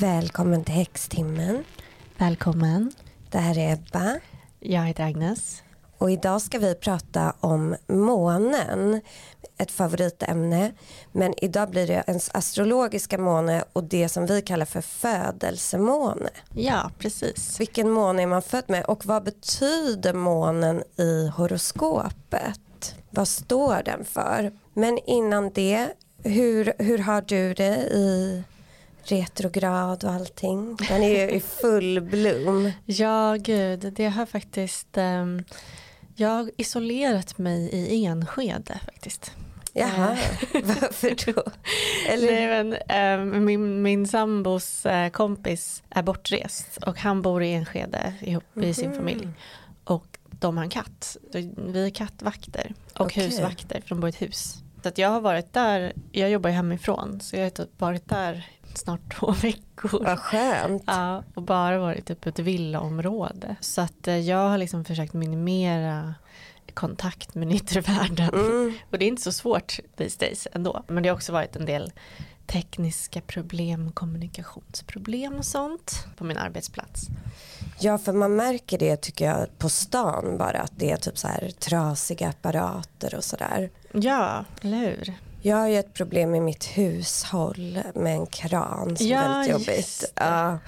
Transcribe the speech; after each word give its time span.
Välkommen 0.00 0.64
till 0.64 0.74
Häxtimmen. 0.74 1.64
Välkommen. 2.18 2.92
Det 3.30 3.38
här 3.38 3.58
är 3.58 3.72
Ebba. 3.72 4.18
Jag 4.60 4.82
heter 4.82 5.04
Agnes. 5.04 5.62
Och 5.98 6.10
idag 6.10 6.42
ska 6.42 6.58
vi 6.58 6.74
prata 6.74 7.34
om 7.40 7.76
månen, 7.86 9.00
ett 9.60 9.72
favoritämne. 9.72 10.72
Men 11.12 11.34
idag 11.44 11.70
blir 11.70 11.86
det 11.86 12.04
ens 12.06 12.30
astrologiska 12.34 13.18
måne 13.18 13.64
och 13.72 13.84
det 13.84 14.08
som 14.08 14.26
vi 14.26 14.42
kallar 14.42 14.66
för 14.66 14.80
födelsemåne. 14.80 16.30
Ja, 16.54 16.90
precis. 16.98 17.60
Vilken 17.60 17.90
måne 17.90 18.22
är 18.22 18.26
man 18.26 18.42
född 18.42 18.64
med 18.66 18.84
och 18.84 19.06
vad 19.06 19.24
betyder 19.24 20.12
månen 20.12 20.82
i 20.96 21.30
horoskopet? 21.36 22.94
Vad 23.10 23.28
står 23.28 23.82
den 23.82 24.04
för? 24.04 24.52
Men 24.74 24.98
innan 25.06 25.50
det, 25.52 25.88
hur, 26.22 26.72
hur 26.78 26.98
har 26.98 27.22
du 27.26 27.54
det 27.54 27.76
i 27.76 28.42
retrograd 29.02 30.04
och 30.04 30.10
allting? 30.10 30.76
Den 30.88 31.02
är 31.02 31.20
ju 31.20 31.30
i 31.30 31.40
full 31.40 32.00
bloom. 32.00 32.72
Ja, 32.86 33.36
gud, 33.40 33.92
det 33.96 34.08
har 34.08 34.26
faktiskt... 34.26 34.96
Um, 34.96 35.44
jag 36.16 36.28
har 36.28 36.50
isolerat 36.56 37.38
mig 37.38 37.60
i 37.72 38.04
Enskede 38.04 38.80
faktiskt. 38.84 39.32
Jaha, 39.80 40.16
varför 40.52 41.32
då? 41.32 41.42
Eller? 42.08 42.32
Nej, 42.32 42.64
men, 42.64 43.34
um, 43.34 43.44
min, 43.44 43.82
min 43.82 44.06
sambos 44.06 44.86
uh, 44.86 45.08
kompis 45.08 45.82
är 45.90 46.02
bortrest 46.02 46.76
och 46.76 46.98
han 46.98 47.22
bor 47.22 47.42
i 47.42 47.52
Enskede 47.52 48.14
ihop 48.20 48.44
mm 48.56 48.68
-hmm. 48.68 48.72
sin 48.72 48.94
familj. 48.94 49.28
Och 49.84 50.18
de 50.30 50.56
har 50.56 50.64
en 50.64 50.70
katt. 50.70 51.16
Vi 51.56 51.86
är 51.86 51.90
kattvakter 51.90 52.74
och 52.94 53.06
okay. 53.06 53.24
husvakter, 53.24 53.80
för 53.80 53.88
de 53.88 54.00
bor 54.00 54.08
i 54.08 54.10
ett 54.10 54.22
hus. 54.22 54.54
Så 54.82 54.88
att 54.88 54.98
jag 54.98 55.08
har 55.08 55.20
varit 55.20 55.52
där, 55.52 55.92
jag 56.12 56.30
jobbar 56.30 56.50
ju 56.50 56.56
hemifrån, 56.56 57.20
så 57.20 57.36
jag 57.36 57.42
har 57.42 57.50
typ 57.50 57.80
varit 57.80 58.08
där 58.08 58.48
snart 58.74 59.14
två 59.18 59.32
veckor. 59.32 60.04
Vad 60.04 60.18
skönt. 60.18 60.82
Ja, 60.86 61.24
och 61.34 61.42
bara 61.42 61.78
varit 61.78 62.06
typ 62.06 62.26
ett 62.26 62.38
villaområde. 62.38 63.56
Så 63.60 63.80
att 63.80 64.08
eh, 64.08 64.18
jag 64.18 64.48
har 64.48 64.58
liksom 64.58 64.84
försökt 64.84 65.12
minimera 65.12 66.14
kontakt 66.70 67.34
med 67.34 67.52
yttre 67.52 67.80
världen. 67.80 68.34
Mm. 68.34 68.74
Och 68.90 68.98
det 68.98 69.04
är 69.04 69.08
inte 69.08 69.22
så 69.22 69.32
svårt 69.32 69.80
these 69.96 70.18
days 70.18 70.48
ändå. 70.52 70.84
Men 70.88 71.02
det 71.02 71.08
har 71.08 71.16
också 71.16 71.32
varit 71.32 71.56
en 71.56 71.66
del 71.66 71.92
tekniska 72.46 73.20
problem, 73.20 73.92
kommunikationsproblem 73.92 75.36
och 75.36 75.44
sånt 75.44 76.06
på 76.16 76.24
min 76.24 76.36
arbetsplats. 76.36 77.06
Ja, 77.78 77.98
för 77.98 78.12
man 78.12 78.36
märker 78.36 78.78
det 78.78 78.96
tycker 78.96 79.24
jag 79.24 79.58
på 79.58 79.68
stan 79.68 80.38
bara 80.38 80.60
att 80.60 80.72
det 80.76 80.90
är 80.90 80.96
typ 80.96 81.18
så 81.18 81.28
här 81.28 81.50
trasiga 81.58 82.28
apparater 82.28 83.14
och 83.14 83.24
sådär. 83.24 83.70
Ja, 83.92 84.44
eller 84.62 84.78
hur? 84.78 85.14
Jag 85.42 85.56
har 85.56 85.68
ju 85.68 85.78
ett 85.78 85.94
problem 85.94 86.34
i 86.34 86.40
mitt 86.40 86.64
hushåll 86.64 87.78
med 87.94 88.14
en 88.14 88.26
kran 88.26 88.96
som 88.96 89.06
ja, 89.06 89.20
är 89.20 89.28
väldigt 89.28 89.50
jobbigt. 89.50 90.12
Ja, 90.14 90.58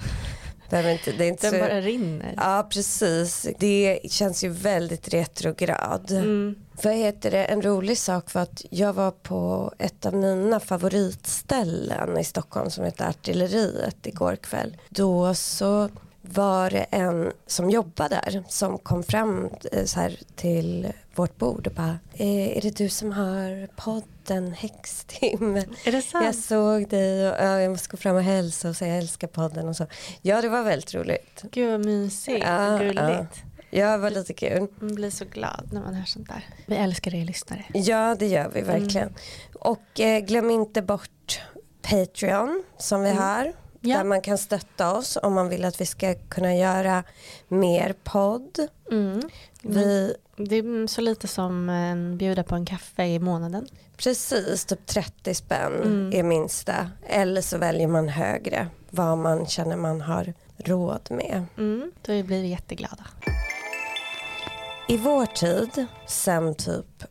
inte, 0.79 1.11
det 1.11 1.25
är 1.25 1.29
inte 1.29 1.51
Den 1.51 1.59
så, 1.59 1.67
bara 1.67 1.81
rinner. 1.81 2.33
Ja 2.37 2.67
precis. 2.69 3.47
Det 3.59 3.99
känns 4.09 4.43
ju 4.43 4.49
väldigt 4.49 5.07
retrograd. 5.07 6.11
Mm. 6.11 6.55
Vad 6.83 6.93
heter 6.93 7.31
det, 7.31 7.45
en 7.45 7.61
rolig 7.61 7.97
sak 7.97 8.33
var 8.33 8.41
att 8.41 8.65
jag 8.69 8.93
var 8.93 9.11
på 9.11 9.73
ett 9.77 10.05
av 10.05 10.13
mina 10.13 10.59
favoritställen 10.59 12.17
i 12.17 12.23
Stockholm 12.23 12.69
som 12.69 12.85
heter 12.85 13.09
Artilleriet 13.09 14.07
igår 14.07 14.35
kväll. 14.35 14.77
Då 14.89 15.33
så 15.33 15.89
var 16.21 16.69
det 16.69 16.85
en 16.89 17.31
som 17.47 17.69
jobbade 17.69 18.21
där 18.25 18.43
som 18.49 18.77
kom 18.77 19.03
fram 19.03 19.49
eh, 19.71 19.85
så 19.85 19.99
här 19.99 20.19
till 20.35 20.93
vårt 21.15 21.37
bord 21.37 21.67
och 21.67 21.73
bara 21.73 21.99
eh, 22.13 22.57
är 22.57 22.61
det 22.61 22.77
du 22.77 22.89
som 22.89 23.11
har 23.11 23.67
podden 23.75 24.53
Häxtim? 24.53 25.55
Är 25.85 25.91
det 25.91 26.01
sant? 26.01 26.25
Jag 26.25 26.35
såg 26.35 26.89
dig 26.89 27.29
och 27.29 27.35
ja, 27.39 27.59
jag 27.59 27.71
måste 27.71 27.89
gå 27.89 27.97
fram 27.97 28.15
och 28.15 28.23
hälsa 28.23 28.69
och 28.69 28.75
säga 28.75 28.93
jag 28.93 29.01
älskar 29.01 29.27
podden 29.27 29.67
och 29.67 29.75
så. 29.75 29.87
Ja 30.21 30.41
det 30.41 30.49
var 30.49 30.63
väldigt 30.63 30.93
roligt. 30.93 31.43
Gud 31.51 31.71
vad 31.71 31.85
mysigt 31.85 32.45
ja, 32.47 32.77
gulligt. 32.77 32.97
Ja. 32.97 33.25
Ja, 33.75 33.91
det 33.91 33.97
var 33.97 34.09
lite 34.09 34.33
kul. 34.33 34.67
Man 34.79 34.95
blir 34.95 35.09
så 35.09 35.25
glad 35.25 35.69
när 35.71 35.81
man 35.81 35.93
hör 35.93 36.05
sånt 36.05 36.27
där. 36.27 36.45
Vi 36.65 36.75
älskar 36.75 37.15
er 37.15 37.25
lyssnare. 37.25 37.65
Ja, 37.73 38.15
det 38.19 38.27
gör 38.27 38.49
vi 38.53 38.61
verkligen. 38.61 39.07
Mm. 39.07 39.19
Och 39.59 39.99
eh, 39.99 40.19
glöm 40.19 40.49
inte 40.49 40.81
bort 40.81 41.41
Patreon 41.81 42.63
som 42.77 43.01
vi 43.01 43.09
mm. 43.09 43.23
har 43.23 43.53
ja. 43.81 43.97
där 43.97 44.03
man 44.03 44.21
kan 44.21 44.37
stötta 44.37 44.97
oss 44.97 45.17
om 45.23 45.33
man 45.33 45.49
vill 45.49 45.65
att 45.65 45.81
vi 45.81 45.85
ska 45.85 46.15
kunna 46.29 46.55
göra 46.55 47.03
mer 47.47 47.95
podd. 48.03 48.67
Mm. 48.91 49.21
Vi, 49.61 50.15
det 50.37 50.55
är 50.55 50.87
så 50.87 51.01
lite 51.01 51.27
som 51.27 51.69
en 51.69 52.17
bjuda 52.17 52.43
på 52.43 52.55
en 52.55 52.65
kaffe 52.65 53.03
i 53.03 53.19
månaden. 53.19 53.67
Precis, 53.97 54.65
typ 54.65 54.85
30 54.85 55.33
spänn 55.33 55.73
mm. 55.83 56.13
är 56.13 56.23
minsta. 56.23 56.89
Eller 57.07 57.41
så 57.41 57.57
väljer 57.57 57.87
man 57.87 58.09
högre 58.09 58.67
vad 58.89 59.17
man 59.17 59.45
känner 59.45 59.77
man 59.77 60.01
har 60.01 60.33
råd 60.57 61.07
med. 61.09 61.45
Mm, 61.57 61.91
då 62.01 62.23
blir 62.23 62.41
vi 62.41 62.47
jätteglada. 62.47 63.05
I 64.87 64.97
vår 64.97 65.25
tid, 65.25 65.85
sen 66.07 66.55
typ 66.55 67.03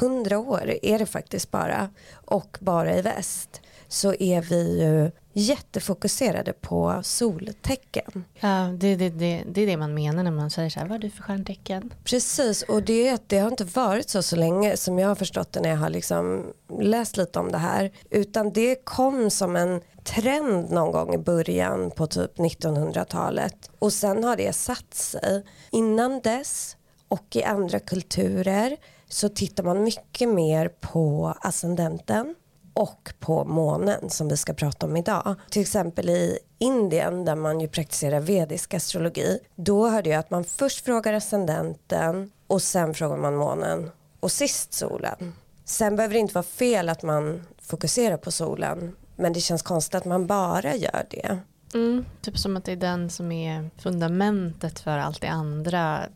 100 0.00 0.38
år 0.38 0.74
är 0.82 0.98
det 0.98 1.06
faktiskt 1.06 1.50
bara 1.50 1.88
och 2.12 2.58
bara 2.60 2.96
i 2.96 3.02
väst 3.02 3.60
så 3.88 4.14
är 4.14 4.42
vi 4.42 4.80
ju 4.80 5.10
jättefokuserade 5.32 6.52
på 6.52 7.00
soltecken. 7.02 8.24
Ja, 8.40 8.74
det, 8.78 8.96
det, 8.96 9.10
det, 9.10 9.44
det 9.46 9.62
är 9.62 9.66
det 9.66 9.76
man 9.76 9.94
menar 9.94 10.22
när 10.22 10.30
man 10.30 10.50
säger 10.50 10.70
så 10.70 10.80
här, 10.80 10.86
vad 10.86 10.96
är 10.96 11.02
du 11.02 11.10
för 11.10 11.22
stjärntecken? 11.22 11.94
Precis, 12.04 12.62
och 12.62 12.82
det, 12.82 13.22
det 13.26 13.38
har 13.38 13.50
inte 13.50 13.64
varit 13.64 14.10
så 14.10 14.22
så 14.22 14.36
länge 14.36 14.76
som 14.76 14.98
jag 14.98 15.08
har 15.08 15.14
förstått 15.14 15.52
det 15.52 15.60
när 15.60 15.70
jag 15.70 15.76
har 15.76 15.90
liksom 15.90 16.52
läst 16.80 17.16
lite 17.16 17.38
om 17.38 17.52
det 17.52 17.58
här. 17.58 17.90
Utan 18.10 18.52
det 18.52 18.84
kom 18.84 19.30
som 19.30 19.56
en 19.56 19.80
trend 20.04 20.70
någon 20.70 20.92
gång 20.92 21.14
i 21.14 21.18
början 21.18 21.90
på 21.90 22.06
typ 22.06 22.36
1900-talet. 22.38 23.70
Och 23.78 23.92
sen 23.92 24.24
har 24.24 24.36
det 24.36 24.52
satt 24.52 24.94
sig. 24.94 25.44
Innan 25.70 26.20
dess 26.20 26.76
och 27.08 27.36
i 27.36 27.42
andra 27.42 27.80
kulturer 27.80 28.76
så 29.08 29.28
tittar 29.28 29.64
man 29.64 29.82
mycket 29.82 30.28
mer 30.28 30.68
på 30.68 31.34
ascendenten 31.40 32.34
och 32.80 33.12
på 33.18 33.44
månen 33.44 34.10
som 34.10 34.28
vi 34.28 34.36
ska 34.36 34.52
prata 34.52 34.86
om 34.86 34.96
idag. 34.96 35.34
Till 35.50 35.62
exempel 35.62 36.10
i 36.10 36.38
Indien 36.58 37.24
där 37.24 37.34
man 37.34 37.60
ju 37.60 37.68
praktiserar 37.68 38.20
vedisk 38.20 38.74
astrologi. 38.74 39.38
Då 39.56 39.88
hörde 39.88 40.10
jag 40.10 40.18
att 40.18 40.30
man 40.30 40.44
först 40.44 40.84
frågar 40.84 41.12
ascendenten 41.12 42.30
och 42.46 42.62
sen 42.62 42.94
frågar 42.94 43.16
man 43.16 43.36
månen 43.36 43.90
och 44.20 44.32
sist 44.32 44.72
solen. 44.72 45.34
Sen 45.64 45.96
behöver 45.96 46.14
det 46.14 46.20
inte 46.20 46.34
vara 46.34 46.42
fel 46.42 46.88
att 46.88 47.02
man 47.02 47.46
fokuserar 47.62 48.16
på 48.16 48.30
solen 48.30 48.96
men 49.16 49.32
det 49.32 49.40
känns 49.40 49.62
konstigt 49.62 49.94
att 49.94 50.04
man 50.04 50.26
bara 50.26 50.76
gör 50.76 51.06
det. 51.10 51.38
Mm, 51.74 52.04
typ 52.20 52.38
som 52.38 52.56
att 52.56 52.64
det 52.64 52.72
är 52.72 52.76
den 52.76 53.10
som 53.10 53.32
är 53.32 53.70
fundamentet 53.78 54.78
för 54.78 54.98
allt 54.98 55.20
det 55.20 55.28
andra. 55.28 56.08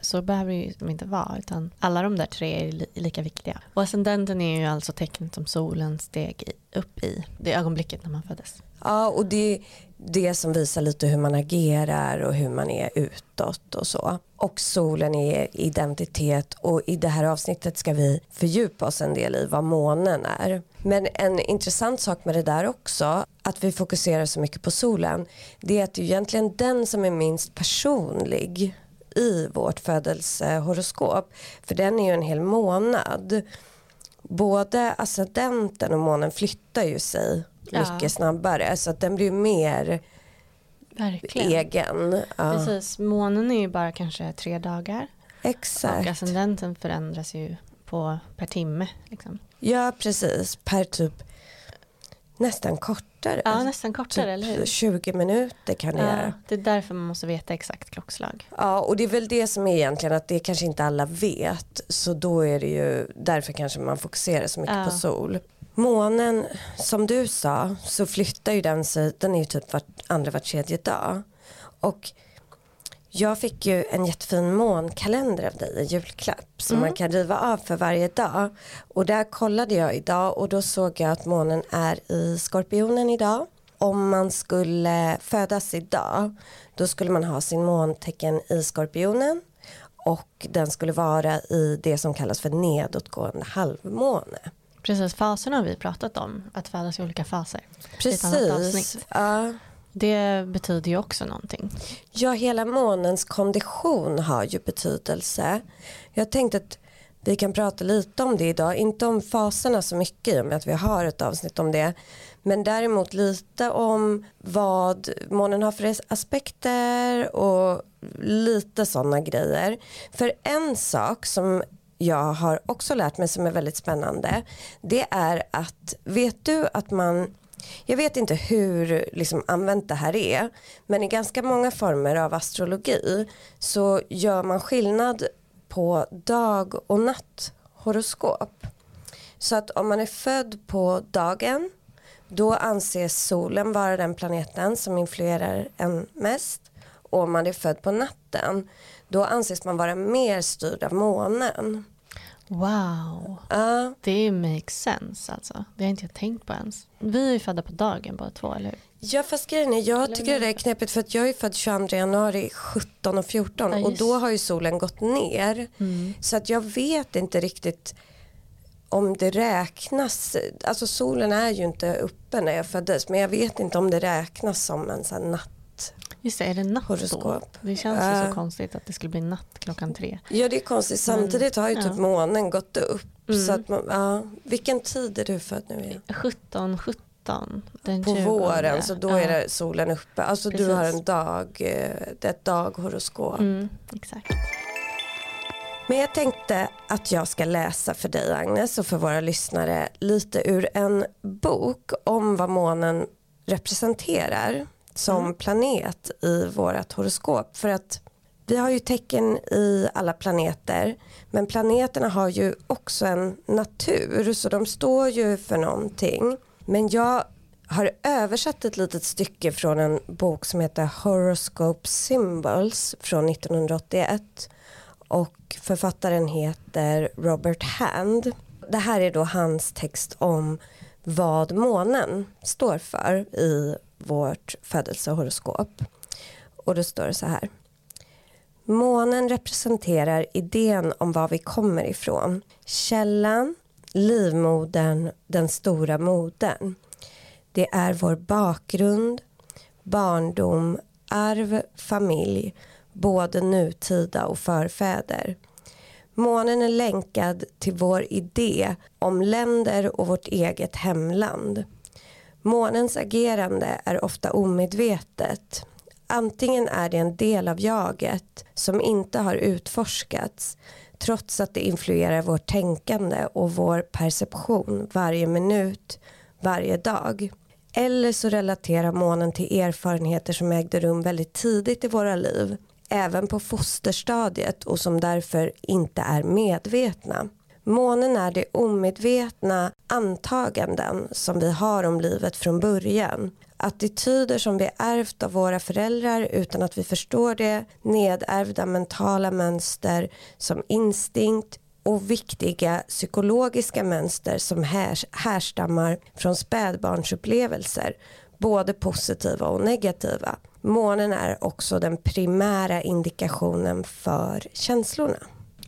Så 0.00 0.22
behöver 0.22 0.52
det 0.52 0.58
ju 0.58 0.90
inte 0.90 1.04
vara. 1.04 1.36
Utan 1.38 1.70
alla 1.78 2.02
de 2.02 2.16
där 2.16 2.26
tre 2.26 2.68
är 2.68 2.86
lika 2.94 3.22
viktiga. 3.22 3.60
Och 3.74 3.82
ascendenten 3.82 4.40
är 4.40 4.60
ju 4.60 4.66
alltså 4.66 4.92
tecknet 4.92 5.34
som 5.34 5.46
solen 5.46 5.98
steg 5.98 6.52
upp 6.74 7.04
i. 7.04 7.24
Det 7.38 7.54
ögonblicket 7.54 8.04
när 8.04 8.10
man 8.10 8.22
föddes. 8.22 8.62
Ja, 8.84 9.08
och 9.08 9.26
det 9.26 9.54
är 9.54 9.60
det 9.96 10.34
som 10.34 10.52
visar 10.52 10.80
lite 10.80 11.06
hur 11.06 11.18
man 11.18 11.34
agerar 11.34 12.20
och 12.20 12.34
hur 12.34 12.48
man 12.48 12.70
är 12.70 12.90
utåt 12.94 13.74
och 13.74 13.86
så. 13.86 14.18
Och 14.36 14.60
solen 14.60 15.14
är 15.14 15.48
identitet 15.52 16.54
och 16.60 16.82
i 16.86 16.96
det 16.96 17.08
här 17.08 17.24
avsnittet 17.24 17.78
ska 17.78 17.92
vi 17.92 18.20
fördjupa 18.30 18.86
oss 18.86 19.00
en 19.00 19.14
del 19.14 19.36
i 19.36 19.46
vad 19.50 19.64
månen 19.64 20.26
är. 20.38 20.62
Men 20.82 21.06
en 21.14 21.40
intressant 21.40 22.00
sak 22.00 22.24
med 22.24 22.34
det 22.34 22.42
där 22.42 22.66
också, 22.66 23.24
att 23.42 23.64
vi 23.64 23.72
fokuserar 23.72 24.26
så 24.26 24.40
mycket 24.40 24.62
på 24.62 24.70
solen, 24.70 25.26
det 25.60 25.80
är 25.80 25.84
att 25.84 25.94
det 25.94 26.02
är 26.02 26.04
egentligen 26.04 26.56
den 26.56 26.86
som 26.86 27.04
är 27.04 27.10
minst 27.10 27.54
personlig 27.54 28.74
i 29.16 29.46
vårt 29.46 29.80
födelsehoroskop. 29.80 31.32
För 31.62 31.74
den 31.74 31.98
är 31.98 32.06
ju 32.06 32.14
en 32.14 32.22
hel 32.22 32.40
månad. 32.40 33.42
Både 34.22 34.92
ascendenten 34.92 35.92
och 35.92 35.98
månen 35.98 36.30
flyttar 36.30 36.84
ju 36.84 36.98
sig 36.98 37.44
ja. 37.70 37.94
mycket 37.94 38.12
snabbare 38.12 38.76
så 38.76 38.90
att 38.90 39.00
den 39.00 39.14
blir 39.14 39.30
mer 39.30 40.00
Verkligen. 40.90 41.52
egen. 41.52 42.22
Ja. 42.36 42.52
Precis, 42.52 42.98
månen 42.98 43.50
är 43.50 43.60
ju 43.60 43.68
bara 43.68 43.92
kanske 43.92 44.32
tre 44.32 44.58
dagar. 44.58 45.06
Exakt. 45.42 46.00
Och 46.00 46.06
ascendenten 46.06 46.74
förändras 46.74 47.34
ju 47.34 47.56
på 47.84 48.18
per 48.36 48.46
timme. 48.46 48.88
Liksom. 49.04 49.38
Ja 49.58 49.92
precis, 49.98 50.56
per 50.56 50.84
typ 50.84 51.22
nästan 52.36 52.76
kortare. 52.76 53.42
Ja 53.44 53.62
nästan 53.62 53.92
kortare, 53.92 54.36
typ 54.36 54.44
eller 54.44 54.58
hur? 54.58 54.66
20 54.66 55.12
minuter 55.12 55.74
kan 55.74 55.94
det 55.94 56.02
ja, 56.02 56.06
göra. 56.06 56.32
Det 56.48 56.54
är 56.54 56.58
därför 56.58 56.94
man 56.94 57.06
måste 57.06 57.26
veta 57.26 57.54
exakt 57.54 57.90
klockslag. 57.90 58.48
Ja 58.56 58.80
och 58.80 58.96
det 58.96 59.04
är 59.04 59.08
väl 59.08 59.28
det 59.28 59.46
som 59.46 59.66
är 59.66 59.76
egentligen 59.76 60.16
att 60.16 60.28
det 60.28 60.38
kanske 60.38 60.66
inte 60.66 60.84
alla 60.84 61.06
vet. 61.06 61.80
Så 61.88 62.14
då 62.14 62.40
är 62.40 62.60
det 62.60 62.66
ju 62.68 63.06
därför 63.14 63.52
kanske 63.52 63.80
man 63.80 63.98
fokuserar 63.98 64.46
så 64.46 64.60
mycket 64.60 64.76
ja. 64.76 64.84
på 64.84 64.90
sol. 64.90 65.38
Månen, 65.78 66.46
som 66.78 67.06
du 67.06 67.28
sa, 67.28 67.76
så 67.84 68.06
flyttar 68.06 68.52
ju 68.52 68.60
den 68.60 68.84
sig, 68.84 69.12
den 69.18 69.34
är 69.34 69.38
ju 69.38 69.44
typ 69.44 69.72
vart 69.72 69.86
andra, 70.06 70.30
var 70.30 70.40
tredje 70.40 70.76
dag. 70.76 71.22
Och 71.80 72.12
Jag 73.10 73.38
fick 73.38 73.66
ju 73.66 73.84
en 73.90 74.06
jättefin 74.06 74.54
månkalender 74.54 75.46
av 75.46 75.54
dig 75.54 75.74
i 75.76 75.84
julklapp 75.84 76.62
som 76.62 76.76
Mm. 76.76 76.88
man 76.88 76.96
kan 76.96 77.10
riva 77.10 77.38
av 77.38 77.56
för 77.56 77.76
varje 77.76 78.08
dag. 78.08 78.56
Och 78.94 79.06
där 79.06 79.24
kollade 79.24 79.74
jag 79.74 79.94
idag 79.94 80.38
och 80.38 80.48
då 80.48 80.62
såg 80.62 81.00
jag 81.00 81.10
att 81.10 81.24
månen 81.26 81.62
är 81.70 82.12
i 82.12 82.38
Skorpionen 82.38 83.10
idag. 83.10 83.46
Om 83.78 84.08
man 84.08 84.30
skulle 84.30 85.16
födas 85.20 85.74
idag 85.74 86.34
då 86.74 86.86
skulle 86.86 87.10
man 87.10 87.24
ha 87.24 87.40
sin 87.40 87.64
måntecken 87.64 88.40
i 88.48 88.62
Skorpionen 88.62 89.40
och 90.06 90.46
den 90.50 90.66
skulle 90.70 90.92
vara 90.92 91.40
i 91.40 91.80
det 91.82 91.98
som 91.98 92.14
kallas 92.14 92.40
för 92.40 92.50
nedåtgående 92.50 93.44
halvmåne. 93.44 94.38
Precis, 94.86 95.14
faserna 95.14 95.56
har 95.56 95.64
vi 95.64 95.76
pratat 95.76 96.16
om, 96.16 96.42
att 96.52 96.68
födas 96.68 96.98
i 96.98 97.02
olika 97.02 97.24
faser. 97.24 97.60
Precis. 97.98 98.98
Ja. 99.08 99.52
Det 99.92 100.48
betyder 100.48 100.90
ju 100.90 100.96
också 100.96 101.24
någonting. 101.24 101.70
Ja, 102.10 102.32
hela 102.32 102.64
månens 102.64 103.24
kondition 103.24 104.18
har 104.18 104.44
ju 104.44 104.58
betydelse. 104.58 105.60
Jag 106.12 106.30
tänkte 106.30 106.56
att 106.56 106.78
vi 107.20 107.36
kan 107.36 107.52
prata 107.52 107.84
lite 107.84 108.22
om 108.22 108.36
det 108.36 108.44
idag, 108.48 108.76
inte 108.76 109.06
om 109.06 109.22
faserna 109.22 109.82
så 109.82 109.96
mycket 109.96 110.34
i 110.34 110.40
och 110.40 110.46
med 110.46 110.56
att 110.56 110.66
vi 110.66 110.72
har 110.72 111.04
ett 111.04 111.22
avsnitt 111.22 111.58
om 111.58 111.72
det. 111.72 111.94
Men 112.42 112.64
däremot 112.64 113.14
lite 113.14 113.70
om 113.70 114.24
vad 114.38 115.08
månen 115.30 115.62
har 115.62 115.72
för 115.72 115.94
aspekter 116.08 117.36
och 117.36 117.82
lite 118.18 118.86
sådana 118.86 119.20
grejer. 119.20 119.76
För 120.12 120.32
en 120.42 120.76
sak 120.76 121.26
som 121.26 121.62
jag 121.98 122.32
har 122.32 122.60
också 122.66 122.94
lärt 122.94 123.18
mig 123.18 123.28
som 123.28 123.46
är 123.46 123.50
väldigt 123.50 123.76
spännande 123.76 124.42
det 124.80 125.06
är 125.10 125.42
att 125.50 125.94
vet 126.04 126.44
du 126.44 126.68
att 126.74 126.90
man 126.90 127.34
jag 127.84 127.96
vet 127.96 128.16
inte 128.16 128.34
hur 128.34 129.04
liksom, 129.12 129.44
använt 129.46 129.88
det 129.88 129.94
här 129.94 130.16
är 130.16 130.50
men 130.86 131.02
i 131.02 131.08
ganska 131.08 131.42
många 131.42 131.70
former 131.70 132.16
av 132.16 132.34
astrologi 132.34 133.28
så 133.58 134.00
gör 134.08 134.42
man 134.42 134.60
skillnad 134.60 135.26
på 135.68 136.06
dag 136.10 136.74
och 136.86 137.00
natt 137.00 137.52
horoskop 137.74 138.66
Så 139.38 139.56
att 139.56 139.70
om 139.70 139.88
man 139.88 140.00
är 140.00 140.06
född 140.06 140.66
på 140.66 141.02
dagen 141.10 141.70
då 142.28 142.54
anses 142.54 143.24
solen 143.24 143.72
vara 143.72 143.96
den 143.96 144.14
planeten 144.14 144.76
som 144.76 144.98
influerar 144.98 145.68
en 145.76 146.06
mest. 146.12 146.62
Och 147.10 147.20
om 147.20 147.32
man 147.32 147.46
är 147.46 147.52
född 147.52 147.82
på 147.82 147.90
natten 147.90 148.68
då 149.08 149.24
anses 149.24 149.64
man 149.64 149.76
vara 149.76 149.94
mer 149.94 150.40
styrd 150.40 150.82
av 150.84 150.92
månen. 150.92 151.84
Wow, 152.48 153.36
Ja, 153.50 153.94
det 154.00 154.30
makes 154.32 154.82
sense 154.82 155.32
alltså. 155.32 155.64
Det 155.76 155.84
har 155.84 155.90
inte 155.90 156.04
jag 156.04 156.14
tänkt 156.14 156.46
på 156.46 156.52
ens. 156.52 156.86
Vi 156.98 157.28
är 157.28 157.32
ju 157.32 157.38
födda 157.38 157.62
på 157.62 157.72
dagen 157.72 158.16
båda 158.16 158.30
två, 158.30 158.54
eller 158.54 158.70
hur? 158.70 158.78
Ja 159.00 159.22
fast 159.22 159.50
grejen 159.50 159.72
är, 159.72 159.88
jag 159.88 160.14
tycker 160.14 160.40
det 160.40 160.46
är 160.46 160.52
knepigt 160.52 160.92
för 160.92 161.00
att 161.00 161.14
jag 161.14 161.28
är 161.28 161.32
född 161.32 161.54
22 161.54 161.96
januari 161.96 162.50
17 162.54 163.18
och 163.18 163.26
14 163.26 163.72
Ja, 163.72 163.86
och 163.86 163.96
då 163.96 164.14
har 164.14 164.30
ju 164.30 164.38
solen 164.38 164.78
gått 164.78 165.00
ner. 165.00 165.68
Så 166.20 166.36
att 166.36 166.48
jag 166.48 166.60
vet 166.60 167.16
inte 167.16 167.40
riktigt 167.40 167.94
om 168.88 169.16
det 169.16 169.30
räknas, 169.30 170.36
alltså 170.64 170.86
solen 170.86 171.32
är 171.32 171.50
ju 171.50 171.64
inte 171.64 171.94
uppe 171.94 172.40
när 172.40 172.52
jag 172.52 172.66
föddes 172.66 173.08
men 173.08 173.20
jag 173.20 173.28
vet 173.28 173.60
inte 173.60 173.78
om 173.78 173.90
det 173.90 174.00
räknas 174.00 174.64
som 174.64 174.90
en 174.90 175.04
sån 175.04 175.30
natt. 175.30 175.50
Just 176.26 176.38
det, 176.38 176.44
är 176.44 176.54
det 176.54 176.64
natt 176.64 176.84
då? 176.88 176.94
Horoskop. 176.94 177.58
Det 177.60 177.76
känns 177.76 178.00
ju 178.00 178.04
Ja. 178.06 178.26
så 178.28 178.34
konstigt 178.34 178.74
att 178.74 178.86
det 178.86 178.92
skulle 178.92 179.10
bli 179.10 179.20
natt 179.20 179.58
klockan 179.58 179.94
tre. 179.94 180.18
Ja 180.28 180.48
det 180.48 180.56
är 180.56 180.60
konstigt, 180.60 181.00
samtidigt 181.00 181.56
har 181.56 181.68
ju 181.68 181.74
ja. 181.74 181.82
typ 181.82 181.94
månen 181.96 182.50
gått 182.50 182.76
upp. 182.76 183.28
Mm. 183.28 183.46
Så 183.46 183.52
att 183.52 183.68
man, 183.68 183.84
ja. 183.90 184.22
Vilken 184.44 184.80
tid 184.80 185.18
är 185.18 185.24
du 185.24 185.38
född 185.38 185.62
nu 185.68 185.74
igen? 185.84 186.02
17, 186.14 186.78
17. 186.78 187.62
Den 187.82 188.04
På 188.04 188.14
20. 188.16 188.24
våren 188.24 188.82
så 188.82 188.94
då 188.94 189.10
Ja. 189.10 189.20
är 189.20 189.28
det 189.28 189.50
solen 189.50 189.90
uppe. 189.90 190.22
Alltså 190.22 190.50
du 190.50 190.66
har 190.72 190.82
Precis. 190.82 190.98
en 190.98 191.04
dag, 191.04 191.46
eh, 191.60 191.90
det 192.20 192.24
är 192.24 192.30
ett 192.30 192.44
daghoroskop. 192.44 193.38
Mm, 193.40 193.68
exakt. 193.94 194.30
Men 195.88 195.98
jag 195.98 196.14
tänkte 196.14 196.68
att 196.88 197.12
jag 197.12 197.28
ska 197.28 197.44
läsa 197.44 197.94
för 197.94 198.08
dig 198.08 198.32
Agnes 198.32 198.78
och 198.78 198.86
för 198.86 198.96
våra 198.96 199.20
lyssnare 199.20 199.88
lite 200.00 200.50
ur 200.50 200.68
en 200.74 201.04
bok 201.22 201.90
om 202.04 202.36
vad 202.36 202.48
månen 202.50 203.06
representerar 203.46 204.66
som 204.98 205.34
planet 205.34 206.10
i 206.22 206.46
vårat 206.46 206.92
horoskop. 206.92 207.56
För 207.56 207.68
att 207.68 208.00
vi 208.46 208.56
har 208.56 208.70
ju 208.70 208.78
tecken 208.78 209.36
i 209.36 209.88
alla 209.94 210.12
planeter 210.12 210.96
men 211.30 211.46
planeterna 211.46 212.08
har 212.08 212.28
ju 212.28 212.54
också 212.66 213.06
en 213.06 213.36
natur 213.46 214.32
så 214.32 214.48
de 214.48 214.66
står 214.66 215.08
ju 215.08 215.36
för 215.36 215.56
någonting. 215.56 216.36
Men 216.64 216.88
jag 216.88 217.24
har 217.66 217.90
översatt 218.02 218.64
ett 218.64 218.76
litet 218.76 219.04
stycke 219.04 219.52
från 219.52 219.78
en 219.78 220.00
bok 220.06 220.44
som 220.44 220.60
heter 220.60 220.88
Horoscope 221.02 221.88
Symbols 221.88 222.94
från 223.00 223.28
1981 223.28 224.50
och 225.08 225.56
författaren 225.62 226.28
heter 226.28 227.08
Robert 227.16 227.62
Hand. 227.62 228.32
Det 228.70 228.78
här 228.78 229.00
är 229.00 229.10
då 229.10 229.24
hans 229.24 229.72
text 229.72 230.16
om 230.18 230.58
vad 231.04 231.52
månen 231.52 232.26
står 232.42 232.78
för 232.78 233.14
i 233.34 233.76
vårt 233.98 234.54
födelsehoroskop. 234.62 235.82
Och 236.56 236.74
då 236.74 236.82
står 236.84 237.06
det 237.06 237.14
så 237.14 237.26
här. 237.26 237.48
Månen 238.64 239.28
representerar 239.28 240.26
idén 240.34 240.92
om 240.98 241.12
var 241.12 241.28
vi 241.28 241.38
kommer 241.38 241.84
ifrån. 241.84 242.42
Källan, 242.64 243.54
livmodern, 243.92 245.10
den 245.26 245.48
stora 245.48 245.98
modern. 245.98 246.74
Det 247.52 247.68
är 247.72 247.92
vår 247.92 248.16
bakgrund, 248.16 249.22
barndom, 249.82 250.78
arv, 251.10 251.62
familj, 251.76 252.54
både 252.92 253.40
nutida 253.40 254.26
och 254.26 254.38
förfäder. 254.38 255.36
Månen 256.14 256.62
är 256.62 256.68
länkad 256.68 257.44
till 257.58 257.74
vår 257.74 258.06
idé 258.12 258.76
om 258.98 259.22
länder 259.22 260.00
och 260.00 260.06
vårt 260.06 260.28
eget 260.28 260.76
hemland. 260.76 261.64
Månens 262.46 262.96
agerande 262.96 263.80
är 263.84 264.04
ofta 264.04 264.30
omedvetet. 264.30 265.66
Antingen 266.06 266.68
är 266.68 266.88
det 266.88 266.96
en 266.96 267.16
del 267.16 267.48
av 267.48 267.60
jaget 267.60 268.44
som 268.54 268.80
inte 268.80 269.18
har 269.18 269.34
utforskats 269.34 270.56
trots 270.98 271.40
att 271.40 271.54
det 271.54 271.60
influerar 271.60 272.22
vårt 272.22 272.46
tänkande 272.46 273.26
och 273.32 273.52
vår 273.52 273.80
perception 273.80 274.88
varje 274.92 275.26
minut, 275.26 275.98
varje 276.40 276.76
dag. 276.76 277.32
Eller 277.72 278.12
så 278.12 278.28
relaterar 278.28 278.92
månen 278.92 279.32
till 279.32 279.60
erfarenheter 279.60 280.32
som 280.32 280.52
ägde 280.52 280.80
rum 280.80 281.02
väldigt 281.02 281.32
tidigt 281.32 281.84
i 281.84 281.88
våra 281.88 282.16
liv, 282.16 282.56
även 282.88 283.26
på 283.26 283.40
fosterstadiet 283.40 284.64
och 284.64 284.80
som 284.80 285.00
därför 285.00 285.52
inte 285.62 286.02
är 286.02 286.22
medvetna. 286.22 287.28
Månen 287.68 288.16
är 288.16 288.30
det 288.30 288.44
omedvetna 288.52 289.72
antaganden 289.86 291.08
som 291.12 291.38
vi 291.38 291.50
har 291.50 291.84
om 291.84 292.00
livet 292.00 292.36
från 292.36 292.60
början. 292.60 293.30
Attityder 293.56 294.38
som 294.38 294.58
vi 294.58 294.70
ärvt 294.78 295.22
av 295.22 295.32
våra 295.32 295.60
föräldrar 295.60 296.20
utan 296.32 296.62
att 296.62 296.78
vi 296.78 296.84
förstår 296.84 297.34
det, 297.34 297.64
nedärvda 297.82 298.66
mentala 298.66 299.30
mönster 299.30 300.08
som 300.38 300.62
instinkt 300.68 301.58
och 301.82 302.10
viktiga 302.10 302.82
psykologiska 302.88 303.84
mönster 303.84 304.38
som 304.38 304.64
härstammar 305.10 305.98
från 306.14 306.36
spädbarnsupplevelser, 306.36 307.96
både 308.38 308.72
positiva 308.72 309.46
och 309.46 309.60
negativa. 309.60 310.36
Månen 310.60 311.12
är 311.12 311.44
också 311.44 311.78
den 311.78 311.96
primära 311.96 312.82
indikationen 312.82 313.84
för 313.84 314.42
känslorna. 314.52 315.18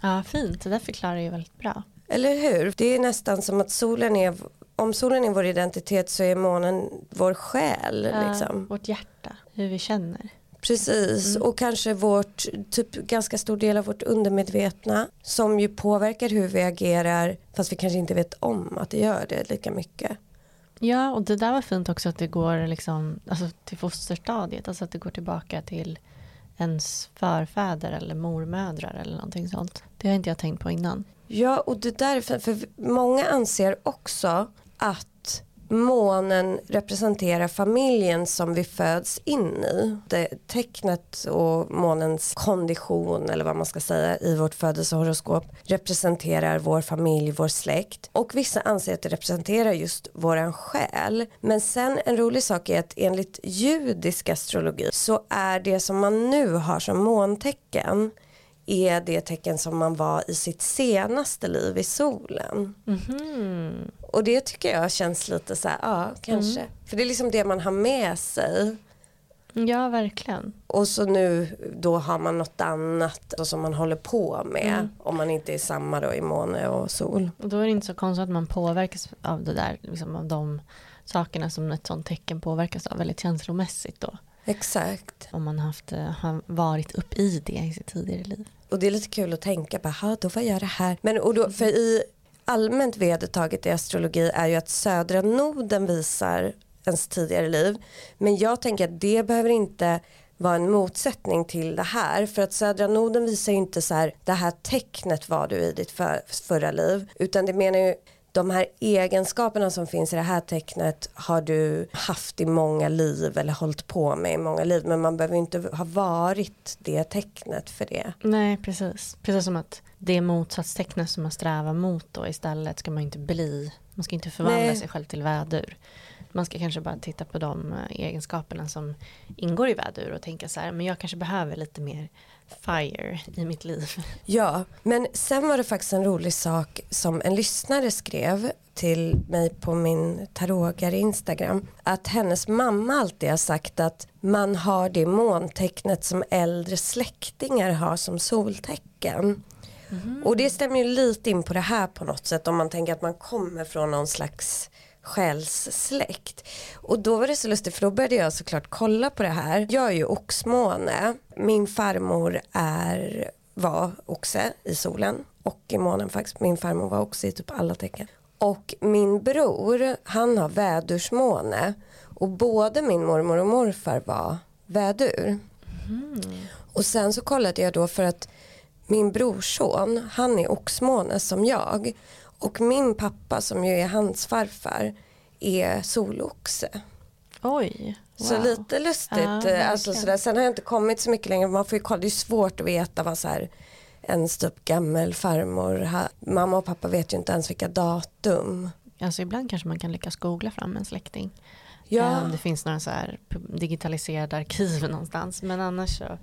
Ja, 0.02 0.23
fint. 0.23 0.61
Det 0.61 0.71
där 0.71 0.78
förklarar 0.78 1.17
ju 1.17 1.31
väldigt 1.31 1.59
bra. 1.59 1.83
Eller 2.09 2.35
hur? 2.37 2.75
Det 2.76 2.95
är 2.95 2.99
nästan 2.99 3.43
som 3.43 3.61
att 3.61 3.71
solen 3.71 4.17
är, 4.17 4.35
om 4.76 4.95
solen 4.95 5.25
är 5.25 5.31
vår 5.31 5.45
identitet 5.45 6.11
så 6.11 6.23
är 6.23 6.37
månen 6.37 6.88
vår 7.11 7.35
själ. 7.35 8.09
Ja, 8.12 8.28
Liksom. 8.28 8.67
Vårt 8.67 8.88
hjärta, 8.88 9.37
hur 9.52 9.69
vi 9.69 9.78
känner. 9.78 10.28
Precis, 10.61 11.37
och 11.37 11.59
kanske 11.59 11.95
vårt, 11.95 12.47
typ 12.71 12.93
ganska 12.93 13.38
stor 13.38 13.57
del 13.57 13.76
av 13.76 13.85
vårt 13.85 14.02
undermedvetna 14.02 15.09
som 15.23 15.61
ju 15.61 15.69
påverkar 15.69 16.28
hur 16.28 16.49
vi 16.49 16.62
agerar 16.62 17.37
fast 17.57 17.73
vi 17.73 17.76
kanske 17.76 17.99
inte 17.99 18.14
vet 18.14 18.35
om 18.35 18.78
att 18.78 18.90
det 18.90 18.99
gör 18.99 19.26
det 19.28 19.50
lika 19.50 19.71
mycket. 19.71 20.19
Ja, 20.78 21.11
och 21.11 21.23
det 21.23 21.37
där 21.37 21.52
var 21.52 21.62
fint 21.62 21.88
också 21.88 22.09
att 22.09 22.19
det 22.19 22.26
går 22.26 22.67
liksom, 22.67 23.21
alltså 23.28 23.45
till 23.64 23.78
fosterstadiet, 23.78 24.69
alltså 24.69 24.85
att 24.85 24.90
det 24.90 24.99
går 24.99 25.11
tillbaka 25.11 25.62
till 25.62 25.99
ens 26.58 27.10
förfäder 27.14 27.92
eller 27.92 28.14
mormödrar 28.14 29.00
eller 29.02 29.16
någonting 29.16 29.48
sånt. 29.48 29.82
Det 29.96 30.08
har 30.08 30.14
inte 30.14 30.30
jag 30.30 30.38
tänkt 30.38 30.62
på 30.62 30.70
innan. 30.70 31.04
Ja, 31.26 31.60
och 31.60 31.80
det 31.80 31.98
där, 31.98 32.20
för, 32.20 32.38
för 32.38 32.56
många 32.76 33.24
anser 33.24 33.76
också 33.82 34.46
att 34.76 35.06
månen 35.68 36.60
representerar 36.66 37.48
familjen 37.48 38.26
som 38.26 38.54
vi 38.54 38.64
föds 38.64 39.20
in 39.25 39.64
i. 39.64 39.96
Det 40.08 40.28
tecknet 40.46 41.25
och 41.30 41.70
månens 41.70 42.32
kondition 42.34 43.30
eller 43.30 43.44
vad 43.44 43.56
man 43.56 43.66
ska 43.66 43.80
säga 43.80 44.18
i 44.18 44.37
vårt 44.37 44.54
födelsehoroskop 44.54 45.44
representerar 45.62 46.58
vår 46.58 46.80
familj, 46.80 47.30
vår 47.30 47.48
släkt 47.48 48.10
och 48.12 48.34
vissa 48.34 48.60
anser 48.60 48.94
att 48.94 49.02
det 49.02 49.08
representerar 49.08 49.72
just 49.72 50.08
våran 50.12 50.52
själ. 50.52 51.26
Men 51.40 51.60
sen 51.60 52.00
en 52.04 52.16
rolig 52.16 52.42
sak 52.42 52.68
är 52.68 52.80
att 52.80 52.92
enligt 52.96 53.40
judisk 53.42 54.28
astrologi 54.28 54.88
så 54.92 55.20
är 55.28 55.60
det 55.60 55.80
som 55.80 55.98
man 55.98 56.30
nu 56.30 56.52
har 56.52 56.80
som 56.80 57.04
måntecken 57.04 58.10
är 58.70 59.00
det 59.00 59.20
tecken 59.20 59.58
som 59.58 59.78
man 59.78 59.94
var 59.94 60.30
i 60.30 60.34
sitt 60.34 60.62
senaste 60.62 61.48
liv 61.48 61.78
i 61.78 61.84
solen. 61.84 62.75
Mhm. 62.84 63.90
Och 64.00 64.25
det 64.25 64.40
tycker 64.40 64.80
jag 64.80 64.92
känns 64.92 65.28
lite 65.28 65.56
så 65.56 65.68
här, 65.68 65.78
ja 65.82 66.10
kanske. 66.20 66.64
För 66.87 66.96
det 66.96 67.02
är 67.02 67.06
liksom 67.06 67.30
det 67.30 67.44
man 67.44 67.60
har 67.60 67.70
med 67.70 68.18
sig. 68.18 68.76
Ja, 69.52 69.88
verkligen. 69.88 70.52
Och 70.66 70.88
så 70.88 71.04
nu 71.04 71.56
då 71.76 71.98
har 71.98 72.18
man 72.18 72.38
något 72.38 72.60
annat 72.60 73.34
som 73.42 73.60
man 73.60 73.75
håller 73.75 73.96
på 73.96 74.42
med. 74.44 74.75
Mm. 74.75 74.88
Om 74.98 75.16
man 75.16 75.30
inte 75.30 75.54
är 75.54 75.58
samma 75.58 76.00
då 76.00 76.14
i 76.14 76.20
måne 76.20 76.68
och 76.68 76.90
sol. 76.90 77.30
Och 77.38 77.48
då 77.48 77.58
är 77.58 77.64
det 77.64 77.70
inte 77.70 77.87
så 77.87 77.94
konstigt 77.94 78.22
att 78.22 78.28
man 78.28 78.46
påverkas 78.46 79.08
av 79.22 79.44
det 79.44 79.54
där, 79.54 79.78
liksom 79.80 80.16
av 80.16 80.25
de 80.25 80.60
sakerna 81.04 81.50
som 81.50 81.72
ett 81.72 81.87
sånt 81.87 82.06
tecken 82.06 82.40
påverkas 82.40 82.87
av 82.87 82.98
väldigt 82.98 83.20
känslomässigt 83.20 84.00
då. 84.00 84.18
Exakt. 84.49 85.28
Om 85.33 85.45
man 85.45 85.59
haft, 85.59 85.93
eh, 85.93 85.99
har 85.99 86.43
varit 86.47 86.95
upp 86.95 87.19
i 87.19 87.43
det 87.47 87.52
i 87.52 87.73
sitt 87.73 87.87
tidigare 87.87 88.23
liv. 88.25 88.49
Och 88.71 88.78
det 88.78 88.87
är 88.87 88.90
lite 88.90 89.09
kul 89.09 89.33
att 89.33 89.40
tänka 89.40 89.78
på, 89.78 89.88
"Ha, 89.88 90.17
då 90.21 90.28
vad 90.28 90.45
gör 90.45 90.61
det 90.61 90.67
här? 90.67 90.97
Men 91.02 91.21
och 91.21 91.35
då, 91.35 91.50
för 91.50 91.64
i 91.64 92.02
allmänt 92.45 92.97
vedertaget 92.97 93.67
i 93.67 93.71
astrologi 93.71 94.31
är 94.35 94.47
ju 94.47 94.55
att 94.55 94.69
södra 94.69 95.23
noden 95.23 95.87
visar 95.87 96.52
ens 96.85 97.09
tidigare 97.09 97.49
liv. 97.49 97.76
Men 98.19 98.37
jag 98.37 98.62
tänker 98.62 98.85
att 98.85 99.00
det 99.00 99.26
behöver 99.26 99.50
inte 99.50 100.00
vara 100.37 100.55
en 100.55 100.71
motsättning 100.71 101.45
till 101.45 101.76
det 101.76 101.83
här. 101.83 102.26
För 102.26 102.43
att 102.43 102.52
södra 102.52 102.87
noden 102.87 103.25
visar 103.26 103.52
ju 103.52 103.59
inte 103.59 103.83
så 103.83 103.95
här, 103.95 104.14
det 104.25 104.33
här 104.33 104.52
tecknet 104.62 105.28
var 105.28 105.49
du 105.49 105.57
i 105.57 105.73
ditt 105.73 105.90
för, 105.90 106.23
förra 106.26 106.71
liv. 106.71 107.11
Utan 107.19 107.47
det 107.47 107.52
menar 107.52 107.78
ju 107.78 107.95
de 108.32 108.50
här 108.50 108.66
egenskaperna 108.80 109.70
som 109.70 109.87
finns 109.87 110.12
i 110.12 110.16
det 110.16 110.23
här 110.23 110.40
tecknet 110.40 111.11
har 111.14 111.40
du 111.40 111.88
haft 111.92 112.40
i 112.40 112.47
många 112.47 112.88
liv 112.88 113.38
eller 113.38 113.52
hållit 113.52 113.87
på 113.87 114.16
med 114.16 114.32
i 114.32 114.38
många 114.38 114.64
liv. 114.64 114.82
Men 114.87 115.00
man 115.00 115.16
behöver 115.16 115.37
inte 115.37 115.58
ha 115.73 115.85
varit 115.85 116.76
det 116.78 117.04
tecknet 117.04 117.70
för 117.70 117.87
det. 117.87 118.12
Nej, 118.23 118.56
precis. 118.56 119.16
Precis 119.23 119.44
som 119.44 119.56
att 119.56 119.82
det 119.99 120.20
motsatstecknet 120.20 121.11
som 121.11 121.23
man 121.23 121.32
strävar 121.32 121.73
mot 121.73 122.06
då 122.12 122.26
istället 122.26 122.78
ska 122.78 122.90
man 122.90 123.02
inte 123.02 123.18
bli. 123.18 123.73
Man 123.94 124.04
ska 124.04 124.14
inte 124.14 124.30
förvandla 124.30 124.66
Nej. 124.66 124.76
sig 124.76 124.88
själv 124.88 125.04
till 125.04 125.23
vädur. 125.23 125.76
Man 126.32 126.47
ska 126.47 126.58
kanske 126.58 126.80
bara 126.80 126.99
titta 126.99 127.25
på 127.25 127.38
de 127.38 127.73
eh, 127.73 128.00
egenskaperna 128.06 128.68
som 128.68 128.94
ingår 129.37 129.68
i 129.68 129.75
vädur 129.75 130.12
och 130.12 130.23
tänka 130.23 130.49
så 130.49 130.61
här, 130.61 130.73
men 130.73 130.87
jag 130.87 130.99
kanske 130.99 131.16
behöver 131.16 131.56
lite 131.56 131.80
mer 131.80 132.08
fire 132.61 133.21
i 133.35 133.45
mitt 133.45 133.64
liv. 133.64 133.90
Ja, 134.25 134.64
men 134.83 135.07
sen 135.12 135.49
var 135.49 135.57
det 135.57 135.64
faktiskt 135.64 135.93
en 135.93 136.05
rolig 136.05 136.33
sak 136.33 136.81
som 136.90 137.23
en 137.25 137.35
lyssnare 137.35 137.90
skrev 137.90 138.52
till 138.75 139.21
mig 139.28 139.55
på 139.61 139.75
min 139.75 140.26
tarotgare 140.33 140.99
Instagram. 140.99 141.67
Att 141.83 142.09
hennes 142.09 142.49
mamma 142.49 142.95
alltid 142.95 143.31
har 143.31 143.37
sagt 143.37 143.81
att 143.81 144.07
man 144.21 144.57
har 144.57 144.88
det 144.88 145.07
måntecknet 145.07 146.05
som 146.05 146.25
äldre 146.31 146.76
släktingar 146.76 147.71
har 147.71 147.97
som 147.97 148.19
soltecken. 148.19 149.43
Och 150.25 150.37
det 150.37 150.50
stämmer 150.50 150.78
ju 150.78 150.85
lite 150.85 151.31
in 151.31 151.43
på 151.43 151.52
det 151.52 151.61
här 151.61 151.87
på 151.87 152.05
något 152.05 152.26
sätt 152.26 152.49
om 152.49 152.57
man 152.57 152.71
tänker 152.71 152.93
att 152.93 153.02
man 153.02 153.14
kommer 153.14 153.64
från 153.64 153.90
någon 153.90 154.07
slags 154.07 154.71
själssläkt. 155.08 156.48
Och 156.76 156.98
då 156.98 157.16
var 157.16 157.26
det 157.26 157.36
så 157.36 157.48
lustigt 157.48 157.74
för 157.74 157.80
då 157.80 157.90
började 157.90 158.14
jag 158.14 158.32
såklart 158.32 158.66
kolla 158.68 159.10
på 159.10 159.22
det 159.22 159.28
här. 159.28 159.66
Jag 159.70 159.86
är 159.86 159.92
ju 159.92 160.04
oxmåne. 160.04 161.14
Min 161.36 161.66
farmor 161.66 162.40
är, 162.52 163.30
var 163.54 163.90
oxe 164.06 164.52
i 164.64 164.74
solen 164.74 165.24
och 165.42 165.60
i 165.68 165.78
månen 165.78 166.08
faktiskt. 166.08 166.40
Min 166.40 166.56
farmor 166.56 166.88
var 166.88 167.00
oxe 167.00 167.26
i 167.26 167.32
typ 167.32 167.50
alla 167.50 167.74
tecken. 167.74 168.06
Och 168.38 168.74
min 168.80 169.22
bror 169.22 169.96
han 170.02 170.38
har 170.38 170.48
vädursmåne 170.48 171.74
och 172.18 172.28
både 172.28 172.82
min 172.82 173.04
mormor 173.04 173.36
och 173.36 173.46
morfar 173.46 174.02
var 174.04 174.36
vädur. 174.66 175.38
Och 176.72 176.84
sen 176.84 177.12
så 177.12 177.20
kollade 177.20 177.62
jag 177.62 177.72
då 177.72 177.88
för 177.88 178.02
att 178.02 178.28
min 178.86 179.12
brorson, 179.12 180.08
han 180.12 180.38
är 180.38 180.50
oxmåne 180.50 181.20
som 181.20 181.44
jag. 181.44 181.92
Och 182.38 182.61
min 182.61 182.95
pappa 182.95 183.40
som 183.40 183.64
ju 183.64 183.73
är 183.73 183.88
hans 183.88 184.26
farfar 184.26 184.95
är 185.40 185.83
soloxe. 185.83 186.68
Oj, 187.42 187.99
Så 188.16 188.35
wow. 188.35 188.45
lite 188.45 188.78
lustigt. 188.78 189.18
Ja, 189.18 189.49
eh, 189.49 189.71
alltså 189.71 189.92
sådär. 189.95 190.16
Sen 190.16 190.37
har 190.37 190.42
jag 190.42 190.50
inte 190.50 190.62
kommit 190.62 191.00
så 191.00 191.11
mycket 191.11 191.28
längre. 191.28 191.49
Man 191.49 191.64
får 191.64 191.76
ju 191.78 191.83
kolla, 191.83 192.00
det 192.00 192.07
är 192.09 192.11
svårt 192.11 192.61
att 192.61 192.66
veta 192.66 193.02
vad 193.02 193.18
så 193.18 193.28
här, 193.28 193.50
ens 194.02 194.38
typ 194.38 194.64
gammel 194.64 195.14
farmor, 195.14 195.88
mamma 196.21 196.57
och 196.57 196.64
pappa 196.64 196.88
vet 196.88 197.12
ju 197.12 197.16
inte 197.16 197.33
ens 197.33 197.50
vilka 197.50 197.68
datum. 197.68 198.71
Alltså 199.00 199.23
ibland 199.23 199.50
kanske 199.50 199.68
man 199.68 199.78
kan 199.78 199.92
lyckas 199.92 200.16
googla 200.16 200.50
fram 200.50 200.76
en 200.76 200.85
släkting. 200.85 201.30
Ja, 201.88 202.11
Eh, 202.12 202.25
Om 202.25 202.33
det 202.33 202.38
finns 202.38 202.64
några 202.64 202.80
så 202.80 202.90
här 202.90 203.18
digitaliserade 203.49 204.37
arkiv 204.37 204.83
någonstans. 204.90 205.42
Men 205.42 205.61
annars 205.61 205.99
så 205.99 206.18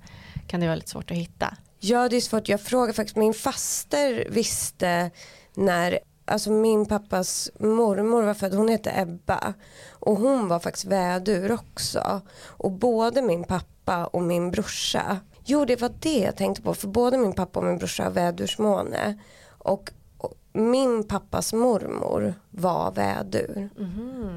kan 0.47 0.59
det 0.59 0.65
vara 0.65 0.75
lite 0.75 0.89
svårt 0.89 1.11
att 1.11 1.17
hitta. 1.17 1.57
Ja 1.79 2.09
det 2.09 2.15
är 2.15 2.21
svårt, 2.21 2.49
jag 2.49 2.61
frågar 2.61 2.93
faktiskt, 2.93 3.15
min 3.17 3.33
faster 3.33 4.27
visste 4.29 5.11
när, 5.57 5.99
alltså 6.25 6.51
min 6.51 6.85
pappas 6.85 7.51
mormor 7.59 8.23
var 8.23 8.33
född, 8.33 8.53
hon 8.53 8.69
hette 8.69 8.91
Ebba 8.95 9.53
och 9.91 10.17
hon 10.17 10.47
var 10.47 10.59
faktiskt 10.59 10.85
vädur 10.85 11.51
också 11.51 12.21
och 12.45 12.71
både 12.71 13.21
min 13.21 13.43
pappa 13.43 14.05
och 14.05 14.21
min 14.21 14.51
brorsa, 14.51 15.19
jo 15.45 15.65
det 15.65 15.81
var 15.81 15.91
det 15.99 16.19
jag 16.19 16.35
tänkte 16.35 16.61
på 16.61 16.73
för 16.73 16.87
både 16.87 17.17
min 17.17 17.33
pappa 17.33 17.59
och 17.59 17.65
min 17.65 17.77
brorsa 17.77 18.03
har 18.03 18.11
vädursmåne 18.11 19.19
och, 19.57 19.91
min 20.53 21.03
pappas 21.07 21.53
mormor 21.53 22.33
var 22.51 22.91
vädur. 22.91 23.69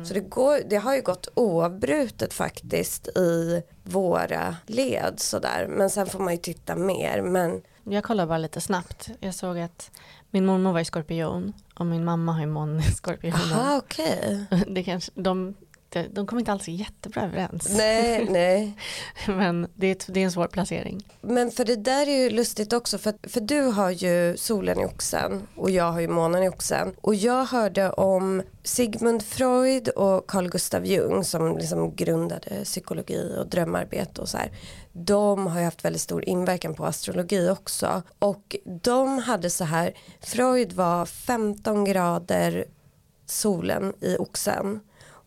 Så 0.05 0.15
det, 0.15 0.21
går, 0.21 0.61
det 0.71 0.77
har 0.77 0.95
ju 0.95 1.03
gått 1.03 1.29
oavbrutet 1.35 2.35
faktiskt 2.35 3.09
i 3.09 3.63
våra 3.85 4.57
led 4.67 5.15
sådär. 5.17 5.67
Men 5.71 5.91
sen 5.91 6.07
får 6.07 6.19
man 6.19 6.33
ju 6.33 6.39
titta 6.39 6.77
mer. 6.77 7.23
Men 7.23 7.63
Jag 7.85 8.05
kollar 8.05 8.27
bara 8.27 8.39
lite 8.39 8.61
snabbt. 8.61 9.11
Jag 9.21 9.35
såg 9.35 9.59
att 9.59 9.91
min 10.31 10.47
mormor 10.47 10.73
var 10.73 10.81
i 10.81 10.85
skorpion 10.85 11.53
och 11.75 11.87
min 11.87 12.05
mamma 12.05 12.33
har 12.33 12.41
ju 12.41 12.47
månen 12.47 12.81
i 12.81 12.83
skorpion. 12.83 13.33
aha 13.33 13.77
okej. 13.77 14.45
Det 14.69 14.83
kanske, 14.83 15.13
de, 15.15 15.55
de, 15.89 16.03
de 16.03 16.27
kommer 16.27 16.41
inte 16.41 16.53
alls 16.53 16.69
jättebra 16.69 17.23
överens. 17.23 17.77
Nej, 17.77 18.27
nej. 18.31 18.77
Men 19.27 19.69
det 19.75 19.87
är, 19.87 20.13
det 20.13 20.21
är 20.21 20.25
en 20.25 20.33
svår 20.33 20.47
placering. 20.47 21.05
Men 21.21 21.51
för 21.51 21.65
det 21.65 21.77
där 21.77 22.09
är 22.09 22.23
ju 22.23 22.31
lustigt 22.31 22.73
också 22.73 22.99
för, 22.99 23.15
för 23.29 23.41
du 23.41 23.61
har 23.61 23.91
ju 23.91 24.37
solen 24.37 24.81
i 24.81 24.85
oxen 24.85 25.43
och 25.57 25.71
jag 25.71 25.93
har 25.93 26.01
ju 26.01 26.09
månen 26.09 26.43
i 26.43 26.49
oxen. 26.49 26.95
Och 27.01 27.15
jag 27.15 27.45
hörde 27.45 27.91
om 27.91 28.43
Sigmund 28.63 29.23
Freud 29.23 29.89
och 29.89 30.27
Carl 30.27 30.49
Gustav 30.49 30.87
Jung 30.87 31.25
som 31.25 31.59
liksom 31.59 31.97
grundade 31.97 32.65
psykologi 32.65 33.37
och 33.39 33.47
drömarbete 33.49 34.21
och 34.21 34.29
så 34.29 34.39
här. 34.39 34.51
De 35.05 35.47
har 35.47 35.59
ju 35.59 35.65
haft 35.65 35.85
väldigt 35.85 36.03
stor 36.03 36.29
inverkan 36.29 36.75
på 36.75 36.87
astrologi 36.87 37.51
också. 37.51 38.03
Och 38.19 38.57
de 38.83 39.19
hade 39.19 39.51
så 39.51 39.65
här, 39.65 39.93
Freud 40.21 40.73
var 40.73 41.07
15 41.07 41.85
grader 41.85 42.65
solen 43.27 43.93
i 44.01 44.17
oxen 44.17 44.81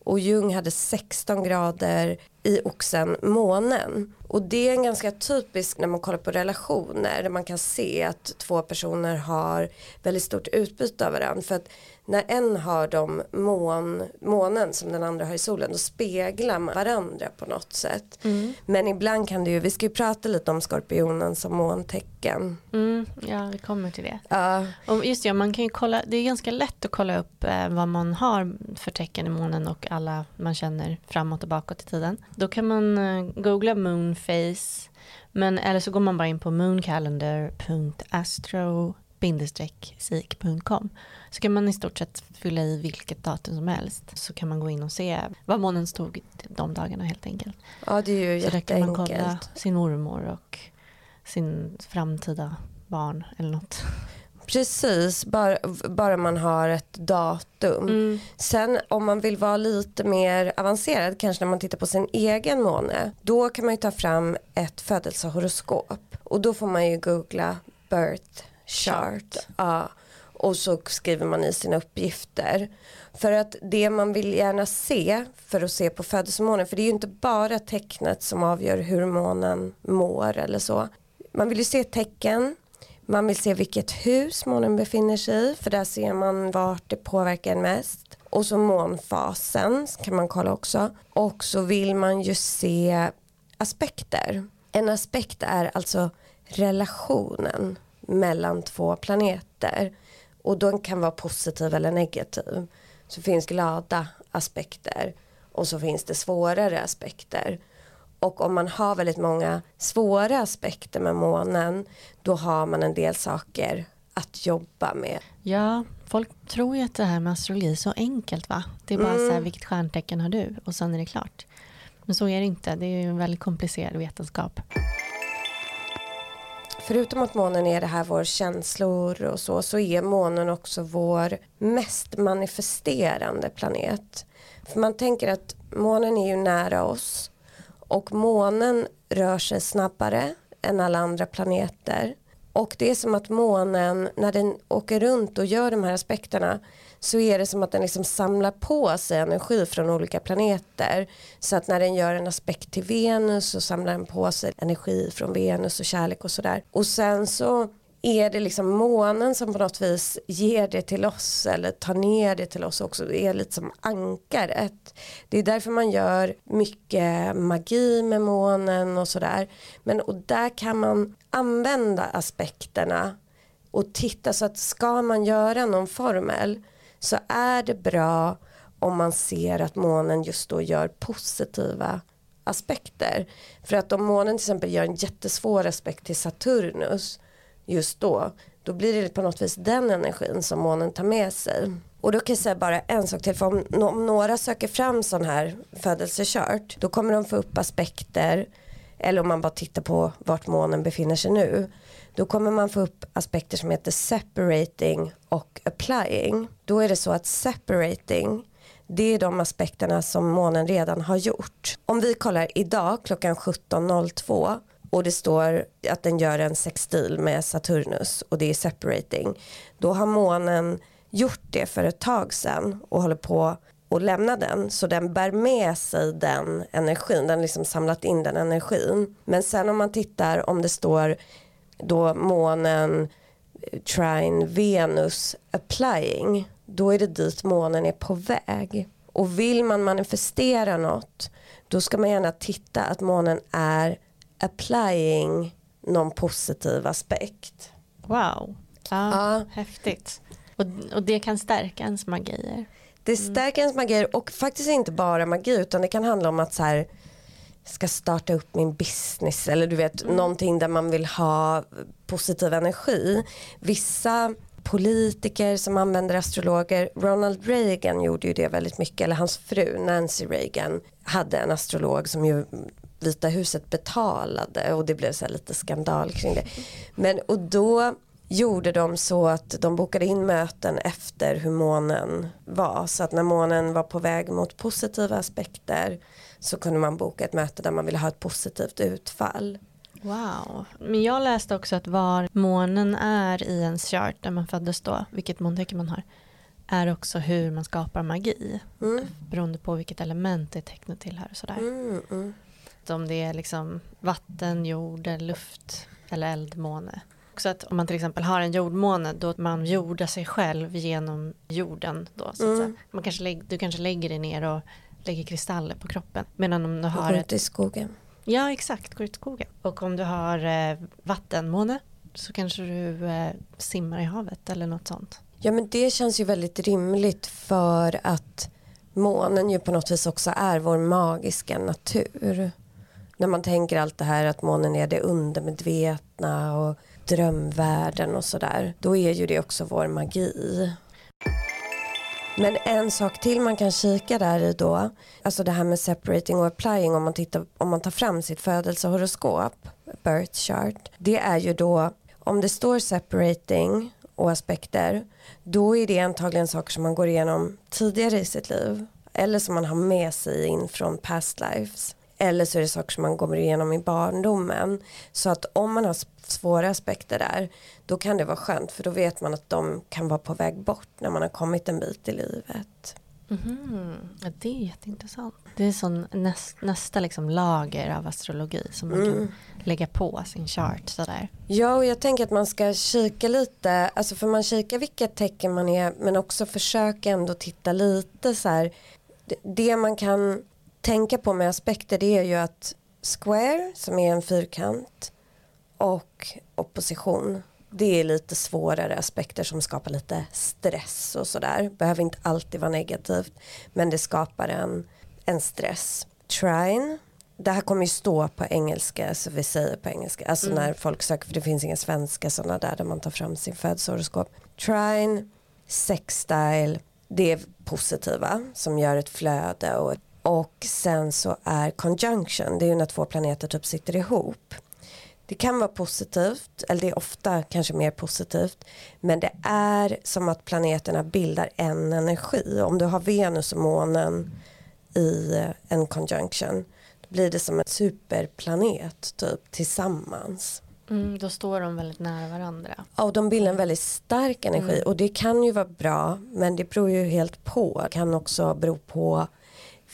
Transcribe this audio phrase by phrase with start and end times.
[0.04, 4.14] och Jung hade 16 grader i oxen månen.
[4.28, 8.02] Och det är en ganska typisk när man kollar på relationer där man kan se
[8.02, 9.68] att två personer har
[10.02, 11.42] väldigt stort utbyte av varandra.
[11.42, 11.68] För att
[12.04, 16.74] när en har de mån, månen som den andra har i solen då speglar man
[16.74, 18.18] varandra på något sätt.
[18.66, 22.58] Men ibland kan det ju, vi ska ju prata lite om skorpionen som måntecken.
[22.72, 24.18] Mm, ja, vi kommer till det.
[24.28, 27.44] Ja, Och just ja, man kan ju kolla, det är ganska lätt att kolla upp
[27.44, 31.82] eh, vad man har för tecken i månen och alla man känner framåt och bakåt
[31.82, 32.16] i tiden.
[32.36, 34.90] Då kan man eh, googla moonface,
[35.32, 36.50] men eller så går man bara in på
[39.22, 40.88] bindestreck sik.com
[41.30, 44.60] så kan man i stort sett fylla i vilket datum som helst så kan man
[44.60, 47.56] gå in och se vad månen stod de dagarna helt enkelt.
[47.86, 50.58] ja det är ju Så där kan man kolla sin mormor och
[51.24, 53.82] sin framtida barn eller något.
[54.46, 57.88] Precis, bara, bara man har ett datum.
[57.88, 58.18] Mm.
[58.36, 62.62] Sen om man vill vara lite mer avancerad, kanske när man tittar på sin egen
[62.62, 66.16] måne, då kan man ju ta fram ett födelsehoroskop.
[66.24, 67.56] Och då får man ju googla
[67.88, 69.36] birth chart.
[69.56, 69.88] Ja.
[70.32, 72.68] Och så skriver man i sina uppgifter.
[73.14, 76.84] För att det man vill gärna se för att se på födelsemånen, för det är
[76.84, 80.88] ju inte bara tecknet som avgör hur månen mår eller så.
[81.32, 82.56] Man vill ju se tecken,
[83.06, 86.96] man vill se vilket hus månen befinner sig i, för där ser man vart det
[86.96, 88.18] påverkar mest.
[88.30, 90.90] Och så månfasen kan man kolla också.
[91.10, 93.10] Och så vill man ju se
[93.56, 94.44] aspekter.
[94.72, 96.10] En aspekt är alltså
[96.44, 97.78] relationen
[98.08, 99.92] mellan två planeter.
[100.42, 102.66] Och den kan vara positiv eller negativ.
[103.08, 105.14] Så finns glada aspekter
[105.52, 107.58] och så finns det svårare aspekter.
[108.18, 111.86] Och om man har väldigt många svåra aspekter med månen
[112.22, 115.18] då har man en del saker att jobba med.
[115.42, 118.64] Ja, folk tror ju att det här med astrologi är så enkelt va?
[118.84, 119.28] Det är bara Mm.
[119.28, 120.56] så här, vilket stjärntecken har du?
[120.64, 121.46] Och sen är det klart.
[122.04, 124.60] Men så är det inte, det är ju en väldigt komplicerad vetenskap.
[126.86, 131.38] Förutom att månen är det här vår känslor och så, så är månen också vår
[131.58, 134.26] mest manifesterande planet.
[134.68, 137.30] För man tänker att månen är ju nära oss
[137.88, 142.14] och månen rör sig snabbare än alla andra planeter.
[142.52, 146.60] Och det är som att månen, när den åker runt och gör de här aspekterna
[147.04, 151.06] så är det som att den liksom samlar på sig energi från olika planeter.
[151.40, 155.10] Så att när den gör en aspekt till Venus så samlar den på sig energi
[155.14, 156.64] från Venus och kärlek och sådär.
[156.70, 157.68] Och sen så
[158.02, 162.36] är det liksom månen som på något vis ger det till oss eller tar ner
[162.36, 163.04] det till oss också.
[163.04, 164.94] Det är lite som ankaret.
[165.28, 169.48] Det är därför man gör mycket magi med månen och sådär.
[169.82, 173.16] Men och där kan man använda aspekterna
[173.70, 176.62] och titta så att ska man göra någon formel
[177.02, 178.36] så är det bra
[178.78, 182.00] om man ser att månen just då gör positiva
[182.44, 183.26] aspekter.
[183.64, 187.20] För att om månen till exempel gör en jättesvår aspekt till Saturnus
[187.66, 188.32] just då,
[188.62, 191.72] då blir det på något vis den energin som månen tar med sig.
[192.00, 195.02] Och då kan jag säga bara en sak till, för om, om några söker fram
[195.02, 198.48] sån här födelsekört, då kommer de få upp aspekter,
[198.98, 201.72] eller om man bara tittar på vart månen befinner sig nu,
[202.14, 206.48] då kommer man få upp aspekter som heter separating och applying.
[206.64, 208.44] Då är det så att separating
[208.86, 211.74] det är de aspekterna som månen redan har gjort.
[211.86, 214.58] Om vi kollar idag klockan 17.02
[214.90, 219.40] och det står att den gör en sextil med Saturnus och det är separating.
[219.78, 220.78] Då har månen
[221.10, 223.56] gjort det för ett tag sedan och håller på
[223.90, 228.36] att lämna den så den bär med sig den energin, den liksom samlat in den
[228.36, 229.16] energin.
[229.24, 231.16] Men sen om man tittar om det står
[231.82, 233.08] då månen
[233.62, 238.88] eh, trine Venus applying då är det dit månen är på väg.
[239.12, 241.30] Och vill man manifestera något
[241.68, 243.98] då ska man gärna titta att månen är
[244.38, 247.72] applying någon positiv aspekt.
[248.06, 248.54] Wow,
[248.90, 249.44] ja, Ja.
[249.50, 250.20] häftigt.
[250.56, 252.64] Och, och det kan stärka ens magier.
[253.04, 256.52] Det stärker ens magi och faktiskt inte bara magi utan det kan handla om att
[256.54, 256.86] så här
[257.64, 261.64] ska starta upp min business eller du vet någonting där man vill ha
[262.06, 263.22] positiv energi.
[263.60, 269.78] Vissa politiker som använder astrologer, Ronald Reagan gjorde ju det väldigt mycket, eller hans fru
[269.78, 272.44] Nancy Reagan hade en astrolog som ju
[273.00, 276.44] Vita huset betalade och det blev så lite skandal kring det.
[276.94, 277.94] Men och då
[278.28, 282.86] gjorde de så att de bokade in möten efter hur månen var.
[282.86, 285.98] Så att när månen var på väg mot positiva aspekter
[286.42, 289.58] så kunde man boka ett möte där man ville ha ett positivt utfall.
[290.02, 290.64] Wow.
[290.78, 295.04] Men jag läste också att var månen är i ens chart där man föddes då,
[295.10, 296.02] vilket måntecken man har,
[296.66, 298.60] är också hur man skapar magi.
[298.80, 299.04] Mm.
[299.30, 301.28] Beroende på vilket element det tecknet tillhör.
[301.30, 301.58] och Sådär.
[301.58, 302.34] Mm, mm.
[302.88, 307.00] Om det är liksom vatten, jord, luft eller eldmåne.
[307.36, 311.34] Så att om man till exempel har en jordmåne då man jordar sig själv genom
[311.48, 312.08] jorden.
[312.14, 312.56] Då, så Mm.
[312.56, 312.72] säga.
[312.90, 314.60] Man kanske du kanske lägger dig ner och
[315.06, 316.24] lägger kristaller på kroppen.
[316.36, 317.88] Medan om du Och har går ut i skogen.
[318.24, 318.94] Ja, exakt.
[318.94, 319.48] Går ut i skogen.
[319.62, 321.78] Och om du har eh, vattenmåne
[322.14, 325.20] så kanske du eh, simmar i havet eller något sånt.
[325.40, 328.50] Ja men det känns ju väldigt rimligt för att
[328.92, 332.50] månen ju på något vis också är vår magiska natur.
[333.16, 336.76] När man tänker allt det här att månen är det undermedvetna och
[337.08, 338.74] drömvärlden och sådär.
[338.78, 340.72] Då är ju det också vår magi.
[342.36, 344.90] Men en sak till man kan kika där i då,
[345.22, 348.40] alltså det här med separating och applying om man, tittar, om man tar fram sitt
[348.40, 349.68] födelsehoroskop,
[350.02, 355.04] birth chart, det är ju då om det står separating och aspekter
[355.42, 359.54] då är det antagligen saker som man går igenom tidigare i sitt liv eller som
[359.54, 363.16] man har med sig in från past lives eller så är det saker som man
[363.16, 364.80] går igenom i barndomen.
[365.12, 365.96] Så att om man har
[366.32, 367.48] svåra aspekter där
[367.86, 370.56] då kan det vara skönt för då vet man att de kan vara på väg
[370.56, 372.96] bort när man har kommit en bit i livet.
[373.30, 373.96] Mm,
[374.38, 375.34] det är jätteintressant.
[375.56, 379.14] Det är sån näst, nästa liksom lager av astrologi som man mm.
[379.14, 379.28] kan
[379.64, 381.28] lägga på sin chart sådär.
[381.46, 385.54] Ja och jag tänker att man ska kika lite, alltså för man kikar vilket tecken
[385.54, 388.72] man är men också försöka ändå titta lite så här.
[389.42, 390.42] Det man kan
[390.80, 395.12] tänka på med aspekter det är ju att square som är en fyrkant
[395.82, 401.70] och opposition det är lite svårare aspekter som skapar lite stress och sådär.
[401.78, 403.32] Behöver inte alltid vara negativt
[403.72, 404.88] men det skapar en,
[405.24, 406.06] en stress.
[406.26, 406.98] Trine,
[407.36, 410.24] det här kommer ju stå på engelska så vi säger på engelska.
[410.26, 410.58] Alltså mm.
[410.64, 413.54] när folk söker för det finns inga svenska sådana där där man tar fram sin
[413.56, 414.28] födelsehoroskop.
[414.66, 415.30] Trine,
[415.66, 422.64] sextile, det är positiva som gör ett flöde och, och sen så är conjunction, det
[422.64, 424.54] är ju när två planeter typ sitter ihop.
[425.26, 428.64] Det kan vara positivt, eller det är ofta kanske mer positivt.
[429.00, 432.60] Men det är som att planeterna bildar en energi.
[432.60, 434.30] Om du har Venus och månen
[434.94, 436.64] i en conjunction
[437.00, 440.62] då blir det som en superplanet typ tillsammans.
[440.90, 442.84] Mm, då står de väldigt nära varandra.
[442.96, 444.86] Ja, och de bildar en väldigt stark energi mm.
[444.86, 447.80] och det kan ju vara bra men det beror ju helt på.
[447.84, 449.26] Det kan också bero på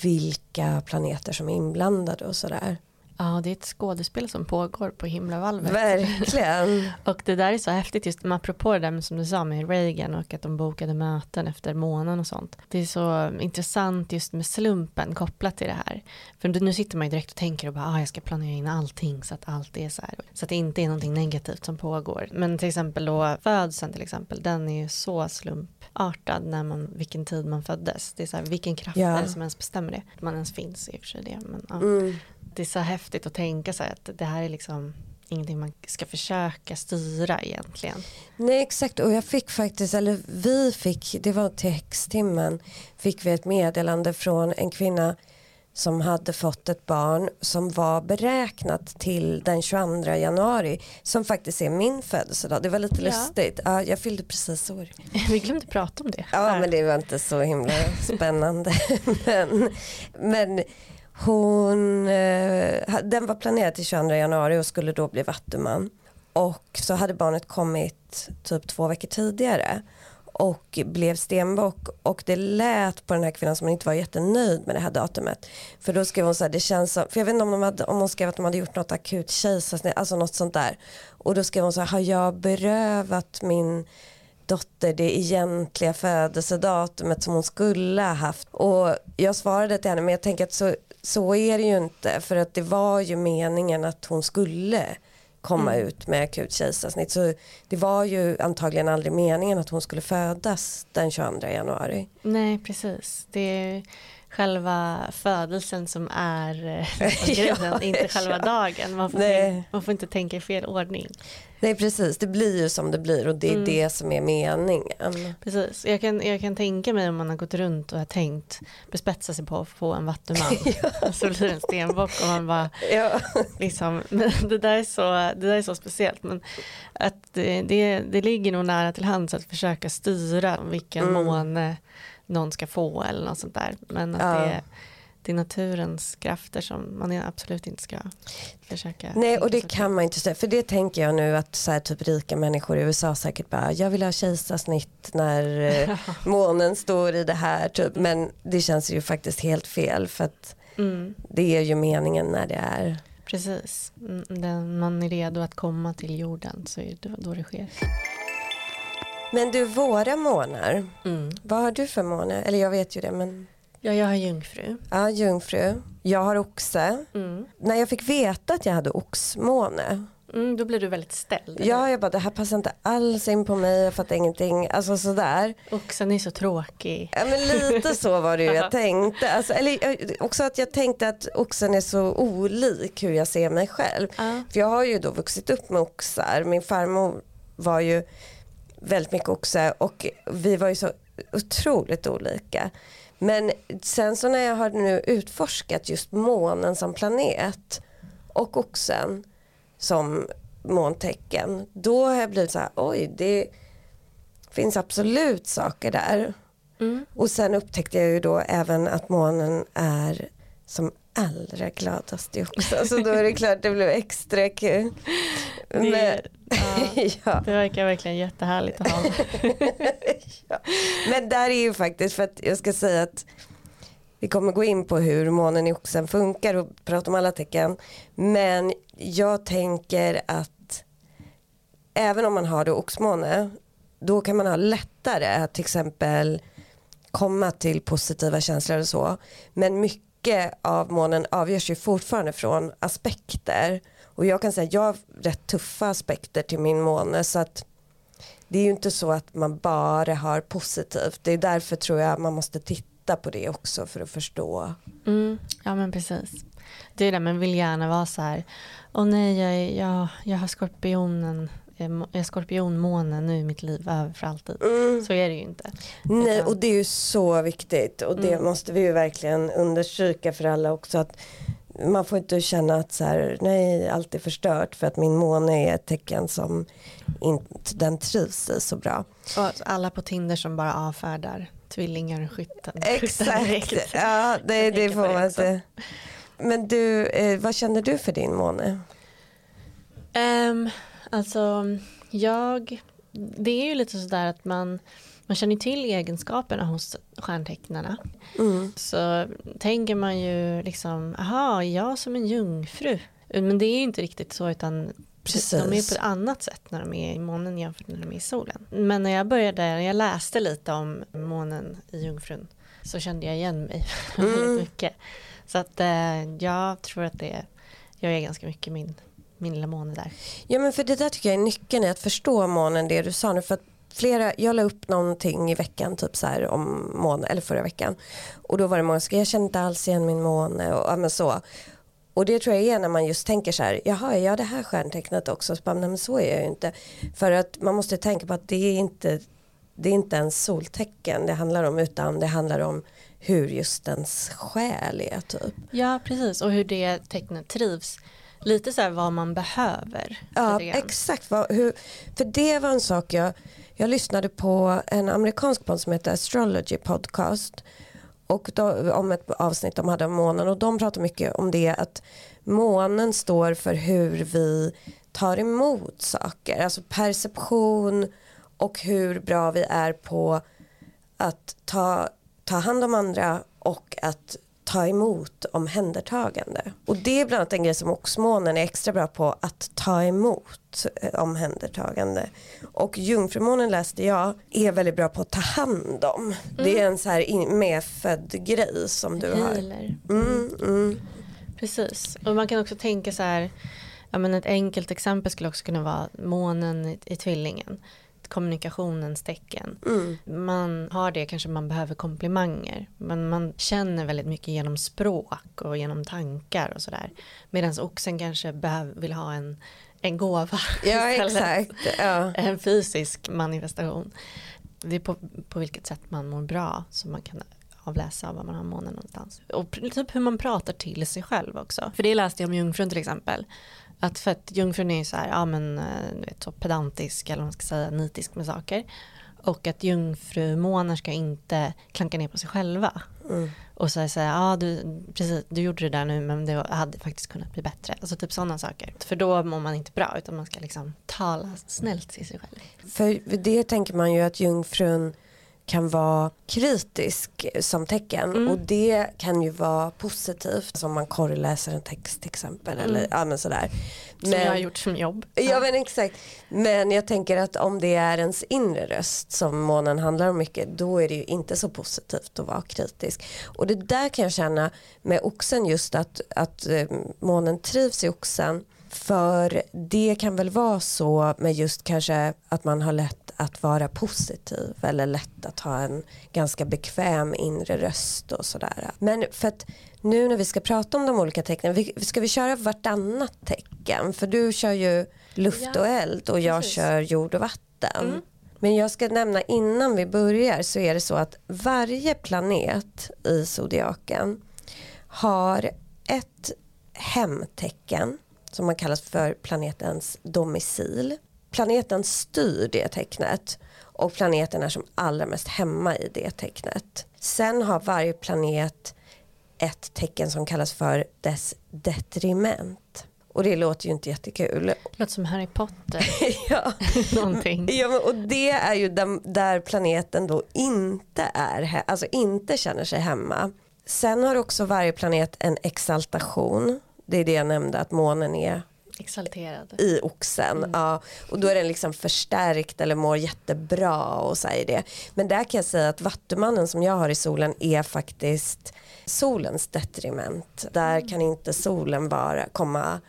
[0.03, 2.77] vilka planeter som är inblandade och sådär.
[3.21, 5.73] Ja, det är ett skådespel som pågår på himlavalvet.
[5.73, 6.91] Verkligen.
[7.05, 10.15] och det där är så häftigt, just apropå det där som du sa med Reagan
[10.15, 12.59] och att de bokade möten efter månen och sånt.
[12.69, 16.03] Det är så intressant just med slumpen kopplat till det här.
[16.39, 18.67] För nu sitter man ju direkt och tänker och bara, ah, jag ska planera in
[18.67, 20.15] allting så att allt är så här.
[20.33, 22.29] Så att det inte är någonting negativt som pågår.
[22.33, 27.25] Men till exempel då födseln till exempel, den är ju så slumpartad när man, vilken
[27.25, 28.13] tid man föddes.
[28.13, 29.19] Det är så här, vilken kraft ja.
[29.19, 30.03] är det som ens bestämmer det?
[30.21, 31.39] Man ens finns i och för sig det.
[31.47, 31.77] Men, ja.
[31.77, 32.15] mm
[32.59, 34.95] det är så häftigt att tänka sig att det här är liksom
[35.29, 38.03] ingenting man ska försöka styra egentligen.
[38.37, 42.61] Nej exakt och jag fick faktiskt, eller vi fick, det var till häxtimmen,
[42.97, 45.17] fick vi ett meddelande från en kvinna
[45.73, 51.71] som hade fått ett barn som var beräknat till den 22 januari som faktiskt är
[51.71, 52.63] min födelsedag.
[52.63, 53.05] Det var lite ja.
[53.05, 53.61] lustigt.
[53.65, 54.89] Ja, jag fyllde precis år.
[55.31, 56.25] Vi glömde prata om det.
[56.33, 58.73] Ja men det var inte så himla spännande.
[59.25, 59.71] men,
[60.21, 60.63] men
[61.25, 65.91] hon, eh, den var planerad till 22 januari och skulle då bli vattuman.
[66.33, 69.83] Och så hade barnet kommit typ två veckor tidigare
[70.33, 74.67] och blev stenbock och det lät på den här kvinnan som hon inte var jättenöjd
[74.67, 75.47] med det här datumet.
[75.81, 77.63] För då skrev hon så här, det känns som, för jag vet inte om, de
[77.63, 80.79] hade, om hon skrev att de hade gjort något akut kejsarsnitt, alltså något sånt där.
[81.11, 83.87] Och då skrev hon så här, har jag berövat min
[84.47, 88.49] dotter det egentliga födelsedatumet som hon skulle ha haft.
[88.51, 90.75] Och jag svarade till henne men jag tänker att så,
[91.09, 94.87] så är det ju inte för att det var ju meningen att hon skulle
[95.41, 95.89] komma mm.
[95.89, 97.11] ut med akut kejsarsnitt.
[97.11, 97.35] Så
[97.69, 102.09] det var ju antagligen aldrig meningen att hon skulle födas den 22 januari.
[102.23, 103.27] Nej precis.
[103.31, 103.83] Det är
[104.31, 106.67] själva födelsen som är
[107.01, 108.97] eh, grejen, ja, inte själva dagen.
[108.97, 111.07] Man får, inte, man får inte tänka i fel ordning.
[111.61, 113.65] Nej precis, det blir ju som det blir och det är mm.
[113.65, 115.35] det som är meningen.
[115.45, 118.61] Precis, jag kan, jag kan tänka mig om man har gått runt och har tänkt
[118.91, 120.57] bespetsa sig på att få en vattuman.
[120.83, 121.13] ja.
[121.13, 123.21] Så blir det en stenbock och man bara, ja.
[123.59, 124.03] liksom,
[124.49, 126.23] det, där är så, det där är så speciellt.
[126.23, 126.41] Men
[126.93, 131.25] att det, det, det ligger nog nära till hands att försöka styra vilken mm.
[131.25, 131.77] måne
[132.29, 133.77] någon ska få eller något sånt där.
[133.89, 134.45] Men att ja.
[134.45, 134.63] det,
[135.23, 137.97] det är naturens krafter som man absolut inte ska
[138.61, 139.13] försöka.
[139.17, 140.35] Nej och det kan man inte säga.
[140.35, 143.73] För det tänker jag nu att så här, typ rika människor i USA säkert bara
[143.73, 147.97] jag vill ha kejsarsnitt när eh, månen står i det här typ.
[147.97, 151.15] Men det känns ju faktiskt helt fel för att mm.
[151.29, 152.97] det är ju meningen när det är.
[153.25, 153.93] Precis,
[154.29, 157.69] när mm, man är redo att komma till jorden så är det då det sker.
[159.33, 161.31] Men du, våra månar, mm.
[161.43, 162.43] vad har du för måne?
[162.43, 163.47] Eller jag vet ju det men
[163.81, 164.77] Ja, jag har jungfru.
[164.91, 165.83] Ja, jungfru.
[166.03, 167.05] Jag har oxe.
[167.15, 167.45] Mm.
[167.59, 171.61] När jag fick veta att jag hade oxmåne Mm, då blir du väldigt ställd.
[171.61, 174.69] Ja, jag bara det här passar inte alls in på mig, jag fattar ingenting.
[174.71, 175.55] Alltså sådär.
[175.71, 177.11] Oxen är så tråkig.
[177.13, 179.33] Ja men lite så var det ju jag tänkte.
[179.33, 179.79] Alltså, eller
[180.23, 184.09] också att jag tänkte att oxen är så olik hur jag ser mig själv.
[184.21, 184.41] Uh.
[184.51, 186.45] För jag har ju då vuxit upp med oxar.
[186.45, 187.23] Min farmor
[187.57, 188.03] var ju
[188.81, 190.91] väldigt mycket oxe och vi var ju så
[191.33, 192.71] otroligt olika.
[193.19, 197.83] Men sen så när jag har nu utforskat just månen som planet
[198.33, 199.25] och oxen
[199.79, 200.27] som
[200.63, 203.47] måntecken då har jag blivit så här oj det
[204.51, 206.35] finns absolut saker där.
[206.81, 207.07] Mm.
[207.15, 210.29] Och sen upptäckte jag ju då även att månen är
[210.67, 212.87] som allra gladast i också.
[212.87, 214.93] Så då är det klart det blev extra kul.
[215.69, 216.23] Men, Det,
[216.95, 217.43] ja, ja.
[217.45, 219.03] det verkar verkligen jättehärligt att ha.
[220.49, 220.59] ja.
[221.11, 223.27] Men där är ju faktiskt för att jag ska säga att
[224.21, 227.77] vi kommer gå in på hur månen i oxen funkar och prata om alla tecken.
[228.15, 230.85] Men jag tänker att
[231.95, 233.51] även om man har då oxmåne
[234.01, 236.43] då kan man ha lättare att till exempel
[237.11, 239.17] komma till positiva känslor och så.
[239.55, 243.81] Men mycket mycket av månen avgörs ju fortfarande från aspekter.
[244.05, 247.65] Och jag kan säga att jag har rätt tuffa aspekter till min måne så att
[248.49, 251.21] det är ju inte så att man bara har positivt.
[251.23, 254.75] Det är därför tror jag man måste titta på det också för att förstå.
[255.07, 256.31] Mm, ja men precis.
[256.95, 258.45] Det är det, man vill gärna vara så här,
[258.95, 261.51] åh nej jag, jag, jag har skorpionen,
[262.13, 264.57] är skorpionmånen nu i mitt liv över för alltid.
[265.07, 265.71] Så är det ju inte.
[266.03, 268.45] Nej, och det är ju så viktigt och det Mm.
[268.45, 271.17] måste vi ju verkligen understryka för alla också att
[271.85, 275.69] man får inte känna att så här, nej allt är förstört för att min måne
[275.71, 276.67] är ett tecken som
[277.21, 279.05] inte den trivs i så bra.
[279.37, 282.73] Och alla på Tinder som bara avfärdar tvillingar och skytten.
[282.83, 285.61] Exakt, ja det, det får man inte.
[286.39, 288.81] Men du, eh, vad känner du för din måne?
[290.51, 290.71] Um,
[291.11, 291.65] alltså,
[292.11, 292.83] jag...
[293.13, 294.79] Det är ju lite sådär att man,
[295.27, 297.97] man känner till egenskaperna hos stjärntecknarna.
[298.39, 298.73] Mm.
[298.77, 299.27] Så
[299.59, 302.99] tänker man ju liksom, aha, jag som en jungfru.
[303.29, 304.93] Men det är ju inte riktigt så utan
[305.23, 305.51] Precis.
[305.51, 308.13] de är på ett annat sätt när de är i månen jämfört med när de
[308.13, 308.67] är i solen.
[308.71, 312.49] Men när jag började, när jag läste lite om månen i jungfrun
[312.83, 313.87] så kände jag igen mig
[314.19, 314.31] Mm.
[314.31, 314.93] väldigt mycket.
[315.47, 317.47] Så att eh, jag tror att det,
[317.99, 318.95] jag är ganska mycket min,
[319.41, 320.13] min lilla måne där.
[320.47, 323.13] Ja men för det där tycker jag är nyckeln i att förstå månen det du
[323.13, 326.93] sa nu för att flera, jag la upp någonting i veckan typ så här om
[326.95, 327.97] månen, eller förra veckan
[328.49, 330.91] och då var det många som skrev jag känner inte alls igen min måne och
[330.91, 331.41] ja, men så
[332.15, 334.43] och det tror jag är när man just tänker så här jaha är jag det
[334.43, 336.73] här stjärntecknet också så bara, nej men så är jag ju inte
[337.17, 339.21] för att man måste tänka på att det är inte
[339.75, 342.83] det är inte en soltecken det handlar om utan det handlar om
[343.19, 345.55] hur just ens själ är typ.
[345.71, 346.43] Ja, precis.
[346.43, 347.99] Och hur det tecknet trivs.
[348.41, 350.19] Lite så här vad man behöver.
[350.35, 351.31] Ja, exakt.
[351.31, 351.73] Vad, hur,
[352.17, 353.33] för det var en sak jag,
[353.75, 357.65] jag lyssnade på en amerikansk podd som heter Astrology Podcast.
[358.27, 361.69] Och då, om ett avsnitt de hade om månen och de pratar mycket om det
[361.69, 362.03] att
[362.45, 364.73] månen står för hur vi
[365.13, 366.65] tar emot saker.
[366.65, 368.07] Alltså perception
[368.57, 370.41] och hur bra vi är på
[371.17, 372.09] att ta,
[372.45, 374.37] ta hand om andra och att
[374.69, 376.73] ta emot omhändertagande.
[376.87, 380.03] Och det är bland annat en grej som oxmånen är extra bra på att ta
[380.03, 382.31] emot eh, omhändertagande.
[382.73, 386.35] Och jungfrumånen läste jag är väldigt bra på att ta hand om.
[386.57, 389.59] Det är en så här medfödd grej som du har.
[390.11, 391.01] Mm, mm.
[391.59, 392.17] Precis.
[392.27, 393.51] Och man kan också tänka så här,
[394.11, 397.81] ja men ett enkelt exempel skulle också kunna vara månen i, i tvillingen.
[398.29, 399.79] Kommunikationens tecken.
[399.87, 400.19] Mm.
[400.47, 402.89] Man har det, kanske man behöver komplimanger.
[402.97, 407.11] Men man känner väldigt mycket genom språk och genom tankar och sådär.
[407.51, 409.57] Medan oxen kanske behöver, vill ha en,
[410.01, 410.59] en gåva.
[410.85, 411.73] Ja exakt.
[411.99, 412.33] Ja.
[412.35, 414.11] En fysisk manifestation.
[414.81, 415.17] Det är på,
[415.49, 417.43] på vilket sätt man mår bra som man kan
[417.89, 419.41] avläsa var man har månen någonstans.
[419.53, 421.93] Och typ hur man pratar till sig själv också.
[421.97, 423.47] För det läste jag om jungfrun till exempel.
[424.01, 427.31] Att för att jungfrun är ju så här, ja men eh, du vet, så pedantisk
[427.31, 428.85] eller vad man ska säga, nitisk med saker.
[429.43, 433.03] Och att jungfrumånar ska inte klanka ner på sig själva.
[433.31, 433.51] Mm.
[433.75, 437.27] Och så säga, ja du, precis, du gjorde det där nu men det hade faktiskt
[437.27, 437.95] kunnat bli bättre.
[438.01, 438.95] Alltså typ sådana saker.
[438.99, 442.91] För då mår man inte bra utan man ska liksom tala snällt till sig själv.
[442.91, 445.15] För det tänker man ju att jungfrun
[445.69, 448.49] kan vara kritisk som tecken Mm.
[448.49, 453.25] och det kan ju vara positivt som man korrläser en text till exempel eller ja
[453.25, 453.71] men sådär.
[454.23, 455.27] Som jag har gjort som jobb.
[455.35, 456.15] Ja men exakt.
[456.49, 460.79] Men jag tänker att om det är ens inre röst som månen handlar om mycket
[460.79, 463.25] då är det ju inte så positivt att vara kritisk.
[463.57, 464.71] Och det där kan jag känna
[465.03, 466.87] med oxen just att, att eh,
[467.19, 468.65] månen trivs i oxen.
[468.91, 473.89] För det kan väl vara så med just kanske att man har lätt att vara
[473.89, 478.91] positiv eller lätt att ha en ganska bekväm inre röst och sådär.
[478.99, 479.67] Men för att
[480.01, 484.13] nu när vi ska prata om de olika tecknen, ska vi köra vartannat tecken?
[484.13, 486.75] För du kör ju luft och eld och jag precis.
[486.75, 488.07] kör jord och vatten.
[488.09, 488.23] Mm.
[488.59, 493.47] Men jag ska nämna innan vi börjar så är det så att varje planet i
[493.47, 494.43] zodiaken
[495.09, 495.71] har
[496.09, 496.53] ett
[496.93, 498.19] hemtecken
[498.55, 501.17] som man kallas för planetens domicil.
[501.51, 507.07] planeten styr det tecknet och planeten är som allra mest hemma i det tecknet.
[507.21, 508.95] Sen har varje planet
[509.59, 513.07] ett tecken som kallas för dess detriment.
[513.33, 514.67] Och det låter ju inte jättekul.
[514.67, 516.07] Det låter som Harry Potter.
[516.49, 516.73] ja.
[517.15, 517.69] Någonting.
[517.71, 523.01] Ja, och det är ju där, där planeten då inte är, alltså inte känner sig
[523.01, 523.53] hemma.
[523.87, 526.81] Sen har också varje planet en exaltation.
[527.11, 528.63] Det är det jag nämnde att månen är
[528.99, 529.75] Exalterad.
[529.79, 530.57] i oxen.
[530.57, 530.71] Mm.
[530.73, 534.83] Ja, och då är den liksom förstärkt eller mår jättebra och säger det.
[535.15, 539.67] Men där kan jag säga att vattumannen som jag har i solen är faktiskt solens
[539.67, 540.67] detriment.
[540.73, 541.09] Där mm.
[541.09, 543.01] kan inte solen vara, komma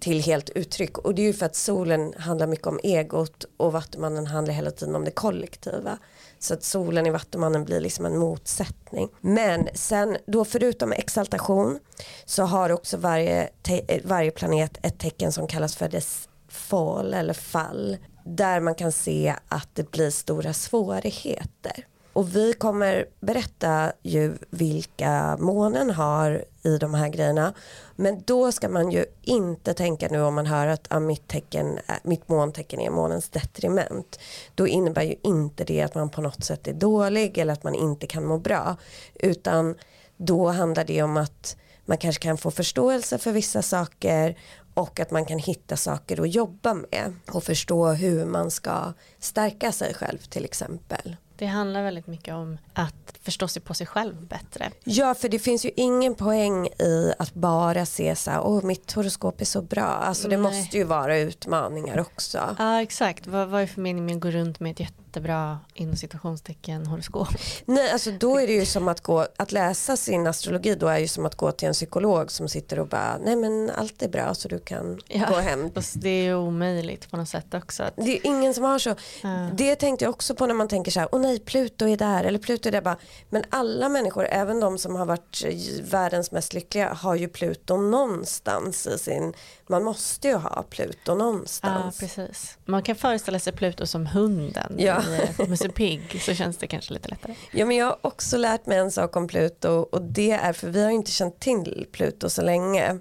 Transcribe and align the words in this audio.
till 0.00 0.22
helt 0.22 0.50
uttryck 0.50 0.98
och 0.98 1.14
det 1.14 1.22
är 1.22 1.26
ju 1.26 1.32
för 1.32 1.46
att 1.46 1.56
solen 1.56 2.14
handlar 2.18 2.46
mycket 2.46 2.66
om 2.66 2.80
egot 2.82 3.44
och 3.56 3.72
vattumannen 3.72 4.26
handlar 4.26 4.54
hela 4.54 4.70
tiden 4.70 4.94
om 4.94 5.04
det 5.04 5.10
kollektiva. 5.10 5.98
Så 6.42 6.54
att 6.54 6.64
solen 6.64 7.06
i 7.06 7.10
vattumannen 7.10 7.64
blir 7.64 7.80
liksom 7.80 8.06
en 8.06 8.18
motsättning. 8.18 9.08
Men 9.20 9.68
sen 9.74 10.16
då 10.26 10.44
förutom 10.44 10.92
exaltation 10.92 11.78
så 12.24 12.42
har 12.42 12.72
också 12.72 12.96
varje, 12.96 13.48
eh, 13.68 14.00
varje 14.04 14.30
planet 14.30 14.78
ett 14.82 14.98
tecken 14.98 15.32
som 15.32 15.46
kallas 15.46 15.76
för 15.76 15.88
dess 15.88 16.28
fall 16.48 17.14
eller 17.14 17.34
fall. 17.34 17.96
Där 18.24 18.60
man 18.60 18.74
kan 18.74 18.92
se 18.92 19.34
att 19.48 19.68
det 19.74 19.90
blir 19.90 20.10
stora 20.10 20.52
svårigheter. 20.52 21.86
Och 22.12 22.36
vi 22.36 22.52
kommer 22.52 23.06
berätta 23.20 23.92
ju 24.02 24.34
vilka 24.50 25.36
månen 25.40 25.90
har 25.90 26.44
i 26.62 26.78
de 26.78 26.94
här 26.94 27.08
grejerna. 27.08 27.54
Men 27.96 28.22
då 28.26 28.52
ska 28.52 28.68
man 28.68 28.90
ju 28.90 29.04
inte 29.22 29.74
tänka 29.74 30.08
nu 30.10 30.20
om 30.20 30.34
man 30.34 30.46
hör 30.46 30.66
att 30.66 30.86
ah, 30.90 31.00
mitt, 31.00 31.28
tecken, 31.28 31.78
eh, 31.88 31.94
mitt 32.02 32.28
måntecken 32.28 32.80
är 32.80 32.90
månens 32.90 33.28
detriment. 33.28 34.18
Då 34.54 34.66
innebär 34.66 35.02
ju 35.02 35.14
inte 35.22 35.64
det 35.64 35.82
att 35.82 35.94
man 35.94 36.10
på 36.10 36.20
något 36.20 36.44
sätt 36.44 36.68
är 36.68 36.72
dålig 36.72 37.38
eller 37.38 37.52
att 37.52 37.64
man 37.64 37.74
inte 37.74 38.06
kan 38.06 38.26
må 38.26 38.38
bra. 38.38 38.76
Utan 39.14 39.74
då 40.16 40.48
handlar 40.48 40.84
det 40.84 41.02
om 41.02 41.16
att 41.16 41.56
man 41.84 41.98
kanske 41.98 42.22
kan 42.22 42.38
få 42.38 42.50
förståelse 42.50 43.18
för 43.18 43.32
vissa 43.32 43.62
saker 43.62 44.38
och 44.74 45.00
att 45.00 45.10
man 45.10 45.24
kan 45.24 45.38
hitta 45.38 45.76
saker 45.76 46.20
att 46.20 46.34
jobba 46.34 46.74
med 46.74 47.14
och 47.32 47.44
förstå 47.44 47.88
hur 47.88 48.24
man 48.24 48.50
ska 48.50 48.92
stärka 49.18 49.72
sig 49.72 49.94
själv 49.94 50.18
till 50.18 50.44
exempel. 50.44 51.16
Det 51.40 51.46
handlar 51.46 51.82
väldigt 51.82 52.06
mycket 52.06 52.34
om 52.34 52.58
att 52.72 53.14
förstå 53.22 53.48
sig 53.48 53.62
på 53.62 53.74
sig 53.74 53.86
själv 53.86 54.26
bättre. 54.26 54.70
Ja, 54.84 55.14
för 55.14 55.28
det 55.28 55.38
finns 55.38 55.64
ju 55.64 55.70
ingen 55.76 56.14
poäng 56.14 56.66
i 56.66 57.12
att 57.18 57.34
bara 57.34 57.86
se 57.86 58.16
så 58.16 58.30
här, 58.30 58.40
åh 58.40 58.64
mitt 58.64 58.92
horoskop 58.92 59.40
är 59.40 59.44
så 59.44 59.62
bra. 59.62 59.82
Alltså 59.82 60.28
det 60.28 60.36
Nej. 60.36 60.60
måste 60.60 60.76
ju 60.76 60.84
vara 60.84 61.18
utmaningar 61.18 62.00
också. 62.00 62.56
Ja, 62.58 62.82
exakt. 62.82 63.26
Vad, 63.26 63.48
vad 63.48 63.62
är 63.62 63.66
för 63.66 63.80
mening 63.80 64.06
med 64.06 64.14
att 64.14 64.20
gå 64.20 64.30
runt 64.30 64.60
med 64.60 64.70
ett 64.70 64.80
jättebra 65.10 65.58
inom 65.74 65.96
situationstecken 65.96 66.86
horoskop? 66.86 67.28
Nej, 67.64 67.90
alltså 67.90 68.10
då 68.10 68.38
är 68.38 68.46
det 68.46 68.52
ju 68.52 68.66
som 68.66 68.88
att 68.88 69.00
gå, 69.00 69.26
att 69.36 69.52
läsa 69.52 69.96
sin 69.96 70.26
astrologi 70.26 70.74
då 70.74 70.86
är 70.86 70.98
ju 70.98 71.08
som 71.08 71.26
att 71.26 71.34
gå 71.34 71.52
till 71.52 71.68
en 71.68 71.74
psykolog 71.74 72.30
som 72.30 72.48
sitter 72.48 72.78
och 72.78 72.88
bara, 72.88 73.18
nej 73.18 73.36
men 73.36 73.70
allt 73.70 74.02
är 74.02 74.08
bra 74.08 74.34
så 74.34 74.48
du 74.48 74.58
kan 74.58 75.00
ja, 75.08 75.26
gå 75.28 75.34
hem. 75.34 75.70
Det 75.94 76.08
är 76.08 76.22
ju 76.22 76.34
omöjligt 76.34 77.10
på 77.10 77.16
något 77.16 77.28
sätt 77.28 77.54
också. 77.54 77.82
Att... 77.82 77.96
Det 77.96 78.16
är 78.16 78.26
ingen 78.26 78.54
som 78.54 78.64
har 78.64 78.78
så. 78.78 78.94
Ja. 79.22 79.48
Det 79.54 79.76
tänkte 79.76 80.04
jag 80.04 80.10
också 80.10 80.34
på 80.34 80.46
när 80.46 80.54
man 80.54 80.68
tänker 80.68 80.90
så 80.90 81.00
här, 81.00 81.08
åh 81.12 81.20
nej 81.20 81.38
Pluto 81.38 81.88
är 81.88 81.96
där 81.96 82.24
eller 82.24 82.38
Pluto 82.38 82.68
är 82.68 82.72
där 82.72 82.82
bara, 82.82 82.96
men 83.30 83.44
alla 83.50 83.88
människor, 83.88 84.26
även 84.26 84.60
de 84.60 84.78
som 84.78 84.96
har 84.96 85.06
varit 85.06 85.44
världens 85.82 86.32
mest 86.32 86.54
lyckliga 86.54 86.92
har 86.94 87.14
ju 87.14 87.28
Pluto 87.28 87.76
någonstans 87.76 88.86
i 88.86 88.98
sin, 88.98 89.32
man 89.70 89.84
måste 89.84 90.28
ju 90.28 90.34
ha 90.34 90.62
Pluto 90.62 91.14
någonstans. 91.14 91.96
Ja, 92.00 92.06
precis. 92.06 92.58
Man 92.64 92.82
kan 92.82 92.96
föreställa 92.96 93.38
sig 93.38 93.52
Pluto 93.52 93.86
som 93.86 94.06
hunden 94.06 94.76
ja. 94.78 95.02
i 95.38 95.48
Musse 95.48 95.68
Pigg 95.68 96.22
så 96.22 96.34
känns 96.34 96.56
det 96.56 96.66
kanske 96.66 96.94
lite 96.94 97.08
lättare. 97.08 97.34
Ja 97.52 97.66
men 97.66 97.76
jag 97.76 97.86
har 97.86 97.98
också 98.02 98.36
lärt 98.36 98.66
mig 98.66 98.78
en 98.78 98.90
sak 98.90 99.16
om 99.16 99.28
Pluto 99.28 99.68
och 99.68 100.02
det 100.02 100.30
är 100.30 100.52
för 100.52 100.68
vi 100.68 100.84
har 100.84 100.90
inte 100.90 101.10
känt 101.10 101.40
till 101.40 101.86
Pluto 101.92 102.30
så 102.30 102.42
länge. 102.42 102.98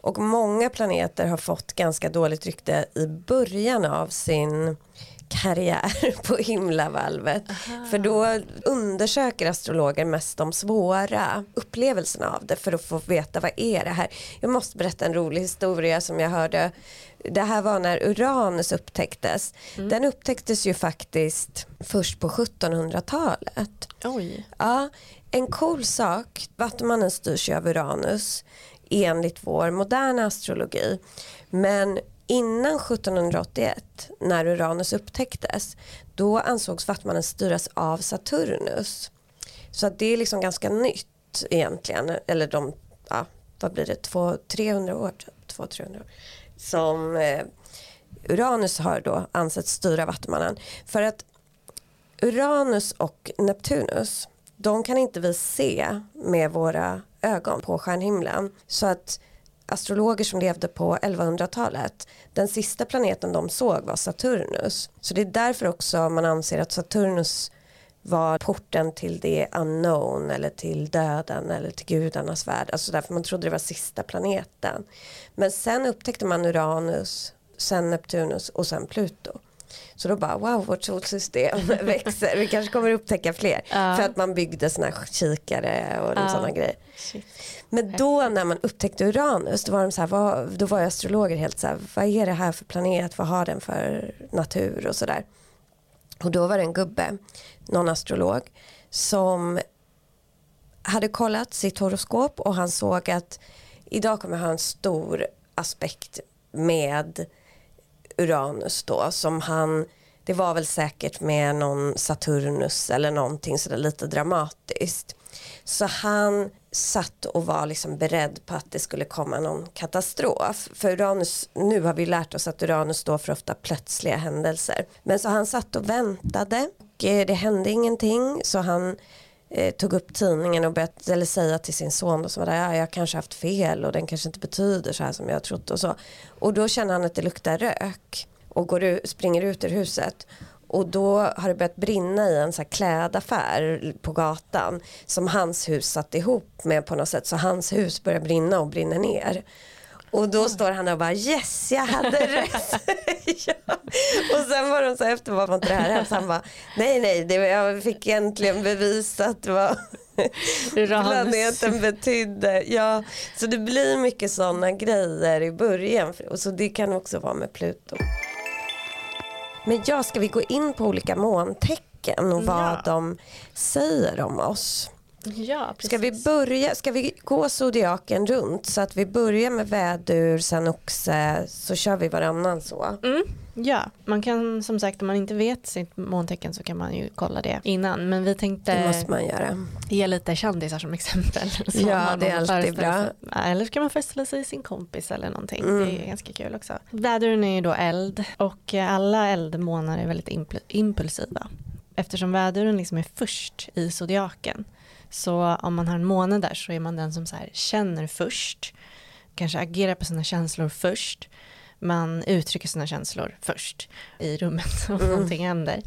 Och 0.00 0.18
många 0.18 0.70
planeter 0.70 1.26
har 1.26 1.36
fått 1.36 1.72
ganska 1.72 2.08
dåligt 2.08 2.46
rykte 2.46 2.86
i 2.94 3.06
början 3.06 3.84
av 3.84 4.06
sin 4.06 4.76
karriär 5.28 6.22
på 6.22 6.36
himlavalvet. 6.36 7.42
Aha. 7.50 7.86
För 7.90 7.98
då 7.98 8.26
undersöker 8.64 9.50
astrologer 9.50 10.04
mest 10.04 10.38
de 10.38 10.52
svåra 10.52 11.44
upplevelserna 11.54 12.30
av 12.30 12.46
det 12.46 12.56
för 12.56 12.72
att 12.72 12.84
få 12.84 13.00
veta 13.06 13.40
vad 13.40 13.50
är 13.56 13.84
det 13.84 13.90
här. 13.90 14.08
Jag 14.40 14.50
måste 14.50 14.76
berätta 14.76 15.04
en 15.04 15.14
rolig 15.14 15.40
historia 15.40 16.00
som 16.00 16.20
jag 16.20 16.30
hörde. 16.30 16.70
Det 17.18 17.42
här 17.42 17.62
var 17.62 17.78
när 17.78 18.08
Uranus 18.08 18.72
upptäcktes. 18.72 19.54
Mm. 19.76 19.88
Den 19.88 20.04
upptäcktes 20.04 20.66
ju 20.66 20.74
faktiskt 20.74 21.66
först 21.80 22.20
på 22.20 22.28
1700-talet. 22.28 23.88
Oj. 24.04 24.46
Ja, 24.58 24.88
en 25.30 25.46
cool 25.46 25.84
sak, 25.84 26.48
Vattumannen 26.56 27.10
styrs 27.10 27.48
ju 27.48 27.54
av 27.54 27.66
Uranus 27.66 28.44
enligt 28.90 29.38
vår 29.40 29.70
moderna 29.70 30.26
astrologi. 30.26 30.98
Men 31.50 31.98
Innan 32.26 32.76
1781 32.76 34.10
när 34.20 34.46
Uranus 34.46 34.92
upptäcktes 34.92 35.76
då 36.14 36.38
ansågs 36.38 36.88
Vattmannen 36.88 37.22
styras 37.22 37.68
av 37.74 37.98
Saturnus. 37.98 39.10
Så 39.70 39.86
att 39.86 39.98
det 39.98 40.06
är 40.06 40.16
liksom 40.16 40.40
ganska 40.40 40.68
nytt 40.68 41.44
egentligen. 41.50 42.10
Eller 42.26 42.46
de, 42.46 42.72
ja, 43.08 43.26
vad 43.60 43.72
blir 43.72 43.86
det, 43.86 44.02
två, 44.02 44.36
300 44.48 44.96
år, 44.96 45.10
typ. 45.18 45.46
två, 45.46 45.66
300 45.66 46.00
år. 46.00 46.06
Som 46.56 47.16
eh, 47.16 47.42
Uranus 48.28 48.78
har 48.78 49.00
då 49.00 49.26
ansetts 49.32 49.72
styra 49.72 50.06
Vattumannen. 50.06 50.56
För 50.86 51.02
att 51.02 51.24
Uranus 52.22 52.92
och 52.92 53.30
Neptunus 53.38 54.28
de 54.56 54.82
kan 54.82 54.98
inte 54.98 55.20
vi 55.20 55.34
se 55.34 56.00
med 56.12 56.50
våra 56.50 57.02
ögon 57.22 57.60
på 57.60 57.78
stjärnhimlen. 57.78 58.52
Så 58.66 58.86
att 58.86 59.20
astrologer 59.66 60.24
som 60.24 60.40
levde 60.40 60.68
på 60.68 60.96
1100-talet 60.96 62.08
den 62.32 62.48
sista 62.48 62.84
planeten 62.84 63.32
de 63.32 63.48
såg 63.48 63.84
var 63.84 63.96
Saturnus. 63.96 64.90
Så 65.00 65.14
det 65.14 65.20
är 65.20 65.24
därför 65.24 65.66
också 65.66 66.08
man 66.08 66.24
anser 66.24 66.58
att 66.58 66.72
Saturnus 66.72 67.50
var 68.02 68.38
porten 68.38 68.92
till 68.92 69.20
det 69.20 69.48
unknown 69.52 70.30
eller 70.30 70.50
till 70.50 70.88
döden 70.88 71.50
eller 71.50 71.70
till 71.70 71.86
gudarnas 71.86 72.48
värld. 72.48 72.68
Alltså 72.72 72.92
därför 72.92 73.14
man 73.14 73.22
trodde 73.22 73.46
det 73.46 73.50
var 73.50 73.58
sista 73.58 74.02
planeten. 74.02 74.84
Men 75.34 75.50
sen 75.50 75.86
upptäckte 75.86 76.24
man 76.24 76.44
Uranus, 76.44 77.32
sen 77.56 77.90
Neptunus 77.90 78.48
och 78.48 78.66
sen 78.66 78.86
Pluto. 78.86 79.32
Så 79.94 80.08
då 80.08 80.16
bara 80.16 80.38
wow 80.38 80.66
vårt 80.66 80.82
solsystem 80.84 81.58
växer. 81.82 82.36
Vi 82.36 82.46
kanske 82.46 82.72
kommer 82.72 82.90
upptäcka 82.90 83.32
fler. 83.32 83.56
Uh. 83.58 83.96
För 83.96 84.02
att 84.02 84.16
man 84.16 84.34
byggde 84.34 84.70
såna 84.70 84.92
kikare 85.10 86.00
och 86.00 86.18
uh. 86.18 86.28
sådana 86.28 86.50
grejer. 86.50 86.76
Shit. 86.96 87.24
Men 87.68 87.92
då 87.92 88.28
när 88.28 88.44
man 88.44 88.58
upptäckte 88.62 89.04
Uranus 89.04 89.64
då 89.64 89.72
var, 89.72 89.82
de 89.82 89.92
så 89.92 90.00
här, 90.00 90.08
vad, 90.08 90.48
då 90.58 90.66
var 90.66 90.80
astrologer 90.80 91.36
helt 91.36 91.58
så 91.58 91.66
här, 91.66 91.78
vad 91.94 92.04
är 92.04 92.26
det 92.26 92.32
här 92.32 92.52
för 92.52 92.64
planet, 92.64 93.18
vad 93.18 93.28
har 93.28 93.46
den 93.46 93.60
för 93.60 94.14
natur 94.32 94.86
och 94.86 94.96
sådär. 94.96 95.24
Och 96.24 96.30
då 96.30 96.46
var 96.46 96.58
det 96.58 96.64
en 96.64 96.72
gubbe, 96.72 97.18
någon 97.66 97.88
astrolog, 97.88 98.40
som 98.90 99.60
hade 100.82 101.08
kollat 101.08 101.54
sitt 101.54 101.78
horoskop 101.78 102.40
och 102.40 102.54
han 102.54 102.68
såg 102.68 103.10
att 103.10 103.40
idag 103.84 104.20
kommer 104.20 104.38
ha 104.38 104.50
en 104.50 104.58
stor 104.58 105.26
aspekt 105.54 106.20
med 106.52 107.26
Uranus 108.16 108.82
då 108.82 109.10
som 109.10 109.40
han 109.40 109.86
det 110.24 110.34
var 110.34 110.54
väl 110.54 110.66
säkert 110.66 111.20
med 111.20 111.54
någon 111.54 111.98
Saturnus 111.98 112.90
eller 112.90 113.10
någonting 113.10 113.58
sådär 113.58 113.76
lite 113.76 114.06
dramatiskt. 114.06 115.16
Så 115.64 115.86
han 115.86 116.50
satt 116.76 117.24
och 117.24 117.46
var 117.46 117.66
liksom 117.66 117.98
beredd 117.98 118.46
på 118.46 118.54
att 118.54 118.70
det 118.70 118.78
skulle 118.78 119.04
komma 119.04 119.40
någon 119.40 119.66
katastrof. 119.74 120.68
För 120.74 120.90
Uranus, 120.92 121.48
nu 121.54 121.80
har 121.80 121.94
vi 121.94 122.06
lärt 122.06 122.34
oss 122.34 122.48
att 122.48 122.62
Uranus 122.62 122.98
står 122.98 123.18
för 123.18 123.32
ofta 123.32 123.54
plötsliga 123.54 124.16
händelser. 124.16 124.86
Men 125.02 125.18
så 125.18 125.28
han 125.28 125.46
satt 125.46 125.76
och 125.76 125.88
väntade 125.88 126.70
och 126.78 127.04
eh, 127.04 127.26
det 127.26 127.34
hände 127.34 127.70
ingenting 127.70 128.40
så 128.44 128.58
han 128.58 128.96
eh, 129.50 129.74
tog 129.74 129.92
upp 129.92 130.14
tidningen 130.14 130.64
och 130.64 130.72
började 130.72 131.12
eller 131.12 131.26
säga 131.26 131.58
till 131.58 131.74
sin 131.74 131.90
son 131.90 132.22
då, 132.22 132.28
som 132.28 132.40
var 132.40 132.52
där, 132.52 132.64
ja, 132.64 132.76
jag 132.76 132.90
kanske 132.90 133.18
haft 133.18 133.34
fel 133.34 133.84
och 133.84 133.92
den 133.92 134.06
kanske 134.06 134.28
inte 134.28 134.38
betyder 134.38 134.92
så 134.92 135.04
här 135.04 135.12
som 135.12 135.28
jag 135.28 135.42
trott 135.42 135.70
och 135.70 135.80
så. 135.80 135.94
Och 136.38 136.54
då 136.54 136.68
känner 136.68 136.92
han 136.92 137.04
att 137.04 137.14
det 137.14 137.22
luktar 137.22 137.58
rök 137.58 138.28
och 138.48 138.66
går 138.66 139.06
springer 139.06 139.42
ut 139.42 139.64
ur 139.64 139.68
huset 139.68 140.26
och 140.68 140.88
då 140.88 141.18
har 141.18 141.48
det 141.48 141.54
börjat 141.54 141.76
brinna 141.76 142.30
i 142.30 142.36
en 142.36 142.52
så 142.52 142.64
klädaffär 142.64 143.92
på 144.02 144.12
gatan 144.12 144.80
som 145.06 145.28
hans 145.28 145.68
hus 145.68 145.90
satt 145.90 146.14
ihop 146.14 146.64
med 146.64 146.86
på 146.86 146.94
något 146.94 147.08
sätt 147.08 147.26
så 147.26 147.36
hans 147.36 147.72
hus 147.72 148.02
börjar 148.02 148.20
brinna 148.20 148.60
och 148.60 148.66
brinner 148.66 148.98
ner. 148.98 149.44
Och 150.10 150.28
då 150.28 150.48
står 150.48 150.70
han 150.70 150.88
och 150.88 150.98
bara 150.98 151.12
yes 151.12 151.72
jag 151.72 151.86
hade 151.86 152.26
rätt. 152.26 152.74
ja. 153.46 153.54
Och 154.34 154.44
sen 154.50 154.70
var 154.70 154.82
de 154.82 154.96
så 154.96 155.04
efter 155.04 155.32
var 155.32 155.54
inte 155.54 155.68
det 155.68 155.74
här 155.74 155.90
hemskt? 155.90 156.10
Han 156.10 156.28
bara 156.28 156.42
nej 156.76 157.00
nej 157.00 157.24
det, 157.24 157.34
jag 157.34 157.82
fick 157.82 158.06
egentligen 158.06 158.62
bevisat 158.62 159.46
vad 159.46 159.76
planeten 160.74 161.80
betydde. 161.80 162.62
Ja, 162.66 163.02
så 163.36 163.46
det 163.46 163.58
blir 163.58 163.98
mycket 163.98 164.30
sådana 164.30 164.72
grejer 164.72 165.40
i 165.40 165.52
början. 165.52 166.14
Och 166.30 166.38
så 166.38 166.50
det 166.50 166.68
kan 166.68 166.92
också 166.92 167.18
vara 167.18 167.34
med 167.34 167.52
Pluto. 167.52 167.96
Men 169.66 169.82
ja, 169.86 170.02
ska 170.02 170.20
vi 170.20 170.28
gå 170.28 170.40
in 170.42 170.72
på 170.72 170.84
olika 170.84 171.16
måntecken 171.16 172.32
och 172.32 172.42
vad 172.44 172.56
Ja. 172.64 172.80
de 172.84 173.16
säger 173.54 174.20
om 174.20 174.40
oss? 174.40 174.90
Ja, 175.24 175.74
precis. 175.76 175.90
Ska 175.90 175.98
vi 175.98 176.22
börja, 176.24 176.74
ska 176.74 176.92
vi 176.92 177.14
gå 177.24 177.48
zodiaken 177.48 178.26
runt 178.26 178.66
så 178.66 178.80
att 178.80 178.96
vi 178.96 179.06
börjar 179.06 179.50
med 179.50 179.68
vädur, 179.68 180.38
sen 180.38 180.68
oxe, 180.68 181.44
så 181.48 181.74
kör 181.74 181.96
vi 181.96 182.08
varannan 182.08 182.60
så. 182.60 182.84
Mm, 183.02 183.22
ja, 183.56 183.90
man 184.04 184.22
kan 184.22 184.62
som 184.62 184.80
sagt 184.80 185.02
om 185.02 185.06
man 185.06 185.16
inte 185.16 185.34
vet 185.34 185.66
sitt 185.66 185.96
måntecken 185.96 186.54
så 186.54 186.62
kan 186.62 186.76
man 186.76 186.94
ju 186.94 187.08
kolla 187.14 187.42
det 187.42 187.60
innan. 187.64 188.08
Men 188.08 188.24
vi 188.24 188.34
tänkte 188.34 188.74
Det 188.74 188.86
måste 188.86 189.10
man 189.10 189.26
göra. 189.26 189.66
ge 189.88 190.06
lite 190.06 190.36
kändisar 190.36 190.78
som 190.78 190.94
exempel. 190.94 191.50
Så 191.50 191.88
Ja, 191.88 192.16
det 192.16 192.28
är 192.28 192.36
alltid 192.36 192.76
bra. 192.76 193.04
Eller 193.44 193.64
så 193.64 193.70
kan 193.70 193.82
man 193.82 193.90
föreställa 193.90 194.26
sig 194.26 194.44
sin 194.44 194.62
kompis 194.62 195.10
eller 195.10 195.30
någonting. 195.30 195.60
Mm. 195.64 195.78
Det 195.80 196.02
är 196.02 196.06
ganska 196.06 196.32
kul 196.32 196.54
också. 196.54 196.78
Väduren 196.90 197.44
är 197.44 197.54
ju 197.54 197.60
då 197.60 197.72
eld 197.72 198.24
och 198.36 198.74
alla 198.74 199.26
eldmånar 199.28 199.98
är 199.98 200.06
väldigt 200.06 200.28
impulsiva. 200.68 201.48
Eftersom 201.96 202.32
väduren 202.32 202.76
liksom 202.76 202.98
är 202.98 203.06
först 203.14 203.68
i 203.74 203.90
zodiaken 203.90 204.64
så 205.10 205.56
om 205.62 205.74
man 205.74 205.88
har 205.88 205.94
en 205.94 206.04
måne 206.04 206.38
där 206.38 206.54
så 206.54 206.72
är 206.72 206.80
man 206.80 206.96
den 206.96 207.12
som 207.12 207.26
så 207.26 207.36
känner 207.52 208.06
först, 208.06 208.74
kanske 209.34 209.58
agerar 209.58 209.94
på 209.94 210.04
sina 210.04 210.24
känslor 210.24 210.68
först, 210.68 211.28
man 211.78 212.22
uttrycker 212.22 212.68
sina 212.68 212.86
känslor 212.86 213.36
först 213.40 213.88
i 214.18 214.36
rummet 214.36 214.66
om 214.88 214.94
Mm. 214.96 215.10
någonting 215.10 215.46
händer. 215.46 215.80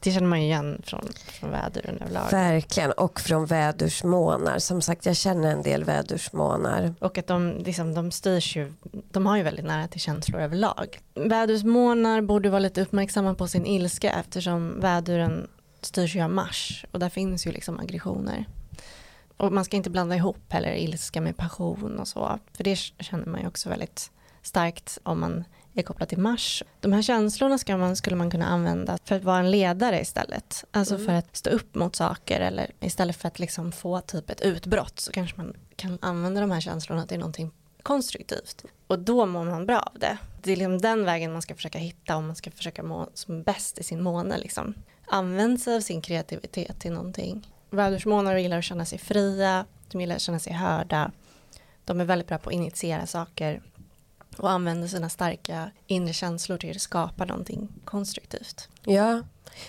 Det 0.00 0.12
känner 0.12 0.26
man 0.28 0.40
ju 0.40 0.46
igen 0.46 0.82
från, 0.84 1.08
från 1.26 1.50
väduren 1.50 1.98
överlag. 2.02 2.30
Verkligen, 2.30 2.92
och 2.92 3.20
från 3.20 3.46
vädursmånar. 3.46 4.58
Som 4.58 4.82
sagt, 4.82 5.06
jag 5.06 5.16
känner 5.16 5.52
en 5.52 5.62
del 5.62 5.84
vädursmånar. 5.84 6.94
Och 6.98 7.18
att 7.18 7.26
de, 7.26 7.62
liksom, 7.64 7.94
de 7.94 8.10
styrs 8.10 8.56
ju, 8.56 8.72
de 9.10 9.26
har 9.26 9.36
ju 9.36 9.42
väldigt 9.42 9.64
nära 9.64 9.88
till 9.88 10.00
känslor 10.00 10.40
överlag. 10.40 11.00
Vädursmånar 11.14 12.20
borde 12.20 12.50
vara 12.50 12.58
lite 12.58 12.82
uppmärksamma 12.82 13.34
på 13.34 13.48
sin 13.48 13.66
ilska 13.66 14.12
eftersom 14.12 14.80
väduren 14.80 15.48
styrs 15.80 16.16
ju 16.16 16.20
av 16.22 16.30
Mars 16.30 16.84
och 16.90 16.98
där 17.00 17.08
finns 17.08 17.46
ju 17.46 17.52
liksom 17.52 17.80
aggressioner. 17.80 18.44
Och 19.36 19.52
man 19.52 19.64
ska 19.64 19.76
inte 19.76 19.90
blanda 19.90 20.16
ihop 20.16 20.38
heller 20.48 20.72
ilska 20.74 21.20
med 21.20 21.36
passion 21.36 21.98
och 21.98 22.08
så. 22.08 22.38
För 22.56 22.64
det 22.64 22.76
känner 22.76 23.26
man 23.26 23.40
ju 23.40 23.46
också 23.46 23.68
väldigt 23.68 24.10
starkt 24.42 24.98
om 25.02 25.20
man 25.20 25.44
är 25.74 25.82
kopplad 25.82 26.08
till 26.08 26.18
Mars. 26.18 26.62
De 26.80 26.92
här 26.92 27.02
känslorna 27.02 27.58
ska 27.58 27.76
man, 27.76 27.96
skulle 27.96 28.16
man 28.16 28.30
kunna 28.30 28.46
använda 28.46 28.98
för 29.04 29.14
att 29.16 29.24
vara 29.24 29.38
en 29.38 29.50
ledare 29.50 30.00
istället. 30.00 30.64
Alltså 30.70 30.94
Mm. 30.94 31.06
för 31.06 31.12
att 31.12 31.36
stå 31.36 31.50
upp 31.50 31.74
mot 31.74 31.96
saker 31.96 32.40
eller 32.40 32.70
istället 32.80 33.16
för 33.16 33.28
att 33.28 33.38
liksom 33.38 33.72
få 33.72 34.00
typ 34.00 34.30
ett 34.30 34.40
utbrott 34.40 35.00
så 35.00 35.12
kanske 35.12 35.36
man 35.36 35.54
kan 35.76 35.98
använda 36.02 36.40
de 36.40 36.50
här 36.50 36.60
känslorna 36.60 37.06
till 37.06 37.18
någonting 37.18 37.50
konstruktivt. 37.82 38.64
Och 38.86 38.98
då 38.98 39.26
mår 39.26 39.44
man 39.44 39.66
bra 39.66 39.78
av 39.78 39.98
det. 39.98 40.18
Det 40.42 40.52
är 40.52 40.56
liksom 40.56 40.80
den 40.80 41.04
vägen 41.04 41.32
man 41.32 41.42
ska 41.42 41.54
försöka 41.54 41.78
hitta 41.78 42.16
om 42.16 42.26
man 42.26 42.36
ska 42.36 42.50
försöka 42.50 42.82
må 42.82 43.08
som 43.14 43.42
bäst 43.42 43.78
i 43.78 43.82
sin 43.82 44.02
måne. 44.02 44.38
Liksom. 44.38 44.74
Använd 45.06 45.60
sig 45.60 45.76
av 45.76 45.80
sin 45.80 46.02
kreativitet 46.02 46.80
till 46.80 46.92
någonting. 46.92 47.48
Vädersmånar 47.70 48.36
gillar 48.36 48.58
att 48.58 48.64
känna 48.64 48.84
sig 48.84 48.98
fria, 48.98 49.64
de 49.90 50.00
gillar 50.00 50.16
att 50.16 50.22
känna 50.22 50.38
sig 50.38 50.52
hörda. 50.52 51.10
De 51.84 52.00
är 52.00 52.04
väldigt 52.04 52.28
bra 52.28 52.38
på 52.38 52.50
att 52.50 52.54
initiera 52.54 53.06
saker 53.06 53.62
och 54.36 54.50
använder 54.50 54.88
sina 54.88 55.08
starka 55.08 55.70
inre 55.86 56.12
känslor 56.12 56.58
till 56.58 56.76
att 56.76 56.82
skapa 56.82 57.24
någonting 57.24 57.68
konstruktivt. 57.84 58.68
Ja, 58.84 59.22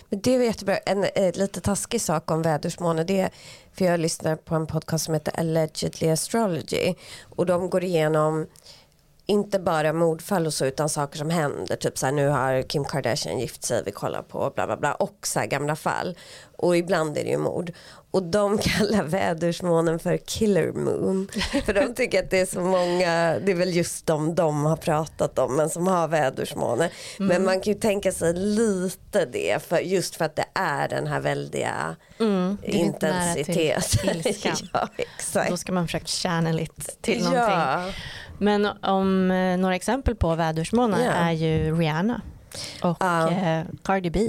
men 0.10 0.22
det 0.22 0.38
var 0.38 0.46
jättebra. 0.46 0.78
En 0.78 1.06
en 1.16 1.32
lite 1.32 1.62
taskig 1.62 2.02
sak 2.02 2.32
om 2.32 2.42
vädersmåne 2.42 3.04
det 3.04 3.20
är, 3.20 3.30
för 3.74 3.86
jag 3.86 4.00
lyssnar 4.00 4.36
på 4.36 4.56
en 4.56 4.68
podcast 4.68 5.06
som 5.06 5.14
heter 5.14 5.40
Allegedly 5.40 6.10
Astrology 6.10 6.94
och 7.36 7.46
de 7.46 7.70
går 7.70 7.84
igenom 7.84 8.48
inte 9.26 9.60
bara 9.60 9.94
mordfall 9.94 10.46
och 10.46 10.54
så 10.54 10.66
utan 10.66 10.90
saker 10.90 11.18
som 11.18 11.30
händer. 11.30 11.76
Typ 11.76 11.98
så 11.98 12.06
här, 12.06 12.14
nu 12.14 12.28
har 12.28 12.62
Kim 12.62 12.86
Kardashian 12.86 13.40
gift 13.40 13.64
sig, 13.64 13.84
vi 13.86 13.92
kollar 13.92 14.22
på 14.22 14.52
bla 14.56 14.66
bla 14.66 14.78
bla 14.78 14.94
och 14.94 15.28
så 15.28 15.40
här 15.40 15.48
gamla 15.48 15.76
fall. 15.76 16.18
Och 16.58 16.78
ibland 16.78 17.18
är 17.18 17.24
det 17.24 17.30
ju 17.30 17.38
mord. 17.38 17.72
Och 18.14 18.24
de 18.24 18.58
kallar 18.62 19.04
vädersmånen 19.04 20.00
för 20.00 20.18
killer 20.18 20.72
moon. 20.72 21.28
För 21.66 21.74
de 21.74 21.94
tycker 21.96 22.20
att 22.24 22.30
det 22.30 22.40
är 22.40 22.46
så 22.46 22.62
många, 22.62 23.40
det 23.46 23.52
är 23.52 23.56
väl 23.56 23.76
just 23.76 24.06
de 24.06 24.36
de 24.36 24.66
har 24.66 24.76
pratat 24.78 25.40
om 25.40 25.56
men 25.56 25.70
som 25.70 25.88
har 25.88 26.08
vädersmåne. 26.08 26.90
Men 27.18 27.46
man 27.46 27.62
kan 27.62 27.74
ju 27.74 27.80
tänka 27.80 28.12
sig 28.12 28.34
lite 28.34 29.26
det 29.26 29.64
för, 29.68 29.78
just 29.80 30.16
för 30.16 30.26
att 30.26 30.36
det 30.36 30.46
är 30.54 30.88
den 30.90 31.08
här 31.08 31.20
väldiga 31.20 31.96
Mm, 32.20 32.58
intensiteten. 32.64 34.22
ja 34.74 34.88
exakt. 34.98 35.50
Då 35.50 35.58
ska 35.58 35.72
man 35.72 35.88
försöka 35.88 36.06
tjäna 36.06 36.52
lite 36.52 36.82
till 37.02 37.18
någonting. 37.24 37.42
Ja. 37.58 37.90
Men 38.40 38.66
om 38.66 39.32
eh, 39.32 39.58
några 39.58 39.76
exempel 39.76 40.16
på 40.16 40.36
vädersmånar 40.36 41.00
Ja. 41.06 41.12
är 41.12 41.32
ju 41.32 41.78
Rihanna 41.80 42.22
och 42.82 42.98
Ja. 43.00 43.30
eh, 43.32 43.62
Cardi 43.84 44.10
B. 44.10 44.20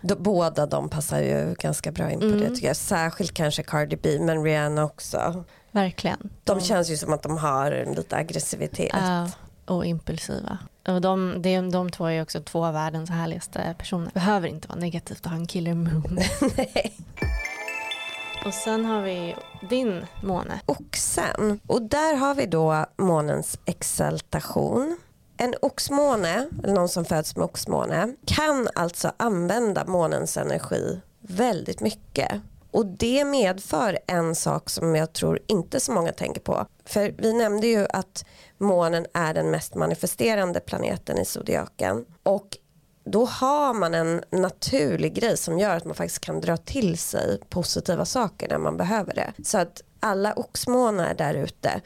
Då, 0.00 0.16
båda 0.16 0.66
de 0.66 0.88
passar 0.88 1.20
ju 1.20 1.54
ganska 1.58 1.92
bra 1.92 2.10
in 2.10 2.20
på 2.20 2.26
Mm. 2.26 2.40
det 2.40 2.48
tycker 2.50 2.66
jag. 2.66 2.76
Särskilt 2.76 3.34
kanske 3.34 3.62
Cardi 3.62 3.96
B 3.96 4.18
men 4.20 4.44
Rihanna 4.44 4.84
också. 4.84 5.44
Verkligen. 5.70 6.30
De 6.44 6.60
känns 6.60 6.90
ju 6.90 6.96
som 6.96 7.12
att 7.12 7.22
de 7.22 7.38
har 7.38 7.72
en 7.72 7.94
lite 7.94 8.16
aggressivitet. 8.16 8.92
Ja, 8.92 9.28
och 9.64 9.86
impulsiva. 9.86 10.58
Och 10.88 11.00
de, 11.00 11.42
de, 11.42 11.70
de 11.70 11.90
två 11.90 12.06
är 12.06 12.22
också 12.22 12.40
två 12.42 12.64
av 12.66 12.74
världens 12.74 13.10
härligaste 13.10 13.74
personer. 13.78 14.10
Behöver 14.14 14.48
inte 14.48 14.68
vara 14.68 14.78
negativt 14.78 15.20
att 15.26 15.30
ha 15.32 15.36
en 15.36 15.46
killer 15.46 15.74
moon. 15.74 16.18
Nej. 16.56 16.96
Och 18.46 18.54
sen 18.54 18.84
har 18.84 19.02
vi 19.02 19.34
din 19.70 20.06
måne. 20.22 20.60
Oxen. 20.66 21.60
Och 21.66 21.82
där 21.82 22.16
har 22.16 22.34
vi 22.34 22.46
då 22.46 22.86
månens 22.96 23.58
exaltation. 23.64 24.98
En 25.40 25.54
oxmåne, 25.60 26.48
eller 26.64 26.74
någon 26.74 26.88
som 26.88 27.04
föds 27.04 27.36
med 27.36 27.44
oxmåne, 27.44 28.14
kan 28.26 28.68
alltså 28.74 29.12
använda 29.16 29.84
månens 29.84 30.36
energi 30.36 31.00
väldigt 31.20 31.80
mycket. 31.80 32.32
Och 32.70 32.86
det 32.86 33.24
medför 33.24 33.98
en 34.06 34.34
sak 34.34 34.70
som 34.70 34.96
jag 34.96 35.12
tror 35.12 35.40
inte 35.46 35.80
så 35.80 35.92
många 35.92 36.12
tänker 36.12 36.40
på. 36.40 36.66
För 36.84 37.14
vi 37.18 37.32
nämnde 37.32 37.66
ju 37.66 37.86
att 37.90 38.24
månen 38.58 39.06
är 39.14 39.34
den 39.34 39.50
mest 39.50 39.74
manifesterande 39.74 40.60
planeten 40.60 41.18
i 41.18 41.24
zodiaken. 41.24 42.04
Och 42.22 42.56
då 43.04 43.24
har 43.24 43.74
man 43.74 43.94
en 43.94 44.22
naturlig 44.30 45.14
grej 45.14 45.36
som 45.36 45.58
gör 45.58 45.76
att 45.76 45.84
man 45.84 45.94
faktiskt 45.94 46.20
kan 46.20 46.40
dra 46.40 46.56
till 46.56 46.98
sig 46.98 47.40
positiva 47.48 48.04
saker 48.04 48.48
när 48.48 48.58
man 48.58 48.76
behöver 48.76 49.14
det. 49.14 49.32
Så 49.44 49.58
att 49.58 49.82
alla 50.00 50.32
oxmånar 50.32 51.14
där 51.14 51.34
ute 51.34 51.80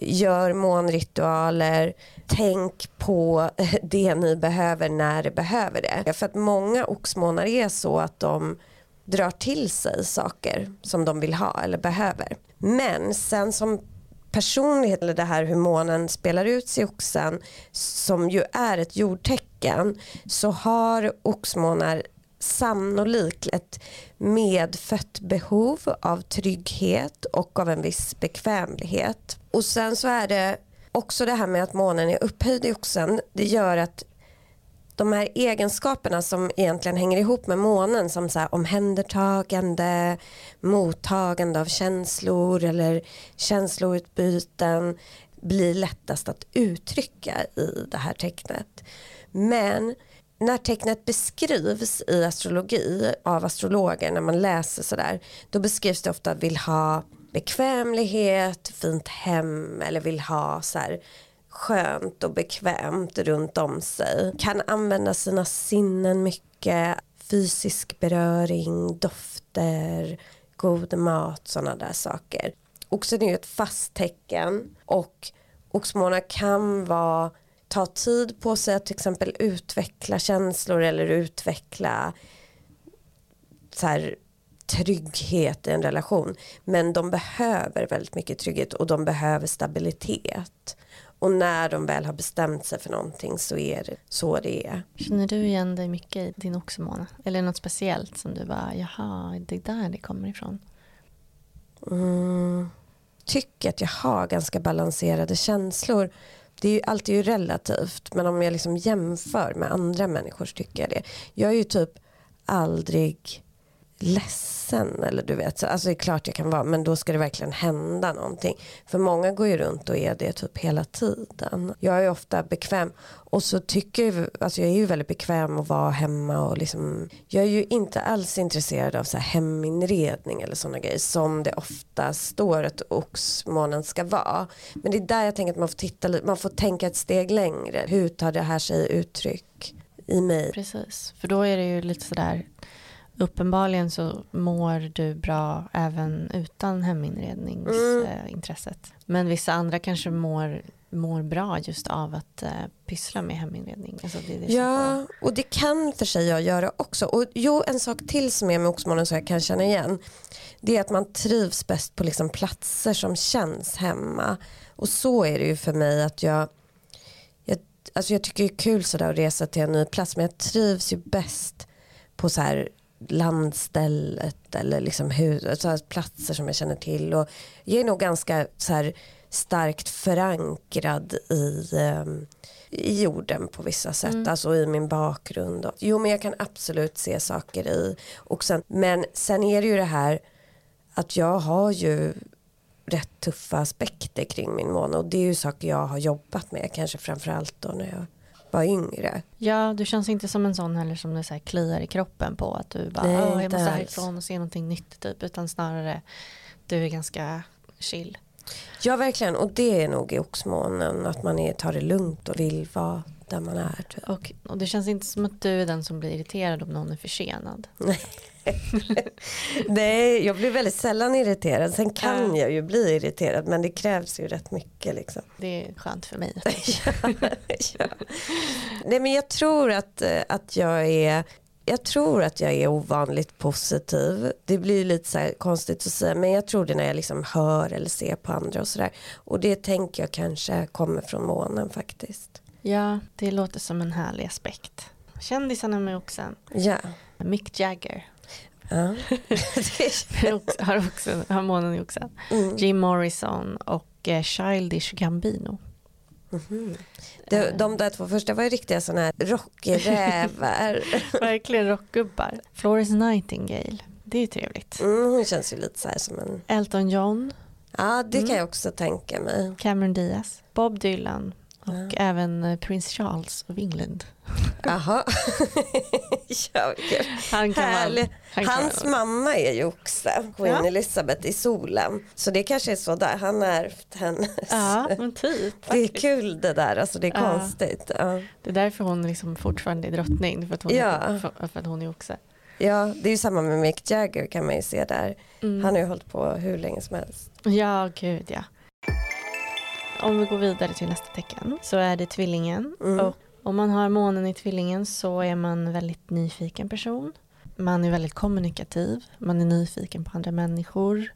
gör 0.00 0.52
månritualer, 0.52 1.92
tänk 2.26 2.98
på 2.98 3.50
det 3.82 4.14
ni 4.14 4.36
behöver 4.36 4.88
när 4.88 5.22
det 5.22 5.30
behöver 5.30 5.82
det. 5.82 6.12
För 6.12 6.26
att 6.26 6.34
många 6.34 6.84
oxmånar 6.84 7.44
är 7.44 7.68
så 7.68 7.98
att 7.98 8.20
de 8.20 8.58
drar 9.04 9.30
till 9.30 9.70
sig 9.70 10.04
saker 10.04 10.72
som 10.82 11.04
de 11.04 11.20
vill 11.20 11.34
ha 11.34 11.60
eller 11.62 11.78
behöver. 11.78 12.36
Men 12.58 13.14
sen 13.14 13.52
som 13.52 13.80
personlighet 14.34 15.02
eller 15.02 15.14
det 15.14 15.22
här 15.22 15.44
hur 15.44 15.56
månen 15.56 16.08
spelar 16.08 16.44
ut 16.44 16.68
sig 16.68 16.82
i 16.82 16.86
oxen 16.86 17.40
som 17.72 18.30
ju 18.30 18.42
är 18.52 18.78
ett 18.78 18.96
jordtecken 18.96 19.98
så 20.26 20.50
har 20.50 21.12
oxmånar 21.22 22.02
sannolikt 22.44 23.46
ett 23.52 23.80
medfött 24.18 25.20
behov 25.20 25.80
av 26.02 26.20
trygghet 26.20 27.24
och 27.24 27.58
av 27.58 27.70
en 27.70 27.82
viss 27.82 28.20
bekvämlighet. 28.20 29.38
Och 29.50 29.64
sen 29.64 29.96
så 29.96 30.08
är 30.08 30.28
det 30.28 30.56
också 30.92 31.26
det 31.26 31.32
här 31.32 31.46
med 31.46 31.62
att 31.62 31.72
månen 31.72 32.08
är 32.08 32.24
upphöjd 32.24 32.64
i 32.64 32.72
oxen. 32.72 33.20
Det 33.32 33.44
gör 33.44 33.76
att 33.76 34.04
de 34.96 35.12
här 35.12 35.28
egenskaperna 35.34 36.22
som 36.22 36.50
egentligen 36.56 36.96
hänger 36.96 37.18
ihop 37.18 37.46
med 37.46 37.58
månen 37.58 38.10
som 38.10 38.28
så 38.28 38.38
här 38.38 38.54
omhändertagande, 38.54 40.18
mottagande 40.60 41.60
av 41.60 41.64
känslor 41.64 42.64
eller 42.64 43.02
känsloutbyten 43.36 44.98
blir 45.40 45.74
lättast 45.74 46.28
att 46.28 46.46
uttrycka 46.52 47.44
i 47.56 47.86
det 47.90 47.96
här 47.96 48.14
tecknet. 48.14 48.84
Men 49.30 49.94
när 50.44 50.58
tecknet 50.58 51.04
beskrivs 51.04 52.02
i 52.08 52.24
astrologi 52.24 53.14
av 53.22 53.44
astrologer 53.44 54.12
när 54.12 54.20
man 54.20 54.42
läser 54.42 54.82
sådär 54.82 55.20
då 55.50 55.58
beskrivs 55.58 56.02
det 56.02 56.10
ofta 56.10 56.34
vill 56.34 56.56
ha 56.56 57.02
bekvämlighet, 57.32 58.68
fint 58.68 59.08
hem 59.08 59.82
eller 59.82 60.00
vill 60.00 60.20
ha 60.20 60.62
så 60.62 60.78
här 60.78 61.00
skönt 61.48 62.24
och 62.24 62.34
bekvämt 62.34 63.18
runt 63.18 63.58
om 63.58 63.80
sig. 63.80 64.34
Kan 64.38 64.62
använda 64.66 65.14
sina 65.14 65.44
sinnen 65.44 66.22
mycket, 66.22 66.96
fysisk 67.30 68.00
beröring, 68.00 68.98
dofter, 68.98 70.20
god 70.56 70.98
mat, 70.98 71.48
sådana 71.48 71.76
där 71.76 71.92
saker. 71.92 72.52
Oxen 72.88 73.22
är 73.22 73.28
ju 73.28 73.34
ett 73.34 73.46
fast 73.46 73.94
tecken 73.94 74.76
och 74.84 75.32
oxmånar 75.70 76.30
kan 76.30 76.84
vara 76.84 77.30
ta 77.74 77.86
tid 77.86 78.40
på 78.40 78.56
sig 78.56 78.74
att 78.74 78.86
till 78.86 78.94
exempel 78.94 79.36
utveckla 79.38 80.18
känslor 80.18 80.82
eller 80.82 81.06
utveckla 81.06 82.12
så 83.74 83.86
här, 83.86 84.16
trygghet 84.66 85.66
i 85.66 85.70
en 85.70 85.82
relation. 85.82 86.34
Men 86.64 86.92
de 86.92 87.10
behöver 87.10 87.86
väldigt 87.86 88.14
mycket 88.14 88.38
trygghet 88.38 88.74
och 88.74 88.86
de 88.86 89.04
behöver 89.04 89.46
stabilitet. 89.46 90.76
Och 91.18 91.32
när 91.32 91.68
de 91.68 91.86
väl 91.86 92.04
har 92.04 92.12
bestämt 92.12 92.64
sig 92.64 92.78
för 92.78 92.90
någonting 92.90 93.38
så 93.38 93.56
är 93.56 93.84
det 93.84 93.96
så 94.08 94.40
det 94.40 94.66
är. 94.66 94.82
Känner 94.96 95.26
du 95.26 95.36
igen 95.36 95.76
dig 95.76 95.88
mycket 95.88 96.16
i 96.16 96.32
din 96.36 96.56
oxymona? 96.56 97.06
Eller 97.24 97.42
något 97.42 97.56
speciellt 97.56 98.18
som 98.18 98.34
du 98.34 98.44
bara, 98.44 98.72
jaha, 98.74 99.40
det 99.46 99.56
är 99.56 99.60
där 99.60 99.88
det 99.88 99.98
kommer 99.98 100.28
ifrån? 100.28 100.58
Mm, 101.90 102.70
tycker 103.24 103.68
att 103.68 103.80
jag 103.80 103.88
har 103.88 104.26
ganska 104.26 104.60
balanserade 104.60 105.36
känslor. 105.36 106.10
Det 106.64 106.68
är 106.68 106.74
ju 106.74 106.82
alltid 106.86 107.14
ju 107.14 107.22
relativt 107.22 108.14
men 108.14 108.26
om 108.26 108.42
jag 108.42 108.52
liksom 108.52 108.76
jämför 108.76 109.54
med 109.54 109.72
andra 109.72 110.06
människor 110.06 110.44
så 110.44 110.54
tycker 110.54 110.82
jag 110.82 110.90
det. 110.90 111.02
Jag 111.34 111.50
är 111.50 111.54
ju 111.54 111.64
typ 111.64 111.90
aldrig 112.46 113.43
ledsen 113.98 115.02
eller 115.02 115.22
du 115.22 115.34
vet, 115.34 115.64
alltså 115.64 115.88
det 115.88 115.92
är 115.92 115.98
klart 115.98 116.26
jag 116.26 116.36
kan 116.36 116.50
vara 116.50 116.64
men 116.64 116.84
då 116.84 116.96
ska 116.96 117.12
det 117.12 117.18
verkligen 117.18 117.52
hända 117.52 118.12
någonting. 118.12 118.54
För 118.86 118.98
många 118.98 119.32
går 119.32 119.46
ju 119.46 119.56
runt 119.56 119.88
och 119.88 119.96
är 119.96 120.14
det 120.14 120.32
typ 120.32 120.58
hela 120.58 120.84
tiden. 120.84 121.74
Jag 121.80 122.04
är 122.04 122.10
ofta 122.10 122.42
bekväm 122.42 122.92
och 123.34 123.42
så 123.42 123.60
tycker 123.60 124.12
jag, 124.12 124.28
alltså 124.40 124.60
jag 124.60 124.70
är 124.70 124.74
ju 124.74 124.86
väldigt 124.86 125.08
bekväm 125.08 125.58
att 125.58 125.68
vara 125.68 125.90
hemma 125.90 126.40
och 126.40 126.58
liksom, 126.58 127.08
jag 127.28 127.44
är 127.44 127.48
ju 127.48 127.64
inte 127.64 128.00
alls 128.00 128.38
intresserad 128.38 128.96
av 128.96 129.04
så 129.04 129.16
här 129.18 129.24
heminredning 129.24 130.42
eller 130.42 130.54
sådana 130.54 130.78
grejer 130.78 130.98
som 130.98 131.42
det 131.42 131.52
ofta 131.52 132.12
står 132.12 132.64
att 132.64 132.82
oxmånen 132.88 133.84
ska 133.84 134.04
vara. 134.04 134.46
Men 134.74 134.92
det 134.92 134.98
är 134.98 135.06
där 135.06 135.24
jag 135.24 135.36
tänker 135.36 135.52
att 135.52 135.58
man 135.58 135.68
får 135.68 135.76
titta 135.76 136.08
lite, 136.08 136.26
man 136.26 136.36
får 136.36 136.48
tänka 136.48 136.86
ett 136.86 136.96
steg 136.96 137.30
längre. 137.30 137.84
Hur 137.88 138.08
tar 138.08 138.32
det 138.32 138.42
här 138.42 138.58
sig 138.58 138.92
uttryck 138.92 139.74
i 140.06 140.20
mig? 140.20 140.52
Precis, 140.52 141.14
för 141.18 141.28
då 141.28 141.42
är 141.42 141.56
det 141.56 141.64
ju 141.64 141.82
lite 141.82 142.04
sådär 142.04 142.46
Uppenbarligen 143.18 143.90
så 143.90 144.24
mår 144.30 144.92
du 144.94 145.14
bra 145.14 145.68
även 145.72 146.30
utan 146.30 146.82
heminredningsintresset. 146.82 148.86
Mm. 148.86 148.98
Men 149.06 149.26
vissa 149.26 149.52
andra 149.52 149.78
kanske 149.78 150.10
mår, 150.10 150.62
mår 150.90 151.22
bra 151.22 151.58
just 151.58 151.86
av 151.86 152.14
att 152.14 152.42
uh, 152.42 152.48
pyssla 152.86 153.22
med 153.22 153.36
heminredning. 153.36 153.98
Alltså 154.02 154.18
det 154.26 154.38
det 154.38 154.52
ja, 154.52 155.06
och 155.20 155.34
det 155.34 155.42
kan 155.42 155.92
för 155.96 156.04
sig 156.04 156.28
jag 156.28 156.42
göra 156.42 156.72
också. 156.76 157.06
Och 157.06 157.24
jo, 157.34 157.62
en 157.66 157.80
sak 157.80 157.98
till 158.08 158.32
som 158.32 158.50
är 158.50 158.58
med 158.58 158.68
oxmånen 158.68 159.06
som 159.06 159.16
jag 159.16 159.26
kan 159.26 159.40
känna 159.40 159.64
igen. 159.64 159.98
Det 160.60 160.76
är 160.76 160.80
att 160.80 160.90
man 160.90 161.12
trivs 161.12 161.66
bäst 161.66 161.96
på 161.96 162.04
liksom 162.04 162.28
platser 162.28 162.92
som 162.92 163.16
känns 163.16 163.76
hemma. 163.76 164.36
Och 164.76 164.88
så 164.88 165.24
är 165.24 165.38
det 165.38 165.46
ju 165.46 165.56
för 165.56 165.72
mig 165.72 166.04
att 166.04 166.22
jag 166.22 166.48
jag, 167.44 167.58
alltså 167.92 168.12
jag 168.12 168.22
tycker 168.22 168.44
det 168.44 168.54
är 168.54 168.56
kul 168.56 168.84
sådär 168.84 169.10
att 169.10 169.18
resa 169.18 169.46
till 169.46 169.62
en 169.62 169.72
ny 169.72 169.84
plats 169.84 170.16
men 170.16 170.22
jag 170.22 170.38
trivs 170.38 170.92
ju 170.92 170.96
bäst 170.96 171.68
på 172.16 172.28
så 172.28 172.40
här 172.40 172.68
landstället 173.08 174.54
eller 174.54 174.80
liksom 174.80 175.10
hus, 175.10 175.44
alltså 175.44 175.78
platser 175.88 176.34
som 176.34 176.46
jag 176.46 176.56
känner 176.56 176.76
till. 176.76 177.14
Och 177.14 177.28
jag 177.64 177.80
är 177.80 177.84
nog 177.84 178.00
ganska 178.00 178.46
så 178.56 178.72
här, 178.72 178.94
starkt 179.34 179.88
förankrad 179.88 181.14
i, 181.30 181.76
um, 181.76 182.26
i 182.70 183.02
jorden 183.02 183.48
på 183.48 183.62
vissa 183.62 183.92
sätt, 183.92 184.14
mm. 184.14 184.28
alltså 184.28 184.54
i 184.54 184.66
min 184.66 184.88
bakgrund. 184.88 185.70
Jo 185.78 185.98
men 185.98 186.10
jag 186.10 186.22
kan 186.22 186.34
absolut 186.38 186.98
se 186.98 187.20
saker 187.20 187.68
i. 187.68 187.96
Och 188.16 188.44
sen, 188.44 188.62
men 188.66 189.04
sen 189.12 189.42
är 189.42 189.62
det 189.62 189.68
ju 189.68 189.76
det 189.76 189.82
här 189.82 190.18
att 190.94 191.16
jag 191.16 191.38
har 191.38 191.70
ju 191.70 192.14
rätt 192.86 193.20
tuffa 193.20 193.58
aspekter 193.58 194.24
kring 194.24 194.54
min 194.54 194.72
måne 194.72 194.96
och 194.96 195.04
det 195.04 195.18
är 195.18 195.22
ju 195.22 195.34
saker 195.34 195.68
jag 195.68 195.86
har 195.86 195.98
jobbat 195.98 196.52
med 196.52 196.70
kanske 196.74 196.98
framförallt 196.98 197.54
då 197.60 197.68
när 197.68 197.86
jag 197.86 198.06
var 198.54 198.64
yngre. 198.64 199.22
Ja, 199.38 199.74
du 199.76 199.86
känns 199.86 200.08
inte 200.08 200.28
som 200.28 200.46
en 200.46 200.54
sån 200.54 200.76
heller 200.76 200.94
som 200.94 201.14
det 201.14 201.24
så 201.24 201.34
här 201.34 201.40
kliar 201.40 201.80
i 201.80 201.86
kroppen 201.86 202.36
på 202.36 202.54
att 202.54 202.70
du 202.70 202.90
bara, 202.90 203.06
Nej, 203.06 203.42
jag 203.42 203.52
måste 203.52 203.58
härifrån 203.58 204.16
och 204.16 204.24
se 204.24 204.34
någonting 204.34 204.68
nytt 204.68 205.00
typ, 205.00 205.22
utan 205.22 205.48
snarare 205.48 206.02
du 206.66 206.84
är 206.84 206.88
ganska 206.88 207.42
chill. 207.78 208.18
Ja, 208.82 208.96
verkligen, 208.96 209.36
och 209.36 209.52
det 209.52 209.82
är 209.82 209.88
nog 209.88 210.12
i 210.12 210.18
oxmånen, 210.18 211.06
att 211.06 211.22
man 211.22 211.38
är, 211.38 211.52
tar 211.52 211.72
det 211.72 211.80
lugnt 211.80 212.28
och 212.28 212.40
vill 212.40 212.68
vara 212.72 213.02
där 213.28 213.40
man 213.40 213.56
är. 213.56 213.84
Typ. 213.88 214.08
Och, 214.08 214.32
och 214.46 214.58
det 214.58 214.66
känns 214.66 214.88
inte 214.88 215.06
som 215.06 215.24
att 215.24 215.40
du 215.40 215.62
är 215.62 215.66
den 215.66 215.84
som 215.84 216.00
blir 216.00 216.10
irriterad 216.10 216.62
om 216.62 216.68
någon 216.68 216.92
är 216.92 216.96
försenad. 216.96 217.68
Nej. 217.78 218.00
Nej, 219.68 220.26
jag 220.26 220.36
blir 220.36 220.50
väldigt 220.50 220.74
sällan 220.74 221.14
irriterad. 221.14 221.74
Sen 221.74 221.90
kan 221.90 222.36
jag 222.36 222.52
ju 222.52 222.62
bli 222.62 222.94
irriterad 222.94 223.48
men 223.48 223.62
det 223.62 223.70
krävs 223.70 224.20
ju 224.20 224.28
rätt 224.28 224.50
mycket. 224.50 224.94
Liksom. 224.94 225.22
Det 225.36 225.66
är 225.66 225.74
skönt 225.74 226.06
för 226.06 226.18
mig. 226.18 226.32
ja, 226.84 227.18
ja. 227.78 227.86
Nej, 228.84 229.00
men 229.00 229.12
jag 229.12 229.28
tror 229.28 229.70
att, 229.70 230.02
att 230.28 230.56
jag 230.56 230.86
är 230.86 231.24
jag 231.66 231.82
tror 231.82 232.22
att 232.22 232.40
jag 232.40 232.52
är 232.52 232.66
ovanligt 232.66 233.38
positiv. 233.38 234.32
Det 234.44 234.58
blir 234.58 234.84
lite 234.84 235.08
så 235.08 235.30
konstigt 235.38 235.86
att 235.86 235.92
säga 235.92 236.14
men 236.14 236.30
jag 236.30 236.46
tror 236.46 236.66
det 236.66 236.74
när 236.74 236.86
jag 236.86 236.96
liksom 236.96 237.24
hör 237.24 237.72
eller 237.72 237.88
ser 237.88 238.16
på 238.16 238.32
andra 238.32 238.60
och 238.60 238.68
sådär. 238.68 238.90
Och 239.14 239.40
det 239.40 239.62
tänker 239.62 240.02
jag 240.02 240.10
kanske 240.10 240.66
kommer 240.66 241.02
från 241.02 241.26
månen 241.26 241.70
faktiskt. 241.70 242.42
Ja, 242.62 242.98
det 243.16 243.30
låter 243.30 243.60
som 243.60 243.80
en 243.80 243.92
härlig 243.92 244.26
aspekt. 244.26 244.90
Kändisarna 245.20 245.80
med 245.80 245.96
oxen. 245.96 246.36
Ja. 246.54 246.76
Mick 247.18 247.60
Jagger. 247.60 248.06
Ja. 248.68 248.76
har 250.58 250.76
också 250.76 251.24
har 251.28 251.42
månen 251.42 251.74
i 251.74 251.80
oxen. 251.80 252.10
Mm. 252.30 252.56
Jim 252.56 252.78
Morrison 252.78 253.56
och 253.56 254.08
eh, 254.08 254.22
Childish 254.22 254.94
Gambino. 254.94 255.58
Mm-hmm. 256.30 256.76
De, 257.30 257.50
de 257.50 257.76
där 257.76 257.90
två 257.90 258.08
första 258.08 258.34
var 258.34 258.42
ju 258.44 258.48
riktiga 258.48 258.80
sådana 258.80 259.00
här 259.00 259.12
rockrävar. 259.18 260.82
Verkligen 261.20 261.68
rockgubbar. 261.68 262.40
Florence 262.52 262.92
Nightingale. 262.92 263.78
Det 264.04 264.18
är 264.18 264.26
trevligt. 264.26 264.80
Mm, 264.80 265.10
hon 265.10 265.24
känns 265.24 265.52
ju 265.52 265.56
lite 265.56 265.78
så 265.78 265.88
här 265.88 265.98
som 265.98 266.18
en... 266.18 266.42
Elton 266.46 266.90
John. 266.90 267.32
Ja, 267.78 268.02
det 268.02 268.18
mm. 268.18 268.28
kan 268.28 268.36
jag 268.36 268.48
också 268.48 268.70
tänka 268.70 269.20
mig. 269.20 269.54
Cameron 269.58 269.92
Diaz. 269.92 270.42
Bob 270.54 270.78
Dylan. 270.78 271.34
Och 271.66 271.74
ja. 271.74 271.96
även 271.96 272.44
eh, 272.44 272.58
prins 272.58 272.88
Charles 272.88 273.44
av 273.48 273.58
England. 273.58 274.04
Jaha. 274.62 275.04
ja, 276.52 276.74
han 277.30 277.54
kan 277.54 277.72
man, 277.72 278.08
han 278.34 278.46
Hans 278.46 278.82
kan 278.82 278.90
mamma 278.90 279.36
är 279.36 279.52
ju 279.52 279.64
också 279.64 280.08
Queen 280.36 280.54
ja. 280.54 280.66
Elizabeth 280.66 281.26
i 281.26 281.32
solen. 281.32 282.04
Så 282.14 282.30
det 282.30 282.42
kanske 282.42 282.72
är 282.72 282.76
så 282.76 282.96
där 282.96 283.16
han 283.16 283.42
ärvt 283.42 283.94
hennes. 283.94 284.30
Ja, 284.50 284.88
men 284.98 285.12
typ. 285.12 285.54
det 285.70 285.78
är 285.78 285.88
kul 285.88 286.40
det 286.40 286.52
där, 286.52 286.76
alltså 286.76 286.98
det 286.98 287.06
är 287.06 287.12
ja. 287.14 287.38
konstigt. 287.38 287.90
Ja. 287.98 288.20
Det 288.42 288.50
är 288.50 288.54
därför 288.54 288.84
hon 288.84 289.06
liksom 289.06 289.36
fortfarande 289.36 289.88
är 289.88 289.92
drottning, 289.92 290.48
för 290.48 290.54
att 290.54 290.62
hon, 290.62 290.72
är, 290.72 291.18
för, 291.18 291.48
för 291.48 291.60
att 291.60 291.66
hon 291.66 291.82
är 291.82 291.90
oxe. 291.90 292.16
Ja, 292.58 292.94
det 293.02 293.08
är 293.08 293.10
ju 293.10 293.18
samma 293.18 293.42
med 293.42 293.58
Mick 293.58 293.90
Jagger 293.90 294.26
kan 294.26 294.46
man 294.46 294.56
ju 294.56 294.62
se 294.62 294.84
där. 294.84 295.14
Mm. 295.42 295.64
Han 295.64 295.74
har 295.74 295.80
ju 295.80 295.86
hållit 295.86 296.12
på 296.12 296.26
hur 296.26 296.58
länge 296.58 296.80
som 296.80 296.96
helst. 296.96 297.30
Ja, 297.42 297.90
gud 297.94 298.30
ja. 298.30 298.44
Om 300.04 300.18
vi 300.18 300.26
går 300.26 300.38
vidare 300.38 300.72
till 300.72 300.88
nästa 300.88 301.06
tecken 301.06 301.58
så 301.62 301.76
är 301.76 301.96
det 301.96 302.06
tvillingen. 302.06 302.76
Mm. 302.80 303.06
Och 303.06 303.16
om 303.42 303.56
man 303.56 303.70
har 303.70 303.88
månen 303.88 304.26
i 304.26 304.34
tvillingen 304.34 304.86
så 304.86 305.20
är 305.20 305.34
man 305.34 305.66
en 305.66 305.72
väldigt 305.72 306.10
nyfiken 306.10 306.68
person. 306.68 307.12
Man 307.56 307.84
är 307.84 307.90
väldigt 307.90 308.14
kommunikativ, 308.14 309.04
man 309.18 309.40
är 309.40 309.44
nyfiken 309.44 310.04
på 310.04 310.10
andra 310.14 310.30
människor. 310.30 311.12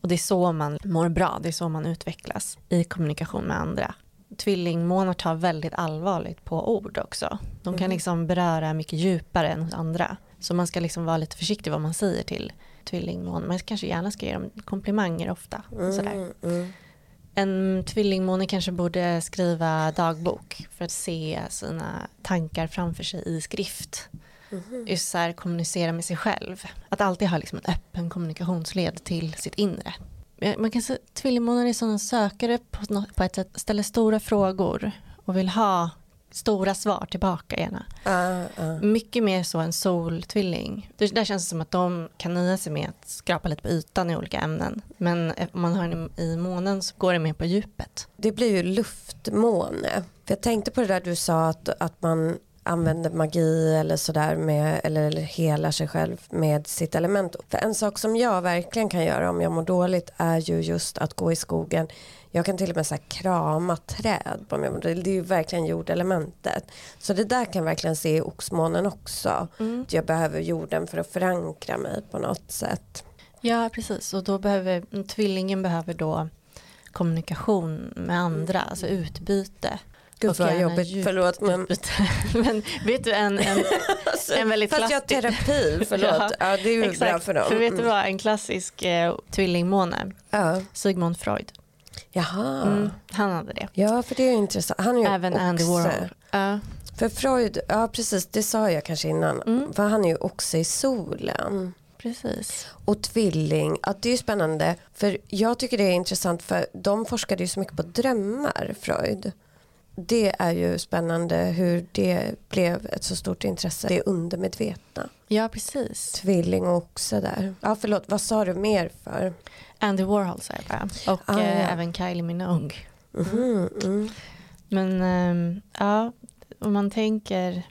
Och 0.00 0.08
det 0.08 0.14
är 0.14 0.18
så 0.18 0.52
man 0.52 0.78
mår 0.84 1.08
bra, 1.08 1.38
det 1.42 1.48
är 1.48 1.52
så 1.52 1.68
man 1.68 1.86
utvecklas 1.86 2.58
i 2.68 2.84
kommunikation 2.84 3.44
med 3.44 3.60
andra. 3.60 3.94
Tvillingmånar 4.36 5.12
tar 5.12 5.34
väldigt 5.34 5.74
allvarligt 5.74 6.44
på 6.44 6.76
ord 6.76 6.98
också. 6.98 7.38
De 7.62 7.74
kan 7.74 7.84
mm. 7.84 7.90
liksom 7.90 8.26
beröra 8.26 8.74
mycket 8.74 8.98
djupare 8.98 9.48
än 9.48 9.62
hos 9.62 9.74
andra. 9.74 10.16
Så 10.38 10.54
man 10.54 10.66
ska 10.66 10.80
liksom 10.80 11.04
vara 11.04 11.16
lite 11.16 11.36
försiktig 11.36 11.70
vad 11.70 11.80
man 11.80 11.94
säger 11.94 12.22
till 12.22 12.52
tvillingmånen. 12.84 13.48
Man 13.48 13.58
kanske 13.58 13.86
gärna 13.86 14.10
ska 14.10 14.26
ge 14.26 14.32
dem 14.32 14.50
komplimanger 14.64 15.30
ofta. 15.30 15.62
Mm, 15.72 15.92
sådär. 15.92 16.32
Mm 16.42 16.72
en 17.34 17.84
tvillingmåne 17.86 18.46
kanske 18.46 18.72
borde 18.72 19.20
skriva 19.20 19.92
dagbok 19.92 20.66
för 20.70 20.84
att 20.84 20.90
se 20.90 21.40
sina 21.48 22.08
tankar 22.22 22.66
framför 22.66 23.04
sig 23.04 23.22
i 23.26 23.40
skrift. 23.40 24.08
Mm. 24.50 24.86
Just 24.86 25.08
så 25.08 25.18
här, 25.18 25.32
kommunicera 25.32 25.92
med 25.92 26.04
sig 26.04 26.16
själv. 26.16 26.64
Att 26.88 27.00
alltid 27.00 27.28
ha 27.28 27.38
liksom 27.38 27.60
en 27.64 27.74
öppen 27.74 28.10
kommunikationsled 28.10 29.04
till 29.04 29.34
sitt 29.34 29.54
inre. 29.54 29.94
Man 30.58 30.70
kan 30.70 30.82
säga 30.82 30.98
tvillingmånar 31.12 31.66
är 31.66 31.72
sådana 31.72 31.98
sökare 31.98 32.58
på, 32.70 33.04
på 33.14 33.22
ett 33.22 33.34
sätt, 33.34 33.48
ställer 33.54 33.82
stora 33.82 34.20
frågor 34.20 34.90
och 35.24 35.36
vill 35.36 35.48
ha 35.48 35.90
stora 36.30 36.74
svar 36.74 37.06
tillbaka 37.10 37.56
gärna. 37.56 37.84
Uh, 38.06 38.64
uh. 38.64 38.82
Mycket 38.82 39.22
mer 39.22 39.42
så 39.42 39.58
än 39.58 39.72
soltvilling. 39.72 40.90
Det, 40.96 41.14
där 41.14 41.24
känns 41.24 41.44
det 41.44 41.48
som 41.48 41.60
att 41.60 41.70
de 41.70 42.08
kan 42.16 42.34
nöja 42.34 42.56
sig 42.56 42.72
med 42.72 42.88
att 42.88 43.08
skrapa 43.08 43.48
lite 43.48 43.62
på 43.62 43.68
ytan 43.68 44.10
i 44.10 44.16
olika 44.16 44.38
ämnen. 44.38 44.82
Men 44.96 45.32
om 45.52 45.60
man 45.60 45.74
har 45.74 45.88
den 45.88 46.10
i 46.16 46.36
månen 46.36 46.82
så 46.82 46.94
går 46.98 47.12
det 47.12 47.18
mer 47.18 47.32
på 47.32 47.44
djupet. 47.44 48.08
Det 48.16 48.32
blir 48.32 48.50
ju 48.50 48.62
luftmåne. 48.62 50.04
För 50.24 50.34
jag 50.34 50.40
tänkte 50.40 50.70
på 50.70 50.80
det 50.80 50.86
där 50.86 51.00
du 51.00 51.16
sa 51.16 51.48
att, 51.48 51.68
att 51.68 52.02
man 52.02 52.38
använder 52.62 53.10
magi 53.10 53.74
eller 53.76 53.96
sådär 53.96 54.36
med, 54.36 54.80
eller, 54.84 55.02
eller 55.02 55.22
helar 55.22 55.70
sig 55.70 55.88
själv 55.88 56.16
med 56.30 56.66
sitt 56.66 56.94
element. 56.94 57.36
För 57.48 57.58
en 57.58 57.74
sak 57.74 57.98
som 57.98 58.16
jag 58.16 58.42
verkligen 58.42 58.88
kan 58.88 59.04
göra 59.04 59.30
om 59.30 59.40
jag 59.40 59.52
mår 59.52 59.62
dåligt 59.62 60.10
är 60.16 60.38
ju 60.38 60.60
just 60.60 60.98
att 60.98 61.14
gå 61.14 61.32
i 61.32 61.36
skogen. 61.36 61.88
Jag 62.30 62.44
kan 62.46 62.56
till 62.56 62.70
och 62.70 62.76
med 62.76 62.86
så 62.86 62.96
krama 63.08 63.76
träd. 63.76 64.44
På 64.48 64.58
mig. 64.58 64.70
Det 64.82 64.90
är 64.90 65.14
ju 65.14 65.20
verkligen 65.22 65.66
jordelementet. 65.66 66.64
Så 66.98 67.12
det 67.12 67.24
där 67.24 67.44
kan 67.44 67.52
jag 67.54 67.64
verkligen 67.64 67.96
se 67.96 68.16
i 68.16 68.20
oxmånen 68.20 68.86
också. 68.86 69.48
Mm. 69.60 69.86
Jag 69.90 70.06
behöver 70.06 70.40
jorden 70.40 70.86
för 70.86 70.98
att 70.98 71.12
förankra 71.12 71.78
mig 71.78 72.02
på 72.10 72.18
något 72.18 72.50
sätt. 72.50 73.04
Ja, 73.40 73.70
precis. 73.72 74.14
Och 74.14 74.24
då 74.24 74.38
behöver 74.38 75.04
tvillingen 75.06 75.62
behöver 75.62 75.94
då 75.94 76.28
kommunikation 76.92 77.92
med 77.96 78.18
andra, 78.20 78.60
alltså 78.60 78.86
utbyte. 78.86 79.78
Gud 80.18 80.36
vad 80.38 80.60
jobbigt, 80.60 80.86
djupt 80.88 81.06
förlåt 81.06 81.40
men. 81.40 81.66
Men 82.34 82.62
vet 82.86 83.04
du 83.04 83.12
en, 83.12 83.38
en, 83.38 83.64
en 84.36 84.48
väldigt 84.48 84.70
Fast 84.70 84.90
jag 84.90 85.00
har 85.00 85.06
klassisk... 85.06 85.46
terapi, 85.46 85.84
förlåt. 85.88 86.10
Ja, 86.12 86.30
ja, 86.40 86.56
det 86.56 86.70
är 86.70 86.84
ju 86.84 86.98
bra 86.98 87.18
för 87.18 87.34
dem. 87.34 87.44
För 87.48 87.56
vet 87.56 87.72
du 87.72 87.78
Mm. 87.82 87.88
vad, 87.88 88.04
en 88.04 88.18
klassisk 88.18 88.82
eh, 88.82 89.14
tvillingmåne, 89.30 90.10
Ja. 90.30 90.60
Sigmund 90.72 91.18
Freud. 91.18 91.52
Jaha. 92.12 92.62
Mm, 92.62 92.90
han 93.10 93.30
hade 93.32 93.52
det. 93.52 93.68
Ja, 93.72 94.02
för 94.02 94.14
det 94.14 94.22
är 94.28 94.32
intressant. 94.32 94.80
Han 94.80 94.96
är 94.96 95.00
ju 95.00 95.06
Även 95.06 95.34
Andy 95.36 95.64
oxe. 95.64 95.72
Warhol. 95.72 96.14
Ja, 96.30 96.58
För 96.96 97.08
Freud, 97.08 97.58
ja 97.68 97.88
precis, 97.92 98.26
det 98.26 98.42
sa 98.42 98.70
jag 98.70 98.84
kanske 98.84 99.08
innan. 99.08 99.42
Mm. 99.42 99.72
För 99.72 99.82
han 99.82 100.04
är 100.04 100.08
ju 100.08 100.16
också 100.16 100.56
i 100.56 100.64
solen. 100.64 101.74
precis. 101.98 102.66
Och 102.84 103.02
tvilling, 103.02 103.76
ja, 103.82 103.94
det 104.00 104.08
är 104.08 104.10
ju 104.10 104.16
spännande. 104.18 104.74
För 104.94 105.18
jag 105.28 105.58
tycker 105.58 105.78
det 105.78 105.84
är 105.84 105.92
intressant 105.92 106.42
för 106.42 106.66
de 106.72 107.06
forskade 107.06 107.42
ju 107.42 107.48
så 107.48 107.60
mycket 107.60 107.76
på 107.76 107.82
drömmar, 107.82 108.74
Freud. 108.80 109.32
Det 109.94 110.34
är 110.38 110.52
ju 110.52 110.78
spännande 110.78 111.36
hur 111.36 111.86
det 111.92 112.34
blev 112.48 112.86
ett 112.86 113.04
så 113.04 113.16
stort 113.16 113.44
intresse. 113.44 113.88
Det 113.88 114.00
undermedvetna. 114.02 115.08
Ja, 115.28 115.48
precis. 115.48 116.12
Tvilling 116.12 116.66
och 116.66 116.76
oxe 116.76 117.20
där. 117.20 117.54
Ja 117.60 117.76
förlåt, 117.80 118.02
vad 118.06 118.20
sa 118.20 118.44
du 118.44 118.54
mer 118.54 118.90
för? 119.04 119.32
Andy 119.80 120.02
Warhol 120.02 120.40
sa 120.40 120.54
jag 120.54 120.64
bara. 120.64 121.12
Och 121.12 121.20
Ah, 121.26 121.40
eh, 121.40 121.60
ja. 121.60 121.68
även 121.68 121.92
Kylie 121.92 122.22
Minogue. 122.22 122.76
Mhm, 123.10 123.68
mm. 123.82 124.10
Men 124.68 125.02
ehm, 125.02 125.60
ja, 125.78 126.12
om 126.58 126.72
man 126.72 126.90
tänker 126.90 127.62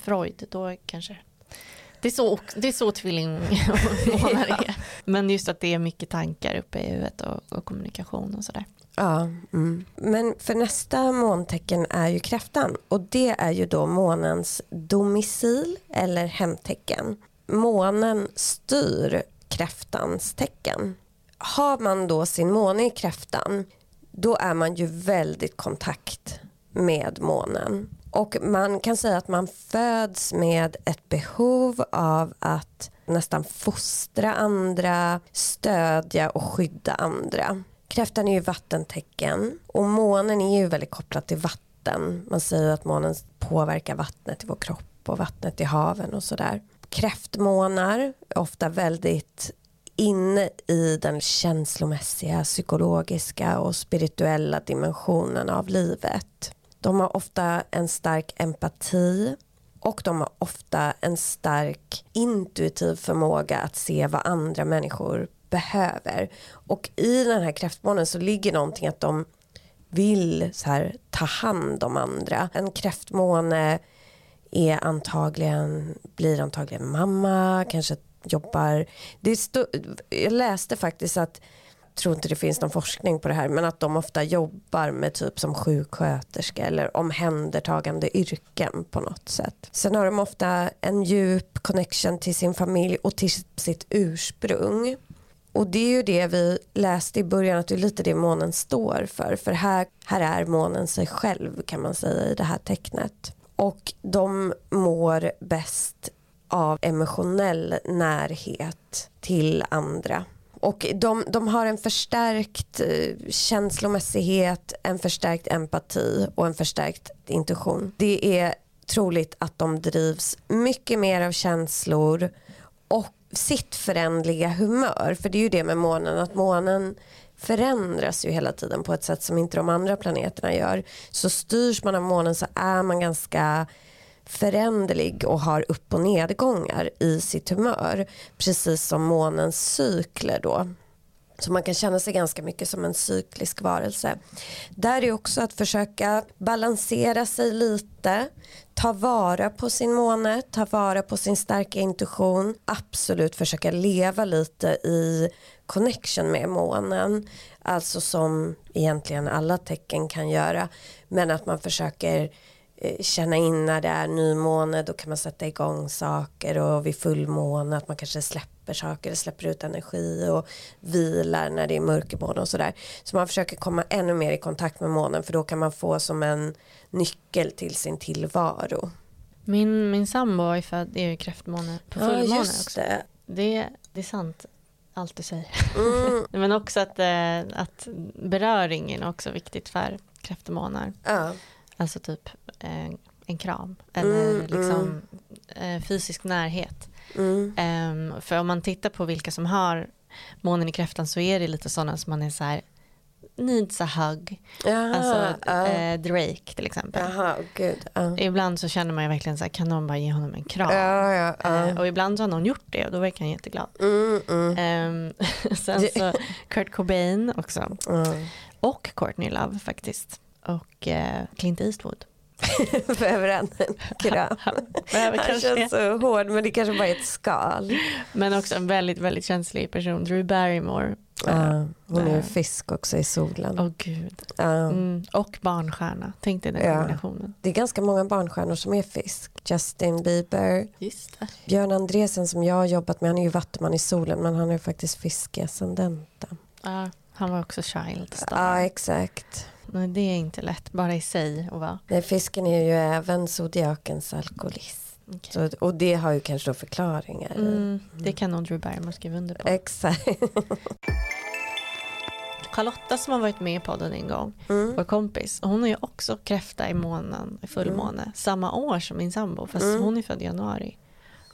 Freud, 0.00 0.44
då 0.50 0.76
kanske 0.86 1.18
det 2.04 2.08
är 2.08 2.12
så, 2.12 2.38
det 2.56 2.68
är 2.68 2.72
så 2.72 2.92
tvillingmånar 2.92 4.46
är. 4.68 4.76
Men 5.04 5.30
just 5.30 5.48
att 5.48 5.60
det 5.60 5.74
är 5.74 5.78
mycket 5.78 6.08
tankar 6.08 6.54
uppe 6.54 6.78
i 6.78 6.90
huvudet 6.90 7.20
och, 7.20 7.58
och 7.58 7.64
kommunikation 7.64 8.34
och 8.34 8.44
sådär. 8.44 8.64
Ja, 8.96 9.20
mm. 9.52 9.84
men 9.96 10.34
för 10.38 10.54
nästa 10.54 11.12
måntecken 11.12 11.86
är 11.90 12.08
ju 12.08 12.18
kräftan 12.18 12.76
och 12.88 13.00
det 13.00 13.34
är 13.38 13.50
ju 13.50 13.66
då 13.66 13.86
månens 13.86 14.62
domicil 14.70 15.78
eller 15.88 16.26
hemtecken. 16.26 17.16
Månen 17.46 18.28
styr 18.34 19.22
kräftans 19.56 20.34
tecken. 20.34 20.96
Har 21.38 21.78
man 21.78 22.06
då 22.06 22.26
sin 22.26 22.50
måne 22.52 22.86
i 22.86 22.90
kräftan 22.90 23.64
då 24.10 24.36
är 24.36 24.54
man 24.54 24.74
ju 24.74 24.86
väldigt 24.86 25.56
kontakt 25.56 26.40
med 26.72 27.18
månen. 27.20 27.88
Och 28.10 28.36
man 28.42 28.80
kan 28.80 28.96
säga 28.96 29.16
att 29.16 29.28
man 29.28 29.46
föds 29.46 30.32
med 30.32 30.76
ett 30.84 31.08
behov 31.08 31.84
av 31.92 32.34
att 32.38 32.90
nästan 33.06 33.44
fostra 33.44 34.34
andra, 34.34 35.20
stödja 35.32 36.30
och 36.30 36.42
skydda 36.42 36.94
andra. 36.94 37.62
Kräftan 37.88 38.28
är 38.28 38.32
ju 38.32 38.40
vattentecken 38.40 39.58
och 39.66 39.84
månen 39.84 40.40
är 40.40 40.58
ju 40.58 40.66
väldigt 40.66 40.90
kopplad 40.90 41.26
till 41.26 41.38
vatten. 41.38 42.26
Man 42.30 42.40
säger 42.40 42.70
att 42.70 42.84
månen 42.84 43.14
påverkar 43.38 43.94
vattnet 43.94 44.44
i 44.44 44.46
vår 44.46 44.56
kropp 44.56 45.08
och 45.08 45.18
vattnet 45.18 45.60
i 45.60 45.64
haven 45.64 46.14
och 46.14 46.24
sådär. 46.24 46.62
Kräftmånar 46.88 47.98
är 48.28 48.38
ofta 48.38 48.68
väldigt 48.68 49.50
inne 49.96 50.50
i 50.66 50.96
den 50.96 51.20
känslomässiga, 51.20 52.44
psykologiska 52.44 53.58
och 53.58 53.76
spirituella 53.76 54.60
dimensionen 54.60 55.50
av 55.50 55.68
livet. 55.68 56.54
De 56.80 57.00
har 57.00 57.16
ofta 57.16 57.62
en 57.70 57.88
stark 57.88 58.32
empati 58.36 59.36
och 59.80 60.00
de 60.04 60.20
har 60.20 60.30
ofta 60.38 60.94
en 61.00 61.16
stark 61.16 62.04
intuitiv 62.12 62.96
förmåga 62.96 63.58
att 63.58 63.76
se 63.76 64.06
vad 64.06 64.26
andra 64.26 64.64
människor 64.64 65.28
behöver. 65.50 66.30
Och 66.50 66.90
i 66.96 67.24
den 67.24 67.42
här 67.42 67.52
kräftmånen 67.52 68.06
så 68.06 68.18
ligger 68.18 68.52
någonting 68.52 68.88
att 68.88 69.00
de 69.00 69.24
vill 69.88 70.50
så 70.52 70.70
här, 70.70 70.96
ta 71.10 71.24
hand 71.24 71.84
om 71.84 71.96
andra. 71.96 72.48
En 72.52 72.70
kräftmåne 72.70 73.78
är 74.54 74.84
antagligen, 74.84 75.98
blir 76.16 76.40
antagligen 76.40 76.88
mamma, 76.88 77.64
kanske 77.70 77.96
jobbar. 78.24 78.86
Det 79.20 79.56
jag 80.10 80.32
läste 80.32 80.76
faktiskt 80.76 81.16
att 81.16 81.40
jag 81.94 82.02
tror 82.02 82.14
inte 82.14 82.28
det 82.28 82.36
finns 82.36 82.60
någon 82.60 82.70
forskning 82.70 83.20
på 83.20 83.28
det 83.28 83.34
här 83.34 83.48
men 83.48 83.64
att 83.64 83.80
de 83.80 83.96
ofta 83.96 84.22
jobbar 84.22 84.90
med 84.90 85.14
typ 85.14 85.40
som 85.40 85.54
sjuksköterska 85.54 86.66
eller 86.66 86.96
omhändertagande 86.96 88.16
yrken 88.16 88.84
på 88.90 89.00
något 89.00 89.28
sätt. 89.28 89.68
Sen 89.72 89.94
har 89.94 90.04
de 90.04 90.18
ofta 90.18 90.70
en 90.80 91.02
djup 91.02 91.58
connection 91.62 92.18
till 92.18 92.34
sin 92.34 92.54
familj 92.54 92.96
och 92.96 93.16
till 93.16 93.30
sitt 93.56 93.86
ursprung. 93.90 94.96
Och 95.52 95.66
det 95.66 95.78
är 95.78 95.88
ju 95.88 96.02
det 96.02 96.26
vi 96.26 96.58
läste 96.74 97.20
i 97.20 97.24
början 97.24 97.58
att 97.58 97.68
det 97.68 97.74
är 97.74 97.78
lite 97.78 98.02
det 98.02 98.14
månen 98.14 98.52
står 98.52 99.06
för. 99.06 99.36
För 99.36 99.52
här, 99.52 99.86
här 100.04 100.40
är 100.40 100.46
månen 100.46 100.86
sig 100.86 101.06
själv 101.06 101.62
kan 101.62 101.82
man 101.82 101.94
säga 101.94 102.30
i 102.30 102.34
det 102.34 102.44
här 102.44 102.58
tecknet. 102.58 103.34
Och 103.56 103.92
de 104.02 104.54
mår 104.70 105.32
bäst 105.40 106.10
av 106.48 106.78
emotionell 106.82 107.74
närhet 107.84 109.10
till 109.20 109.64
andra. 109.68 110.24
Och 110.60 110.86
de, 110.94 111.24
de 111.28 111.48
har 111.48 111.66
en 111.66 111.78
förstärkt 111.78 112.80
eh, 112.80 113.28
känslomässighet, 113.28 114.72
en 114.82 114.98
förstärkt 114.98 115.48
empati 115.52 116.26
och 116.34 116.46
en 116.46 116.54
förstärkt 116.54 117.10
intuition. 117.26 117.92
Det 117.96 118.38
är 118.38 118.54
troligt 118.86 119.34
att 119.38 119.58
de 119.58 119.80
drivs 119.80 120.38
mycket 120.48 120.98
mer 120.98 121.20
av 121.20 121.32
känslor 121.32 122.30
och 122.88 123.14
sitt 123.32 123.74
förändliga 123.74 124.48
humör. 124.48 125.16
För 125.20 125.28
det 125.28 125.38
är 125.38 125.42
ju 125.42 125.48
det 125.48 125.64
med 125.64 125.76
månen, 125.76 126.18
att 126.18 126.34
månen 126.34 126.94
förändras 127.44 128.24
ju 128.24 128.30
hela 128.30 128.52
tiden 128.52 128.82
på 128.82 128.94
ett 128.94 129.04
sätt 129.04 129.22
som 129.22 129.38
inte 129.38 129.56
de 129.56 129.68
andra 129.68 129.96
planeterna 129.96 130.54
gör. 130.54 130.84
Så 131.10 131.30
styrs 131.30 131.84
man 131.84 131.94
av 131.94 132.02
månen 132.02 132.34
så 132.34 132.46
är 132.54 132.82
man 132.82 133.00
ganska 133.00 133.66
föränderlig 134.26 135.24
och 135.26 135.40
har 135.40 135.64
upp 135.68 135.94
och 135.94 136.00
nedgångar 136.00 136.90
i 137.00 137.20
sitt 137.20 137.50
humör. 137.50 138.06
Precis 138.38 138.82
som 138.82 139.02
månens 139.02 139.74
cykler 139.74 140.40
då. 140.42 140.68
Så 141.38 141.52
man 141.52 141.62
kan 141.62 141.74
känna 141.74 141.98
sig 142.00 142.12
ganska 142.12 142.42
mycket 142.42 142.68
som 142.68 142.84
en 142.84 142.94
cyklisk 142.94 143.62
varelse. 143.62 144.18
Där 144.70 145.04
är 145.04 145.12
också 145.12 145.40
att 145.40 145.52
försöka 145.52 146.24
balansera 146.38 147.26
sig 147.26 147.50
lite, 147.50 148.28
ta 148.74 148.92
vara 148.92 149.50
på 149.50 149.70
sin 149.70 149.94
måne, 149.94 150.42
ta 150.42 150.66
vara 150.70 151.02
på 151.02 151.16
sin 151.16 151.36
starka 151.36 151.80
intuition, 151.80 152.54
absolut 152.64 153.36
försöka 153.36 153.70
leva 153.70 154.24
lite 154.24 154.68
i 154.68 155.28
connection 155.74 156.30
med 156.30 156.48
månen, 156.48 157.28
alltså 157.62 158.00
som 158.00 158.54
egentligen 158.74 159.28
alla 159.28 159.58
tecken 159.58 160.08
kan 160.08 160.28
göra, 160.28 160.68
men 161.08 161.30
att 161.30 161.46
man 161.46 161.58
försöker 161.58 162.30
eh, 162.76 163.00
känna 163.00 163.36
in 163.36 163.66
när 163.66 163.80
det 163.80 163.88
är 163.88 164.08
nymåne 164.08 164.82
då 164.82 164.92
kan 164.92 165.08
man 165.08 165.16
sätta 165.16 165.46
igång 165.46 165.88
saker 165.88 166.58
och 166.58 166.86
vid 166.86 166.96
fullmåne 166.96 167.76
att 167.76 167.88
man 167.88 167.96
kanske 167.96 168.22
släpper 168.22 168.72
saker, 168.72 169.14
släpper 169.14 169.46
ut 169.46 169.64
energi 169.64 170.28
och 170.30 170.48
vilar 170.80 171.50
när 171.50 171.66
det 171.66 171.76
är 171.76 171.80
mörkermåne 171.80 172.40
och 172.40 172.48
sådär. 172.48 172.74
Så 173.04 173.16
man 173.16 173.26
försöker 173.28 173.56
komma 173.56 173.84
ännu 173.88 174.14
mer 174.14 174.32
i 174.32 174.38
kontakt 174.38 174.80
med 174.80 174.90
månen 174.90 175.22
för 175.22 175.32
då 175.32 175.42
kan 175.42 175.58
man 175.58 175.72
få 175.72 176.00
som 176.00 176.22
en 176.22 176.54
nyckel 176.90 177.50
till 177.50 177.74
sin 177.74 177.98
tillvaro. 177.98 178.90
Min, 179.44 179.90
min 179.90 180.06
sambo 180.06 180.42
är 180.42 180.62
född 180.62 180.96
i 180.96 181.16
kräftmåne 181.16 181.78
på 181.90 181.98
fullmåne 181.98 182.40
också. 182.40 182.80
det. 182.80 183.02
Det, 183.26 183.68
det 183.92 184.00
är 184.00 184.04
sant, 184.04 184.46
allt 184.94 185.16
du 185.16 185.22
säger. 185.22 185.46
Mm, 185.76 186.26
Men 186.40 186.52
också 186.52 186.80
att, 186.80 186.98
eh, 186.98 187.60
att 187.60 187.88
beröringen 188.14 189.02
är 189.02 189.08
också 189.08 189.30
viktigt 189.30 189.68
för 189.68 189.98
kräftmånar. 190.20 190.92
ja. 191.04 191.32
Alltså 191.76 191.98
typ 191.98 192.28
eh, 192.58 192.90
en 193.26 193.38
kram 193.38 193.76
eller 193.92 194.30
Mm, 194.34 194.46
liksom 194.46 195.02
eh, 195.48 195.82
fysisk 195.82 196.24
närhet. 196.24 196.88
Mm. 197.14 197.54
Ehm, 197.56 198.14
för 198.20 198.38
om 198.38 198.46
man 198.46 198.62
tittar 198.62 198.90
på 198.90 199.04
vilka 199.04 199.30
som 199.30 199.46
har 199.46 199.88
månen 200.40 200.68
i 200.68 200.72
kräftan 200.72 201.06
så 201.06 201.20
är 201.20 201.40
det 201.40 201.48
lite 201.48 201.68
sådana 201.68 201.96
som 201.96 202.10
man 202.10 202.22
är 202.22 202.30
så 202.30 202.44
här 202.44 202.60
needs 203.36 203.80
a 203.80 203.84
hug. 203.84 204.40
Jaha, 204.64 204.94
Alltså 204.94 205.36
ja. 205.46 205.66
eh, 205.66 206.00
Drake 206.00 206.54
till 206.54 206.66
exempel. 206.66 207.02
Oh, 207.02 207.32
gud. 207.54 207.86
Ja. 207.94 208.18
Ibland 208.18 208.60
så 208.60 208.68
känner 208.68 208.94
man 208.94 209.04
ju 209.04 209.10
verkligen 209.10 209.38
så 209.38 209.44
här, 209.44 209.48
kan 209.48 209.68
någon 209.68 209.86
bara 209.86 209.98
ge 209.98 210.12
honom 210.12 210.34
en 210.34 210.44
kram? 210.44 210.72
Ja, 210.72 211.14
ja, 211.14 211.36
ja. 211.42 211.66
Eh, 211.68 211.78
och 211.78 211.86
ibland 211.86 212.16
så 212.16 212.22
har 212.22 212.28
någon 212.28 212.44
gjort 212.44 212.64
det 212.66 212.86
och 212.86 212.92
då 212.92 212.98
verkar 212.98 213.18
han 213.24 213.30
jätteglad. 213.30 213.68
Mm, 213.80 214.20
mm. 214.28 214.56
Ehm, 214.58 215.12
sen 215.56 215.80
så 215.96 216.12
Kurt 216.48 216.70
Cobain 216.70 217.32
också. 217.36 217.76
Och 218.60 218.90
Courtney 218.94 219.30
Love 219.30 219.58
faktiskt. 219.58 220.20
Och 220.46 220.88
eh, 220.88 221.22
Clint 221.36 221.60
Eastwood. 221.60 222.04
Behöver 222.98 223.28
han 223.28 223.48
en 223.58 223.74
kram? 224.10 224.36
Han 225.26 225.40
känns 225.40 225.70
så 225.70 225.98
hård 225.98 226.26
men 226.26 226.42
det 226.44 226.50
kanske 226.50 226.78
bara 226.78 226.88
är 226.88 226.92
ett 226.92 227.06
skal. 227.06 227.78
Men 228.12 228.38
också 228.38 228.54
en 228.54 228.66
väldigt, 228.66 228.98
väldigt 228.98 229.24
känslig 229.24 229.70
person. 229.70 230.04
Drew 230.04 230.24
Barrymore. 230.24 230.96
Ja, 231.26 231.66
hon 231.86 232.06
är 232.06 232.22
fisk 232.22 232.72
också 232.72 232.96
i 232.96 233.04
solen. 233.04 233.58
Åh 233.60 233.68
gud. 233.78 234.22
Ja. 234.36 234.44
Mm. 234.52 235.04
Och 235.12 235.38
barnstjärna. 235.42 236.12
Tänk 236.20 236.42
dig 236.42 236.52
den 236.52 236.64
Ja. 236.66 236.74
kombinationen. 236.76 237.34
Det 237.40 237.48
är 237.48 237.54
ganska 237.54 237.82
många 237.82 238.04
barnstjärnor 238.04 238.54
som 238.54 238.74
är 238.74 238.82
fisk. 238.82 239.32
Justin 239.44 240.02
Bieber, 240.02 240.66
Just 240.78 241.20
det. 241.20 241.26
Björn 241.46 241.72
Andresen 241.72 242.28
som 242.28 242.44
jag 242.44 242.54
har 242.54 242.64
jobbat 242.66 243.00
med, 243.00 243.10
han 243.10 243.18
är 243.18 243.22
ju 243.22 243.28
vattuman 243.28 243.74
i 243.74 243.78
solen 243.78 244.18
men 244.22 244.34
han 244.34 244.50
är 244.50 244.58
faktiskt 244.58 244.94
fiskeascendenten. 244.98 246.36
Ja, 246.62 246.90
han 247.12 247.30
var 247.30 247.40
också 247.40 247.62
child 247.62 248.14
star. 248.14 248.36
Ja 248.36 248.60
exakt. 248.60 249.46
Nej, 249.66 249.88
det 249.88 250.00
är 250.00 250.16
inte 250.16 250.42
lätt 250.42 250.72
bara 250.72 250.94
i 250.94 251.00
sig 251.00 251.48
att 251.52 251.60
vara. 251.60 251.78
Nej, 251.88 252.02
fisken 252.02 252.46
är 252.46 252.62
ju 252.64 252.72
även 252.72 253.28
zodiakens 253.28 254.14
alkoholist. 254.14 254.80
Okej. 255.08 255.50
Så, 255.50 255.56
och 255.60 255.74
det 255.74 255.94
har 255.94 256.12
ju 256.12 256.20
kanske 256.20 256.50
då 256.50 256.54
förklaringar. 256.54 257.32
Mm, 257.36 257.80
det 257.98 258.12
kan 258.12 258.30
nog 258.30 258.44
Drew 258.44 258.60
Barrymore 258.60 258.92
skriva 258.92 259.16
under 259.16 259.34
på. 259.34 259.48
Exakt. 259.48 260.08
Charlotta 262.52 262.98
som 262.98 263.12
har 263.12 263.20
varit 263.20 263.40
med 263.40 263.56
i 263.56 263.60
podden 263.60 263.92
en 263.92 264.08
gång, 264.08 264.32
Mm. 264.48 264.76
vår 264.76 264.84
kompis, 264.84 265.40
hon 265.42 265.64
är 265.64 265.68
ju 265.68 265.76
också 265.80 266.18
kräfta 266.24 266.68
i 266.70 266.74
månen, 266.74 267.38
i 267.42 267.46
fullmåne, 267.46 268.12
samma 268.14 268.52
år 268.52 268.78
som 268.80 268.96
min 268.96 269.12
sambo, 269.12 269.46
fast 269.46 269.64
Mm. 269.64 269.82
hon 269.82 269.96
är 269.98 270.02
född 270.02 270.22
i 270.22 270.24
januari 270.24 270.76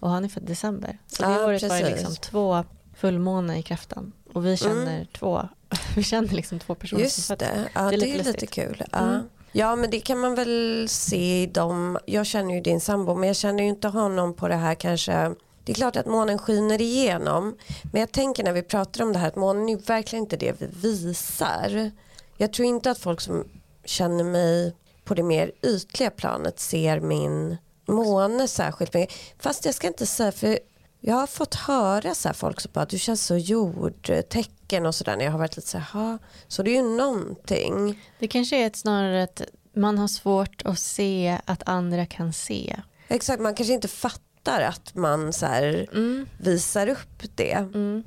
och 0.00 0.10
han 0.10 0.24
är 0.24 0.28
född 0.28 0.42
i 0.42 0.46
december. 0.46 0.98
Så 1.06 1.22
det 1.22 1.28
Ja, 1.32 1.44
året 1.46 1.62
var 1.62 1.68
det 1.76 1.80
precis. 1.82 1.96
liksom 2.00 2.16
två 2.16 2.64
fullmåne 2.94 3.58
i 3.58 3.62
kräftan 3.62 4.12
och 4.32 4.46
vi 4.46 4.56
känner 4.56 5.04
två, 5.04 5.48
vi 5.96 6.02
känner 6.02 6.28
liksom 6.34 6.58
två 6.58 6.74
personer 6.74 6.98
som 7.00 7.04
Just 7.04 7.26
född. 7.26 7.38
det, 7.38 7.68
ja, 7.74 7.82
Det 7.90 7.96
det 7.96 8.10
är 8.10 8.20
är, 8.20 8.24
lite 8.24 8.46
kul. 8.46 8.84
Ja. 8.92 9.20
Ja 9.52 9.76
men 9.76 9.90
det 9.90 10.00
kan 10.00 10.18
man 10.18 10.34
väl 10.34 10.86
se 10.88 11.42
i 11.42 11.46
dem. 11.46 11.98
Jag 12.06 12.26
känner 12.26 12.54
ju 12.54 12.60
din 12.60 12.80
sambo 12.80 13.14
men 13.14 13.26
jag 13.26 13.36
känner 13.36 13.62
ju 13.62 13.68
inte 13.68 13.88
honom 13.88 14.34
på 14.34 14.48
det 14.48 14.54
här 14.54 14.74
kanske. 14.74 15.34
Det 15.64 15.72
är 15.72 15.74
klart 15.74 15.96
att 15.96 16.06
månen 16.06 16.38
skiner 16.38 16.80
igenom. 16.80 17.56
Men 17.92 18.00
jag 18.00 18.12
tänker 18.12 18.44
när 18.44 18.52
vi 18.52 18.62
pratar 18.62 19.02
om 19.04 19.12
det 19.12 19.18
här 19.18 19.28
att 19.28 19.36
månen 19.36 19.68
är 19.68 19.72
ju 19.72 19.78
verkligen 19.78 20.24
inte 20.24 20.36
det 20.36 20.60
vi 20.60 20.66
visar. 20.66 21.90
Jag 22.36 22.52
tror 22.52 22.68
inte 22.68 22.90
att 22.90 22.98
folk 22.98 23.20
som 23.20 23.44
känner 23.84 24.24
mig 24.24 24.74
på 25.04 25.14
det 25.14 25.22
mer 25.22 25.52
ytliga 25.62 26.10
planet 26.10 26.60
ser 26.60 27.00
min 27.00 27.56
måne 27.86 28.48
särskilt 28.48 28.94
mycket. 28.94 29.16
Fast 29.38 29.64
jag 29.64 29.74
ska 29.74 29.86
inte 29.86 30.06
säga 30.06 30.32
för 30.32 30.58
jag 31.00 31.14
har 31.14 31.26
fått 31.26 31.54
höra 31.54 32.14
så 32.14 32.32
folk 32.34 32.60
som 32.60 32.70
bara 32.74 32.84
du 32.84 32.98
känns 32.98 33.26
så 33.26 33.36
jordtecken 33.36 34.86
och 34.86 34.94
sådär 34.94 35.16
när 35.16 35.24
jag 35.24 35.32
har 35.32 35.38
varit 35.38 35.56
lite 35.56 35.68
så 35.68 35.78
här, 35.78 36.18
så 36.48 36.62
det 36.62 36.70
är 36.70 36.82
ju 36.82 36.96
någonting. 36.96 38.02
Det 38.18 38.28
kanske 38.28 38.56
är 38.56 38.66
ett 38.66 38.76
snarare 38.76 39.22
att 39.22 39.42
man 39.76 39.98
har 39.98 40.08
svårt 40.08 40.62
att 40.64 40.78
se 40.78 41.38
att 41.44 41.62
andra 41.68 42.06
kan 42.06 42.32
se. 42.32 42.76
Exakt, 43.08 43.42
man 43.42 43.54
kanske 43.54 43.74
inte 43.74 43.88
fattar 43.88 44.60
att 44.60 44.94
man 44.94 45.32
så 45.32 45.46
Mm. 45.46 46.26
visar 46.38 46.86
upp 46.88 47.22
det. 47.34 47.52
Mm. 47.52 48.04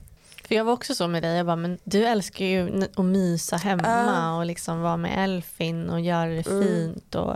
För 0.48 0.56
jag 0.56 0.64
var 0.64 0.74
också 0.74 0.96
så 0.96 1.08
med 1.08 1.24
dig, 1.24 1.38
jag 1.38 1.46
bara, 1.46 1.56
men 1.56 1.78
du 1.84 2.06
älskar 2.06 2.46
ju 2.46 2.84
att 2.96 3.06
mysa 3.06 3.56
hemma 3.58 4.38
och 4.38 4.46
liksom 4.46 4.82
vara 4.82 4.98
med 4.98 5.24
Elfin 5.24 5.90
och 5.90 6.02
göra 6.02 6.30
det 6.30 6.48
Mm. 6.48 6.64
fint 6.68 7.16
och 7.16 7.36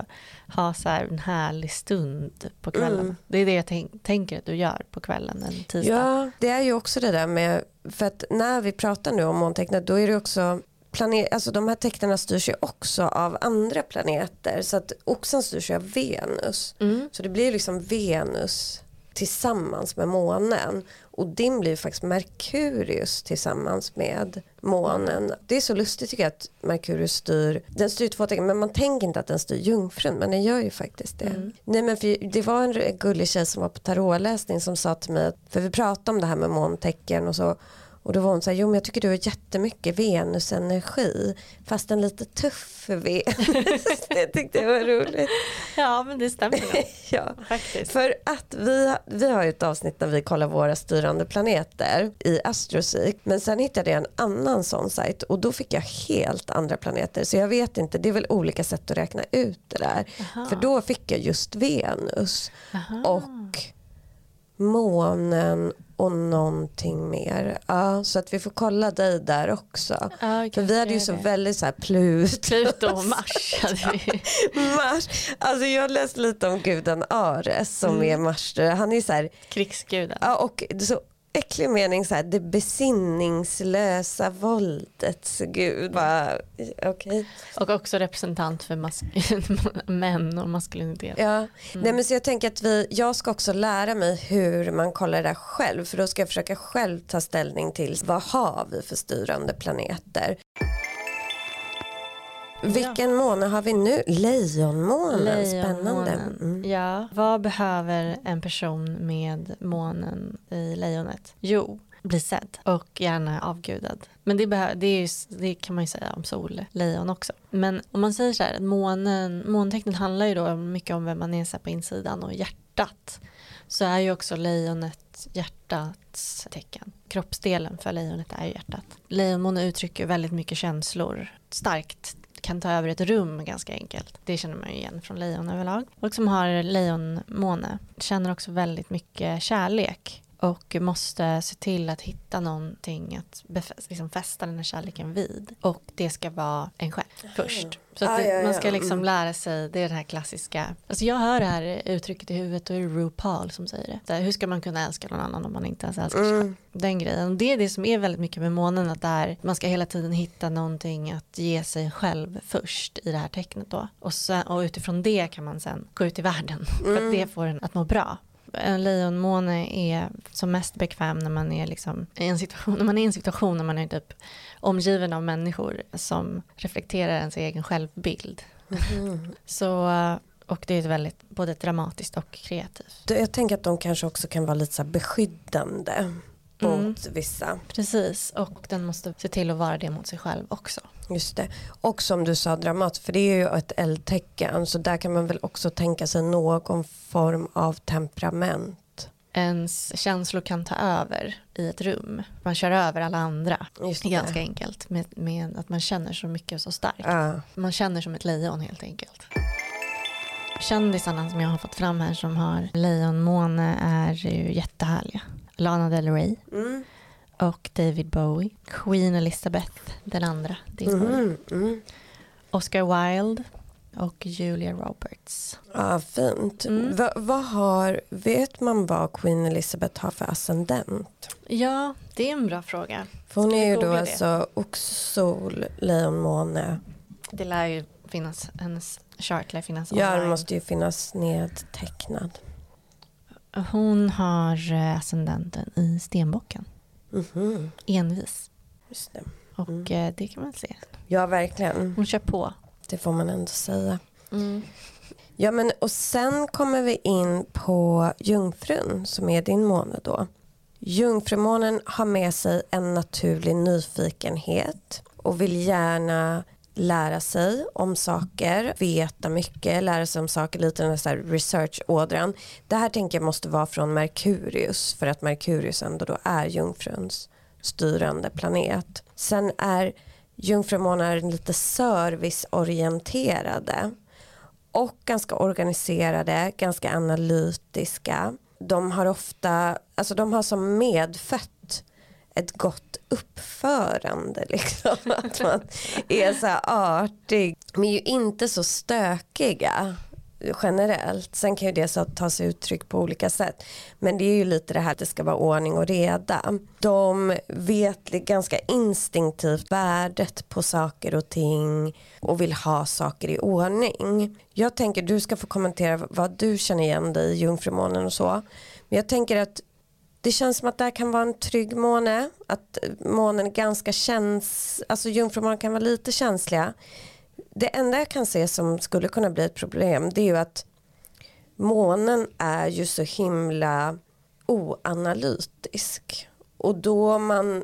ha 0.56 0.74
så 0.74 0.90
här 0.90 1.06
en 1.06 1.20
härlig 1.20 1.72
stund 1.72 2.50
på 2.62 2.72
kvällen. 2.72 3.00
Mm. 3.00 3.16
Det 3.28 3.38
är 3.38 3.46
det 3.46 3.54
jag 3.54 3.66
tänk- 3.66 4.04
tänker 4.04 4.38
att 4.38 4.46
du 4.46 4.56
gör 4.56 4.82
på 4.92 5.00
kvällen 5.00 5.44
en 5.44 5.64
tisdag. 5.64 5.94
Ja, 5.94 6.32
det 6.40 6.50
är 6.50 6.62
ju 6.62 6.74
också 6.74 7.00
det 7.00 7.12
där 7.12 7.28
med, 7.28 7.64
för 7.90 8.06
att 8.06 8.24
när 8.30 8.62
vi 8.62 8.72
pratar 8.72 9.12
nu 9.12 9.24
om 9.24 9.38
måntecknet 9.38 9.88
då 9.88 10.00
är 10.00 10.08
det 10.08 10.16
också 10.16 10.60
planer, 10.92 11.28
alltså 11.34 11.52
de 11.52 11.68
här 11.68 11.76
tecknen 11.76 12.18
styrs 12.18 12.50
ju 12.50 12.54
också 12.60 13.04
av 13.04 13.38
andra 13.42 13.82
planeter 13.82 14.62
så 14.62 14.78
att 14.78 14.92
oxen 15.04 15.44
styrs 15.44 15.70
ju 15.70 15.76
av 15.76 15.92
Venus. 15.92 16.76
Mm. 16.80 17.10
Så 17.12 17.24
det 17.24 17.30
blir 17.30 17.52
liksom 17.52 17.80
Venus 17.84 18.82
tillsammans 19.18 19.96
med 19.96 20.08
månen 20.08 20.84
och 21.02 21.28
din 21.28 21.60
blir 21.60 21.76
faktiskt 21.76 22.04
Merkurius 22.04 23.24
tillsammans 23.24 23.96
med 23.96 24.42
månen. 24.62 25.34
Det 25.48 25.58
är 25.58 25.62
så 25.62 25.76
lustigt 25.76 26.10
tycker 26.10 26.24
jag 26.24 26.28
att 26.28 26.50
Merkurius 26.62 27.14
styr, 27.14 27.64
den 27.68 27.90
styr 27.90 28.08
två 28.08 28.28
tecken 28.28 28.46
men 28.46 28.58
man 28.58 28.74
tänker 28.74 29.08
inte 29.08 29.20
att 29.20 29.28
den 29.28 29.40
styr 29.40 29.56
jungfrun 29.56 30.16
men 30.16 30.32
den 30.32 30.44
gör 30.44 30.60
ju 30.60 30.70
faktiskt 30.70 31.20
det. 31.20 31.26
Mm. 31.26 31.52
Nej 31.64 31.82
men 31.82 31.98
för 31.98 32.32
det 32.32 32.42
var 32.42 32.64
en 32.64 32.98
gullig 32.98 33.28
tjej 33.28 33.46
som 33.46 33.62
var 33.62 33.70
på 33.70 33.80
tarotläsning 33.80 34.62
som 34.62 34.76
sa 34.76 34.96
till 34.96 35.14
mig, 35.14 35.32
för 35.50 35.62
vi 35.62 35.70
pratade 35.70 36.12
om 36.16 36.22
det 36.22 36.28
här 36.28 36.36
med 36.36 36.50
måntecken 36.50 37.28
och 37.28 37.36
så 37.36 37.56
och 38.08 38.14
då 38.14 38.20
var 38.20 38.30
hon 38.32 38.42
så 38.42 38.50
här, 38.50 38.58
jo 38.58 38.68
men 38.68 38.74
jag 38.74 38.84
tycker 38.84 39.02
du 39.02 39.08
har 39.08 39.28
jättemycket 39.28 40.00
Venusenergi 40.00 41.36
fast 41.66 41.92
en 41.92 42.02
lite 42.02 42.26
tuff 42.26 42.90
Venus. 42.90 44.08
det 44.10 44.28
tyckte 44.28 44.58
jag 44.58 44.68
var 44.68 44.80
roligt. 44.80 45.30
Ja, 45.78 46.04
men 46.04 46.20
det 46.20 46.30
stämmer 46.30 46.60
Ja. 47.12 47.34
faktiskt. 47.50 47.92
För 47.92 48.16
att 48.26 48.56
vi, 48.58 48.96
vi 49.06 49.32
har 49.32 49.44
ju 49.44 49.50
ett 49.50 49.64
avsnitt 49.64 50.00
där 50.00 50.08
vi 50.08 50.22
kollar 50.22 50.48
våra 50.48 50.76
styrande 50.76 51.26
planeter 51.26 52.12
i 52.20 52.40
Astroseek. 52.44 53.18
Men 53.24 53.40
sen 53.40 53.60
hittade 53.60 53.90
jag 53.90 53.98
en 53.98 54.08
annan 54.16 54.64
sån 54.64 54.90
sajt 54.90 55.24
och 55.24 55.40
då 55.40 55.52
fick 55.52 55.74
jag 55.74 55.82
helt 55.82 56.50
andra 56.50 56.78
planeter. 56.78 57.24
Så 57.24 57.38
jag 57.38 57.48
vet 57.48 57.78
inte, 57.78 57.98
det 57.98 58.10
är 58.10 58.14
väl 58.14 58.26
olika 58.30 58.64
sätt 58.64 58.92
att 58.92 58.98
räkna 58.98 59.24
ut 59.32 59.60
det 59.68 59.78
där. 59.78 60.06
Aha. 60.20 60.46
För 60.50 60.56
då 60.56 60.82
fick 60.82 61.12
jag 61.12 61.20
just 61.20 61.56
Venus 61.56 62.52
Aha. 62.74 63.10
och 63.10 63.24
månen 64.58 65.74
och 65.96 66.12
någonting 66.12 67.10
mer. 67.10 67.58
Ja, 67.68 68.04
så 68.04 68.20
att 68.20 68.34
vi 68.34 68.40
får 68.40 68.52
kolla 68.52 68.92
dig 68.92 69.20
där 69.20 69.52
också. 69.52 69.94
Ja, 70.22 70.50
För 70.54 70.62
vi 70.62 70.80
hade 70.80 70.94
ju 70.94 71.00
så 71.00 71.12
det. 71.12 71.18
väldigt 71.24 71.58
så 71.58 71.66
här 71.66 71.72
Pluto. 71.72 72.38
Pluto 72.48 72.88
och 72.92 73.06
Mars. 73.06 73.64
Mars. 74.76 75.30
Alltså 75.40 75.66
jag 75.66 75.92
läste 75.92 76.20
lite 76.20 76.48
om 76.48 76.60
guden 76.60 77.04
Ares 77.10 77.80
som 77.80 77.96
Mm. 77.96 78.04
är 78.10 78.18
Mars. 78.18 78.54
Han 78.78 78.92
är 78.92 79.02
så 79.02 79.14
här, 79.14 79.30
Krigsguden. 79.50 80.18
ja 80.22 80.36
och 80.36 80.64
så 80.82 81.00
äcklig 81.38 81.70
mening 81.70 82.06
så 82.06 82.16
här, 82.16 82.24
det 82.24 82.40
besinningslösa 82.40 84.30
våldets 84.30 85.42
gud. 85.46 85.92
Bara, 85.92 86.38
Okej. 86.86 87.26
Och 87.60 87.70
också 87.70 87.98
representant 87.98 88.64
för 88.64 88.76
män 89.92 90.38
och 90.38 90.50
maskulinitet. 90.50 91.16
Ja. 91.18 91.36
Mm. 91.38 91.50
Nej 91.74 91.94
men 91.94 92.04
så 92.04 92.14
jag 92.14 92.24
tänker 92.24 92.48
att 92.48 92.62
vi, 92.62 92.88
jag 92.90 93.16
ska 93.16 93.32
också 93.32 93.54
lära 93.54 93.96
mig 93.96 94.16
hur 94.16 94.72
man 94.72 94.92
kollar 94.92 95.24
det 95.24 95.30
där 95.30 95.36
själv. 95.36 95.86
För 95.86 95.98
då 95.98 96.08
ska 96.08 96.22
jag 96.22 96.30
försöka 96.30 96.56
själv 96.56 97.00
ta 97.00 97.22
ställning 97.22 97.72
till 97.72 97.98
vad 98.06 98.22
har 98.24 98.68
vi 98.72 98.82
för 98.82 98.96
styrande 98.96 99.54
planeter. 99.54 100.38
Vilken 102.62 103.16
måne 103.16 103.46
har 103.46 103.62
vi 103.62 103.74
nu? 103.74 104.04
Lejonmånen, 104.08 105.46
spännande. 105.46 105.84
Lejonmånen. 105.84 106.38
Mm. 106.42 106.70
Ja, 106.70 107.08
vad 107.12 107.42
behöver 107.42 108.18
en 108.24 108.42
person 108.42 108.94
med 108.94 109.56
månen 109.60 110.38
i 110.50 110.76
lejonet? 110.76 111.34
Jo, 111.40 111.80
bli 112.04 112.20
sedd 112.20 112.58
och 112.64 113.02
gärna 113.02 113.42
avgudad. 113.42 114.08
Men 114.24 114.38
det, 114.38 114.46
behö- 114.46 114.76
det, 114.76 115.00
ju, 115.00 115.08
det 115.30 115.56
kan 115.56 115.76
man 115.76 115.84
ju 115.84 115.88
säga 115.88 116.14
om 116.16 116.24
sollejon 116.24 117.10
också. 117.10 117.34
Men 117.50 117.82
om 117.92 118.02
man 118.02 118.14
säger 118.14 118.34
så 118.34 118.44
här, 118.44 118.54
att 118.54 118.62
månen, 118.62 119.52
måntecknet 119.52 119.96
handlar 119.96 120.26
ju 120.26 120.36
då 120.36 120.56
mycket 120.56 120.96
om 120.96 121.06
vem 121.06 121.20
man 121.20 121.34
är 121.34 121.46
så 121.46 121.60
på 121.60 121.70
insidan 121.70 122.24
och 122.24 122.34
hjärtat. 122.34 123.20
Så 123.68 123.86
är 123.86 124.00
ju 124.00 124.12
också 124.12 124.36
lejonet 124.36 125.28
hjärtats 125.34 126.48
tecken. 126.52 126.92
Kroppsdelen 127.08 127.78
för 127.78 127.92
lejonet 127.92 128.34
är 128.40 128.46
ju 128.46 128.52
hjärtat. 128.52 128.86
Lejonmåne 129.08 129.66
uttrycker 129.66 130.06
väldigt 130.06 130.32
mycket 130.32 130.58
känslor. 130.58 131.28
Starkt 131.50 132.18
kan 132.42 132.62
ta 132.62 132.72
över 132.72 132.90
ett 132.90 133.02
rum 133.02 133.46
ganska 133.46 133.74
enkelt. 133.74 134.20
Det 134.26 134.38
känner 134.38 134.56
man 134.56 134.70
ju 134.70 134.76
igen 134.76 135.02
från 135.02 135.20
lejon 135.20 135.50
överlag. 135.50 135.84
Folk 136.00 136.14
som 136.14 136.28
har 136.28 136.64
lejonmåne 136.64 137.80
känner 137.98 138.32
också 138.32 138.52
väldigt 138.52 138.90
mycket 138.90 139.44
kärlek 139.44 140.24
och 140.40 140.78
måste 140.82 141.42
se 141.42 141.56
till 141.56 141.90
att 141.90 142.02
hitta 142.02 142.40
någonting 142.40 143.18
att 143.18 143.44
befästa, 143.48 143.84
liksom 143.90 144.10
fästa 144.10 144.46
den 144.46 144.56
här 144.56 144.64
kärleken 144.64 145.14
vid. 145.14 145.56
Och 145.62 145.84
det 145.96 146.10
ska 146.10 146.30
vara 146.30 146.70
en 146.78 146.92
själv 146.92 147.34
först. 147.36 147.80
Så 147.96 148.06
att 148.06 148.18
det, 148.18 148.44
man 148.44 148.54
ska 148.54 148.72
liksom 148.72 148.92
mm. 148.92 149.06
lära 149.06 149.34
sig, 149.34 149.70
det 149.70 149.80
är 149.80 149.90
det 149.90 149.96
här 149.96 150.04
klassiska. 150.04 150.76
Alltså 150.88 151.06
jag 151.06 151.16
hör 151.16 151.40
det 151.40 151.46
här 151.46 151.82
uttrycket 151.86 152.32
i 152.32 152.34
huvudet 152.34 152.70
och 152.70 152.76
det 152.76 152.82
är 152.82 152.88
RuPaul 152.88 153.52
som 153.52 153.68
säger 153.68 154.00
det. 154.06 154.14
Hur 154.14 154.32
ska 154.32 154.48
man 154.48 154.62
kunna 154.62 154.86
älska 154.86 155.08
någon 155.08 155.20
annan 155.20 155.46
om 155.46 155.54
man 155.54 155.66
inte 155.66 155.86
ens 155.86 155.98
älskar 155.98 156.20
sig 156.20 156.30
själv? 156.30 156.42
Mm. 156.42 156.56
Den 156.72 157.00
grejen. 157.00 157.38
Det 157.38 157.54
är 157.54 157.58
det 157.58 157.70
som 157.70 157.86
är 157.86 157.98
väldigt 157.98 158.22
mycket 158.22 158.42
med 158.42 158.52
månen. 158.52 158.90
Att 158.90 159.02
det 159.02 159.08
är, 159.08 159.38
man 159.42 159.56
ska 159.56 159.68
hela 159.68 159.86
tiden 159.86 160.12
hitta 160.12 160.50
någonting 160.50 161.12
att 161.12 161.38
ge 161.38 161.64
sig 161.64 161.92
själv 161.92 162.40
först 162.44 163.00
i 163.04 163.12
det 163.12 163.18
här 163.18 163.28
tecknet 163.28 163.70
då. 163.70 163.88
Och, 164.00 164.14
sen, 164.14 164.42
och 164.48 164.60
utifrån 164.60 165.02
det 165.02 165.28
kan 165.28 165.44
man 165.44 165.60
sen 165.60 165.88
gå 165.94 166.06
ut 166.06 166.20
i 166.20 166.22
världen. 166.22 166.66
För 166.66 166.98
Mm. 166.98 167.08
att 167.08 167.14
det 167.14 167.28
får 167.28 167.46
en 167.46 167.60
att 167.62 167.74
må 167.74 167.84
bra. 167.84 168.18
En 168.54 168.84
lejonmåne 168.84 169.68
är 169.74 170.10
som 170.32 170.52
mest 170.52 170.76
bekväm 170.76 171.20
när 171.20 171.30
man 171.30 171.52
är 171.52 171.68
liksom 171.68 172.08
i 172.16 172.28
en 172.28 172.40
situation, 172.40 172.74
när 172.78 172.86
man 172.86 172.98
är 172.98 173.02
i 173.02 173.06
en 173.06 173.14
situation 173.14 173.58
när 173.58 173.64
man 173.64 173.78
är 173.78 173.88
typ 173.88 174.14
omgiven 174.60 175.14
av 175.14 175.24
människor 175.24 175.84
som 175.94 176.42
reflekterar 176.56 177.18
ens 177.18 177.38
egen 177.38 177.64
självbild. 177.64 178.42
Mhm. 178.68 179.36
Så, 179.46 179.92
och 180.46 180.64
det 180.68 180.74
är 180.74 180.88
väldigt 180.88 181.30
både 181.30 181.54
dramatiskt 181.54 182.18
och 182.18 182.32
kreativt. 182.32 183.04
Jag 183.10 183.32
tänker 183.32 183.56
att 183.56 183.64
de 183.64 183.78
kanske 183.78 184.08
också 184.08 184.28
kan 184.28 184.46
vara 184.46 184.56
lite 184.56 184.74
så 184.74 184.84
beskyddande. 184.84 185.94
Mot 186.62 186.74
Mm. 186.74 186.96
vissa. 187.14 187.60
Precis, 187.68 188.30
och 188.36 188.66
den 188.70 188.86
måste 188.86 189.14
se 189.18 189.28
till 189.28 189.52
att 189.52 189.58
vara 189.58 189.78
det 189.78 189.90
mot 189.90 190.08
sig 190.08 190.20
själv 190.20 190.46
också. 190.50 190.82
Just 191.10 191.36
det. 191.36 191.48
Och 191.82 192.02
som 192.02 192.24
du 192.24 192.36
sa 192.36 192.56
dramat, 192.56 192.98
för 192.98 193.14
det 193.14 193.20
är 193.20 193.36
ju 193.36 193.48
ett 193.58 193.72
eldtecken 193.78 194.66
så 194.66 194.78
där 194.78 194.98
kan 194.98 195.14
man 195.14 195.28
väl 195.28 195.40
också 195.42 195.70
tänka 195.70 196.08
sig 196.08 196.24
någon 196.24 196.84
form 196.84 197.48
av 197.54 197.74
temperament. 197.74 199.10
Ens 199.34 199.98
känslor 200.00 200.42
kan 200.42 200.66
ta 200.66 200.76
över 200.76 201.36
i 201.56 201.68
ett 201.70 201.82
rum. 201.82 202.22
Man 202.44 202.56
kör 202.56 202.72
över 202.72 203.02
alla 203.02 203.18
andra. 203.18 203.66
Just 203.82 204.04
Det 204.04 204.10
ganska 204.10 204.40
enkelt 204.40 204.90
med, 204.90 205.06
med 205.18 205.58
att 205.58 205.70
man 205.70 205.80
känner 205.82 206.14
så 206.14 206.28
mycket 206.28 206.56
och 206.56 206.62
så 206.62 206.72
starkt. 206.72 207.00
Ja. 207.04 207.42
Man 207.56 207.72
känner 207.72 208.02
som 208.02 208.16
ett 208.16 208.26
lejon 208.26 208.60
helt 208.62 208.84
enkelt. 208.84 209.22
Kändisarna 210.62 211.30
som 211.30 211.42
jag 211.42 211.50
har 211.50 211.58
fått 211.58 211.76
fram 211.76 212.00
här 212.02 212.14
som 212.14 212.36
har 212.38 212.70
lejonmåne 212.74 213.78
är 213.82 214.14
ju 214.14 214.54
jättehärliga. 214.54 215.22
Lana 215.58 215.90
Del 215.90 216.10
Rey 216.14 216.36
Mm. 216.52 216.84
och 217.40 217.70
David 217.74 218.10
Bowie. 218.10 218.50
Queen 218.66 219.16
Elizabeth 219.16 219.72
den 220.04 220.24
andra. 220.24 220.56
Mm. 220.82 221.38
Mm. 221.52 221.82
Oscar 222.52 223.14
Wilde 223.18 223.44
och 223.98 224.26
Julia 224.26 224.72
Roberts. 224.74 225.60
Ja, 225.74 226.00
fint. 226.00 226.66
Mm. 226.66 226.96
Va, 226.96 227.14
vad 227.16 227.44
har, 227.46 228.02
vet 228.10 228.60
man 228.62 228.86
vad 228.86 229.14
Queen 229.14 229.46
Elizabeth 229.46 230.02
har 230.02 230.12
för 230.12 230.26
ascendent? 230.32 231.36
Ja, 231.48 231.94
det 232.16 232.30
är 232.30 232.34
en 232.34 232.48
bra 232.48 232.62
fråga. 232.62 233.08
För 233.28 233.42
hon 233.42 233.50
Ska 233.52 233.60
är 233.60 233.66
ju 233.66 233.76
då 233.76 233.82
det? 233.94 234.00
alltså 234.00 234.48
oxsol, 234.54 235.66
lejonmåne. 235.78 236.80
Det 237.32 237.46
lär 237.46 237.66
ju 237.68 237.84
finnas, 238.08 238.50
hennes 238.60 239.00
chart 239.18 239.54
lär 239.54 239.62
finnas 239.62 239.92
Ja, 239.92 240.06
den 240.06 240.14
online. 240.14 240.30
måste 240.30 240.54
ju 240.54 240.62
finnas 240.62 241.14
nedtecknad. 241.14 242.40
Hon 243.72 244.10
har 244.10 244.72
eh, 244.74 244.98
ascendenten 244.98 245.70
i 245.76 246.00
stenbocken. 246.00 246.66
Mhm, 247.10 247.72
Envis. 247.86 248.52
Just 248.90 249.14
det. 249.14 249.22
Och 249.56 249.70
Mm. 249.70 249.86
eh, 250.08 250.14
det 250.18 250.28
kan 250.28 250.44
man 250.44 250.54
se. 250.54 250.76
Ja, 251.08 251.26
verkligen. 251.28 251.94
Hon 251.96 252.06
kör 252.06 252.20
på. 252.20 252.54
Det 252.90 252.98
får 252.98 253.12
man 253.12 253.30
ändå 253.30 253.46
säga. 253.46 254.00
Ja, 255.36 255.52
men 255.52 255.72
och 255.82 255.92
sen 255.92 256.48
kommer 256.48 256.82
vi 256.82 256.98
in 257.04 257.46
på 257.54 258.12
jungfrun 258.20 259.06
som 259.06 259.30
är 259.30 259.42
din 259.42 259.66
måne 259.66 260.00
då. 260.04 260.28
Jungfrumånen 260.80 261.82
har 261.86 262.06
med 262.06 262.34
sig 262.34 262.62
en 262.72 262.94
naturlig 262.94 263.56
nyfikenhet 263.56 265.04
och 265.18 265.42
vill 265.42 265.56
gärna 265.68 266.44
lära 266.78 267.20
sig 267.20 267.66
om 267.74 267.96
saker, 267.96 268.74
veta 268.78 269.30
mycket, 269.30 269.84
lära 269.84 270.06
sig 270.06 270.20
om 270.20 270.28
saker, 270.28 270.60
lite 270.60 270.84
den 270.84 270.98
här 271.06 271.18
research-ådran. 271.18 272.34
Det 272.68 272.76
här 272.76 272.90
tänker 272.90 273.18
jag 273.18 273.26
måste 273.26 273.50
vara 273.50 273.66
från 273.66 273.94
Merkurius 273.94 274.94
för 274.94 275.08
att 275.08 275.22
Merkurius 275.22 275.84
ändå 275.84 276.06
då 276.06 276.18
är 276.24 276.46
jungfruns 276.46 277.30
styrande 277.62 278.30
planet. 278.30 279.04
Sen 279.16 279.52
är 279.58 279.94
jungfrumånar 280.36 281.32
lite 281.32 281.54
serviceorienterade 281.54 283.92
och 284.72 284.98
ganska 285.06 285.36
organiserade, 285.36 286.52
ganska 286.58 286.98
analytiska. 286.98 288.34
De 288.60 288.92
har 288.92 289.06
ofta, 289.06 289.78
alltså 289.96 290.16
de 290.16 290.34
har 290.34 290.44
som 290.44 290.78
medfött 290.78 291.84
ett 292.38 292.52
gott 292.52 292.98
uppförande 293.10 294.46
liksom. 294.50 294.98
Att 295.06 295.42
man 295.42 295.62
är 296.08 296.34
så 296.34 296.48
här 296.48 296.62
artig, 296.64 297.58
men 297.74 297.84
är 297.84 297.92
ju 297.92 298.00
inte 298.00 298.50
så 298.50 298.64
stökiga 298.64 299.96
generellt. 300.64 301.36
Sen 301.36 301.56
kan 301.56 301.66
ju 301.68 301.72
det 301.72 301.88
så 301.88 302.06
ta 302.06 302.30
sig 302.30 302.48
uttryck 302.48 302.90
på 302.90 303.00
olika 303.00 303.30
sätt. 303.30 303.64
Men 304.00 304.18
det 304.18 304.26
är 304.26 304.36
ju 304.36 304.46
lite 304.46 304.74
det 304.74 304.80
här 304.80 304.92
att 304.92 304.98
det 304.98 305.06
ska 305.06 305.24
vara 305.24 305.36
ordning 305.36 305.74
och 305.74 305.86
reda. 305.88 306.60
De 306.80 307.38
vet 307.48 308.10
ganska 308.10 308.60
instinktivt 308.68 309.72
värdet 309.72 310.50
på 310.50 310.64
saker 310.64 311.16
och 311.16 311.30
ting 311.30 311.98
och 312.20 312.42
vill 312.42 312.54
ha 312.54 312.86
saker 312.86 313.28
i 313.30 313.40
ordning. 313.40 314.38
Jag 314.54 314.76
tänker 314.76 315.02
du 315.02 315.20
ska 315.20 315.36
få 315.36 315.48
kommentera 315.48 316.08
vad 316.10 316.32
du 316.38 316.58
känner 316.58 316.84
igen 316.84 317.14
dig 317.14 317.34
i 317.34 317.36
jungfrumånen 317.36 318.06
och 318.06 318.14
så. 318.14 318.42
Men 318.90 318.98
jag 318.98 319.08
tänker 319.08 319.38
att 319.38 319.62
det 320.22 320.32
känns 320.32 320.58
som 320.58 320.68
att 320.68 320.78
det 320.78 320.84
här 320.84 320.92
kan 320.92 321.12
vara 321.12 321.24
en 321.24 321.40
trygg 321.40 321.76
måne. 321.78 322.30
Att 322.48 322.84
eh, 322.84 322.90
månen 323.00 323.46
är 323.46 323.52
ganska 323.52 323.92
känns, 323.92 324.84
Alltså 324.90 325.10
jungfrumånen 325.10 325.58
kan 325.58 325.72
vara 325.72 325.84
lite 325.84 326.12
känsliga. 326.12 326.74
Det 327.56 327.68
enda 327.68 327.98
jag 327.98 328.10
kan 328.10 328.26
se 328.26 328.48
som 328.48 328.80
skulle 328.80 329.08
kunna 329.08 329.30
bli 329.30 329.44
ett 329.44 329.56
problem 329.56 330.10
det 330.10 330.22
är 330.22 330.26
ju 330.26 330.38
att 330.38 330.66
månen 331.56 332.28
är 332.38 332.68
ju 332.68 332.86
så 332.86 333.02
himla 333.02 333.98
oanalytisk. 334.46 336.30
Och 336.58 336.76
då 336.76 337.20
man 337.20 337.64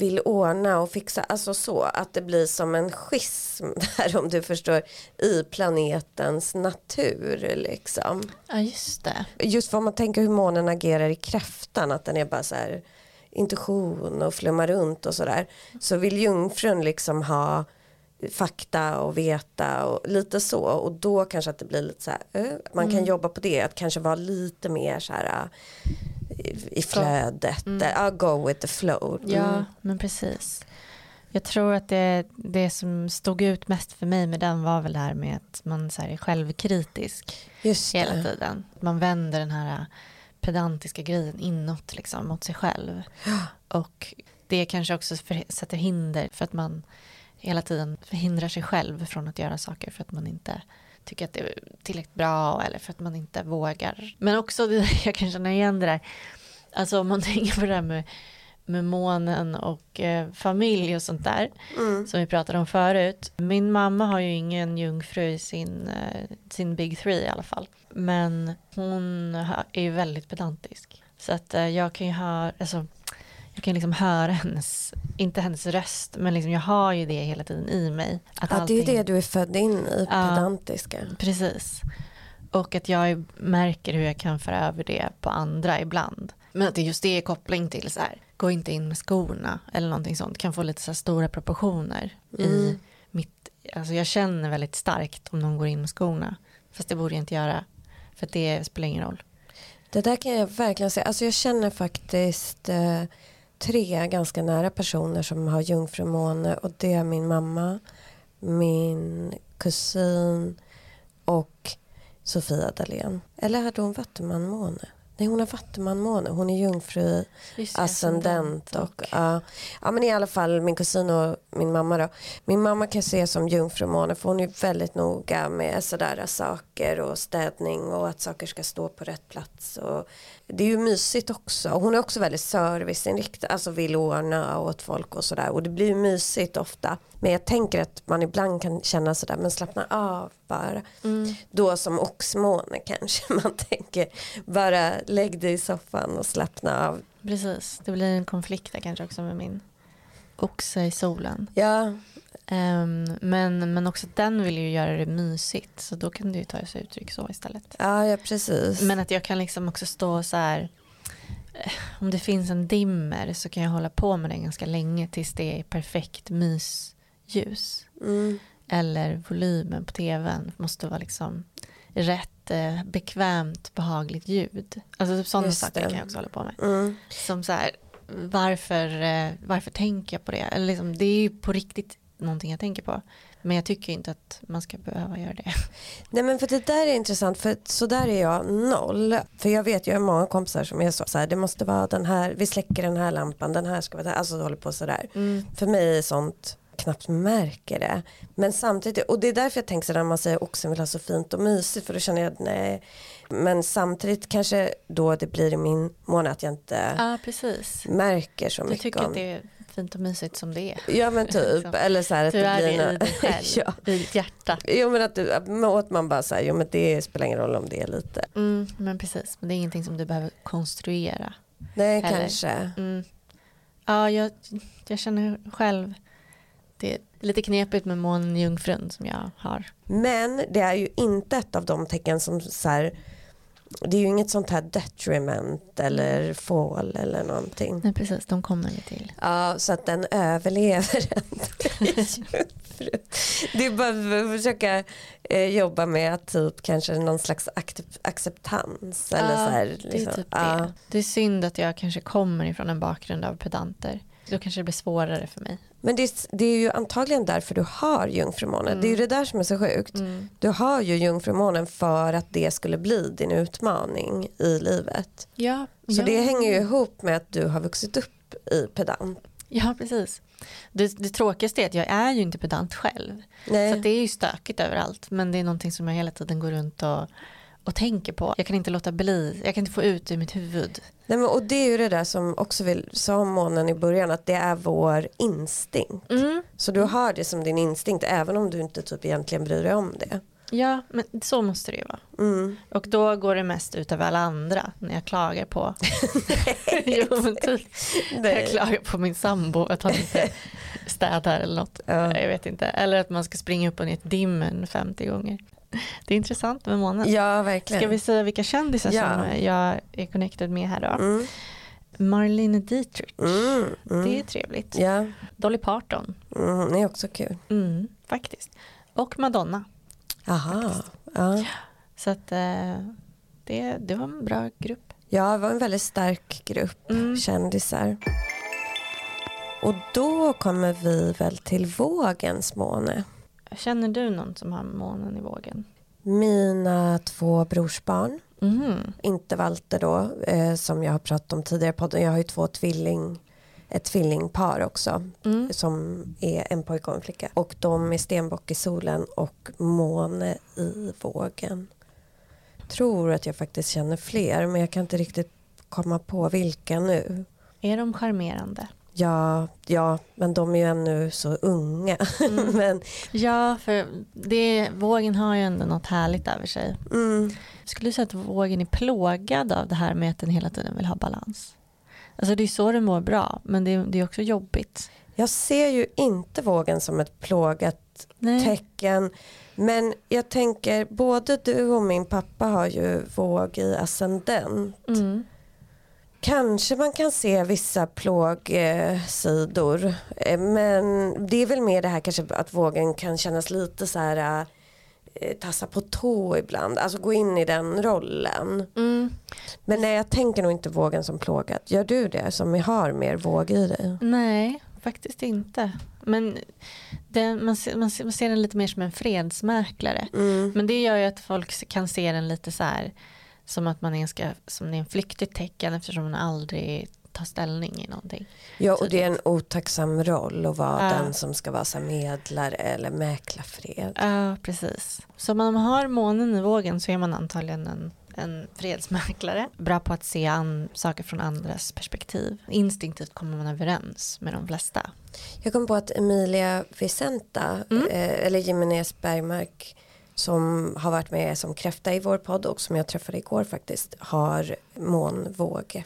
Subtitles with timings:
[0.00, 4.42] vill ordna och fixa, alltså så att det blir som en schism där om du
[4.42, 4.82] förstår
[5.18, 8.22] i planetens natur liksom.
[8.48, 9.26] Ja, just det.
[9.38, 12.82] just för man tänker hur månen agerar i kräftan att den är bara så här
[13.30, 15.46] intuition och flummar runt och sådär
[15.80, 17.64] så vill jungfrun liksom ha
[18.32, 20.60] fakta och veta och lite så.
[20.60, 23.60] Och då kanske att det blir lite så här eh, man kan jobba på det
[23.60, 25.48] att kanske vara lite mer så här
[26.70, 28.18] i- flödet mm.
[28.18, 29.30] go with the flow Mm.
[29.30, 30.64] Ja, men precis.
[31.32, 34.92] Jag tror att det, det som stod ut mest för mig med den var väl
[34.92, 38.64] det här med att man så här är självkritisk just hela tiden.
[38.80, 39.86] Man vänder den här
[40.40, 43.02] pedantiska grejen inåt liksom, mot sig själv.
[43.68, 44.14] Och
[44.46, 46.82] det kanske också för, sätter hinder för att man
[47.36, 50.62] hela tiden förhindrar sig själv från att göra saker för att man inte
[51.04, 54.14] tycker att det är tillräckligt bra eller för att man inte vågar.
[54.18, 56.00] Men också, det- jag kan känna igen det där,
[56.72, 58.04] alltså om man tänker på det där med,
[58.64, 62.06] med månen och eh, familj och sånt där mm.
[62.06, 63.32] som vi pratade om förut.
[63.36, 67.68] Min mamma har ju ingen jungfru i sin, eh, sin big three i alla fall.
[67.90, 71.02] Men hon ha- är ju väldigt pedantisk.
[71.18, 72.86] Så att eh, jag kan ju höra, alltså,
[73.54, 77.44] jag kan liksom höra hennes, inte hennes röst, men liksom jag har ju det hela
[77.44, 78.20] tiden i mig.
[78.40, 80.28] Att ja, det är ju allting- det du är född in i, Ja.
[80.28, 81.80] pedantiska Precis.
[82.50, 86.32] Och att jag märker hur jag kan föra över det på andra ibland.
[86.52, 89.58] Men att det just det är koppling till så här, gå inte in med skorna
[89.72, 90.38] eller någonting sånt.
[90.38, 92.78] Kan få lite så här stora proportioner i Mm.
[93.10, 96.36] mitt, alltså jag känner väldigt starkt om någon går in med skorna.
[96.72, 97.64] Fast det borde jag inte göra.
[98.16, 99.22] För att det spelar ingen roll.
[99.90, 101.06] Det där kan jag verkligen säga.
[101.06, 103.02] Alltså jag känner faktiskt eh,
[103.60, 107.78] tre ganska nära personer som har jungfrumåne och det är min mamma,
[108.38, 110.60] min kusin
[111.24, 111.76] och
[112.24, 113.20] Sofia Dalén.
[113.36, 114.88] Eller hade hon vattumanmåne?
[115.16, 116.30] Nej hon har vattumanmåne.
[116.30, 117.24] Hon är jungfru
[117.74, 119.40] ascendent och ja,
[119.82, 122.08] ja men i alla fall min kusin och min mamma då.
[122.44, 127.18] Min mamma kan se som jungfrumåne för hon är väldigt noga med sådär saker och
[127.18, 130.08] städning och att saker ska stå på rätt plats och
[130.52, 131.68] det är ju mysigt också.
[131.68, 135.86] Hon är också väldigt serviceinriktad, alltså vill ordna åt folk och sådär och det blir
[135.86, 136.98] ju mysigt ofta.
[137.20, 140.82] Men jag tänker att man ibland kan känna sådär men slappna av bara.
[141.04, 141.34] Mm.
[141.50, 144.08] Då som oxmåne kanske man tänker
[144.44, 147.02] bara lägg dig i soffan och slappna av.
[147.22, 149.60] Precis, det blir en konflikt där kanske också med min
[150.36, 151.46] oxe i solen.
[151.54, 151.92] Ja,
[152.52, 156.44] Ehm, men, men också den vill ju göra det mysigt så då kan det ju
[156.44, 157.76] ta sig uttryck så istället.
[157.78, 158.82] ja, ja precis.
[158.82, 160.68] Men att jag kan liksom också stå så här
[161.54, 165.08] eh, om det finns en dimmer så kan jag hålla på med den ganska länge
[165.08, 167.86] tills det är perfekt mysljus.
[168.00, 168.38] Mm.
[168.68, 171.44] Eller volymen på tvn måste vara liksom
[171.94, 174.80] rätt eh, bekvämt behagligt ljud.
[174.96, 175.86] Alltså typ sådana Just saker det.
[175.86, 176.54] kan jag också hålla på med.
[176.62, 176.96] Mm.
[177.08, 177.70] Som så här,
[178.08, 180.38] varför, eh, varför tänker jag på det?
[180.38, 183.00] Eller liksom, det är ju på riktigt någonting jag tänker på.
[183.42, 185.54] Men jag tycker inte att man ska behöva göra det.
[186.10, 189.16] Nej men för det där är intressant för så där är jag noll.
[189.38, 191.86] För jag vet jag har många kompisar som är så, så här, det måste vara
[191.86, 194.72] den här, vi släcker den här lampan, den här ska vara där, alltså håller på
[194.72, 195.06] sådär.
[195.56, 198.02] För mig är sånt knappt märker det.
[198.34, 200.86] Men samtidigt, och det är därför jag tänker sådär när man säger oxen vill ha
[200.86, 202.82] så fint och mysigt för då känner jag nej.
[203.28, 207.86] Men samtidigt kanske då det blir i min månad att jag inte precis.
[207.86, 209.06] märker så Du mycket tycker om.
[209.06, 209.40] att det
[209.80, 210.78] fint och mysigt som det är.
[210.96, 213.44] Ja men typ, eller så här att Du är blir det nå- i dig själv,
[213.56, 213.92] ja.
[213.92, 214.58] i ditt hjärta.
[214.68, 217.68] Jo men att, du, att man bara säger, jo men det spelar ingen roll om
[217.68, 218.24] det är lite.
[218.34, 221.32] Mm, men precis, men det är ingenting som du behöver konstruera.
[221.74, 222.70] Nej Eller- kanske.
[222.76, 223.04] Mm.
[223.86, 224.30] Ja, jag,
[224.88, 225.94] jag känner själv,
[226.76, 229.64] det är lite knepigt med månen i jungfrun som jag har.
[229.84, 232.98] Men det är ju inte ett av de tecken som så här,
[233.80, 237.80] det är ju inget sånt här detriment eller fall eller någonting.
[237.84, 239.12] Nej, precis, de kommer vi till.
[239.20, 241.44] Ja, så att den överlever ändå.
[243.52, 244.84] Det är bara att försöka
[245.22, 247.48] eh, jobba med att typ kanske någon slags
[248.02, 249.12] acceptans.
[249.12, 250.14] Eller Ja, så här, Det är liksom.
[250.14, 250.56] typ ja.
[250.56, 250.72] det.
[250.88, 254.00] Det är synd att jag kanske kommer ifrån en bakgrund av pedanter.
[254.30, 255.58] Då kanske det blir svårare för mig.
[255.80, 258.80] Men det, är- det är ju antagligen därför du har jungfrumånen.
[258.80, 259.94] Det är ju det där som är så sjukt.
[259.94, 260.28] Mm.
[260.38, 265.28] Du har ju jungfrumånen för att det skulle bli din utmaning i livet.
[265.34, 266.04] Ja, Så ja.
[266.04, 269.18] det hänger ju ihop med att du har vuxit upp i pedant.
[269.48, 270.22] Ja, precis.
[270.72, 273.22] Det, det tråkigaste är att jag är ju inte pedant själv.
[273.48, 273.72] Nej.
[273.72, 275.10] Så det är ju stökigt överallt.
[275.10, 277.06] Men det är någonting som jag hela tiden går runt och,
[277.64, 278.34] och tänker på.
[278.36, 279.42] Jag kan inte låta bli.
[279.44, 280.80] Jag kan inte få ut det ur mitt huvud.
[281.06, 284.10] Nej, men, och det är ju det där som också vill, sa månen i början
[284.10, 286.10] att det är vår instinkt.
[286.10, 286.42] Mm.
[286.56, 289.74] Så du har det som din instinkt även om du inte typ egentligen bryr dig
[289.74, 290.20] om det.
[290.50, 292.00] Ja, men så måste det ju vara.
[292.18, 292.56] Mm.
[292.68, 295.74] Och då går det mest ut över alla andra när jag klagar på
[296.84, 297.62] jo, men typ.
[298.22, 300.30] Jag klagar på min sambo att han inte
[300.86, 301.80] städar eller något.
[301.86, 302.18] Ja.
[302.18, 302.66] Jag vet inte.
[302.66, 305.38] Eller att man ska springa upp och ner till dimmen 50 gånger.
[306.06, 307.12] Det är intressant med månen.
[307.12, 307.80] ja, verkligen.
[307.80, 309.14] Ska vi säga vilka kändisar Ja.
[309.14, 311.04] som jag är connected med här då?
[311.04, 311.26] Mm.
[312.10, 313.14] Marlene Dietrich.
[313.18, 313.64] Mm.
[313.90, 314.04] Mm.
[314.04, 314.78] Det är trevligt.
[314.78, 315.06] Ja,
[315.36, 316.14] Dolly Parton.
[316.36, 316.72] mm.
[316.72, 317.36] det är också kul.
[317.48, 318.50] Mm, faktiskt.
[318.94, 319.64] Och Madonna.
[320.28, 320.72] Aha.
[321.14, 321.44] Ja.
[321.96, 322.74] Så att eh,
[323.44, 324.92] det, det var en bra grupp.
[325.08, 327.16] ja, det var en väldigt stark grupp Mm.
[327.16, 327.96] kändisar.
[329.62, 333.04] Och då kommer vi väl till vågens måne.
[333.56, 335.64] Känner du någon som har månen i vågen?
[336.02, 338.20] Mina två brorsbarn.
[338.42, 338.92] Mhm.
[339.02, 342.02] inte Walter då, eh, som jag har pratat om tidigare i podden.
[342.02, 343.20] Jag har ju två tvilling,
[343.68, 345.48] ett tvillingpar också, Mm.
[345.52, 347.28] som är en pojke och en flicka.
[347.34, 351.66] Och de är stenbock i solen och måne i vågen.
[352.68, 355.32] Tror att jag faktiskt känner fler, men jag kan inte riktigt
[355.68, 357.24] komma på vilka nu.
[357.60, 358.68] Är de charmerande?
[358.92, 361.96] Ja, ja, men de är ju ännu så unga.
[362.20, 362.46] Mm.
[362.56, 362.80] men,
[363.12, 366.76] Ja, för det, vågen har ju ändå något härligt över sig.
[366.90, 367.30] mm,
[367.64, 370.76] Skulle du säga att vågen är plågad av det här med att den hela tiden
[370.76, 371.56] vill ha balans?
[372.16, 374.90] Alltså det är så den mår bra, men det är, det är också jobbigt.
[375.14, 378.44] jag ser ju inte vågen som ett plågat Nej.
[378.44, 379.10] tecken.
[379.54, 384.88] Men jag tänker både du och min pappa har ju våg i ascendent.
[384.88, 385.24] Mm.
[386.20, 389.84] Kanske man kan se vissa plågsidor.
[390.16, 393.98] Eh, Men det är väl mer det här kanske att vågen kan kännas lite så
[393.98, 394.46] här
[395.14, 396.78] eh, tassa på tå ibland.
[396.78, 398.66] Alltså gå in i den rollen.
[398.76, 399.10] Mm.
[399.64, 401.70] Men nej jag tänker nog inte vågen som plågat.
[401.70, 403.96] Gör du det som har mer våg i dig?
[404.00, 405.72] Nej, faktiskt inte.
[406.02, 406.38] Men
[407.08, 410.08] det, man, ser, man, ser, man ser den lite mer som en fredsmäklare.
[410.14, 410.52] Mm.
[410.54, 412.92] Men det gör ju att folk kan se den lite så här
[413.50, 417.24] som att man är, ska, som det är en flyktigt tecken eftersom man aldrig tar
[417.24, 418.26] ställning i någonting.
[418.58, 420.98] Ja och det är en otacksam roll att vara Ja.
[420.98, 423.92] den som ska vara så medlare eller mäkla fred.
[424.00, 425.00] Ja, precis.
[425.16, 429.48] Så om man har månen i vågen så är man antagligen en, en fredsmäklare.
[429.56, 432.36] Bra på att se an, saker från andras perspektiv.
[432.48, 434.90] Instinktivt kommer man överens med de flesta.
[435.42, 437.86] Jag kom på att Emilia Vicenta, Mm.
[437.86, 439.76] eh, eller Jimenez Bergmark,
[440.20, 443.94] som har varit med som kräfta i vår podd och som jag träffade igår faktiskt
[443.98, 445.84] har månvåg.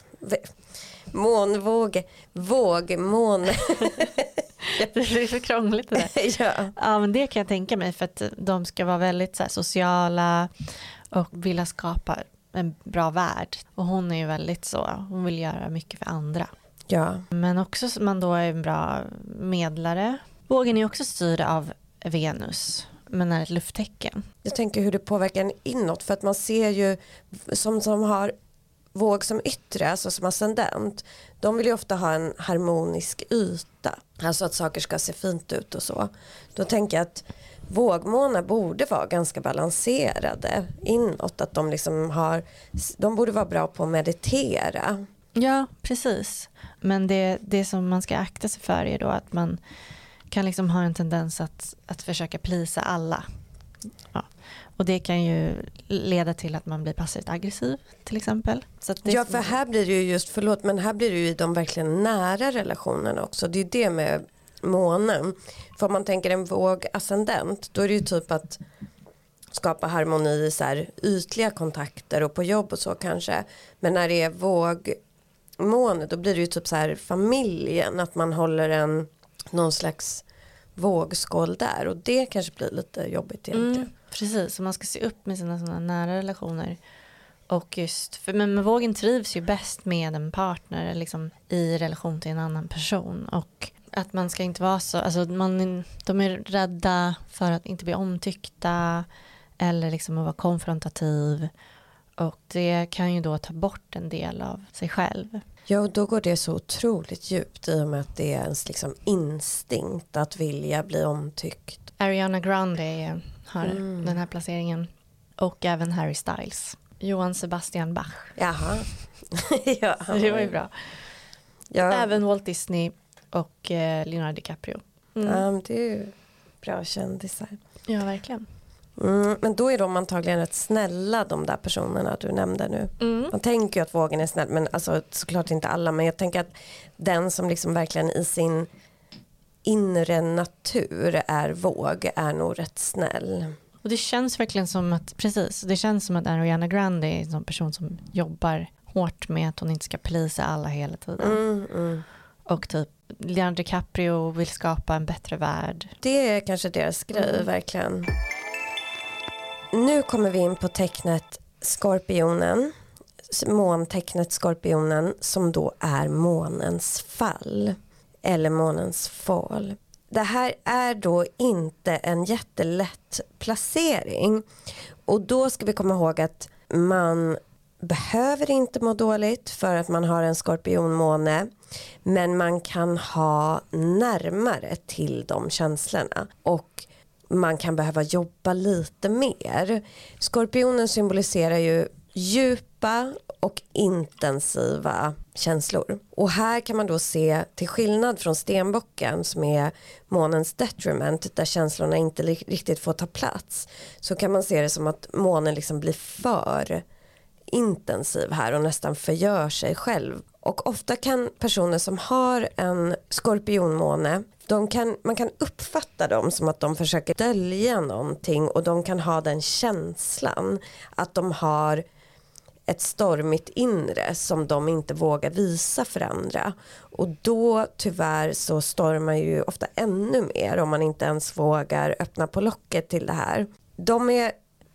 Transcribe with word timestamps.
Månvåg, 1.04 2.02
vågmån. 2.32 3.42
det 4.78 4.94
blir 4.94 5.26
för 5.26 5.38
krångligt 5.38 5.90
det 5.90 6.08
där. 6.14 6.40
ja. 6.42 6.52
ja 6.76 6.98
men 6.98 7.12
det 7.12 7.26
kan 7.26 7.40
jag 7.40 7.48
tänka 7.48 7.76
mig 7.76 7.92
för 7.92 8.04
att 8.04 8.22
de 8.36 8.64
ska 8.64 8.84
vara 8.84 8.98
väldigt 8.98 9.36
så 9.36 9.42
här, 9.42 9.50
sociala 9.50 10.48
och 11.10 11.28
vilja 11.30 11.66
skapa 11.66 12.18
en 12.52 12.74
bra 12.84 13.10
värld. 13.10 13.56
Och 13.74 13.84
hon 13.84 14.12
är 14.12 14.16
ju 14.16 14.26
väldigt 14.26 14.64
så, 14.64 14.90
hon 15.08 15.24
vill 15.24 15.38
göra 15.38 15.68
mycket 15.68 15.98
för 15.98 16.08
andra. 16.08 16.48
Ja. 16.86 17.14
Men 17.30 17.58
också 17.58 17.88
man 18.00 18.20
då 18.20 18.34
är 18.34 18.50
en 18.50 18.62
bra 18.62 19.00
medlare. 19.38 20.18
Vågen 20.46 20.76
är 20.76 20.84
också 20.84 21.04
styrd 21.04 21.40
av 21.40 21.72
Venus 22.04 22.86
men 23.14 23.32
är 23.32 23.42
ett 23.42 23.50
lufttecken. 23.50 24.22
Jag 24.42 24.54
tänker 24.54 24.80
hur 24.82 24.92
det 24.92 24.98
påverkar 24.98 25.40
en 25.40 25.52
inåt 25.62 26.02
för 26.02 26.14
att 26.14 26.22
man 26.22 26.34
ser 26.34 26.70
ju 26.70 26.96
som 27.52 27.80
som 27.80 28.02
har 28.02 28.32
våg 28.92 29.24
som 29.24 29.40
yttre, 29.44 29.90
alltså 29.90 30.10
som 30.10 30.26
ascendent, 30.26 31.04
de 31.40 31.56
vill 31.56 31.66
ju 31.66 31.72
ofta 31.72 31.96
ha 31.96 32.12
en 32.12 32.32
harmonisk 32.38 33.22
yta. 33.30 33.98
Alltså 34.22 34.44
att 34.44 34.54
saker 34.54 34.80
ska 34.80 34.98
se 34.98 35.12
fint 35.12 35.52
ut 35.52 35.74
och 35.74 35.82
så. 35.82 36.08
Då 36.54 36.64
tänker 36.64 36.96
jag 36.96 37.02
att 37.02 37.24
vågmånar 37.68 38.42
borde 38.42 38.84
vara 38.84 39.06
ganska 39.06 39.40
balanserade 39.40 40.66
inåt. 40.82 41.40
Att 41.40 41.54
de 41.54 41.70
liksom 41.70 42.10
har, 42.10 42.42
de 42.96 43.16
borde 43.16 43.32
vara 43.32 43.44
bra 43.44 43.66
på 43.66 43.82
att 43.82 43.88
meditera. 43.88 45.06
Ja, 45.32 45.66
precis. 45.82 46.48
Men 46.80 47.06
det, 47.06 47.38
det 47.40 47.64
som 47.64 47.88
man 47.88 48.02
ska 48.02 48.16
akta 48.16 48.48
sig 48.48 48.62
för 48.62 48.84
är 48.86 48.98
då 48.98 49.08
att 49.08 49.32
man 49.32 49.58
kan 50.34 50.44
liksom 50.44 50.70
ha 50.70 50.82
en 50.82 50.94
tendens 50.94 51.40
att, 51.40 51.74
att 51.86 52.02
försöka 52.02 52.38
plisa 52.38 52.80
alla. 52.80 53.24
Ja. 54.12 54.22
Och 54.76 54.84
det 54.84 54.98
kan 54.98 55.24
ju 55.24 55.54
leda 55.88 56.34
till 56.34 56.54
att 56.54 56.66
man 56.66 56.82
blir 56.82 56.92
passivt 56.92 57.28
aggressiv 57.28 57.76
till 58.04 58.16
exempel. 58.16 58.64
ja 59.02 59.24
för 59.24 59.38
här 59.38 59.66
blir 59.66 59.86
det 59.86 59.92
ju 59.92 60.02
just, 60.02 60.28
förlåt 60.28 60.62
men 60.62 60.78
här 60.78 60.92
blir 60.92 61.10
det 61.10 61.18
ju 61.18 61.28
i 61.28 61.34
de 61.34 61.54
verkligen 61.54 62.02
nära 62.02 62.50
relationerna 62.50 63.22
också. 63.22 63.48
Det 63.48 63.58
är 63.58 63.62
ju 63.62 63.68
det 63.70 63.90
med 63.90 64.24
månen. 64.62 65.34
För 65.78 65.86
om 65.86 65.92
man 65.92 66.04
tänker 66.04 66.30
en 66.30 66.44
våg 66.44 66.86
ascendent 66.92 67.70
då 67.72 67.82
är 67.82 67.88
det 67.88 67.94
ju 67.94 68.00
typ 68.00 68.30
att 68.30 68.58
skapa 69.50 69.86
harmoni 69.86 70.46
i 70.46 70.50
så 70.50 70.64
här 70.64 70.90
ytliga 71.02 71.50
kontakter 71.50 72.22
och 72.22 72.34
på 72.34 72.42
jobb 72.42 72.72
och 72.72 72.78
så 72.78 72.94
kanske. 72.94 73.44
Men 73.80 73.94
när 73.94 74.08
det 74.08 74.22
är 74.22 74.30
vågmåne 74.30 76.06
då 76.06 76.16
blir 76.16 76.34
det 76.34 76.40
ju 76.40 76.46
typ 76.46 76.68
så 76.68 76.76
här 76.76 76.94
familjen 76.94 78.00
att 78.00 78.14
man 78.14 78.32
håller 78.32 78.68
en 78.68 79.06
någon 79.50 79.72
slags 79.72 80.24
vågskål 80.74 81.54
där 81.54 81.88
och 81.88 81.96
det 81.96 82.26
kanske 82.26 82.52
blir 82.52 82.70
lite 82.70 83.02
jobbigt 83.02 83.48
egentligen. 83.48 83.76
Mm, 83.76 83.92
precis, 84.10 84.54
så 84.54 84.62
man 84.62 84.72
ska 84.72 84.86
se 84.86 85.00
upp 85.00 85.26
med 85.26 85.38
sina 85.38 85.58
sådana 85.58 85.78
nära 85.78 86.16
relationer. 86.16 86.76
Och 87.46 87.78
just, 87.78 88.16
för 88.16 88.32
men, 88.32 88.54
men 88.54 88.64
vågen 88.64 88.94
trivs 88.94 89.36
ju 89.36 89.40
bäst 89.40 89.84
med 89.84 90.14
en 90.14 90.32
partner 90.32 90.94
liksom, 90.94 91.30
i 91.48 91.78
relation 91.78 92.20
till 92.20 92.30
en 92.30 92.38
annan 92.38 92.68
person. 92.68 93.28
Och 93.28 93.72
att 93.92 94.12
man 94.12 94.30
ska 94.30 94.42
inte 94.42 94.62
vara 94.62 94.80
så, 94.80 94.98
alltså 94.98 95.24
man, 95.24 95.84
de 96.04 96.20
är 96.20 96.38
rädda 96.38 97.14
för 97.28 97.50
att 97.50 97.66
inte 97.66 97.84
bli 97.84 97.94
omtyckta 97.94 99.04
eller 99.58 99.90
liksom 99.90 100.18
att 100.18 100.24
vara 100.24 100.34
konfrontativ. 100.34 101.48
Och 102.16 102.40
det 102.46 102.86
kan 102.90 103.14
ju 103.14 103.20
då 103.20 103.38
ta 103.38 103.52
bort 103.52 103.96
en 103.96 104.08
del 104.08 104.42
av 104.42 104.64
sig 104.72 104.88
själv. 104.88 105.40
Ja, 105.66 105.80
och 105.80 105.92
då 105.92 106.06
går 106.06 106.20
det 106.20 106.36
så 106.36 106.54
otroligt 106.54 107.30
djupt 107.30 107.68
i 107.68 107.82
och 107.82 107.88
med 107.88 108.00
att 108.00 108.16
det 108.16 108.34
är 108.34 108.42
ens 108.42 108.68
liksom 108.68 108.94
instinkt 109.04 110.16
att 110.16 110.36
vilja 110.36 110.82
bli 110.82 111.04
omtyckt. 111.04 111.80
Ariana 111.96 112.40
Grande 112.40 113.20
har 113.46 113.64
mm. 113.64 114.04
den 114.06 114.16
här 114.16 114.26
placeringen 114.26 114.86
och 115.36 115.64
även 115.64 115.92
Harry 115.92 116.14
Styles. 116.14 116.76
Johan 116.98 117.34
Sebastian 117.34 117.94
Bach. 117.94 118.14
Jaha. 118.34 118.78
ja, 119.80 119.96
så 120.06 120.12
det 120.12 120.30
var 120.30 120.40
ju 120.40 120.50
bra. 120.50 120.68
Ja. 121.68 121.92
Även 121.92 122.24
Walt 122.24 122.46
Disney 122.46 122.90
och 123.30 123.70
eh, 123.70 124.06
Leonardo 124.06 124.34
DiCaprio. 124.34 124.80
Mm. 125.14 125.28
Ja, 125.28 125.60
det 125.66 125.74
är 125.74 125.90
ju 125.90 126.06
bra 126.60 126.84
kändisar. 126.84 127.48
Ja, 127.86 128.04
verkligen. 128.04 128.46
Mm, 129.00 129.36
men 129.40 129.54
då 129.54 129.70
är 129.70 129.78
de 129.78 129.96
antagligen 129.96 130.38
rätt 130.38 130.54
snälla 130.54 131.24
de 131.24 131.46
där 131.46 131.56
personerna 131.56 132.16
du 132.20 132.32
nämnde 132.32 132.68
nu. 132.68 132.88
Mm. 133.00 133.28
Man 133.30 133.40
tänker 133.40 133.80
ju 133.80 133.82
att 133.82 133.94
vågen 133.94 134.20
är 134.20 134.26
snäll 134.26 134.48
men 134.48 134.68
alltså, 134.72 135.02
såklart 135.10 135.50
inte 135.50 135.68
alla 135.68 135.92
men 135.92 136.06
jag 136.06 136.16
tänker 136.16 136.40
att 136.40 136.52
den 136.96 137.30
som 137.30 137.48
liksom 137.48 137.74
verkligen 137.74 138.10
i 138.10 138.24
sin 138.24 138.66
inre 139.62 140.20
natur 140.20 141.22
är 141.28 141.50
våg 141.50 142.10
är 142.16 142.32
nog 142.32 142.58
rätt 142.58 142.78
snäll. 142.78 143.44
Och 143.82 143.88
det 143.88 143.96
känns 143.96 144.40
verkligen 144.40 144.66
som 144.66 144.92
att, 144.92 145.16
precis, 145.16 145.60
det 145.60 145.76
känns 145.76 146.06
som 146.06 146.16
att 146.16 146.26
Ariana 146.26 146.68
Grande 146.68 147.06
är 147.06 147.20
en 147.20 147.30
sån 147.30 147.44
person 147.44 147.72
som 147.72 147.98
jobbar 148.12 148.66
hårt 148.84 149.28
med 149.28 149.48
att 149.48 149.60
hon 149.60 149.70
inte 149.70 149.84
ska 149.84 149.98
plisa 149.98 150.44
alla 150.44 150.68
hela 150.68 150.96
tiden. 150.96 151.32
Mm, 151.32 151.66
mm. 151.74 152.02
Och 152.44 152.68
typ 152.68 152.88
Leonardo 153.18 153.54
DiCaprio 153.54 154.30
vill 154.30 154.46
skapa 154.46 154.94
en 154.94 155.06
bättre 155.06 155.36
värld. 155.36 155.88
Det 156.00 156.28
är 156.28 156.46
kanske 156.46 156.68
deras 156.68 157.04
grej, 157.04 157.30
mm. 157.34 157.46
verkligen. 157.46 158.06
Nu 159.74 160.02
kommer 160.02 160.30
vi 160.30 160.38
in 160.38 160.56
på 160.56 160.68
tecknet 160.68 161.40
Skorpionen, 161.60 162.72
måntecknet 163.46 164.32
Skorpionen 164.32 165.14
som 165.20 165.52
då 165.52 165.72
är 165.80 166.08
månens 166.08 167.02
fall 167.02 167.74
eller 168.22 168.50
månens 168.50 169.08
fall. 169.08 169.76
Det 170.08 170.20
här 170.20 170.54
är 170.64 170.94
då 170.94 171.24
inte 171.36 171.92
en 171.92 172.24
jättelätt 172.24 173.20
placering 173.38 174.42
och 175.04 175.20
då 175.20 175.50
ska 175.50 175.66
vi 175.66 175.72
komma 175.72 175.94
ihåg 175.94 176.20
att 176.20 176.48
man 176.74 177.38
behöver 177.80 178.50
inte 178.50 178.80
må 178.80 178.94
dåligt 178.94 179.50
för 179.50 179.76
att 179.76 179.88
man 179.88 180.04
har 180.04 180.22
en 180.22 180.34
skorpionmåne 180.34 181.46
men 182.02 182.36
man 182.36 182.60
kan 182.60 182.98
ha 182.98 183.60
närmare 183.70 184.76
till 184.86 185.24
de 185.28 185.50
känslorna 185.50 186.26
och 186.42 186.86
man 187.34 187.58
kan 187.58 187.76
behöva 187.76 188.02
jobba 188.02 188.52
lite 188.52 189.08
mer. 189.08 189.82
Skorpionen 190.18 190.88
symboliserar 190.88 191.58
ju 191.58 191.88
djupa 192.14 193.14
och 193.40 193.62
intensiva 193.72 195.14
känslor. 195.34 195.98
Och 196.10 196.30
här 196.30 196.60
kan 196.60 196.76
man 196.76 196.86
då 196.86 196.98
se 196.98 197.44
till 197.54 197.68
skillnad 197.68 198.18
från 198.18 198.34
stenbocken 198.34 199.24
som 199.24 199.44
är 199.44 199.72
månens 200.08 200.52
detriment 200.52 201.36
där 201.36 201.44
känslorna 201.44 201.96
inte 201.96 202.22
riktigt 202.22 202.78
får 202.78 202.92
ta 202.92 203.06
plats 203.06 203.68
så 204.00 204.14
kan 204.14 204.32
man 204.32 204.42
se 204.42 204.62
det 204.62 204.70
som 204.70 204.86
att 204.86 205.08
månen 205.12 205.54
liksom 205.54 205.80
blir 205.80 205.92
för 205.92 206.82
intensiv 207.46 208.32
här 208.32 208.52
och 208.52 208.62
nästan 208.62 208.96
förgör 208.96 209.48
sig 209.48 209.74
själv. 209.74 210.22
Och 210.40 210.66
ofta 210.66 210.96
kan 210.96 211.30
personer 211.38 211.78
som 211.78 211.98
har 211.98 212.48
en 212.56 212.96
skorpionmåne 213.08 214.22
de 214.48 214.68
kan, 214.68 214.96
man 215.04 215.16
kan 215.16 215.30
uppfatta 215.38 216.08
dem 216.08 216.30
som 216.30 216.48
att 216.48 216.60
de 216.60 216.76
försöker 216.76 217.14
dölja 217.14 217.80
någonting 217.80 218.48
och 218.48 218.62
de 218.62 218.82
kan 218.82 219.00
ha 219.00 219.20
den 219.20 219.42
känslan 219.42 220.58
att 220.94 221.14
de 221.14 221.32
har 221.32 221.84
ett 222.66 222.80
stormigt 222.80 223.48
inre 223.48 224.14
som 224.14 224.46
de 224.46 224.68
inte 224.68 224.94
vågar 224.94 225.30
visa 225.30 225.84
för 225.84 226.00
andra. 226.00 226.52
Och 226.76 227.08
då 227.22 227.66
tyvärr 227.76 228.32
så 228.32 228.60
stormar 228.60 229.14
ju 229.14 229.42
ofta 229.42 229.66
ännu 229.74 230.30
mer 230.34 230.58
om 230.58 230.68
man 230.68 230.82
inte 230.82 231.04
ens 231.04 231.38
vågar 231.38 231.96
öppna 231.98 232.26
på 232.26 232.40
locket 232.40 232.88
till 232.88 233.06
det 233.06 233.12
här. 233.12 233.46
De 233.76 234.10
är 234.10 234.32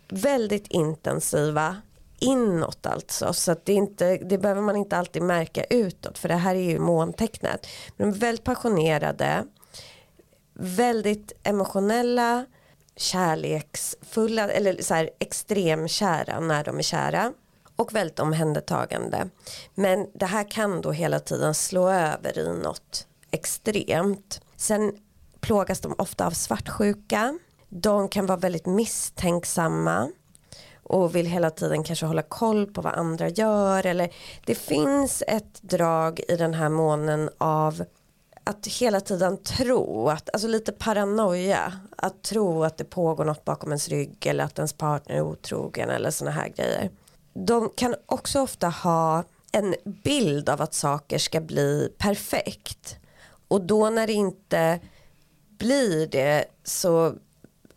väldigt 0.10 0.68
intensiva 0.68 1.76
inåt 2.20 2.86
alltså 2.86 3.34
så 3.34 3.52
att 3.52 3.66
det, 3.66 3.74
inte, 3.74 4.18
det 4.18 4.38
behöver 4.38 4.62
man 4.62 4.76
inte 4.76 4.98
alltid 4.98 5.22
märka 5.22 5.64
utåt 5.64 6.18
för 6.18 6.28
det 6.30 6.36
här 6.36 6.56
är 6.56 6.70
ju 6.70 6.80
måntecknet. 6.80 7.68
Men 7.98 8.12
de 8.12 8.16
är 8.16 8.20
väldigt 8.20 8.44
passionerade 8.44 9.44
väldigt 10.60 11.32
emotionella, 11.44 12.46
kärleksfulla 12.96 14.50
eller 14.50 14.82
så 14.82 14.94
här 14.94 15.10
extremkära 15.20 16.40
när 16.40 16.64
de 16.64 16.78
är 16.78 16.84
kära 16.84 17.34
och 17.76 17.96
väldigt 17.96 18.20
omhändertagande. 18.20 19.30
Men 19.76 20.08
det 20.14 20.26
här 20.26 20.52
kan 20.52 20.82
då 20.82 20.92
hela 20.92 21.20
tiden 21.20 21.54
slå 21.54 21.90
över 21.90 22.40
i 22.40 22.58
något 22.64 23.08
extremt. 23.32 24.42
Sen 24.56 24.94
plågas 25.40 25.80
de 25.80 25.96
ofta 25.98 26.28
av 26.28 26.32
svartsjuka. 26.32 27.40
De 27.70 28.10
kan 28.10 28.26
vara 28.26 28.38
väldigt 28.38 28.66
misstänksamma 28.66 30.12
och 30.84 31.16
vill 31.16 31.26
hela 31.26 31.50
tiden 31.50 31.84
kanske 31.84 32.06
hålla 32.06 32.22
koll 32.22 32.66
på 32.66 32.82
vad 32.82 32.94
andra 32.94 33.30
gör 33.30 33.86
eller 33.86 34.14
det 34.46 34.56
finns 34.56 35.24
ett 35.28 35.62
drag 35.62 36.22
i 36.28 36.36
den 36.36 36.54
här 36.54 36.70
månen 36.70 37.30
av 37.38 37.84
att 38.50 38.68
hela 38.68 39.02
tiden 39.02 39.38
tro, 39.38 40.10
att, 40.10 40.30
alltså 40.34 40.48
lite 40.48 40.72
paranoia, 40.72 41.74
att 41.98 42.22
tro 42.22 42.64
att 42.64 42.78
det 42.78 42.84
pågår 42.84 43.26
något 43.26 43.46
bakom 43.46 43.70
ens 43.70 43.90
rygg 43.90 44.26
eller 44.26 44.44
att 44.44 44.58
ens 44.58 44.74
partner 44.74 45.16
är 45.16 45.22
otrogen 45.22 45.90
eller 45.90 46.12
sådana 46.12 46.36
här 46.36 46.50
grejer. 46.50 46.90
De 47.34 47.70
kan 47.76 47.96
också 48.06 48.42
ofta 48.42 48.70
ha 48.70 49.24
en 49.52 49.76
bild 49.84 50.50
av 50.50 50.62
att 50.62 50.74
saker 50.74 51.18
ska 51.18 51.42
bli 51.42 51.94
perfekt 51.98 52.98
och 53.48 53.62
då 53.62 53.90
när 53.90 54.08
det 54.08 54.14
inte 54.14 54.80
blir 55.58 56.08
det 56.08 56.46
så 56.64 57.16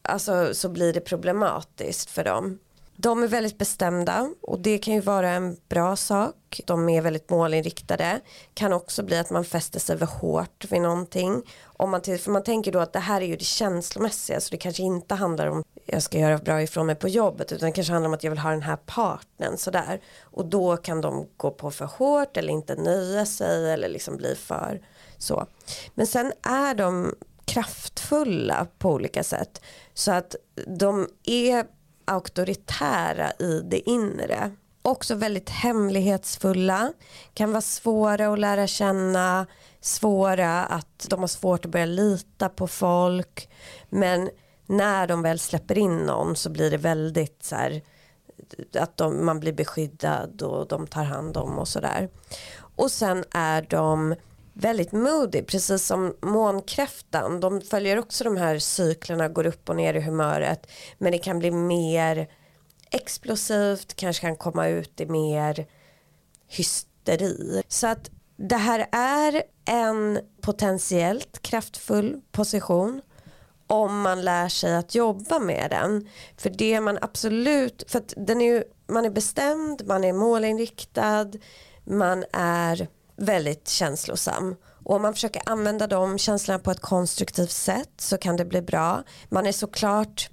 alltså, 0.03 0.55
så 0.55 0.69
blir 0.69 0.93
det 0.93 1.01
problematiskt 1.01 2.11
för 2.11 2.25
dem. 2.25 2.59
De 3.03 3.23
är 3.23 3.27
väldigt 3.27 3.59
bestämda 3.59 4.31
och 4.43 4.59
det 4.61 4.79
kan 4.79 4.95
ju 4.95 5.01
vara 5.01 5.31
en 5.31 5.57
bra 5.69 5.97
sak. 5.97 6.61
De 6.67 6.89
är 6.89 7.01
väldigt 7.01 7.31
målinriktade. 7.31 8.21
Kan 8.55 8.73
också 8.73 9.03
bli 9.03 9.19
att 9.19 9.31
man 9.31 9.45
fäster 9.45 9.81
sig 9.81 9.99
för 9.99 10.07
hårt 10.07 10.67
vid 10.71 10.83
någonting. 10.83 11.43
Om 11.63 11.91
man 11.91 12.03
till, 12.03 12.19
för 12.19 12.31
man 12.31 12.43
tänker 12.43 12.73
då 12.73 12.79
att 12.79 12.93
det 12.93 12.99
här 12.99 13.21
är 13.21 13.27
ju 13.27 13.37
det 13.37 13.45
känslomässiga 13.45 14.41
så 14.41 14.51
det 14.51 14.57
kanske 14.57 14.83
inte 14.83 15.15
handlar 15.15 15.47
om 15.47 15.65
jag 15.87 16.03
ska 16.03 16.19
göra 16.19 16.39
bra 16.39 16.63
ifrån 16.63 16.87
mig 16.87 16.95
på 16.95 17.09
jobbet 17.09 17.53
utan 17.53 17.67
det 17.67 17.73
kanske 17.73 17.93
handlar 17.93 18.09
om 18.09 18.15
att 18.15 18.25
jag 18.25 18.31
vill 18.31 18.39
ha 18.39 18.51
den 18.51 18.63
här 18.63 18.77
partnern 18.77 19.57
sådär. 19.57 20.01
Och 20.21 20.47
då 20.47 20.77
kan 20.77 21.01
de 21.01 21.27
gå 21.37 21.51
på 21.51 21.71
för 21.71 21.85
hårt 21.85 22.37
eller 22.37 22.53
inte 22.53 22.75
nöja 22.75 23.27
sig 23.27 23.73
eller 23.73 23.89
liksom 23.89 24.17
bli 24.17 24.35
för 24.35 24.81
så. 25.19 25.47
Men 25.95 26.07
sen 26.07 26.33
är 26.43 26.75
de 26.75 27.15
kraftfulla 27.45 28.67
på 28.79 28.91
olika 28.91 29.25
sätt. 29.25 29.63
Så 29.95 30.13
att 30.13 30.37
de 30.67 31.09
är 31.25 31.67
auktoritära 32.05 33.33
i 33.39 33.61
det 33.65 33.91
inre. 33.91 34.51
Också 34.83 35.15
väldigt 35.15 35.51
hemlighetsfulla, 35.51 36.93
kan 37.35 37.51
vara 37.53 37.61
svåra 37.61 38.33
att 38.33 38.39
lära 38.39 38.67
känna, 38.67 39.47
svåra 39.81 40.65
att 40.65 41.07
de 41.09 41.21
har 41.21 41.27
svårt 41.27 41.65
att 41.65 41.71
börja 41.71 41.87
lita 41.87 42.49
på 42.49 42.67
folk. 42.67 43.51
Men 43.89 44.31
när 44.67 45.07
de 45.07 45.23
väl 45.23 45.39
släpper 45.39 45.79
in 45.79 45.97
någon 45.97 46.37
så 46.37 46.51
blir 46.51 46.71
det 46.71 46.77
väldigt 46.77 47.45
så 47.45 47.57
här, 47.57 47.83
att 48.79 48.97
de, 48.97 49.27
man 49.27 49.41
blir 49.41 49.53
beskyddad 49.53 50.43
och 50.43 50.69
de 50.69 50.87
tar 50.87 51.05
hand 51.05 51.37
om 51.37 51.59
och 51.59 51.69
sådär. 51.69 52.09
Och 52.77 52.91
sen 52.91 53.25
är 53.31 53.63
de 53.63 54.15
väldigt 54.53 54.93
moody, 54.93 55.43
precis 55.43 55.87
som 55.87 56.17
månkräftan. 56.23 57.41
De 57.41 57.61
följer 57.61 57.99
också 57.99 58.25
de 58.25 58.37
här 58.37 58.59
cyklerna, 58.59 59.29
går 59.29 59.47
upp 59.47 59.69
och 59.69 59.77
ner 59.77 59.95
i 59.95 60.01
humöret. 60.01 60.67
Men 60.99 61.13
det 61.13 61.19
kan 61.19 61.39
bli 61.39 61.51
mer 61.51 62.29
explosivt, 62.91 63.95
kanske 63.95 64.21
kan 64.21 64.37
komma 64.37 64.69
ut 64.69 65.01
i 65.01 65.07
mer 65.07 65.67
hysteri. 66.49 67.63
Så 67.69 67.87
att 67.87 68.11
det 68.37 68.57
här 68.57 68.87
är 68.93 69.43
en 69.65 70.21
potentiellt 70.41 71.43
kraftfull 71.43 72.21
position 72.33 73.03
om 73.67 74.01
man 74.01 74.23
lär 74.23 74.49
sig 74.49 74.77
att 74.77 74.95
jobba 74.95 75.39
med 75.39 75.71
den. 75.71 76.09
För 76.37 76.51
det 76.51 76.81
man 76.81 76.99
absolut, 77.01 77.85
för 77.89 77.99
att 77.99 78.15
den 78.17 78.41
är 78.41 78.55
ju, 78.55 78.65
man 78.87 79.05
är 79.05 79.11
bestämd, 79.11 79.87
man 79.87 80.05
är 80.05 80.13
målinriktad, 80.13 81.27
man 81.85 82.25
är 82.33 82.89
väldigt 83.17 83.69
känslosam. 83.69 84.57
Och 84.85 84.97
om 84.97 85.03
man 85.03 85.15
försöker 85.15 85.43
använda 85.47 85.87
de 85.87 86.19
känslorna 86.19 86.59
på 86.59 86.71
ett 86.71 86.81
konstruktivt 86.81 87.51
sätt 87.51 87.91
så 87.97 88.19
kan 88.19 88.37
det 88.37 88.45
bli 88.45 88.63
bra. 88.63 89.03
Man 89.29 89.47
är 89.47 89.53
såklart 89.53 90.31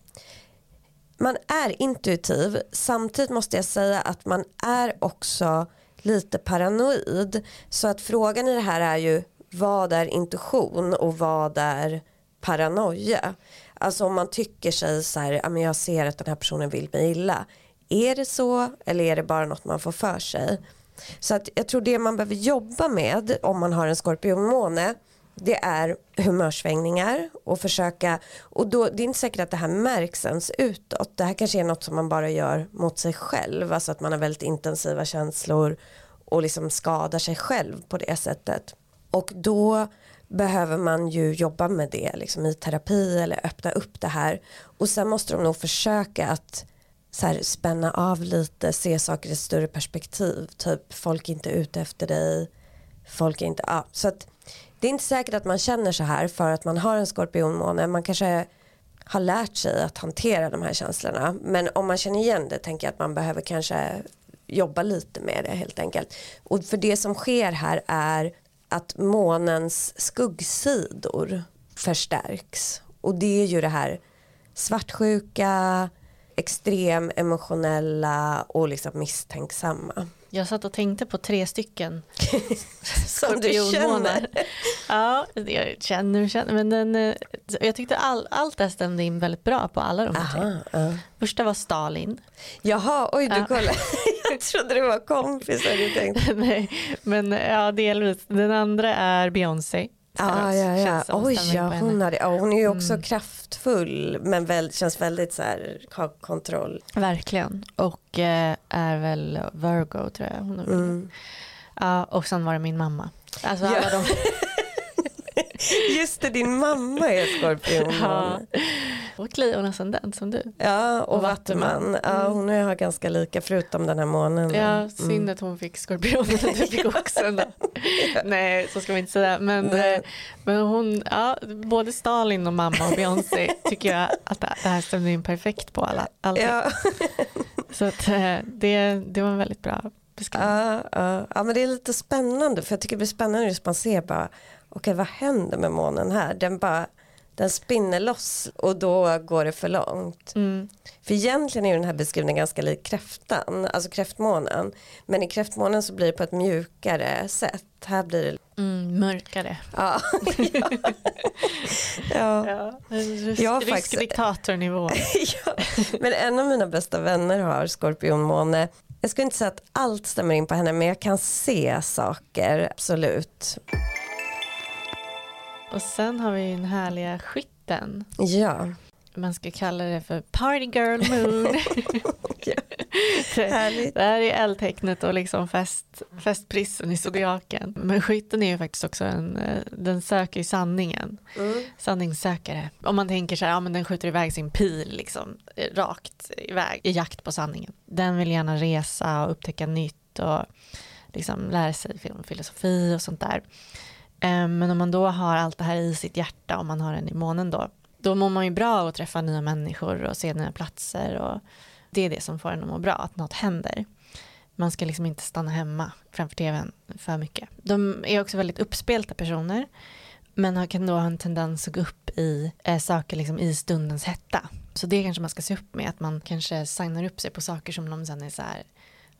man 1.22 1.38
är 1.48 1.82
intuitiv. 1.82 2.62
Samtidigt 2.72 3.30
måste 3.30 3.56
jag 3.56 3.66
säga 3.66 4.02
att 4.02 4.26
man 4.26 4.44
är 4.64 4.94
också 5.00 5.66
lite 5.98 6.38
paranoid. 6.38 7.46
Så 7.70 7.88
att 7.88 8.02
frågan 8.02 8.48
i 8.48 8.54
det 8.54 8.60
här 8.60 8.82
är 8.82 8.98
ju 8.98 9.24
vad 9.52 9.94
är 9.94 10.06
intuition 10.06 10.94
och 10.94 11.18
vad 11.18 11.58
är 11.58 12.02
paranoia? 12.42 13.36
Alltså 13.74 14.06
om 14.06 14.14
man 14.14 14.30
tycker 14.30 14.72
sig 14.72 15.04
så 15.04 15.20
här, 15.20 15.58
jag 15.58 15.76
ser 15.76 16.06
att 16.06 16.18
den 16.18 16.28
här 16.28 16.36
personen 16.36 16.70
vill 16.70 16.90
mig 16.94 17.12
illa. 17.12 17.46
Är 17.90 18.16
det 18.16 18.26
så 18.26 18.76
eller 18.86 19.04
är 19.04 19.16
det 19.16 19.24
bara 19.24 19.46
något 19.46 19.66
man 19.66 19.80
får 19.80 19.92
för 19.92 20.20
sig? 20.20 20.58
Så 21.20 21.36
att 21.36 21.50
jag 21.56 21.68
tror 21.68 21.82
det 21.82 22.00
man 22.00 22.18
behöver 22.18 22.36
jobba 22.36 22.88
med 22.88 23.38
om 23.44 23.60
man 23.60 23.74
har 23.74 23.88
en 23.88 23.96
skorpionmåne 23.96 24.96
det 25.42 25.56
är 25.56 25.98
humörsvängningar 26.18 27.30
och 27.44 27.60
försöka 27.60 28.20
och 28.42 28.68
då, 28.68 28.86
det 28.86 29.04
är 29.04 29.06
inte 29.06 29.20
säkert 29.20 29.40
att 29.40 29.52
det 29.52 29.58
här 29.58 29.68
märks 29.68 30.26
ens 30.26 30.52
utåt. 30.58 31.12
Det 31.18 31.24
här 31.24 31.34
kanske 31.34 31.60
är 31.60 31.64
något 31.64 31.84
som 31.84 31.96
man 31.96 32.10
bara 32.10 32.30
gör 32.30 32.68
mot 32.72 33.00
sig 33.00 33.14
själv, 33.14 33.74
alltså 33.74 33.92
att 33.92 34.00
man 34.00 34.12
har 34.12 34.20
väldigt 34.20 34.44
intensiva 34.44 35.06
känslor 35.06 35.78
och 36.26 36.42
liksom 36.42 36.70
skadar 36.70 37.20
sig 37.20 37.36
själv 37.36 37.82
på 37.90 37.98
det 37.98 38.16
sättet. 38.16 38.76
Och 39.12 39.32
då 39.36 39.88
behöver 40.28 40.78
man 40.78 41.08
ju 41.08 41.34
jobba 41.34 41.68
med 41.68 41.90
det 41.92 42.12
liksom 42.16 42.46
i 42.46 42.54
terapi 42.54 43.20
eller 43.20 43.46
öppna 43.46 43.72
upp 43.72 44.02
det 44.02 44.08
här. 44.08 44.42
Och 44.78 44.90
sen 44.90 45.08
måste 45.08 45.34
de 45.34 45.44
nog 45.44 45.58
försöka 45.58 46.28
att 46.28 46.66
så 47.12 47.28
här, 47.28 47.40
spänna 47.42 47.92
av 47.92 48.22
lite, 48.22 48.74
se 48.74 49.00
saker 49.00 49.30
i 49.30 49.32
ett 49.32 49.40
större 49.40 49.68
perspektiv. 49.68 50.48
Typ 50.58 50.94
folk 50.94 51.30
är 51.30 51.34
inte 51.34 51.50
ute 51.50 51.82
efter 51.82 52.08
dig, 52.08 52.52
folk 53.08 53.42
är 53.42 53.46
inte, 53.46 53.64
ja. 53.68 53.86
Så 53.92 54.08
att 54.08 54.28
det 54.80 54.88
är 54.88 54.92
inte 54.92 55.04
säkert 55.04 55.34
att 55.34 55.46
man 55.46 55.58
känner 55.58 55.92
så 55.92 56.04
här 56.04 56.28
för 56.28 56.52
att 56.52 56.66
man 56.66 56.78
har 56.78 56.98
en 56.98 57.08
skorpionmåne. 57.08 57.88
Man 57.88 58.04
kanske 58.04 58.46
har 59.06 59.20
lärt 59.20 59.58
sig 59.58 59.84
att 59.84 59.98
hantera 59.98 60.50
de 60.50 60.62
här 60.62 60.74
känslorna. 60.74 61.36
Men 61.42 61.70
om 61.76 61.88
man 61.88 61.98
känner 61.98 62.20
igen 62.20 62.48
det 62.50 62.58
tänker 62.58 62.88
jag 62.88 62.94
att 62.94 63.00
man 63.00 63.14
behöver 63.14 63.42
kanske 63.42 64.04
jobba 64.48 64.84
lite 64.84 65.22
med 65.22 65.44
det 65.44 65.52
helt 65.52 65.80
enkelt. 65.80 66.16
Och 66.44 66.66
för 66.66 66.78
det 66.78 66.98
som 66.98 67.16
sker 67.16 67.52
här 67.52 67.82
är 67.88 68.32
att 68.70 68.98
månens 68.98 70.00
skuggsidor 70.02 71.44
förstärks. 71.76 72.82
Och 73.02 73.16
det 73.16 73.42
är 73.42 73.46
ju 73.46 73.62
det 73.62 73.68
här 73.68 74.00
svartsjuka, 74.54 75.90
extrem 76.40 77.12
emotionella 77.16 78.46
och 78.48 78.68
liksom 78.68 78.92
misstänksamma. 79.00 80.08
Jag 80.30 80.48
satt 80.48 80.66
och 80.66 80.74
tänkte 80.74 81.06
på 81.06 81.18
tre 81.18 81.46
stycken 81.48 82.02
Som 83.08 83.40
du 83.40 83.54
känner. 83.74 84.28
Ja, 84.90 85.26
jag 85.34 85.76
känner 85.80 86.24
och 86.24 86.30
känner. 86.30 86.54
Men 86.54 86.70
den, 86.70 86.96
eh, 86.96 87.16
jag 87.62 87.76
tyckte 87.76 87.98
all, 87.98 88.28
allt 88.32 88.58
det 88.58 88.70
stämde 88.70 89.04
in 89.04 89.20
väldigt 89.20 89.44
bra 89.44 89.68
på 89.68 89.80
alla 89.80 90.06
de 90.06 90.16
här 90.16 90.62
tre. 90.72 90.80
uh. 90.82 90.96
Första 91.20 91.44
var 91.44 91.54
Stalin. 91.54 92.22
Jaha, 92.62 93.10
oj 93.12 93.28
du 93.28 93.36
ja. 93.36 93.46
kollar. 93.46 93.76
jag 94.32 94.40
trodde 94.40 94.74
det 94.74 94.82
var 94.82 95.06
kompisar 95.06 95.78
du 95.78 95.90
tänkte. 95.90 96.34
Nej, 96.34 96.70
men 97.04 97.32
ja 97.32 97.72
delvis. 97.72 98.18
Den 98.28 98.52
andra 98.52 98.96
är 98.96 99.30
Beyoncé. 99.30 99.88
Ah, 100.22 100.54
ja, 100.54 100.78
ja. 100.78 101.04
Oj, 101.08 101.40
ja, 101.54 101.74
hon, 101.80 102.02
hade, 102.02 102.18
ja, 102.18 102.28
hon 102.28 102.54
är 102.54 102.58
ju 102.58 102.68
också 102.68 102.94
mm. 102.94 103.02
kraftfull 103.02 104.18
men 104.22 104.46
väl, 104.46 104.74
känns 104.74 105.02
väldigt 105.02 105.34
så 105.34 105.42
här, 105.42 105.78
har 105.92 106.08
kontroll. 106.08 106.82
Verkligen 106.96 107.66
och 107.76 108.20
eh, 108.20 108.56
är 108.70 108.98
väl 108.98 109.40
Virgo 109.54 110.10
tror 110.10 110.30
jag. 110.30 110.44
Hon 110.44 110.60
är 110.60 110.64
mm. 110.64 111.10
Ja, 111.80 112.04
och 112.04 112.28
sen 112.28 112.46
var 112.46 112.54
det 112.54 112.60
min 112.60 112.78
mamma. 112.78 113.10
Alltså 113.44 113.66
alla 113.66 113.78
ja. 113.82 113.90
de 113.90 114.06
Just 116.00 116.22
det, 116.22 116.30
din 116.30 116.58
mamma 116.58 117.10
är 117.10 117.26
skorpion. 117.26 117.94
Ja. 118.02 118.40
Och 119.16 119.38
leonascendent 119.38 120.16
som 120.16 120.32
du. 120.32 120.44
Ja, 120.58 121.02
och, 121.02 121.16
och 121.16 121.22
vattuman. 121.22 121.98
Ja, 122.04 122.10
mm. 122.10 122.32
hon 122.32 122.50
och 122.50 122.56
jag 122.56 122.66
har 122.66 122.76
ganska 122.76 123.10
lika 123.10 123.42
förutom 123.42 123.88
den 123.88 124.00
här 124.00 124.06
månen. 124.06 124.54
Ja, 124.54 124.62
mm. 124.62 124.90
synd 124.90 125.12
mm. 125.12 125.30
att 125.30 125.40
hon 125.40 125.58
fick 125.58 125.78
skorpionen 125.78 126.34
och 126.34 126.56
du 126.58 126.68
fick 126.68 126.84
den 127.16 127.42
ja. 128.16 128.22
Nej, 128.26 128.68
så 128.74 128.82
ska 128.82 128.94
vi 128.94 129.00
inte 129.00 129.12
säga. 129.12 129.40
Men, 129.40 129.74
eh, 129.74 130.00
men 130.44 130.62
hon, 130.62 131.04
ja, 131.12 131.38
både 131.66 131.92
Stalin 131.92 132.48
och 132.48 132.54
mamma 132.54 132.88
och 132.90 132.96
Beyoncé 132.96 133.52
tycker 133.70 133.92
jag 133.92 134.10
att 134.24 134.42
det 134.42 134.54
här 134.58 134.82
stämmer 134.82 135.10
in 135.10 135.24
perfekt 135.24 135.74
på 135.74 135.82
alla. 135.82 136.08
alla. 136.22 136.40
Ja. 136.40 136.72
Så 137.72 137.86
att, 137.86 138.08
eh, 138.08 138.36
det, 138.44 139.02
det 139.08 139.22
var 139.22 139.30
en 139.30 139.38
väldigt 139.38 139.62
bra 139.62 139.82
beskrivning. 140.16 140.52
Ja, 140.52 140.84
ja. 140.92 141.28
ja, 141.36 141.44
men 141.44 141.54
det 141.54 141.64
är 141.64 141.68
lite 141.68 141.94
spännande 141.94 142.62
för 142.62 142.74
jag 142.74 142.82
tycker 142.82 142.96
det 142.96 142.98
blir 142.98 143.08
spännande 143.08 143.48
just 143.48 143.66
man 143.66 143.76
ser 143.76 144.02
bara 144.02 144.30
okej 144.70 144.94
vad 144.94 145.08
händer 145.08 145.58
med 145.58 145.72
månen 145.72 146.12
här? 146.12 146.34
Den 146.34 146.58
bara 146.58 146.88
den 147.40 147.50
spinner 147.50 148.00
loss 148.00 148.50
och 148.56 148.76
då 148.76 149.18
går 149.18 149.46
det 149.46 149.52
för 149.52 149.70
långt. 149.70 150.36
Mm. 150.36 150.70
För 151.02 151.14
egentligen 151.14 151.66
är 151.66 151.74
den 151.74 151.84
här 151.84 151.94
beskrivningen 151.94 152.38
ganska 152.38 152.62
lik 152.62 152.84
kräftan, 152.84 153.68
alltså 153.74 153.90
kräftmånen. 153.90 154.72
Men 155.06 155.24
i 155.24 155.28
kräftmånen 155.28 155.84
så 155.84 155.94
blir 155.94 156.08
det 156.08 156.14
på 156.14 156.24
ett 156.24 156.32
mjukare 156.32 157.28
sätt. 157.28 157.64
Här 157.86 158.04
blir 158.04 158.24
det 158.24 158.62
mm, 158.62 159.00
mörkare. 159.00 159.58
Ja. 159.78 160.02
ja. 162.14 162.48
ja. 162.48 162.80
Rysk, 162.90 163.42
jag 163.42 163.62
rysk 163.62 163.70
faktiskt... 163.70 164.00
diktatornivå. 164.00 164.90
ja. 165.46 165.54
Men 166.00 166.14
en 166.14 166.40
av 166.40 166.48
mina 166.48 166.68
bästa 166.68 167.00
vänner 167.00 167.40
har 167.40 167.68
skorpionmåne. 167.68 168.68
Jag 169.02 169.12
skulle 169.12 169.24
inte 169.24 169.38
säga 169.38 169.48
att 169.48 169.64
allt 169.72 170.08
stämmer 170.08 170.36
in 170.36 170.48
på 170.48 170.56
henne 170.56 170.74
men 170.74 170.88
jag 170.88 171.00
kan 171.00 171.18
se 171.18 171.82
saker, 171.82 172.68
absolut. 172.72 173.58
Och 175.72 175.82
sen 175.82 176.20
har 176.20 176.32
vi 176.32 176.52
den 176.52 176.66
härliga 176.66 177.20
skytten. 177.20 178.06
Ja. 178.18 178.68
Man 179.16 179.34
ska 179.34 179.52
kalla 179.52 179.84
det 179.84 180.02
för 180.02 180.22
party 180.22 180.66
girl 180.66 181.10
moon. 181.10 181.44
det, 183.36 183.92
det 183.94 184.02
här 184.02 184.22
är 184.22 184.44
eldtecknet 184.44 185.04
och 185.04 185.14
liksom 185.14 185.48
fest, 185.48 186.02
festprissen 186.20 186.92
i 186.92 186.98
zodiaken. 186.98 187.74
Men 187.78 188.02
skytten 188.02 188.44
är 188.44 188.48
ju 188.48 188.58
faktiskt 188.58 188.84
också 188.84 189.06
en, 189.06 189.38
eh, 189.38 189.64
den 189.72 190.02
söker 190.02 190.40
ju 190.40 190.44
sanningen. 190.44 191.18
Mm. 191.38 191.64
Sanningssökare. 191.78 192.70
Om 192.84 192.96
man 192.96 193.08
tänker 193.08 193.36
så 193.36 193.46
här, 193.46 193.52
ja 193.52 193.60
men 193.60 193.74
den 193.74 193.86
skjuter 193.86 194.08
iväg 194.08 194.34
sin 194.34 194.52
pil 194.52 194.90
liksom 194.98 195.38
eh, 195.56 195.76
rakt 195.76 196.32
iväg 196.38 196.82
i 196.84 196.92
jakt 196.92 197.24
på 197.24 197.32
sanningen. 197.32 197.74
Den 197.86 198.18
vill 198.18 198.32
gärna 198.32 198.56
resa 198.56 199.26
och 199.26 199.32
upptäcka 199.32 199.68
nytt 199.68 200.20
och 200.20 200.46
liksom 201.14 201.50
lära 201.50 201.74
sig 201.74 202.00
filosofi 202.24 202.96
och 202.96 203.02
sånt 203.02 203.20
där. 203.20 203.44
Ehm, 204.20 204.60
men 204.60 204.72
om 204.72 204.78
man 204.78 204.92
då 204.92 205.08
har 205.08 205.36
allt 205.36 205.58
det 205.58 205.64
här 205.64 205.76
i 205.76 205.96
sitt 205.96 206.18
hjärta, 206.18 206.58
om 206.58 206.68
man 206.68 206.82
har 206.82 206.94
den 206.94 207.10
i 207.10 207.14
månen 207.14 207.52
då, 207.52 207.70
då 207.98 208.16
mår 208.16 208.30
man 208.30 208.46
ju 208.46 208.52
bra 208.52 208.90
att 208.90 208.96
träffa 208.96 209.22
nya 209.22 209.42
människor 209.42 210.04
och 210.04 210.18
se 210.18 210.34
nya 210.34 210.52
platser 210.52 211.16
och 211.16 211.40
det 211.90 212.02
är 212.02 212.10
det 212.10 212.22
som 212.22 212.40
får 212.40 212.52
en 212.52 212.64
att 212.64 212.70
må 212.70 212.80
bra, 212.80 212.94
att 212.94 213.16
något 213.16 213.34
händer. 213.34 213.86
Man 214.56 214.72
ska 214.72 214.86
liksom 214.86 215.06
inte 215.06 215.24
stanna 215.24 215.52
hemma 215.52 215.92
framför 216.12 216.36
tvn 216.36 216.72
för 216.98 217.18
mycket. 217.18 217.50
De 217.58 218.06
är 218.08 218.22
också 218.22 218.38
väldigt 218.38 218.60
uppspelta 218.60 219.14
personer 219.14 219.66
men 220.34 220.68
kan 220.68 220.86
då 220.86 220.94
ha 220.94 221.06
en 221.06 221.18
tendens 221.18 221.68
att 221.68 221.74
gå 221.74 221.82
upp 221.82 222.10
i 222.18 222.52
eh, 222.64 222.78
saker 222.78 223.18
liksom 223.18 223.40
i 223.40 223.56
stundens 223.56 224.04
hetta. 224.04 224.50
Så 224.74 224.88
det 224.88 225.04
kanske 225.04 225.22
man 225.22 225.30
ska 225.30 225.42
se 225.42 225.54
upp 225.54 225.76
med, 225.76 225.90
att 225.90 226.00
man 226.00 226.22
kanske 226.22 226.66
signar 226.66 227.04
upp 227.04 227.22
sig 227.22 227.32
på 227.32 227.42
saker 227.42 227.74
som 227.74 227.90
de 227.90 228.06
sen 228.06 228.22
är 228.22 228.30
så 228.30 228.42
här 228.42 228.64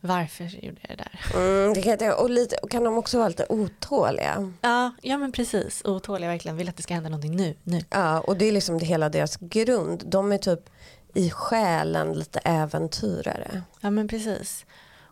varför 0.00 0.44
gjorde 0.44 0.80
jag 0.88 0.98
det 0.98 1.04
där? 1.04 1.20
Mm, 1.34 1.74
det 1.74 1.82
kan, 1.82 1.98
jag, 2.00 2.20
och, 2.20 2.30
lite, 2.30 2.56
och 2.56 2.70
kan 2.70 2.84
de 2.84 2.98
också 2.98 3.18
vara 3.18 3.28
lite 3.28 3.46
otåliga? 3.48 4.52
Ja, 4.60 4.92
ja 5.02 5.18
men 5.18 5.32
precis. 5.32 5.82
Otåliga 5.84 6.30
verkligen. 6.30 6.56
Vill 6.56 6.68
att 6.68 6.76
det 6.76 6.82
ska 6.82 6.94
hända 6.94 7.08
någonting 7.08 7.36
nu. 7.36 7.56
nu. 7.62 7.84
Ja, 7.90 8.20
och 8.20 8.36
det 8.36 8.48
är 8.48 8.52
liksom 8.52 8.78
det 8.78 8.84
hela 8.84 9.08
deras 9.08 9.36
grund. 9.36 10.02
De 10.06 10.32
är 10.32 10.38
typ 10.38 10.70
i 11.14 11.30
själen 11.30 12.12
lite 12.12 12.38
äventyrare. 12.38 13.62
Ja 13.80 13.90
men 13.90 14.08
precis. 14.08 14.66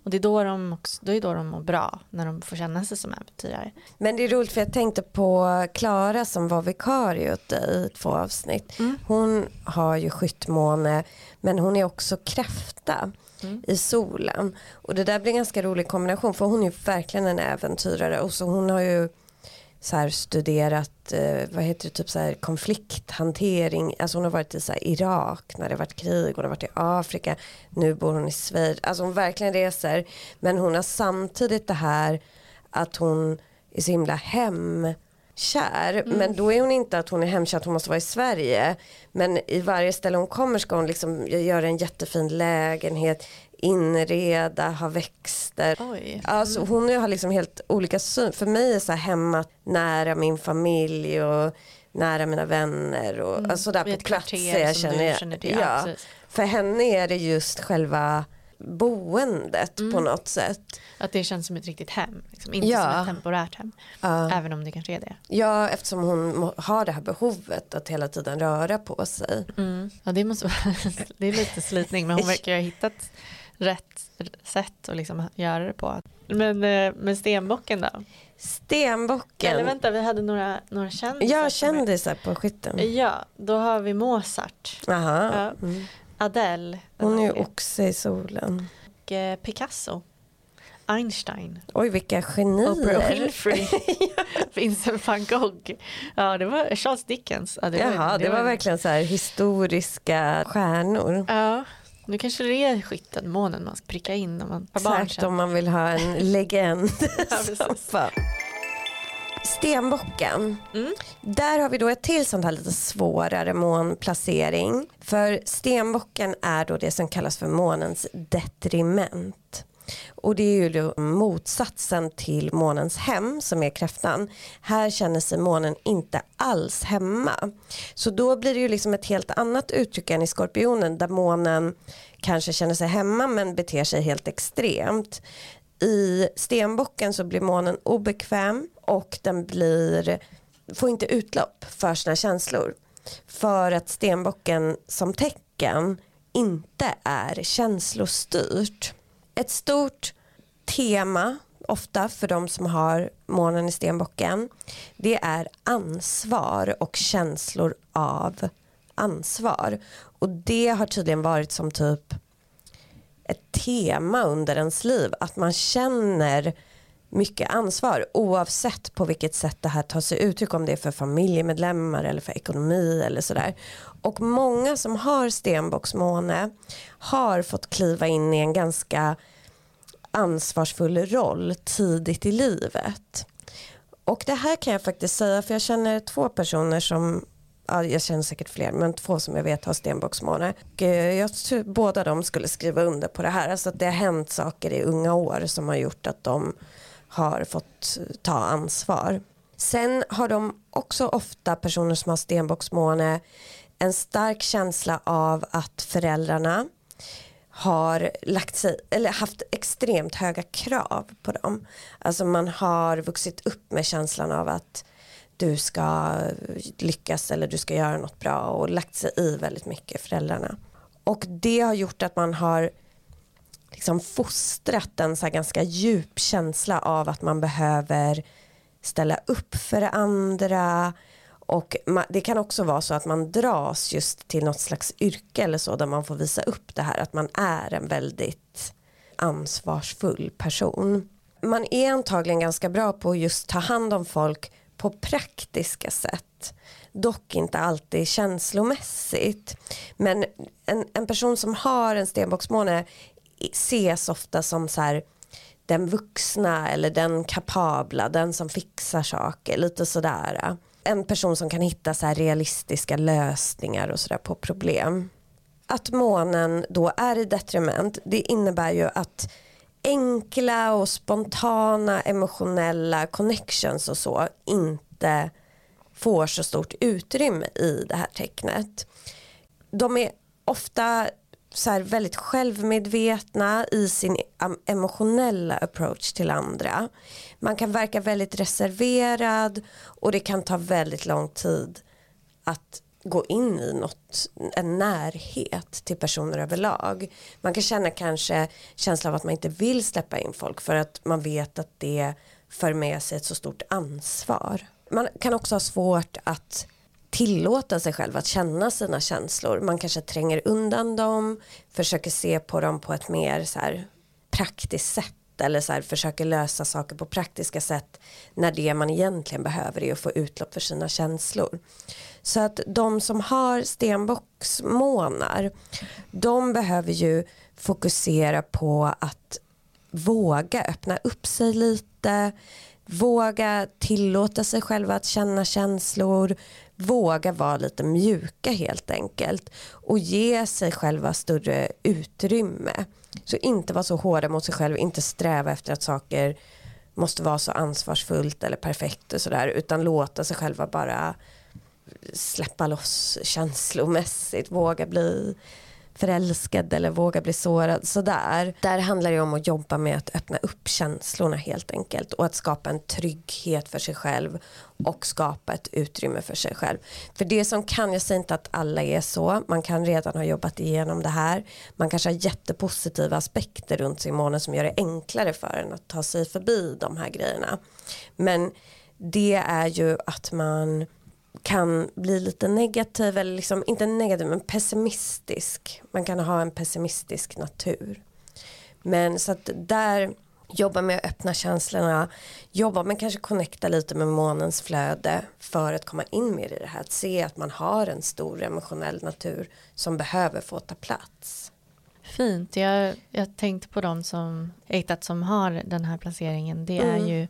Och 0.09 0.11
det 0.11 0.17
är 0.17 0.21
då 0.21 0.45
de, 0.45 0.73
också, 0.73 1.01
då 1.05 1.13
är 1.13 1.21
då 1.21 1.35
de 1.35 1.47
mår 1.47 1.61
bra, 1.61 2.01
när 2.11 2.27
de 2.27 2.43
får 2.43 2.57
känna 2.57 2.85
sig 2.85 2.97
som 2.97 3.13
äventyrare. 3.13 3.73
Men 3.99 4.17
det 4.17 4.25
är 4.25 4.29
roligt 4.29 4.53
för 4.53 4.61
jag 4.61 4.73
tänkte 4.73 5.03
på 5.03 5.67
Klara 5.75 6.25
som 6.25 6.49
var 6.49 6.63
vikarie 6.63 7.33
åt 7.33 7.49
dig 7.49 7.87
i 7.87 7.89
två 7.89 8.11
avsnitt. 8.11 8.79
Mm. 8.79 8.99
Hon 9.07 9.47
har 9.65 9.97
ju 9.97 10.11
skyttmåne 10.11 11.05
men 11.41 11.59
hon 11.59 11.77
är 11.77 11.85
också 11.85 12.17
kräfta 12.17 13.13
mm. 13.43 13.63
i 13.67 13.77
solen. 13.77 14.57
Och 14.73 14.95
det 14.95 15.05
där 15.05 15.21
blir 15.21 15.33
en 15.33 15.37
ganska 15.37 15.63
rolig 15.63 15.89
kombination 15.89 16.35
för 16.35 16.45
hon 16.45 16.63
är 16.63 16.87
verkligen 16.87 17.27
en 17.27 17.39
äventyrare 17.39 18.21
och 18.21 18.33
så 18.33 18.45
hon 18.45 18.71
har 18.71 18.81
ju 18.81 19.09
så 19.81 19.97
här 19.97 20.09
studerat 20.09 21.13
eh, 21.13 21.49
vad 21.53 21.65
heter 21.65 21.89
det, 21.89 21.95
typ 21.95 22.11
så 22.11 22.19
här 22.19 22.35
konflikthantering. 22.35 23.95
Alltså 23.99 24.19
hon 24.19 24.25
har 24.25 24.31
varit 24.31 24.55
i 24.55 24.61
så 24.61 24.73
Irak 24.81 25.59
när 25.59 25.69
det 25.69 25.77
varit 25.77 25.97
krig. 25.97 26.37
Hon 26.37 26.45
har 26.45 26.49
varit 26.49 26.63
i 26.63 26.69
Afrika. 26.75 27.37
Nu 27.71 27.95
bor 27.95 28.13
hon 28.13 28.29
i 28.29 28.33
Schweiz. 28.33 28.79
Alltså 28.83 29.03
hon 29.03 29.13
verkligen 29.13 29.53
reser. 29.53 30.05
Men 30.41 30.59
hon 30.59 30.75
har 30.75 30.83
samtidigt 30.83 31.67
det 31.67 31.75
här 31.75 32.21
att 32.71 32.97
hon 32.97 33.39
är 33.73 33.83
så 33.83 33.91
himla 33.91 34.15
hem 34.15 34.95
hemkär. 35.39 35.93
Mm. 35.93 36.19
Men 36.19 36.37
då 36.37 36.53
är 36.53 36.61
hon 36.61 36.71
inte 36.71 36.99
att 36.99 37.09
hon 37.09 37.23
är 37.23 37.27
hemkär 37.27 37.57
att 37.57 37.65
hon 37.65 37.73
måste 37.73 37.89
vara 37.89 37.97
i 37.97 38.01
Sverige. 38.01 38.77
Men 39.13 39.39
i 39.51 39.61
varje 39.61 39.93
ställe 39.93 40.17
hon 40.17 40.27
kommer 40.27 40.59
ska 40.59 40.77
hon 40.77 40.87
liksom 40.87 41.27
göra 41.27 41.67
en 41.67 41.77
jättefin 41.77 42.29
lägenhet 42.29 43.27
inreda, 43.59 44.69
ha 44.69 44.89
växter. 44.89 45.77
Oj. 45.81 46.21
Alltså, 46.25 46.61
mm. 46.61 46.69
hon 46.71 46.97
har 46.97 47.09
liksom 47.09 47.31
helt 47.31 47.61
olika 47.67 47.99
syn. 47.99 48.33
För 48.33 48.47
mig 48.47 48.75
är 48.75 48.79
så 48.79 48.93
här 48.93 48.99
hemma 48.99 49.45
nära 49.65 50.15
min 50.15 50.39
familj 50.39 51.23
och 51.23 51.55
nära 51.93 52.27
mina 52.27 52.45
vänner 52.45 53.21
och 53.21 53.39
mm. 53.39 53.51
alltså 53.51 53.73
där 53.73 53.85
på 53.85 54.05
platser 54.05 54.59
jag 54.59 54.77
känner. 54.77 55.15
känner 55.15 55.37
till, 55.37 55.51
ja, 55.51 55.83
ja 55.87 55.95
för 56.29 56.43
henne 56.43 56.85
är 56.85 57.09
det 57.09 57.17
just 57.17 57.61
själva 57.61 58.25
boendet 58.59 59.81
mm. 59.81 59.93
på 59.93 60.01
något 60.01 60.29
sätt. 60.29 60.81
Att 60.99 61.13
det 61.13 61.25
känns 61.25 61.47
som 61.47 61.57
ett 61.57 61.67
riktigt 61.67 61.91
hem, 61.91 62.23
liksom. 62.31 62.55
inte 62.55 62.69
ja. 62.69 62.93
som 62.93 63.01
ett 63.01 63.07
temporärt 63.07 63.55
hem. 63.55 63.73
Ja. 64.01 64.31
Även 64.31 64.53
om 64.53 64.65
det 64.65 64.71
kanske 64.71 64.95
är 64.95 65.01
det. 65.01 65.17
Ja, 65.29 65.69
eftersom 65.69 66.03
hon 66.03 66.53
har 66.57 66.85
det 66.85 66.93
här 66.93 67.01
behovet 67.01 67.75
att 67.75 67.89
hela 67.89 68.09
tiden 68.09 68.41
röra 68.41 68.79
på 68.79 69.07
sig. 69.07 69.47
Mm. 69.57 69.91
Ja, 70.03 70.13
det, 70.13 70.25
måste 70.25 70.45
vara, 70.45 70.75
det 71.17 71.27
är 71.27 71.33
lite 71.33 71.61
slitning 71.61 72.07
men 72.07 72.19
hon 72.19 72.27
verkar 72.27 72.53
ha 72.53 72.61
hittat 72.61 73.11
rätt 73.57 74.11
sätt 74.43 74.89
att 74.89 74.97
liksom 74.97 75.23
göra 75.35 75.67
det 75.67 75.73
på. 75.73 76.03
Men 76.27 76.65
eh, 76.65 76.93
med 76.95 77.19
stenbocken 77.19 77.81
då? 77.81 77.89
Stenbocken. 78.37 79.53
Eller 79.53 79.65
vänta, 79.65 79.91
vi 79.91 80.03
hade 80.03 80.23
några, 80.23 80.61
några 80.69 80.91
kändisar. 80.91 81.37
Ja, 81.37 81.51
kändisar 81.51 82.15
på 82.25 82.35
skytten. 82.35 82.95
Ja, 82.95 83.25
då 83.37 83.57
har 83.57 83.81
vi 83.81 83.95
Mozart. 83.95 84.81
Aha. 84.89 85.31
Ja. 85.35 85.53
Mm. 85.63 85.85
Adele. 86.19 86.79
Hon 86.99 87.19
är 87.19 87.23
ju 87.23 87.33
oxe 87.33 87.89
i 87.89 87.93
solen. 87.93 88.69
Och 89.05 89.13
eh, 89.13 89.37
Picasso. 89.37 90.03
Einstein. 90.87 91.59
Oj 91.75 91.91
vilka 91.91 92.23
genier. 92.23 92.71
Oprah 92.71 93.09
Winfrey. 93.11 93.67
Vincent 94.55 95.07
van 95.07 95.25
Gogh. 95.25 95.71
Ja 96.17 96.39
det 96.39 96.47
var 96.47 96.77
Charles 96.77 97.05
Dickens. 97.05 97.59
Ja, 97.63 97.71
det 97.71 97.79
Jaha, 97.79 97.97
var, 97.97 98.19
det, 98.19 98.25
det 98.25 98.31
var, 98.31 98.37
var 98.37 98.45
verkligen 98.45 98.79
så 98.79 98.89
här 98.89 99.03
historiska 99.03 100.45
stjärnor. 100.47 101.25
Ja, 101.29 101.65
nu 102.07 102.19
kanske 102.19 102.45
det 102.45 102.65
är 102.65 102.83
skytten, 102.83 103.31
månen 103.31 103.65
man 103.65 103.77
ska 103.77 103.87
pricka 103.87 104.15
in 104.15 104.43
om 104.43 104.49
man 104.49 104.67
har 104.73 104.81
barn 104.81 105.03
Exakt 105.03 105.23
om 105.23 105.35
man 105.35 105.55
vill 105.55 105.69
ha 105.69 105.89
en 105.89 106.33
legend. 106.33 106.91
ja, 107.31 107.75
Stenbocken. 109.45 110.57
Mm. 110.75 110.95
Där 111.21 111.59
har 111.59 111.69
vi 111.69 111.79
då 111.79 111.89
ett 111.89 112.03
till 112.03 112.27
sånt 112.27 112.45
här 112.45 112.53
lite 112.53 112.73
svårare 112.73 113.55
månplacering. 113.55 114.87
För 115.01 115.41
stenbocken 115.45 116.35
är 116.43 116.65
då 116.65 116.77
det 116.77 116.91
som 116.91 117.09
kallas 117.09 117.37
för 117.37 117.47
månens 117.47 118.07
detriment. 118.13 119.65
Och 120.15 120.35
det 120.35 120.43
är 120.43 120.63
ju 120.63 120.69
då 120.69 121.01
motsatsen 121.01 122.11
till 122.11 122.53
månens 122.53 122.97
hem 122.97 123.41
som 123.41 123.63
är 123.63 123.71
kräftan. 123.71 124.31
Här 124.61 124.91
känner 124.91 125.21
sig 125.21 125.39
månen 125.39 125.75
inte 125.85 126.23
alls 126.37 126.83
hemma. 126.83 127.51
Så 127.95 128.11
då 128.11 128.37
blir 128.37 128.55
det 128.55 128.61
ju 128.61 128.69
liksom 128.69 128.95
ett 128.95 129.07
helt 129.07 129.31
annat 129.31 129.71
uttryck 129.71 130.11
än 130.11 130.23
i 130.23 130.27
skorpionen 130.27 130.99
där 130.99 131.09
månen 131.09 131.75
kanske 132.21 132.53
känner 132.53 132.75
sig 132.75 132.89
hemma 132.89 133.27
men 133.27 133.55
beter 133.55 133.85
sig 133.85 134.03
helt 134.03 134.29
extremt. 134.29 135.23
I 135.81 136.29
stenbocken 136.37 137.13
så 137.13 137.25
blir 137.25 137.41
månen 137.41 137.79
obekväm 137.83 138.69
och 138.81 139.19
den 139.23 139.47
blir, 139.47 140.19
får 140.75 140.89
inte 140.91 141.07
utlopp 141.07 141.65
för 141.69 141.95
sina 141.95 142.17
känslor. 142.17 142.75
För 143.27 143.73
att 143.73 143.89
stenbocken 143.89 144.77
som 144.89 145.15
tecken 145.15 146.01
inte 146.33 146.95
är 147.03 147.43
känslostyrt 147.43 148.95
ett 149.35 149.51
stort 149.51 150.15
tema 150.65 151.39
ofta 151.69 152.09
för 152.09 152.29
de 152.29 152.49
som 152.49 152.67
har 152.67 153.11
månen 153.27 153.69
i 153.69 153.73
stenbocken 153.73 154.49
det 154.97 155.19
är 155.23 155.49
ansvar 155.65 156.77
och 156.81 156.97
känslor 156.97 157.75
av 157.93 158.49
ansvar 158.95 159.79
och 160.19 160.29
det 160.29 160.69
har 160.69 160.87
tydligen 160.87 161.23
varit 161.23 161.53
som 161.53 161.71
typ 161.71 162.15
ett 163.29 163.53
tema 163.53 164.23
under 164.23 164.57
ens 164.57 164.85
liv 164.85 165.13
att 165.21 165.37
man 165.37 165.53
känner 165.53 166.53
mycket 167.11 167.51
ansvar 167.51 168.07
oavsett 168.15 168.95
på 168.95 169.05
vilket 169.05 169.35
sätt 169.35 169.59
det 169.61 169.69
här 169.69 169.83
tar 169.83 170.01
sig 170.01 170.23
uttryck 170.23 170.55
om 170.55 170.67
det 170.67 170.73
är 170.73 170.77
för 170.77 170.91
familjemedlemmar 170.91 172.05
eller 172.05 172.21
för 172.21 172.37
ekonomi 172.37 173.03
eller 173.07 173.21
sådär. 173.21 173.55
Och 174.03 174.21
många 174.21 174.77
som 174.77 174.97
har 174.97 175.31
stenbocksmåne 175.31 176.51
har 176.99 177.43
fått 177.43 177.71
kliva 177.71 178.07
in 178.07 178.35
i 178.35 178.39
en 178.39 178.53
ganska 178.53 179.17
ansvarsfull 180.11 181.07
roll 181.07 181.55
tidigt 181.65 182.27
i 182.27 182.33
livet. 182.33 183.27
Och 184.05 184.23
det 184.27 184.35
här 184.35 184.57
kan 184.57 184.73
jag 184.73 184.83
faktiskt 184.83 185.17
säga 185.17 185.43
för 185.43 185.55
jag 185.55 185.63
känner 185.63 186.01
två 186.01 186.29
personer 186.29 186.81
som 186.81 187.27
ja, 187.69 187.85
jag 187.85 188.03
känner 188.03 188.23
säkert 188.23 188.49
fler 188.49 188.73
men 188.73 188.93
två 188.93 189.21
som 189.21 189.37
jag 189.37 189.43
vet 189.43 189.65
har 189.65 189.73
stenbocksmåne. 189.73 190.55
Eh, 190.77 191.13
jag 191.15 191.35
tror 191.35 191.63
båda 191.63 192.05
de 192.05 192.23
skulle 192.23 192.49
skriva 192.49 192.83
under 192.83 193.09
på 193.09 193.23
det 193.23 193.29
här. 193.29 193.49
Alltså 193.49 193.69
att 193.69 193.79
det 193.79 193.85
har 193.85 193.93
hänt 193.93 194.31
saker 194.31 194.71
i 194.71 194.83
unga 194.83 195.15
år 195.15 195.43
som 195.47 195.69
har 195.69 195.77
gjort 195.77 196.07
att 196.07 196.25
de 196.25 196.57
har 197.09 197.45
fått 197.45 197.99
eh, 198.01 198.15
ta 198.23 198.39
ansvar. 198.39 199.21
Sen 199.57 200.05
har 200.09 200.29
de 200.29 200.63
också 200.71 201.07
ofta 201.07 201.57
personer 201.57 201.95
som 201.95 202.11
har 202.11 202.17
stenbocksmåne 202.17 203.21
en 203.79 203.93
stark 203.93 204.43
känsla 204.43 205.01
av 205.05 205.45
att 205.51 205.83
föräldrarna 205.83 206.67
har 207.51 208.11
lagt 208.23 208.57
sig, 208.57 208.79
eller 208.91 209.11
haft 209.11 209.43
extremt 209.53 210.15
höga 210.15 210.43
krav 210.43 211.05
på 211.23 211.33
dem. 211.33 211.67
Alltså 211.99 212.25
man 212.25 212.49
har 212.49 212.99
vuxit 212.99 213.47
upp 213.47 213.73
med 213.73 213.87
känslan 213.87 214.33
av 214.33 214.49
att 214.49 214.85
du 215.39 215.57
ska 215.57 216.15
lyckas 216.79 217.31
eller 217.31 217.47
du 217.47 217.59
ska 217.59 217.75
göra 217.75 217.99
något 217.99 218.19
bra 218.19 218.41
och 218.41 218.71
lagt 218.71 218.95
sig 218.95 219.11
i 219.17 219.37
väldigt 219.37 219.67
mycket 219.67 220.01
föräldrarna. 220.01 220.57
Och 221.05 221.25
det 221.29 221.61
har 221.61 221.75
gjort 221.75 222.03
att 222.03 222.17
man 222.17 222.35
har 222.35 222.71
liksom 223.71 224.01
fostrat 224.01 225.01
en 225.01 225.17
så 225.17 225.29
ganska 225.29 225.63
djup 225.63 226.19
känsla 226.19 226.79
av 226.79 227.09
att 227.09 227.23
man 227.23 227.41
behöver 227.41 228.25
ställa 228.83 229.19
upp 229.27 229.55
för 229.55 229.83
andra 229.83 230.93
och 231.29 231.77
det 232.09 232.21
kan 232.21 232.39
också 232.39 232.65
vara 232.65 232.81
så 232.81 232.95
att 232.95 233.05
man 233.05 233.33
dras 233.33 233.93
just 233.93 234.29
till 234.29 234.45
något 234.45 234.61
slags 234.61 234.93
yrke 235.01 235.43
eller 235.43 235.59
så 235.59 235.77
där 235.77 235.87
man 235.87 236.05
får 236.05 236.15
visa 236.15 236.43
upp 236.43 236.75
det 236.75 236.83
här 236.83 236.99
att 236.99 237.13
man 237.13 237.29
är 237.35 237.75
en 237.75 237.89
väldigt 237.89 238.75
ansvarsfull 239.17 240.31
person. 240.39 241.09
Man 241.43 241.67
är 241.71 241.93
antagligen 241.93 242.41
ganska 242.41 242.69
bra 242.69 242.93
på 242.93 243.11
att 243.11 243.19
just 243.19 243.49
ta 243.49 243.59
hand 243.59 243.95
om 243.95 244.05
folk 244.05 244.53
på 244.79 244.91
praktiska 244.91 245.91
sätt. 245.91 246.55
Dock 246.93 247.35
inte 247.35 247.59
alltid 247.59 248.09
känslomässigt. 248.09 249.57
Men 249.97 250.25
en, 250.67 250.85
en 250.95 251.07
person 251.07 251.37
som 251.37 251.55
har 251.55 251.97
en 251.97 252.07
stenboxmåne 252.07 252.85
ses 253.53 254.09
ofta 254.09 254.43
som 254.43 254.69
så 254.69 254.81
här 254.81 255.03
den 255.67 255.87
vuxna 255.87 256.71
eller 256.71 256.91
den 256.91 257.25
kapabla, 257.25 258.09
den 258.09 258.33
som 258.33 258.49
fixar 258.49 259.03
saker, 259.03 259.57
lite 259.57 259.87
sådär. 259.87 260.57
en 260.85 261.05
person 261.05 261.37
som 261.37 261.51
kan 261.51 261.61
hitta 261.61 261.95
så 261.95 262.07
realistiska 262.07 262.97
lösningar 262.97 263.89
och 263.89 264.01
sådär 264.01 264.19
på 264.19 264.35
problem. 264.35 265.11
Att 265.67 265.91
månen 265.91 266.67
då 266.71 266.93
är 266.97 267.19
i 267.19 267.25
detriment 267.25 267.99
det 268.05 268.21
innebär 268.21 268.73
ju 268.73 268.89
att 268.95 269.33
enkla 269.85 270.75
och 270.75 270.89
spontana 270.89 272.01
emotionella 272.01 273.07
connections 273.07 273.89
och 273.89 273.99
så 273.99 274.29
inte 274.47 275.31
får 275.95 276.27
så 276.27 276.45
stort 276.45 276.75
utrymme 276.81 277.47
i 277.55 277.85
det 277.89 277.97
här 277.97 278.09
tecknet. 278.15 278.87
De 279.71 279.97
är 279.97 280.11
ofta 280.45 281.11
så 281.55 281.71
här 281.71 281.81
väldigt 281.81 282.17
självmedvetna 282.17 283.67
i 283.73 283.89
sin 283.89 284.17
emotionella 284.67 285.57
approach 285.57 286.13
till 286.13 286.31
andra. 286.31 286.89
Man 287.39 287.57
kan 287.57 287.73
verka 287.73 288.01
väldigt 288.01 288.41
reserverad 288.41 289.63
och 289.85 290.13
det 290.13 290.21
kan 290.21 290.43
ta 290.43 290.57
väldigt 290.57 291.07
lång 291.07 291.29
tid 291.29 291.81
att 292.45 292.83
gå 293.05 293.25
in 293.29 293.61
i 293.61 293.73
något, 293.73 294.27
en 294.53 294.79
närhet 294.79 295.73
till 295.85 295.97
personer 295.97 296.39
överlag. 296.39 297.13
Man 297.41 297.55
kan 297.55 297.63
känna 297.63 297.91
kanske 297.91 298.49
känslan 298.75 299.13
av 299.13 299.17
att 299.17 299.25
man 299.25 299.33
inte 299.33 299.49
vill 299.49 299.85
släppa 299.85 300.19
in 300.19 300.33
folk 300.33 300.61
för 300.61 300.75
att 300.75 301.01
man 301.05 301.21
vet 301.21 301.59
att 301.59 301.71
det 301.79 302.15
för 302.51 302.75
med 302.75 303.03
sig 303.03 303.17
ett 303.17 303.25
så 303.25 303.35
stort 303.35 303.63
ansvar. 303.71 304.67
Man 304.91 305.09
kan 305.21 305.35
också 305.35 305.55
ha 305.55 305.61
svårt 305.61 306.17
att 306.25 306.67
tillåta 307.11 307.81
sig 307.81 307.93
själv 307.93 308.17
att 308.17 308.27
känna 308.27 308.71
sina 308.71 309.01
känslor. 309.01 309.61
Man 309.61 309.79
kanske 309.79 310.01
tränger 310.01 310.43
undan 310.45 310.97
dem, 310.97 311.41
försöker 311.73 312.11
se 312.11 312.41
på 312.41 312.61
dem 312.61 312.81
på 312.81 312.93
ett 312.93 313.09
mer 313.09 313.45
så 313.45 313.59
här, 313.59 313.89
praktiskt 314.31 314.95
sätt 314.95 315.15
eller 315.41 315.61
så 315.61 315.73
här, 315.73 315.83
försöker 315.83 316.25
lösa 316.25 316.65
saker 316.65 316.97
på 316.97 317.07
praktiska 317.07 317.61
sätt 317.61 318.01
när 318.35 318.53
det 318.53 318.75
man 318.75 318.91
egentligen 318.91 319.43
behöver 319.43 319.83
är 319.83 319.93
att 319.93 319.99
få 319.99 320.11
utlopp 320.11 320.55
för 320.55 320.61
sina 320.61 320.89
känslor. 320.89 321.59
Så 322.23 322.41
att 322.41 322.61
de 322.67 323.01
som 323.01 323.21
har 323.21 323.63
stenbocksmånar 323.63 325.51
de 326.11 326.53
behöver 326.53 326.93
ju 326.93 327.25
fokusera 327.57 328.43
på 328.43 328.95
att 328.99 329.39
våga 329.91 330.63
öppna 330.63 330.99
upp 331.05 331.27
sig 331.27 331.53
lite 331.53 332.33
våga 332.91 333.67
tillåta 333.79 334.45
sig 334.45 334.61
själva 334.61 334.95
att 334.95 335.05
känna 335.05 335.45
känslor 335.45 336.37
våga 336.77 337.33
vara 337.33 337.57
lite 337.57 337.83
mjuka 337.83 338.51
helt 338.51 338.91
enkelt 338.91 339.51
och 339.71 339.99
ge 339.99 340.47
sig 340.47 340.73
själva 340.73 341.13
större 341.15 341.73
utrymme. 341.83 342.85
Så 343.25 343.37
inte 343.37 343.73
vara 343.73 343.83
så 343.83 343.97
hårda 343.97 344.29
mot 344.29 344.45
sig 344.45 344.55
själv, 344.55 344.77
inte 344.77 345.03
sträva 345.03 345.53
efter 345.53 345.73
att 345.73 345.83
saker 345.83 346.37
måste 346.95 347.23
vara 347.23 347.39
så 347.39 347.53
ansvarsfullt 347.53 348.45
eller 348.45 348.57
perfekt 348.57 349.13
och 349.13 349.21
sådär 349.21 349.49
utan 349.49 349.85
låta 349.85 350.25
sig 350.25 350.37
själva 350.37 350.67
bara 350.67 351.15
släppa 352.13 352.67
loss 352.67 353.19
känslomässigt, 353.23 354.51
våga 354.51 354.87
bli 354.87 355.35
förälskad 355.99 356.73
eller 356.73 356.91
våga 356.91 357.21
bli 357.21 357.33
sårad 357.33 357.87
sådär. 357.87 358.55
Där 358.61 358.79
handlar 358.79 359.13
det 359.13 359.21
om 359.21 359.35
att 359.35 359.47
jobba 359.47 359.79
med 359.79 359.97
att 359.97 360.17
öppna 360.17 360.37
upp 360.43 360.69
känslorna 360.69 361.37
helt 361.37 361.71
enkelt 361.71 362.13
och 362.13 362.27
att 362.27 362.35
skapa 362.35 362.71
en 362.71 362.81
trygghet 362.81 363.69
för 363.69 363.79
sig 363.79 363.95
själv 363.95 364.39
och 364.85 365.07
skapa 365.07 365.53
ett 365.53 365.69
utrymme 365.73 366.23
för 366.23 366.35
sig 366.35 366.55
själv. 366.55 366.79
För 367.15 367.25
det 367.25 367.45
som 367.45 367.63
kan, 367.63 367.93
jag 367.93 368.03
säger 368.03 368.19
inte 368.19 368.35
att 368.35 368.49
alla 368.51 368.83
är 368.83 369.01
så, 369.01 369.43
man 369.49 369.63
kan 369.63 369.87
redan 369.87 370.17
ha 370.17 370.25
jobbat 370.25 370.61
igenom 370.61 371.03
det 371.03 371.09
här, 371.09 371.45
man 371.77 371.91
kanske 371.91 372.09
har 372.09 372.25
jättepositiva 372.25 373.17
aspekter 373.17 373.77
runt 373.77 374.01
sin 374.01 374.15
måne 374.15 374.41
som 374.41 374.55
gör 374.55 374.65
det 374.65 374.75
enklare 374.77 375.33
för 375.33 375.65
en 375.67 375.73
att 375.73 375.89
ta 375.89 376.03
sig 376.03 376.25
förbi 376.25 376.77
de 376.81 376.97
här 376.97 377.09
grejerna. 377.09 377.59
Men 378.17 378.51
det 378.99 379.35
är 379.35 379.67
ju 379.67 379.99
att 380.07 380.33
man 380.33 380.87
kan 381.43 381.91
bli 381.95 382.21
lite 382.21 382.49
negativ 382.49 383.19
eller 383.19 383.37
liksom, 383.37 383.65
inte 383.67 383.87
negativ 383.87 384.27
men 384.27 384.41
pessimistisk. 384.41 385.83
Man 385.91 386.05
kan 386.05 386.19
ha 386.19 386.41
en 386.41 386.51
pessimistisk 386.51 387.37
natur. 387.37 388.03
Men 388.83 389.19
så 389.19 389.33
att 389.33 389.51
där 389.55 390.15
jobba 390.53 390.83
med 390.83 390.97
att 390.97 391.05
öppna 391.05 391.35
känslorna, 391.35 392.09
jobba 392.53 392.83
med 392.83 393.01
kanske 393.01 393.21
connecta 393.21 393.69
lite 393.69 393.95
med 393.95 394.09
månens 394.09 394.63
flöde 394.63 395.25
för 395.39 395.73
att 395.73 395.85
komma 395.85 396.03
in 396.03 396.37
mer 396.37 396.53
i 396.53 396.59
det 396.59 396.67
här. 396.67 396.81
Att 396.81 396.93
se 396.93 397.23
att 397.23 397.37
man 397.37 397.51
har 397.51 397.87
en 397.87 398.03
stor 398.03 398.43
emotionell 398.43 399.03
natur 399.03 399.49
som 399.75 399.97
behöver 399.97 400.41
få 400.41 400.61
ta 400.61 400.75
plats. 400.75 401.53
Fint, 402.03 402.57
jag, 402.57 402.95
jag 403.11 403.37
tänkte 403.37 403.69
på 403.69 403.81
de 403.81 404.03
som 404.03 404.53
hittat 404.67 405.05
som 405.05 405.23
har 405.23 405.63
den 405.65 405.85
här 405.85 405.99
placeringen. 405.99 406.67
Det 406.67 406.79
är 406.79 406.97
mm. 406.97 407.09
ju 407.09 407.29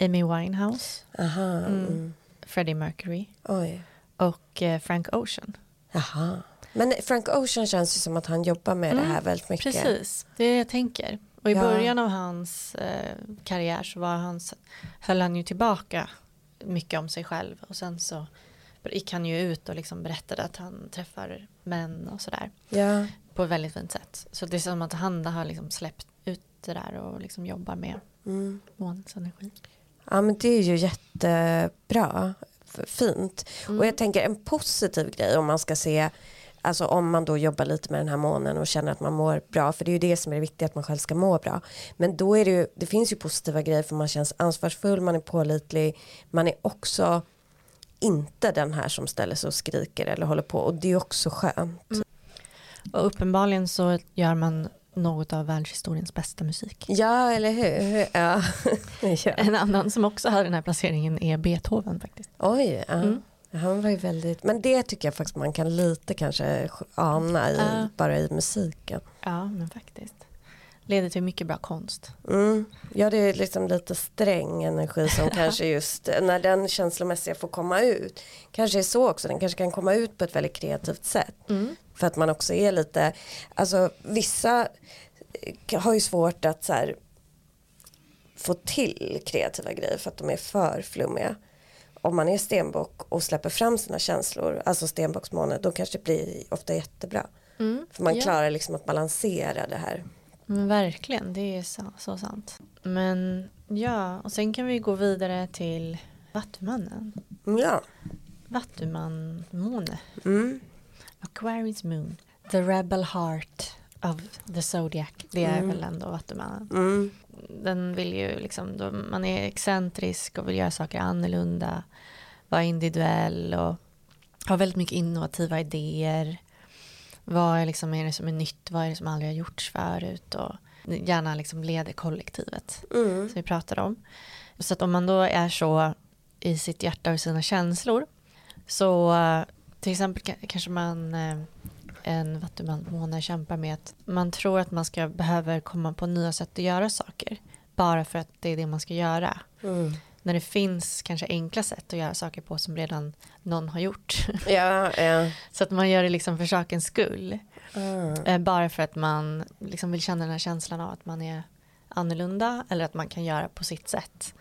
Amy 0.00 0.24
Winehouse. 0.24 1.02
Aha, 1.18 1.42
mm. 1.42 1.86
Mm. 1.86 2.14
Freddie 2.46 2.74
Mercury 2.74 3.26
Oj. 3.44 3.82
och 4.16 4.62
eh, 4.62 4.80
Frank 4.80 5.08
Ocean. 5.12 5.56
Jaha. 5.92 6.42
Men 6.72 6.92
Frank 7.02 7.28
Ocean 7.28 7.66
känns 7.66 7.96
ju 7.96 8.00
som 8.00 8.16
att 8.16 8.26
han 8.26 8.42
jobbar 8.42 8.74
med 8.74 8.92
mm, 8.92 9.04
det 9.04 9.10
här 9.10 9.20
väldigt 9.20 9.48
mycket. 9.48 9.82
Precis, 9.82 10.26
det 10.36 10.44
är 10.44 10.50
det 10.50 10.58
jag 10.58 10.68
tänker. 10.68 11.18
Och 11.42 11.50
i 11.50 11.54
ja. 11.54 11.60
början 11.60 11.98
av 11.98 12.08
hans 12.08 12.74
eh, 12.74 13.16
karriär 13.44 13.82
så 13.82 14.00
var 14.00 14.16
han, 14.16 14.40
höll 15.00 15.20
han 15.20 15.36
ju 15.36 15.42
tillbaka 15.42 16.10
mycket 16.64 17.00
om 17.00 17.08
sig 17.08 17.24
själv 17.24 17.56
och 17.68 17.76
sen 17.76 17.98
så 17.98 18.26
gick 18.90 19.12
han 19.12 19.26
ju 19.26 19.40
ut 19.40 19.68
och 19.68 19.74
liksom 19.74 20.02
berättade 20.02 20.42
att 20.42 20.56
han 20.56 20.88
träffar 20.90 21.46
män 21.62 22.08
och 22.08 22.20
sådär. 22.20 22.50
Ja. 22.68 23.06
På 23.34 23.42
ett 23.42 23.50
väldigt 23.50 23.72
fint 23.72 23.92
sätt. 23.92 24.26
Så 24.32 24.46
det 24.46 24.56
är 24.56 24.58
som 24.58 24.82
att 24.82 24.92
han 24.92 25.26
har 25.26 25.44
liksom 25.44 25.70
släppt 25.70 26.06
ut 26.24 26.40
det 26.60 26.72
där 26.72 26.94
och 26.94 27.20
liksom 27.20 27.46
jobbar 27.46 27.76
med 27.76 28.00
mm. 28.26 28.60
månens 28.76 29.16
energi. 29.16 29.50
Ja 30.10 30.20
men 30.20 30.38
det 30.38 30.48
är 30.48 30.62
ju 30.62 30.76
jättebra. 30.76 32.34
Fint. 32.86 33.48
Mm. 33.68 33.80
Och 33.80 33.86
jag 33.86 33.96
tänker 33.96 34.20
en 34.20 34.44
positiv 34.44 35.10
grej 35.10 35.36
om 35.36 35.46
man 35.46 35.58
ska 35.58 35.76
se 35.76 36.10
Alltså 36.66 36.84
om 36.84 37.10
man 37.10 37.24
då 37.24 37.38
jobbar 37.38 37.64
lite 37.64 37.92
med 37.92 38.00
den 38.00 38.08
här 38.08 38.16
månen 38.16 38.58
och 38.58 38.66
känner 38.66 38.92
att 38.92 39.00
man 39.00 39.12
mår 39.12 39.40
bra. 39.48 39.72
För 39.72 39.84
det 39.84 39.90
är 39.90 39.92
ju 39.92 39.98
det 39.98 40.16
som 40.16 40.32
är 40.32 40.36
det 40.36 40.40
viktiga 40.40 40.66
att 40.66 40.74
man 40.74 40.84
själv 40.84 40.98
ska 40.98 41.14
må 41.14 41.38
bra. 41.38 41.60
Men 41.96 42.16
då 42.16 42.36
är 42.36 42.44
det 42.44 42.50
ju, 42.50 42.66
det 42.74 42.86
finns 42.86 43.12
ju 43.12 43.16
positiva 43.16 43.62
grejer 43.62 43.82
för 43.82 43.94
man 43.94 44.08
känns 44.08 44.34
ansvarsfull, 44.36 45.00
man 45.00 45.14
är 45.14 45.20
pålitlig. 45.20 45.98
Man 46.30 46.48
är 46.48 46.54
också 46.62 47.22
inte 48.00 48.52
den 48.52 48.72
här 48.72 48.88
som 48.88 49.06
ställer 49.06 49.34
sig 49.34 49.48
och 49.48 49.54
skriker 49.54 50.06
eller 50.06 50.26
håller 50.26 50.42
på. 50.42 50.58
Och 50.58 50.74
det 50.74 50.92
är 50.92 50.96
också 50.96 51.30
skönt. 51.30 51.90
Mm. 51.90 52.04
Och 52.92 53.06
uppenbarligen 53.06 53.68
så 53.68 53.98
gör 54.14 54.34
man 54.34 54.68
något 54.96 55.32
av 55.32 55.46
världshistoriens 55.46 56.14
bästa 56.14 56.44
musik. 56.44 56.84
Ja, 56.88 57.32
eller 57.32 57.50
hur? 57.50 58.06
Ja. 58.12 58.42
ja. 59.24 59.32
En 59.32 59.54
annan 59.54 59.90
som 59.90 60.04
också 60.04 60.28
har 60.28 60.44
den 60.44 60.54
här 60.54 60.62
placeringen 60.62 61.22
är 61.22 61.36
Beethoven 61.36 62.00
faktiskt. 62.00 62.30
Oj, 62.38 62.84
ja. 62.88 62.94
Mm. 62.94 63.22
Han 63.52 63.82
var 63.82 63.90
ju 63.90 63.96
väldigt, 63.96 64.44
men 64.44 64.60
det 64.60 64.82
tycker 64.82 65.08
jag 65.08 65.14
faktiskt 65.14 65.36
man 65.36 65.52
kan 65.52 65.76
lite 65.76 66.14
kanske 66.14 66.68
ana 66.94 67.50
i, 67.50 67.56
uh. 67.56 67.86
bara 67.96 68.18
i 68.18 68.28
musiken. 68.30 69.00
Ja, 69.20 69.44
men 69.44 69.68
faktiskt. 69.70 70.25
Leder 70.86 71.08
till 71.08 71.22
mycket 71.22 71.46
bra 71.46 71.56
konst. 71.56 72.10
Mm. 72.28 72.64
Ja, 72.94 73.10
det 73.10 73.16
är 73.16 73.34
liksom 73.34 73.68
lite 73.68 73.94
sträng 73.94 74.64
energi 74.64 75.08
som 75.08 75.30
kanske 75.34 75.66
just 75.66 76.08
när 76.22 76.38
den 76.38 76.68
känslomässiga 76.68 77.34
får 77.34 77.48
komma 77.48 77.80
ut. 77.80 78.22
Kanske 78.50 78.78
är 78.78 78.82
så 78.82 79.10
också, 79.10 79.28
den 79.28 79.40
kanske 79.40 79.58
kan 79.58 79.70
komma 79.70 79.94
ut 79.94 80.18
på 80.18 80.24
ett 80.24 80.36
väldigt 80.36 80.52
kreativt 80.52 81.04
sätt. 81.04 81.50
Mm. 81.50 81.76
För 81.94 82.06
att 82.06 82.16
man 82.16 82.30
också 82.30 82.54
är 82.54 82.72
lite, 82.72 83.12
alltså 83.54 83.90
vissa 84.02 84.68
har 85.72 85.94
ju 85.94 86.00
svårt 86.00 86.44
att 86.44 86.64
så 86.64 86.72
här, 86.72 86.96
få 88.36 88.54
till 88.54 89.22
kreativa 89.26 89.72
grejer 89.72 89.98
för 89.98 90.10
att 90.10 90.16
de 90.16 90.30
är 90.30 90.36
för 90.36 90.82
flummiga. 90.82 91.36
Om 91.94 92.16
man 92.16 92.28
är 92.28 92.38
stenbock 92.38 93.12
och 93.12 93.22
släpper 93.22 93.50
fram 93.50 93.78
sina 93.78 93.98
känslor, 93.98 94.62
alltså 94.64 94.86
stenbocksmåne, 94.86 95.58
då 95.62 95.72
kanske 95.72 95.98
det 95.98 96.04
blir 96.04 96.44
ofta 96.50 96.74
jättebra. 96.74 97.26
Mm, 97.58 97.86
för 97.90 98.02
man 98.02 98.16
ja. 98.16 98.22
klarar 98.22 98.50
liksom 98.50 98.74
att 98.74 98.84
balansera 98.84 99.66
det 99.66 99.76
här. 99.76 100.04
Men 100.46 100.68
verkligen, 100.68 101.32
det 101.32 101.56
är 101.56 101.62
så, 101.62 101.82
så 101.98 102.16
sant. 102.16 102.58
Men 102.82 103.48
ja, 103.68 104.20
och 104.20 104.32
sen 104.32 104.52
kan 104.52 104.66
vi 104.66 104.78
gå 104.78 104.94
vidare 104.94 105.46
till 105.46 105.98
Vattumannen. 106.32 107.12
Ja. 107.44 107.82
Vattuman-måne. 108.48 109.98
Mm. 110.24 110.60
Aquarius 111.20 111.84
Moon. 111.84 112.16
The 112.50 112.62
Rebel 112.62 113.04
Heart 113.04 113.76
of 114.02 114.16
the 114.54 114.62
Zodiac. 114.62 115.12
Det 115.30 115.44
är 115.44 115.58
mm. 115.58 115.68
väl 115.68 115.82
ändå 115.82 116.10
Vattumannen. 116.10 116.68
Mm. 116.72 117.10
Den 117.48 117.94
vill 117.94 118.14
ju 118.14 118.40
liksom, 118.40 118.76
då 118.76 118.90
man 118.90 119.24
är 119.24 119.46
excentrisk 119.46 120.38
och 120.38 120.48
vill 120.48 120.56
göra 120.56 120.70
saker 120.70 120.98
annorlunda. 120.98 121.82
Vara 122.48 122.62
individuell 122.62 123.54
och 123.54 123.76
har 124.46 124.56
väldigt 124.56 124.76
mycket 124.76 124.96
innovativa 124.96 125.60
idéer. 125.60 126.38
Vad 127.28 127.58
är, 127.58 127.66
liksom, 127.66 127.94
är 127.94 128.04
det 128.04 128.12
som 128.12 128.28
är 128.28 128.32
nytt? 128.32 128.70
Vad 128.70 128.84
är 128.84 128.88
det 128.88 128.96
som 128.96 129.06
aldrig 129.06 129.30
har 129.30 129.34
gjorts 129.34 129.70
förut? 129.70 130.34
Och 130.34 130.52
gärna 130.84 131.34
liksom 131.34 131.64
leder 131.64 131.92
kollektivet. 131.92 132.84
Mm. 132.94 133.28
Som 133.28 133.34
vi 133.34 133.42
pratade 133.42 133.82
om. 133.82 133.96
Så 134.58 134.74
att 134.74 134.82
om 134.82 134.90
man 134.90 135.06
då 135.06 135.20
är 135.20 135.48
så 135.48 135.94
i 136.40 136.58
sitt 136.58 136.82
hjärta 136.82 137.12
och 137.12 137.20
sina 137.20 137.42
känslor. 137.42 138.06
Så 138.66 139.14
till 139.80 139.92
exempel 139.92 140.34
kanske 140.46 140.70
man 140.70 141.14
eh, 141.14 141.38
en 142.02 142.40
vattumåne 142.40 143.22
kämpar 143.22 143.56
med 143.56 143.74
att 143.74 143.94
man 144.04 144.30
tror 144.30 144.60
att 144.60 144.70
man 144.70 144.84
ska 144.84 145.08
behöver 145.08 145.60
komma 145.60 145.92
på 145.92 146.06
nya 146.06 146.32
sätt 146.32 146.50
att 146.52 146.58
göra 146.58 146.90
saker. 146.90 147.40
Bara 147.74 148.04
för 148.04 148.18
att 148.18 148.28
det 148.40 148.48
är 148.48 148.56
det 148.56 148.66
man 148.66 148.80
ska 148.80 148.94
göra. 148.94 149.40
Mm. 149.62 149.92
När 150.26 150.34
det 150.34 150.40
finns 150.40 151.02
kanske 151.02 151.26
enkla 151.28 151.62
sätt 151.62 151.92
att 151.92 151.98
göra 151.98 152.14
saker 152.14 152.40
på 152.40 152.58
som 152.58 152.76
redan 152.76 153.12
någon 153.42 153.68
har 153.68 153.80
gjort. 153.80 154.26
Ja, 154.48 154.92
ja. 155.02 155.30
Så 155.52 155.64
att 155.64 155.70
man 155.70 155.90
gör 155.90 156.02
det 156.02 156.08
liksom 156.08 156.38
för 156.38 156.46
sakens 156.46 156.84
skull. 156.84 157.38
Mm. 157.74 158.44
Bara 158.44 158.68
för 158.68 158.82
att 158.82 158.94
man 158.94 159.44
liksom 159.60 159.92
vill 159.92 160.02
känna 160.02 160.24
den 160.24 160.32
här 160.32 160.38
känslan 160.38 160.80
av 160.80 160.90
att 160.90 161.04
man 161.06 161.22
är 161.22 161.42
annorlunda 161.88 162.64
eller 162.70 162.84
att 162.84 162.94
man 162.94 163.08
kan 163.08 163.24
göra 163.24 163.48
på 163.48 163.64
sitt 163.64 163.88
sätt. 163.88 164.34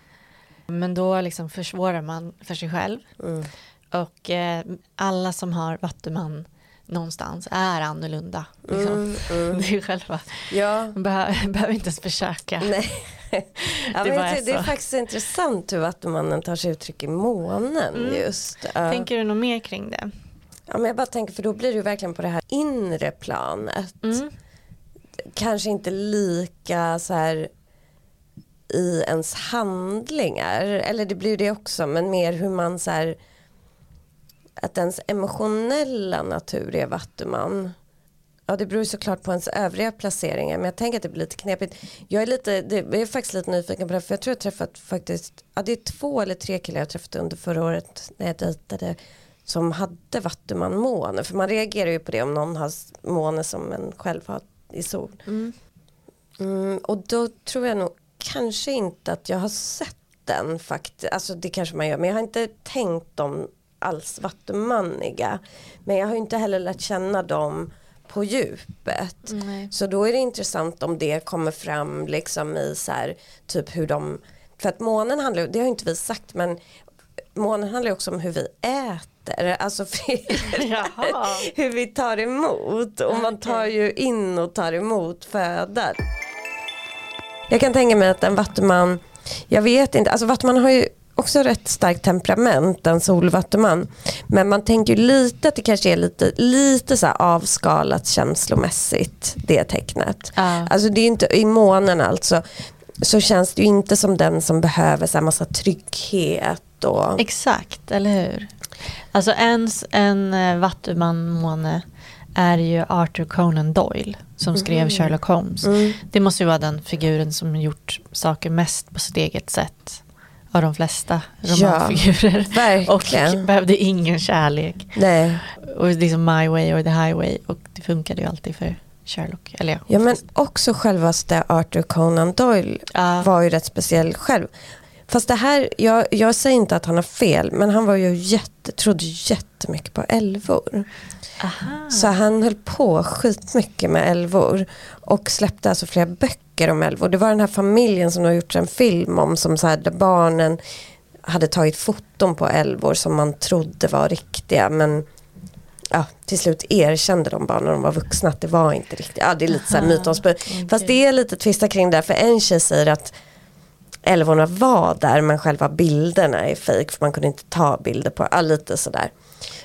Men 0.68 0.94
då 0.94 1.22
liksom 1.22 1.50
försvårar 1.50 2.02
man 2.02 2.34
för 2.42 2.56
sig 2.56 2.70
själv 2.72 3.00
Mm. 3.24 3.44
och 3.92 4.30
eh, 4.30 4.66
alla 4.96 5.34
som 5.34 5.54
har 5.54 5.78
vattuman 5.82 6.48
någonstans 6.86 7.48
är 7.52 7.82
annorlunda. 7.82 8.46
Liksom. 8.62 8.94
Mm, 8.94 9.16
mm. 9.32 9.58
Det 9.62 9.76
är 9.76 9.82
själva, 9.82 10.20
Ja, 10.54 10.84
man 10.84 11.04
behöver, 11.04 11.48
behöver 11.54 11.74
inte 11.74 11.86
ens 11.86 12.00
försöka. 12.00 12.60
nej. 12.60 12.90
Ja, 13.94 14.04
Det 14.04 14.42
det 14.46 14.52
är 14.52 14.64
faktiskt 14.64 14.94
intressant 14.94 15.74
hur 15.74 15.80
Vattumannen 15.80 16.42
tar 16.42 16.56
sig 16.56 16.72
uttryck 16.72 17.04
i 17.04 17.08
månen 17.08 17.96
Mm. 17.96 18.16
just. 18.16 18.58
Tänker 18.74 19.18
du 19.18 19.24
något 19.24 19.38
mer 19.38 19.60
kring 19.60 19.90
det? 19.90 20.12
Ja, 20.66 20.78
men 20.78 20.86
jag 20.86 20.96
bara 20.96 21.06
tänker 21.06 21.34
för 21.34 21.44
då 21.44 21.54
blir 21.54 21.70
det 21.70 21.76
ju 21.76 21.82
verkligen 21.82 22.14
på 22.14 22.22
det 22.22 22.28
här 22.28 22.42
inre 22.48 23.12
planet. 23.12 24.04
Mm. 24.04 24.30
Kanske 25.34 25.70
inte 25.70 25.92
lika 25.92 27.00
så 27.00 27.14
här 27.14 27.48
i 28.74 29.02
ens 29.08 29.34
handlingar. 29.34 30.62
Eller 30.66 31.06
det 31.06 31.16
blir 31.16 31.30
ju 31.30 31.38
det 31.38 31.52
också 31.52 31.88
men 31.88 32.10
mer 32.10 32.34
hur 32.34 32.50
man 32.50 32.80
så 32.80 32.92
här 32.92 33.18
att 34.62 34.78
ens 34.78 35.00
emotionella 35.08 36.24
natur 36.24 36.76
är 36.76 36.88
vattuman. 36.88 37.72
Ja 38.46 38.56
det 38.56 38.66
beror 38.66 38.84
såklart 38.84 39.24
på 39.24 39.32
ens 39.32 39.48
övriga 39.48 39.92
placeringar 39.92 40.58
men 40.58 40.66
jag 40.66 40.76
tänker 40.76 40.98
att 40.98 41.04
det 41.04 41.10
blir 41.10 41.20
lite 41.20 41.36
knepigt. 41.36 41.76
Jag 42.08 42.24
är, 42.24 42.28
lite, 42.28 42.62
det, 42.62 42.76
jag 42.76 42.96
är 42.96 43.06
faktiskt 43.06 43.34
lite 43.34 43.52
nyfiken 43.52 43.88
på 43.88 43.92
det 43.92 43.94
här, 43.94 44.02
för 44.02 44.14
jag 44.14 44.22
tror 44.22 44.32
jag 44.32 44.40
träffat 44.40 44.78
faktiskt, 44.78 45.46
ja 45.56 45.62
det 45.62 45.72
är 45.72 45.76
två 45.76 46.22
eller 46.22 46.36
tre 46.36 46.60
killar 46.60 46.80
jag 46.80 46.90
träffat 46.90 47.16
under 47.16 47.38
förra 47.38 47.64
året 47.64 48.12
när 48.18 48.28
jag 48.28 48.38
dejtade 48.38 48.96
som 49.44 49.72
hade 49.72 50.20
vattuman-måne. 50.20 51.24
För 51.24 51.36
man 51.36 51.50
reagerar 51.50 51.92
ju 51.92 52.00
på 52.00 52.12
det 52.12 52.22
om 52.22 52.34
någon 52.34 52.56
har 52.56 52.72
måne 53.02 53.44
som 53.44 53.74
en 53.74 53.92
själv 53.98 54.22
har 54.26 54.42
i 54.72 54.84
sol. 54.84 55.12
Mm. 55.28 55.54
Mm, 56.40 56.78
och 56.78 56.98
då 56.98 57.28
tror 57.28 57.68
jag 57.68 57.78
nog 57.78 57.90
kanske 58.18 58.72
inte 58.72 59.12
att 59.12 59.30
jag 59.30 59.38
har 59.38 59.50
sett 59.50 59.98
den 60.24 60.60
faktiskt. 60.60 61.14
Alltså 61.14 61.36
det 61.36 61.50
kanske 61.50 61.76
man 61.76 61.88
gör. 61.88 61.98
Men 61.98 62.10
jag 62.10 62.16
har 62.16 62.24
inte 62.24 62.48
tänkt 62.64 63.18
dem 63.18 63.48
alls 63.80 64.20
vattumaniga. 64.22 65.40
Men 65.84 65.96
jag 65.96 66.08
har 66.08 66.14
ju 66.14 66.20
inte 66.20 66.38
heller 66.38 66.60
lärt 66.60 66.82
känna 66.82 67.24
dem 67.24 67.72
på 68.08 68.24
djupet. 68.24 69.18
Nej. 69.32 69.68
Så 69.72 69.88
då 69.88 70.08
är 70.08 70.12
det 70.12 70.18
intressant 70.18 70.84
om 70.84 70.98
det 70.98 71.26
kommer 71.26 71.52
fram 71.52 72.08
liksom 72.08 72.58
i 72.58 72.76
så 72.76 72.92
här, 72.92 73.16
typ 73.48 73.76
hur 73.76 73.88
de, 73.88 74.22
för 74.62 74.70
att 74.70 74.80
månen 74.80 75.20
handlar, 75.20 75.48
det 75.48 75.60
har 75.60 75.68
inte 75.68 75.86
vi 75.86 75.96
sagt 75.96 76.34
men 76.34 76.60
månen 77.34 77.70
handlar 77.70 77.92
också 77.92 78.12
om 78.12 78.20
hur 78.20 78.32
vi 78.32 78.48
äter, 78.62 79.56
alltså 79.60 79.84
hur 81.56 81.70
vi 81.70 81.88
tar 81.88 82.18
emot 82.18 83.02
och 83.02 83.18
man 83.18 83.40
tar 83.40 83.66
ju 83.66 83.92
in 83.92 84.40
och 84.40 84.54
tar 84.54 84.74
emot 84.74 85.26
föda. 85.26 85.94
Jag 87.50 87.60
kan 87.60 87.74
tänka 87.74 87.96
mig 87.96 88.10
att 88.10 88.24
en 88.24 88.36
vattuman, 88.36 89.00
jag 89.48 89.62
vet 89.62 89.96
inte, 89.96 90.12
alltså 90.12 90.26
vattuman 90.26 90.58
har 90.58 90.70
ju 90.70 90.88
också 91.16 91.40
rätt 91.40 91.68
starkt 91.68 92.04
temperament, 92.04 92.88
en 92.88 93.00
solvattuman. 93.00 93.88
Men 94.28 94.50
man 94.50 94.62
tänker 94.62 94.96
ju 94.96 95.02
lite 95.08 95.48
att 95.48 95.56
det 95.56 95.62
kanske 95.62 95.90
är 95.90 95.98
lite, 95.98 96.32
lite 96.38 96.98
så 96.98 97.08
avskalat 97.08 98.08
känslomässigt, 98.08 99.34
det 99.36 99.64
tecknet. 99.64 100.32
Ja. 100.36 100.68
Alltså 100.70 100.90
det 100.90 101.02
är 101.02 101.08
inte, 101.08 101.38
i 101.38 101.46
månen 101.46 102.02
alltså, 102.02 102.42
så 103.02 103.20
känns 103.20 103.54
det 103.54 103.62
ju 103.62 103.68
inte 103.68 103.96
som 103.96 104.18
den 104.18 104.42
som 104.42 104.62
behöver 104.62 105.08
så 105.08 105.18
här 105.18 105.26
massa 105.26 105.46
trygghet 105.46 106.84
och... 106.84 107.22
Exakt, 107.22 107.92
eller 107.92 108.10
hur? 108.10 108.48
Alltså 109.12 109.32
ens 109.32 109.86
en 109.92 110.34
eh, 110.34 110.58
vattuman-måne 110.58 111.82
är 112.36 112.58
ju 112.58 112.86
Arthur 112.90 113.26
Conan 113.26 113.74
Doyle 113.74 114.18
som 114.36 114.58
skrev 114.58 114.90
Sherlock 114.90 115.24
Holmes. 115.24 115.66
Mm. 115.66 115.94
Det 116.12 116.20
måste 116.20 116.44
ju 116.44 116.48
vara 116.48 116.58
den 116.58 116.82
figuren 116.82 117.34
som 117.34 117.56
gjort 117.56 118.00
saker 118.12 118.50
mest 118.50 118.94
på 118.94 119.00
sitt 119.00 119.18
eget 119.18 119.50
sätt 119.50 120.04
av 120.56 120.62
de 120.62 120.76
flesta 120.76 121.22
romanfigurer. 121.42 122.46
Verkligen. 122.56 123.40
Och 123.40 123.46
behövde 123.46 123.78
ingen 123.78 124.20
kärlek. 124.20 124.88
Nej. 124.96 125.38
Och 125.78 125.88
liksom 125.88 126.26
my 126.26 126.48
way 126.48 126.74
or 126.74 126.84
the 126.84 126.90
highway. 126.90 127.38
Och 127.48 127.58
det 127.74 127.82
funkade 127.82 128.22
ju 128.22 128.28
alltid 128.28 128.56
för 128.56 128.76
Sherlock. 129.06 129.56
Eller 129.60 129.74
ja, 129.74 129.80
Ja 129.88 130.00
men 130.00 130.16
också 130.34 130.74
självaste 130.74 131.44
Arthur 131.48 131.82
Conan 131.82 132.34
Doyle 132.34 132.80
Ja. 132.94 133.22
var 133.26 133.42
ju 133.42 133.50
rätt 133.50 133.66
speciell 133.66 134.14
själv. 134.14 134.48
Fast 135.08 135.28
det 135.28 135.36
här, 135.36 135.70
jag, 135.78 136.06
jag 136.12 136.36
säger 136.36 136.56
inte 136.56 136.76
att 136.76 136.86
han 136.86 136.96
har 136.96 137.04
fel 137.04 137.52
men 137.52 137.70
han 137.70 137.86
var 137.86 137.96
ju 137.96 138.16
jätte, 138.16 138.72
trodde 138.72 139.06
jättemycket 139.06 139.94
på 139.94 140.04
älvor. 140.10 140.84
Aha. 141.44 141.90
Så 141.90 142.08
han 142.08 142.44
höll 142.44 142.56
på 142.56 143.04
skitmycket 143.04 143.90
med 143.90 144.12
älvor 144.12 144.66
och 144.90 145.32
släppte 145.32 145.70
alltså 145.70 145.86
flera 145.86 146.06
böcker 146.06 146.70
om 146.70 146.84
älvor. 146.84 147.10
Det 147.10 147.18
var 147.18 147.30
den 147.30 147.40
här 147.40 147.48
familjen 147.48 148.12
som 148.12 148.24
har 148.24 148.32
gjort 148.32 148.56
en 148.56 148.68
film 148.68 149.20
om 149.20 149.38
som 149.38 149.58
så 149.58 149.68
här, 149.68 149.78
där 149.78 149.92
barnen 149.92 150.58
hade 151.22 151.48
tagit 151.48 151.78
foton 151.78 152.36
på 152.36 152.48
älvor 152.48 152.94
som 152.94 153.16
man 153.16 153.34
trodde 153.34 153.88
var 153.88 154.10
riktiga 154.10 154.70
men 154.70 155.06
ja, 155.90 156.06
till 156.26 156.40
slut 156.40 156.66
erkände 156.70 157.30
de 157.30 157.46
bara 157.46 157.60
när 157.60 157.72
de 157.72 157.82
var 157.82 157.92
vuxna 157.92 158.30
att 158.30 158.42
det 158.42 158.48
var 158.48 158.74
inte 158.74 158.96
riktigt. 158.96 159.18
Ja, 159.18 159.36
det 159.36 159.46
är 159.46 159.50
lite 159.50 159.68
så 159.68 159.74
här 159.78 159.84
Aha, 159.84 159.90
mytomspunnet. 159.90 160.38
okej. 160.42 160.68
Fast 160.70 160.88
det 160.88 161.06
är 161.06 161.12
lite 161.12 161.36
tvistar 161.36 161.68
kring 161.68 161.90
det 161.90 162.02
för 162.02 162.14
en 162.14 162.40
tjej 162.40 162.60
säger 162.60 162.88
att 162.88 163.14
älvorna 164.06 164.46
var 164.46 164.98
där 165.00 165.22
men 165.22 165.40
själva 165.40 165.70
bilderna 165.70 166.46
är 166.46 166.56
fejk 166.56 166.92
för 166.92 167.06
man 167.06 167.12
kunde 167.12 167.28
inte 167.28 167.44
ta 167.50 167.78
bilder 167.84 168.12
på, 168.12 168.28
ja, 168.32 168.42
lite 168.42 168.78
sådär. 168.78 169.12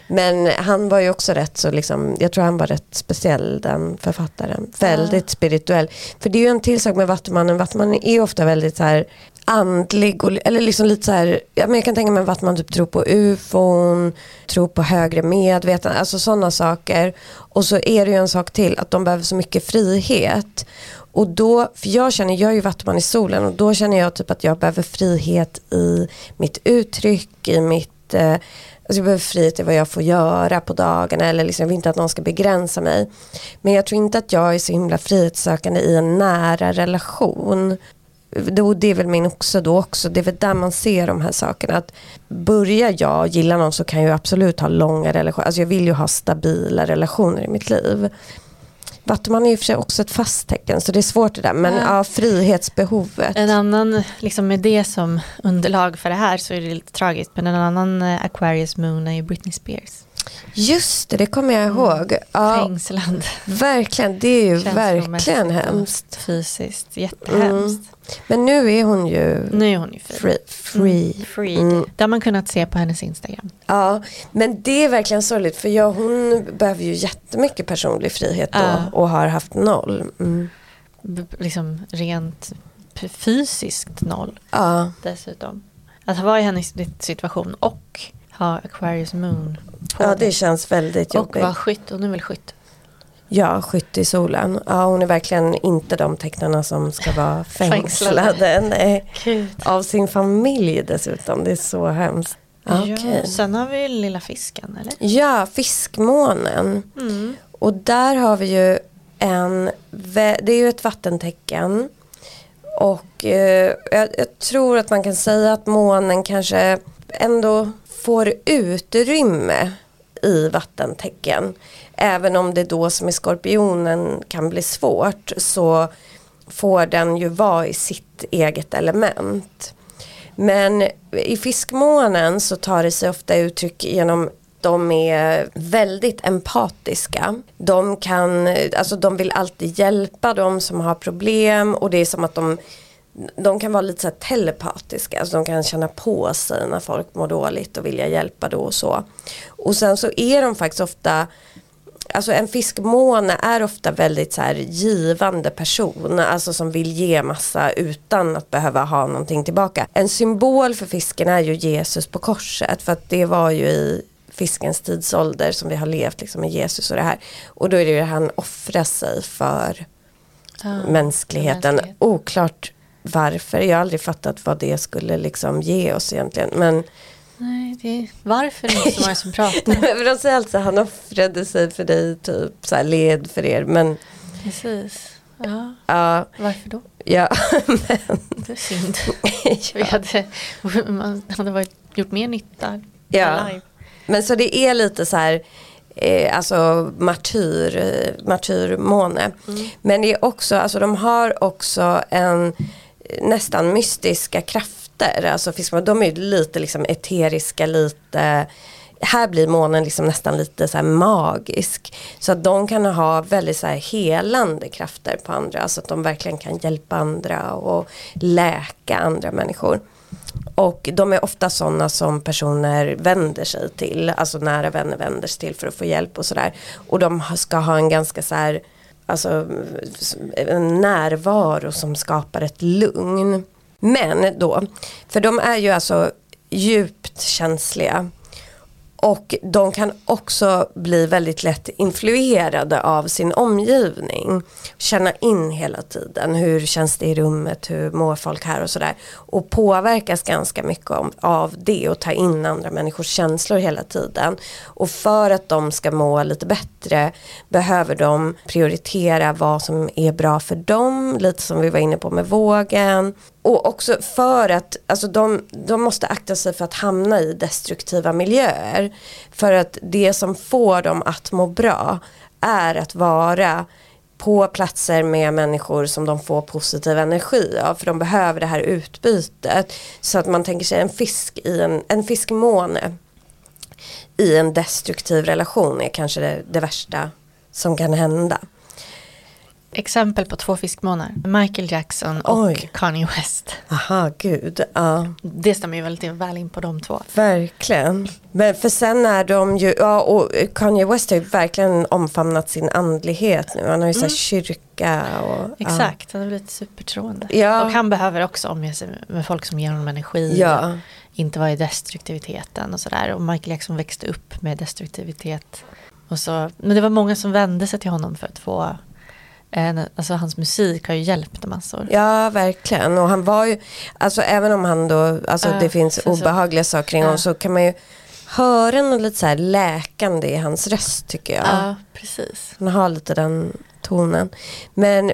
Men 0.08 0.46
han 0.46 0.88
var 0.88 0.98
ju 0.98 1.10
också 1.10 1.32
rätt 1.32 1.58
så 1.58 1.70
liksom, 1.70 2.16
jag 2.20 2.32
tror 2.32 2.44
han 2.44 2.56
var 2.56 2.66
rätt 2.66 2.94
speciell 2.94 3.60
den 3.60 3.98
författaren. 3.98 4.72
Väldigt 4.78 5.30
spirituell. 5.30 5.90
För 6.20 6.30
det 6.30 6.38
är 6.38 6.40
ju 6.40 6.48
en 6.48 6.60
till 6.60 6.80
sak 6.80 6.96
med 6.96 7.06
Vattumannen, 7.06 7.56
Vattumannen 7.56 8.04
är 8.04 8.20
ofta 8.20 8.44
väldigt 8.44 8.76
så 8.76 8.82
här 8.82 9.04
andlig 9.44 10.24
och, 10.24 10.32
eller 10.44 10.60
liksom 10.60 10.86
lite 10.86 11.06
så 11.06 11.12
här, 11.12 11.40
ja, 11.54 11.66
men 11.66 11.74
jag 11.74 11.84
kan 11.84 11.94
tänka 11.94 12.12
mig 12.12 12.20
att 12.20 12.26
Vattuman 12.26 12.56
typ 12.56 12.72
tror 12.72 12.86
på 12.86 13.04
ufon, 13.06 14.12
tror 14.46 14.68
på 14.68 14.82
högre 14.82 15.22
medvetande, 15.22 15.98
alltså 15.98 16.18
sådana 16.18 16.50
saker. 16.50 17.14
Och 17.30 17.64
så 17.64 17.76
är 17.76 18.06
det 18.06 18.10
ju 18.12 18.16
en 18.16 18.28
sak 18.28 18.50
till, 18.50 18.78
att 18.78 18.90
de 18.90 19.04
behöver 19.04 19.24
så 19.24 19.34
mycket 19.34 19.64
frihet. 19.64 20.66
Och 21.12 21.28
då, 21.28 21.68
för 21.74 21.88
jag 21.88 22.12
känner, 22.12 22.34
jag 22.34 22.50
är 22.50 22.54
ju 22.54 22.60
vattuman 22.60 22.96
i 22.96 23.00
solen 23.00 23.44
och 23.44 23.52
då 23.52 23.74
känner 23.74 23.98
jag 23.98 24.14
typ 24.14 24.30
att 24.30 24.44
jag 24.44 24.58
behöver 24.58 24.82
frihet 24.82 25.72
i 25.72 26.08
mitt 26.36 26.58
uttryck, 26.64 27.48
i 27.48 27.60
mitt, 27.60 28.14
eh, 28.14 28.32
alltså 28.32 28.40
jag 28.86 29.04
behöver 29.04 29.18
frihet 29.18 29.60
i 29.60 29.62
vad 29.62 29.74
jag 29.74 29.88
får 29.88 30.02
göra 30.02 30.60
på 30.60 30.72
dagarna 30.72 31.24
eller 31.24 31.44
liksom, 31.44 31.62
jag 31.62 31.68
vill 31.68 31.76
inte 31.76 31.90
att 31.90 31.96
någon 31.96 32.08
ska 32.08 32.22
begränsa 32.22 32.80
mig. 32.80 33.10
Men 33.60 33.72
jag 33.72 33.86
tror 33.86 33.96
inte 33.96 34.18
att 34.18 34.32
jag 34.32 34.54
är 34.54 34.58
så 34.58 34.72
himla 34.72 34.98
frihetssökande 34.98 35.80
i 35.80 35.96
en 35.96 36.18
nära 36.18 36.72
relation. 36.72 37.76
Det 38.76 38.90
är 38.90 38.94
väl 38.94 39.06
min 39.06 39.26
också 39.26 39.60
då 39.60 39.78
också, 39.78 40.08
det 40.08 40.20
är 40.20 40.24
väl 40.24 40.36
där 40.36 40.54
man 40.54 40.72
ser 40.72 41.06
de 41.06 41.20
här 41.20 41.32
sakerna. 41.32 41.76
Att 41.76 41.92
börjar 42.28 42.94
jag 42.98 43.26
gilla 43.26 43.56
någon 43.56 43.72
så 43.72 43.84
kan 43.84 44.02
jag 44.02 44.14
absolut 44.14 44.60
ha 44.60 44.68
långa 44.68 45.12
relationer, 45.12 45.46
alltså 45.46 45.60
jag 45.60 45.66
vill 45.66 45.86
ju 45.86 45.92
ha 45.92 46.08
stabila 46.08 46.86
relationer 46.86 47.44
i 47.44 47.48
mitt 47.48 47.70
liv. 47.70 48.10
Vattuman 49.10 49.46
är 49.46 49.50
ju 49.50 49.56
för 49.56 49.64
sig 49.64 49.76
också 49.76 50.02
ett 50.02 50.10
fast 50.10 50.46
tecken 50.48 50.80
så 50.80 50.92
det 50.92 51.00
är 51.00 51.02
svårt 51.02 51.34
det 51.34 51.40
där. 51.40 51.52
Men 51.52 51.74
Ja. 51.74 51.80
ja, 51.96 52.04
frihetsbehovet. 52.04 53.36
En 53.36 53.50
annan, 53.50 54.02
liksom 54.18 54.46
med 54.48 54.60
det 54.60 54.84
som 54.84 55.20
underlag 55.44 55.98
för 55.98 56.08
det 56.10 56.16
här 56.16 56.36
så 56.38 56.54
är 56.54 56.60
det 56.60 56.74
lite 56.74 56.92
tragiskt. 56.92 57.30
Men 57.34 57.46
en 57.46 57.54
annan 57.54 58.02
eh, 58.02 58.24
Aquarius 58.24 58.76
Moon 58.76 59.06
är 59.08 59.12
ju 59.12 59.22
Britney 59.22 59.52
Spears. 59.52 59.90
Just 60.54 61.08
det, 61.08 61.16
det 61.16 61.26
kommer 61.26 61.54
jag 61.54 61.66
ihåg. 61.66 62.14
Ja, 62.32 62.56
Fängslande. 62.56 63.22
verkligen, 63.44 64.18
det 64.18 64.28
är 64.28 64.44
ju 64.44 64.56
verkligen 64.56 65.50
hemskt. 65.50 66.16
Fysiskt, 66.26 66.96
jättehemskt. 66.96 67.82
Men 68.26 68.44
nu 68.46 68.72
är 68.72 68.84
hon 68.84 69.06
ju 69.06 69.48
Nu 69.52 69.68
är 69.72 69.76
hon 69.78 69.92
ju 69.92 69.98
free. 69.98 70.38
free. 70.46 71.12
Mm, 71.12 71.24
free. 71.26 71.56
Mm. 71.56 71.84
Det 71.96 72.02
har 72.04 72.08
man 72.08 72.20
kunnat 72.20 72.48
se 72.48 72.66
på 72.66 72.78
hennes 72.78 73.02
Instagram. 73.02 73.50
Ja, 73.66 74.02
men 74.32 74.62
det 74.62 74.84
är 74.84 74.88
verkligen 74.88 75.22
sorgligt 75.22 75.56
för 75.56 75.68
jag, 75.68 75.92
hon 75.92 76.46
behöver 76.58 76.84
ju 76.84 76.92
jättemycket 76.94 77.66
personlig 77.66 78.12
frihet 78.12 78.52
då 78.52 78.58
Ja. 78.58 78.84
och 78.92 79.08
har 79.08 79.26
haft 79.26 79.54
noll. 79.54 80.10
Mm. 80.20 80.48
Liksom 81.38 81.80
rent 81.90 82.52
fysiskt 83.08 84.00
noll 84.00 84.40
Ja, 84.50 84.92
dessutom. 85.02 85.62
Att 86.04 86.18
vara 86.18 86.40
i 86.40 86.42
hennes 86.42 86.74
situation 86.98 87.54
och 87.54 88.00
ha 88.32 88.56
Aquarius 88.64 89.14
Moon 89.14 89.58
på 89.96 90.02
ja, 90.02 90.08
dig. 90.14 90.26
det 90.26 90.32
känns 90.32 90.72
väldigt 90.72 91.08
Och 91.08 91.14
jobbigt. 91.14 91.42
vara 91.42 91.54
skytt, 91.54 91.90
hon 91.90 92.04
är 92.04 92.08
väl 92.08 92.20
skytt? 92.22 92.54
Ja, 93.32 93.62
skytt 93.62 93.98
i 93.98 94.04
solen. 94.04 94.60
Ja, 94.66 94.84
hon 94.84 95.02
är 95.02 95.06
verkligen 95.06 95.54
inte 95.54 95.96
de 95.96 96.16
tecknarna 96.16 96.62
som 96.62 96.92
ska 96.92 97.12
vara 97.12 97.44
Fängslade. 97.48 98.60
Nej. 98.60 99.04
Av 99.64 99.82
sin 99.82 100.08
familj 100.08 100.82
dessutom. 100.82 101.44
Det 101.44 101.50
är 101.50 101.56
så 101.56 101.86
hemskt. 101.86 102.36
Ja, 102.64 102.96
sen 103.24 103.54
har 103.54 103.66
vi 103.66 103.88
lilla 103.88 104.20
fisken, 104.20 104.78
eller? 104.80 104.92
Ja, 104.98 105.46
fiskmånen. 105.52 106.82
Mm. 107.00 107.36
Och 107.52 107.74
där 107.74 108.14
har 108.14 108.36
vi 108.36 108.46
ju 108.46 108.78
en, 109.18 109.70
det 110.42 110.52
är 110.52 110.58
ju 110.58 110.68
ett 110.68 110.84
vattentecken. 110.84 111.88
Och 112.78 113.24
eh, 113.24 113.74
jag, 113.90 114.08
jag 114.18 114.38
tror 114.38 114.78
att 114.78 114.90
man 114.90 115.02
kan 115.02 115.14
säga 115.14 115.52
att 115.52 115.66
månen 115.66 116.22
kanske 116.22 116.78
ändå 117.08 117.70
får 118.04 118.32
utrymme 118.44 119.72
i 120.22 120.48
vattentecken. 120.48 121.54
Även 122.00 122.36
om 122.36 122.54
det 122.54 122.64
då 122.64 122.90
som 122.90 123.08
i 123.08 123.12
skorpionen 123.12 124.22
kan 124.28 124.48
bli 124.48 124.62
svårt 124.62 125.32
så 125.36 125.88
får 126.46 126.86
den 126.86 127.16
ju 127.16 127.28
vara 127.28 127.66
i 127.66 127.74
sitt 127.74 128.24
eget 128.30 128.74
element. 128.74 129.74
Men 130.36 130.82
i 131.12 131.36
fiskmånen 131.36 132.40
så 132.40 132.56
tar 132.56 132.82
det 132.82 132.90
sig 132.90 133.10
ofta 133.10 133.36
uttryck 133.36 133.84
genom 133.84 134.30
de 134.60 134.92
är 134.92 135.48
väldigt 135.54 136.26
empatiska. 136.26 137.42
De, 137.58 137.96
kan, 137.96 138.48
alltså 138.76 138.96
de 138.96 139.16
vill 139.16 139.30
alltid 139.30 139.78
hjälpa 139.78 140.34
de 140.34 140.60
som 140.60 140.80
har 140.80 140.94
problem 140.94 141.74
och 141.74 141.90
det 141.90 141.98
är 141.98 142.04
som 142.04 142.24
att 142.24 142.34
de 142.34 142.58
de 143.36 143.60
kan 143.60 143.72
vara 143.72 143.80
lite 143.80 144.02
så 144.02 144.10
telepatiska, 144.10 145.20
alltså 145.20 145.36
de 145.36 145.44
kan 145.44 145.62
känna 145.62 145.88
på 145.88 146.34
sig 146.34 146.68
när 146.68 146.80
folk 146.80 147.14
mår 147.14 147.28
dåligt 147.28 147.76
och 147.76 147.86
vilja 147.86 148.08
hjälpa 148.08 148.48
då 148.48 148.58
och 148.58 148.74
så. 148.74 149.04
Och 149.48 149.76
sen 149.76 149.96
så 149.96 150.10
är 150.16 150.42
de 150.42 150.54
faktiskt 150.54 150.80
ofta 150.80 151.26
Alltså 152.14 152.32
en 152.32 152.48
fiskmåne 152.48 153.36
är 153.42 153.62
ofta 153.62 153.90
väldigt 153.90 154.32
så 154.32 154.42
här 154.42 154.54
givande 154.54 155.50
person, 155.50 156.18
alltså 156.18 156.52
som 156.52 156.70
vill 156.70 156.92
ge 156.92 157.22
massa 157.22 157.70
utan 157.72 158.36
att 158.36 158.50
behöva 158.50 158.84
ha 158.84 159.06
någonting 159.06 159.44
tillbaka. 159.44 159.86
En 159.92 160.08
symbol 160.08 160.74
för 160.74 160.86
fisken 160.86 161.28
är 161.28 161.40
ju 161.40 161.54
Jesus 161.54 162.06
på 162.06 162.18
korset 162.18 162.82
för 162.82 162.92
att 162.92 163.08
det 163.08 163.24
var 163.24 163.50
ju 163.50 163.66
i 163.66 164.02
fiskens 164.28 164.80
tidsålder 164.80 165.52
som 165.52 165.68
vi 165.68 165.76
har 165.76 165.86
levt 165.86 166.20
liksom 166.20 166.40
med 166.40 166.50
Jesus 166.50 166.90
och 166.90 166.96
det 166.96 167.02
här. 167.02 167.18
Och 167.46 167.68
då 167.68 167.76
är 167.76 167.84
det 167.84 167.90
ju 167.90 168.00
han 168.00 168.30
offrar 168.34 168.84
sig 168.84 169.22
för 169.22 169.86
ah, 170.64 170.68
mänskligheten. 170.68 171.74
Mänsklighet. 171.74 171.96
Oklart 171.98 172.72
varför. 173.02 173.58
Jag 173.58 173.76
har 173.76 173.80
aldrig 173.80 174.00
fattat 174.00 174.46
vad 174.46 174.58
det 174.58 174.78
skulle 174.78 175.16
liksom 175.18 175.62
ge 175.62 175.92
oss 175.92 176.12
egentligen. 176.12 176.50
Men 176.54 176.82
Nej, 177.40 177.76
det 177.82 177.88
är 177.88 178.08
varför 178.22 178.68
det 178.68 178.74
är 178.74 178.86
inte 178.86 178.92
så 178.92 179.00
många 179.00 179.14
som 179.14 179.32
pratar. 179.32 180.04
de 180.14 180.18
säger 180.18 180.36
alltså 180.36 180.58
han 180.58 180.78
offrade 180.78 181.44
sig 181.44 181.70
för 181.70 181.84
dig, 181.84 182.16
typ 182.18 182.66
så 182.66 182.76
här, 182.76 182.84
led 182.84 183.30
för 183.30 183.44
er. 183.44 183.64
Men, 183.64 183.96
Precis. 184.44 185.10
Ja. 185.44 185.74
ja. 185.86 186.28
Varför 186.38 186.68
då? 186.70 186.82
Ja, 187.04 187.28
men. 187.66 188.18
Det 188.36 188.52
är 188.52 188.56
synd. 188.56 188.96
ja. 189.44 189.56
Vi 189.74 189.82
hade, 189.82 190.24
man 190.92 191.22
hade 191.28 191.50
varit, 191.50 191.74
gjort 191.94 192.10
mer 192.10 192.28
nytta 192.28 192.80
ja. 193.08 193.46
live. 193.48 193.60
Men 194.06 194.22
så 194.22 194.34
det 194.34 194.56
är 194.56 194.74
lite 194.74 195.06
så 195.06 195.16
här 195.16 195.42
eh, 195.96 196.36
alltså 196.36 196.90
martyr, 196.98 197.76
eh, 197.76 198.26
martyrmåne. 198.26 199.30
Mm. 199.48 199.68
Men 199.82 200.02
det 200.02 200.12
är 200.12 200.24
också, 200.24 200.56
alltså 200.56 200.78
de 200.78 200.96
har 200.96 201.44
också 201.44 202.02
en 202.10 202.52
nästan 203.22 203.72
mystiska 203.72 204.40
krafter. 204.40 204.79
Alltså 205.06 205.80
de 205.80 206.02
är 206.02 206.12
lite 206.12 206.58
liksom 206.58 206.84
eteriska, 206.88 207.66
lite 207.66 208.46
här 209.00 209.28
blir 209.28 209.46
månen 209.46 209.84
liksom 209.84 210.06
nästan 210.06 210.36
lite 210.36 210.68
så 210.68 210.82
magisk. 210.82 211.94
Så 212.18 212.32
att 212.32 212.44
de 212.44 212.66
kan 212.66 212.86
ha 212.86 213.22
väldigt 213.22 213.56
så 213.56 213.66
helande 213.66 214.68
krafter 214.68 215.16
på 215.24 215.32
andra. 215.32 215.68
Så 215.68 215.80
att 215.80 215.88
de 215.88 216.02
verkligen 216.02 216.38
kan 216.38 216.58
hjälpa 216.58 216.96
andra 216.96 217.52
och 217.52 217.88
läka 218.14 218.98
andra 218.98 219.32
människor. 219.32 219.80
Och 220.54 220.88
de 220.92 221.12
är 221.12 221.24
ofta 221.24 221.50
sådana 221.50 221.88
som 221.88 222.20
personer 222.20 222.96
vänder 222.98 223.44
sig 223.44 223.68
till. 223.68 224.12
Alltså 224.16 224.38
nära 224.38 224.70
vänner 224.70 224.96
vänder 224.96 225.28
sig 225.28 225.40
till 225.40 225.54
för 225.54 225.66
att 225.66 225.74
få 225.74 225.84
hjälp 225.84 226.18
och 226.18 226.26
sådär. 226.26 226.54
Och 226.88 226.98
de 226.98 227.22
ska 227.36 227.56
ha 227.56 227.76
en 227.76 227.88
ganska 227.88 228.22
så 228.22 228.34
här 228.34 228.60
alltså, 229.06 229.46
en 230.36 230.80
närvaro 230.80 231.72
som 231.72 231.96
skapar 231.96 232.40
ett 232.40 232.62
lugn. 232.62 233.44
Men 233.80 234.38
då, 234.38 234.62
för 235.08 235.20
de 235.20 235.38
är 235.38 235.56
ju 235.56 235.70
alltså 235.70 236.10
djupt 236.50 237.20
känsliga 237.20 238.10
och 239.02 239.34
de 239.42 239.72
kan 239.72 239.92
också 240.04 240.68
bli 240.74 241.06
väldigt 241.06 241.42
lätt 241.42 241.68
influerade 241.68 242.82
av 242.82 243.06
sin 243.06 243.32
omgivning. 243.32 244.42
Känna 244.78 245.12
in 245.20 245.50
hela 245.50 245.82
tiden, 245.82 246.34
hur 246.34 246.60
känns 246.60 246.96
det 246.96 247.06
i 247.06 247.14
rummet, 247.14 247.70
hur 247.70 247.90
mår 247.90 248.16
folk 248.16 248.44
här 248.44 248.62
och 248.62 248.70
sådär. 248.70 248.94
Och 249.14 249.50
påverkas 249.50 250.22
ganska 250.22 250.62
mycket 250.62 250.90
av 251.20 251.54
det 251.58 251.88
och 251.88 251.98
ta 251.98 252.12
in 252.12 252.46
andra 252.46 252.70
människors 252.70 253.06
känslor 253.06 253.58
hela 253.58 253.82
tiden. 253.82 254.36
Och 254.64 254.90
för 254.90 255.30
att 255.30 255.48
de 255.48 255.72
ska 255.72 255.90
må 255.90 256.22
lite 256.22 256.46
bättre 256.46 257.12
behöver 257.48 257.94
de 257.94 258.36
prioritera 258.46 259.32
vad 259.32 259.62
som 259.62 259.90
är 259.96 260.12
bra 260.12 260.40
för 260.40 260.56
dem, 260.56 261.16
lite 261.20 261.42
som 261.42 261.60
vi 261.60 261.70
var 261.70 261.78
inne 261.78 261.96
på 261.96 262.10
med 262.10 262.26
vågen 262.26 263.14
och 263.42 263.66
också 263.66 264.02
för 264.02 264.48
att 264.48 264.76
alltså 264.86 265.06
de, 265.08 265.46
de 265.50 265.82
måste 265.82 266.06
akta 266.06 266.36
sig 266.36 266.52
för 266.52 266.64
att 266.64 266.74
hamna 266.74 267.20
i 267.20 267.32
destruktiva 267.32 268.12
miljöer. 268.12 268.96
För 269.32 269.52
att 269.52 269.78
det 269.82 270.12
som 270.12 270.34
får 270.34 270.82
dem 270.82 271.02
att 271.06 271.32
må 271.32 271.46
bra 271.46 271.98
är 272.40 272.74
att 272.74 272.94
vara 272.94 273.66
på 274.18 274.46
platser 274.46 275.02
med 275.02 275.34
människor 275.34 275.86
som 275.86 276.06
de 276.06 276.20
får 276.20 276.42
positiv 276.42 276.98
energi 276.98 277.58
av. 277.58 277.74
För 277.74 277.86
de 277.86 277.98
behöver 277.98 278.40
det 278.40 278.46
här 278.46 278.60
utbytet. 278.60 279.72
Så 280.00 280.18
att 280.18 280.26
man 280.26 280.44
tänker 280.44 280.66
sig 280.66 280.80
en 280.80 280.88
fisk 280.88 281.38
i 281.44 281.60
en, 281.60 281.82
en 281.88 282.04
fiskmåne 282.04 282.94
i 284.16 284.36
en 284.36 284.54
destruktiv 284.54 285.24
relation 285.24 285.80
är 285.80 285.88
kanske 285.88 286.20
det, 286.20 286.42
det 286.50 286.60
värsta 286.60 287.10
som 287.52 287.76
kan 287.76 287.92
hända 287.92 288.38
exempel 289.72 290.26
på 290.26 290.36
två 290.36 290.56
fiskmånar. 290.56 291.14
Michael 291.24 291.72
Jackson 291.72 292.20
och 292.20 292.38
Oj. 292.38 292.70
Kanye 292.72 293.06
West. 293.16 293.56
Aha, 293.68 294.10
gud. 294.18 294.60
Ja. 294.72 295.06
Det 295.22 295.54
stämmer 295.54 295.76
ju 295.76 295.82
väldigt 295.82 296.12
väl 296.12 296.36
in 296.36 296.48
på 296.48 296.60
de 296.60 296.80
två. 296.80 297.02
Verkligen. 297.14 298.08
Men 298.32 298.54
för 298.54 298.68
sen 298.68 299.06
är 299.06 299.24
de 299.24 299.56
ju, 299.56 299.74
ja 299.78 300.00
och 300.00 300.32
Kanye 300.54 300.86
West 300.86 301.10
har 301.10 301.16
ju 301.16 301.24
verkligen 301.24 301.86
omfamnat 301.90 302.50
sin 302.50 302.68
andlighet 302.68 303.54
nu. 303.54 303.68
Han 303.68 303.80
har 303.80 303.88
ju 303.88 303.98
mm. 303.98 304.10
så 304.10 304.16
kyrka 304.16 305.02
och... 305.22 305.60
Exakt, 305.60 306.08
ja. 306.12 306.18
han 306.18 306.20
har 306.20 306.28
blivit 306.28 306.50
supertroende. 306.50 307.26
Ja. 307.30 307.64
Och 307.64 307.70
han 307.70 307.90
behöver 307.90 308.24
också 308.24 308.48
omge 308.48 308.74
sig 308.74 308.88
med 309.08 309.26
folk 309.26 309.44
som 309.44 309.58
ger 309.58 309.70
honom 309.70 309.88
energi. 309.88 310.38
Ja. 310.38 310.78
Inte 311.14 311.38
vara 311.38 311.52
i 311.52 311.56
destruktiviteten 311.56 312.74
och 312.74 312.80
sådär. 312.80 313.14
Och 313.14 313.20
Michael 313.20 313.50
Jackson 313.50 313.76
växte 313.76 314.06
upp 314.06 314.42
med 314.42 314.58
destruktivitet. 314.58 315.64
Och 316.08 316.18
så, 316.18 316.50
men 316.56 316.74
det 316.74 316.80
var 316.80 316.90
många 316.90 317.16
som 317.16 317.32
vände 317.32 317.66
sig 317.66 317.78
till 317.78 317.90
honom 317.90 318.16
för 318.16 318.26
att 318.26 318.38
få 318.38 318.76
alltså 319.96 320.14
hans 320.14 320.36
musik 320.36 320.88
har 320.88 320.94
ju 320.94 321.00
hjälpt 321.00 321.46
massor. 321.46 321.88
Ja, 321.90 322.30
verkligen. 322.30 322.98
Och 322.98 323.08
han 323.08 323.24
var 323.24 323.46
ju, 323.46 323.58
alltså 323.98 324.22
även 324.22 324.52
om 324.52 324.64
han 324.64 324.88
då, 324.88 325.20
alltså 325.28 325.48
uh, 325.48 325.58
det 325.60 325.68
finns 325.68 325.98
obehagliga 325.98 326.64
så. 326.64 326.70
saker 326.70 326.88
kring 326.88 327.02
honom 327.02 327.14
uh. 327.14 327.18
så 327.18 327.34
kan 327.34 327.52
man 327.52 327.64
ju 327.64 327.72
höra 328.26 328.82
något 328.82 329.00
lite 329.00 329.18
så 329.18 329.26
här 329.26 329.36
läkande 329.36 330.28
i 330.28 330.36
hans 330.36 330.66
röst 330.66 331.06
tycker 331.06 331.34
jag. 331.34 331.46
Ja, 331.46 331.74
precis. 331.94 332.54
Han 332.58 332.68
har 332.68 332.88
lite 332.88 333.14
den 333.14 333.56
tonen. 333.82 334.30
Men 334.74 335.12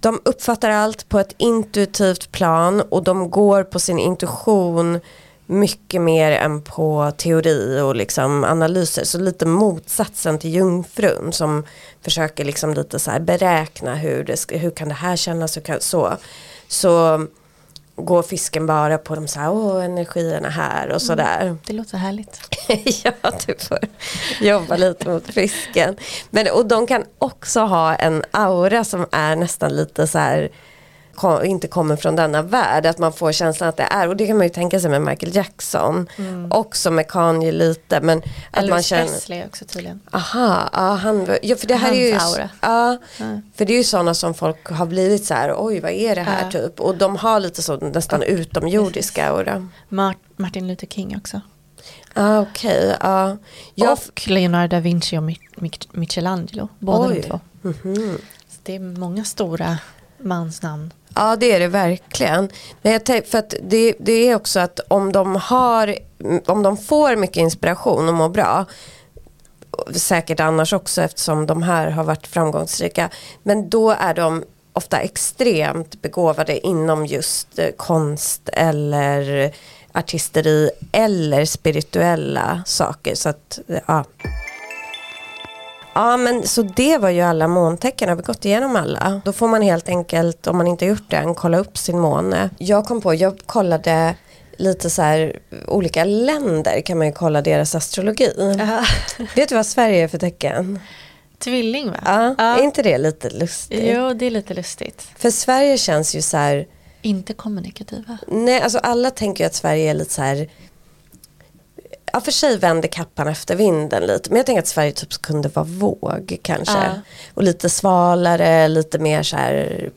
de 0.00 0.20
uppfattar 0.24 0.70
allt 0.70 1.08
på 1.08 1.18
ett 1.18 1.34
intuitivt 1.36 2.32
plan 2.32 2.80
och 2.80 3.02
de 3.02 3.30
går 3.30 3.62
på 3.64 3.78
sin 3.78 3.98
intuition 3.98 5.00
mycket 5.50 6.00
mer 6.00 6.32
än 6.32 6.62
på 6.62 7.12
teori 7.16 7.80
och 7.80 7.96
liksom 7.96 8.44
analyser. 8.44 9.04
Så 9.04 9.18
lite 9.18 9.46
motsatsen 9.46 10.38
till 10.38 10.54
jungfrun 10.54 11.32
som 11.32 11.64
försöker 12.02 12.44
liksom 12.44 12.74
lite 12.74 12.98
så 12.98 13.10
beräkna 13.20 13.94
hur, 13.94 14.24
det 14.24 14.36
ska, 14.36 14.56
hur 14.56 14.70
kan 14.70 14.88
det 14.88 14.94
här 14.94 15.16
kännas. 15.16 15.56
Hur 15.56 15.62
kan, 15.62 15.80
så. 15.80 16.16
så 16.68 17.26
går 17.96 18.22
fisken 18.22 18.66
bara 18.66 18.98
på 18.98 19.14
de 19.14 19.28
så 19.28 19.40
här, 19.40 19.50
åh, 19.50 19.84
energierna 19.84 20.48
här 20.48 20.92
och 20.92 21.02
sådär. 21.02 21.40
Mm, 21.40 21.58
det 21.66 21.72
låter 21.72 21.98
härligt. 21.98 22.40
ja, 23.04 23.12
du 23.46 23.54
får 23.58 23.78
jobba 24.40 24.76
lite 24.76 25.08
mot 25.08 25.26
fisken. 25.26 25.96
Men, 26.30 26.46
och 26.52 26.66
de 26.66 26.86
kan 26.86 27.04
också 27.18 27.60
ha 27.60 27.94
en 27.94 28.24
aura 28.30 28.84
som 28.84 29.06
är 29.12 29.36
nästan 29.36 29.76
lite 29.76 30.06
så 30.06 30.18
här 30.18 30.50
inte 31.44 31.68
kommer 31.68 31.96
från 31.96 32.16
denna 32.16 32.42
värld. 32.42 32.86
Att 32.86 32.98
man 32.98 33.12
får 33.12 33.32
känslan 33.32 33.68
att 33.68 33.76
det 33.76 33.82
är, 33.82 34.08
och 34.08 34.16
det 34.16 34.26
kan 34.26 34.36
man 34.36 34.46
ju 34.46 34.52
tänka 34.52 34.80
sig 34.80 34.90
med 34.90 35.02
Michael 35.02 35.36
Jackson. 35.36 36.08
Mm. 36.16 36.52
Också 36.52 36.90
med 36.90 37.08
Kanye 37.08 37.52
lite. 37.52 38.00
Men 38.00 38.18
att 38.18 38.24
Elvis 38.52 38.70
man 38.70 38.82
känner, 38.82 39.04
Presley 39.04 39.44
också 39.44 39.64
tydligen. 39.64 40.00
Aha, 40.12 40.68
ja, 40.72 40.94
han, 40.94 41.28
ja, 41.42 41.56
för 41.56 41.66
det 41.66 41.74
här 41.74 41.88
Hans 41.88 41.98
är 41.98 42.06
ju, 42.06 42.14
aura. 42.14 42.50
Ja, 42.60 42.96
mm. 43.20 43.42
för 43.56 43.64
det 43.64 43.72
är 43.72 43.78
ju 43.78 43.84
sådana 43.84 44.14
som 44.14 44.34
folk 44.34 44.70
har 44.70 44.86
blivit 44.86 45.24
så 45.24 45.34
här, 45.34 45.54
oj 45.58 45.80
vad 45.80 45.92
är 45.92 46.14
det 46.14 46.22
här 46.22 46.44
ja. 46.44 46.50
typ. 46.50 46.80
Och 46.80 46.96
de 46.96 47.16
har 47.16 47.40
lite 47.40 47.62
så 47.62 47.76
nästan 47.76 48.22
utomjordiska 48.22 49.28
aura. 49.28 49.68
Martin 50.36 50.68
Luther 50.68 50.86
King 50.86 51.16
också. 51.16 51.40
Ah, 52.14 52.40
Okej, 52.40 52.94
okay, 52.94 53.32
uh. 53.84 53.92
Och 53.92 54.28
Leonardo 54.28 54.76
da 54.76 54.80
Vinci 54.80 55.18
och 55.18 55.22
Michelangelo, 55.92 56.68
båda 56.78 57.08
de 57.08 57.22
två. 57.22 57.40
Mm 57.64 57.76
-hmm. 57.82 58.20
det 58.62 58.74
är 58.74 58.80
många 58.80 59.24
stora 59.24 59.78
mansnamn. 60.18 60.92
Ja 61.14 61.36
det 61.36 61.52
är 61.52 61.60
det 61.60 61.68
verkligen. 61.68 62.48
Men 62.82 62.92
jag 62.92 63.04
tänk, 63.04 63.26
för 63.26 63.38
att 63.38 63.54
det, 63.62 63.94
det 63.98 64.12
är 64.12 64.34
också 64.34 64.60
att 64.60 64.80
om 64.88 65.12
de 65.12 65.36
har, 65.36 65.94
om 66.46 66.62
de 66.62 66.76
får 66.76 67.16
mycket 67.16 67.36
inspiration 67.36 68.08
och 68.08 68.14
mår 68.14 68.28
bra 68.28 68.66
säkert 69.94 70.40
annars 70.40 70.72
också 70.72 71.02
eftersom 71.02 71.46
de 71.46 71.62
här 71.62 71.90
har 71.90 72.04
varit 72.04 72.26
framgångsrika. 72.26 73.10
Men 73.42 73.68
då 73.68 73.90
är 73.90 74.14
de 74.14 74.44
ofta 74.72 75.00
extremt 75.00 76.02
begåvade 76.02 76.66
inom 76.66 77.06
just 77.06 77.58
eh, 77.58 77.70
konst 77.76 78.48
eller 78.52 79.52
artisteri 79.92 80.70
eller 80.92 81.44
spirituella 81.44 82.62
saker. 82.66 83.14
Så 83.14 83.28
att, 83.28 83.58
ja. 83.86 84.04
Ja 85.94 86.16
men 86.16 86.46
så 86.46 86.62
det 86.62 86.98
var 86.98 87.08
ju 87.10 87.20
alla 87.20 87.48
måntecken, 87.48 88.08
har 88.08 88.16
vi 88.16 88.22
gått 88.22 88.44
igenom 88.44 88.76
alla? 88.76 89.20
Då 89.24 89.32
får 89.32 89.48
man 89.48 89.62
helt 89.62 89.88
enkelt, 89.88 90.46
om 90.46 90.56
man 90.56 90.66
inte 90.66 90.86
gjort 90.86 91.10
det 91.10 91.16
än, 91.16 91.34
kolla 91.34 91.58
upp 91.58 91.78
sin 91.78 91.98
måne. 91.98 92.50
Jag 92.58 92.84
kom 92.84 93.00
på, 93.00 93.14
jag 93.14 93.38
kollade 93.46 94.14
lite 94.56 94.90
så 94.90 95.02
här 95.02 95.38
olika 95.66 96.04
länder 96.04 96.80
kan 96.80 96.98
man 96.98 97.06
ju 97.06 97.12
kolla 97.12 97.42
deras 97.42 97.74
astrologi. 97.74 98.54
Ja. 98.58 98.84
Vet 99.36 99.48
du 99.48 99.54
vad 99.54 99.66
Sverige 99.66 100.04
är 100.04 100.08
för 100.08 100.18
tecken? 100.18 100.80
Tvilling 101.38 101.90
va? 101.90 101.96
Ja, 102.04 102.34
Ja. 102.38 102.58
är 102.58 102.62
inte 102.62 102.82
det 102.82 102.98
lite 102.98 103.30
lustigt? 103.30 103.80
Jo, 103.82 104.12
det 104.14 104.26
är 104.26 104.30
lite 104.30 104.54
lustigt. 104.54 105.08
För 105.16 105.30
Sverige 105.30 105.78
känns 105.78 106.14
ju 106.14 106.22
så 106.22 106.36
här, 106.36 106.66
Inte 107.02 107.32
kommunikativa. 107.34 108.18
nej 108.28 108.60
alltså 108.60 108.78
alla 108.78 109.10
tänker 109.10 109.44
ju 109.44 109.46
att 109.46 109.54
Sverige 109.54 109.90
är 109.90 109.94
lite 109.94 110.14
så 110.14 110.22
här 110.22 110.48
Ja 112.18 112.22
för 112.22 112.32
sig 112.32 112.58
vänder 112.58 112.88
kappan 112.88 113.28
efter 113.28 113.56
vinden 113.56 114.02
lite 114.06 114.30
men 114.30 114.36
jag 114.36 114.46
tänker 114.46 114.62
att 114.62 114.66
Sverige 114.68 114.92
typ 114.92 115.12
kunde 115.22 115.48
vara 115.48 115.66
våg 115.66 116.38
kanske. 116.42 116.76
Ja. 116.78 116.90
Och 117.34 117.42
lite 117.42 117.68
svalare, 117.70 118.68
lite 118.68 118.98
mer 118.98 119.22
så 119.22 119.36
här, 119.36 119.90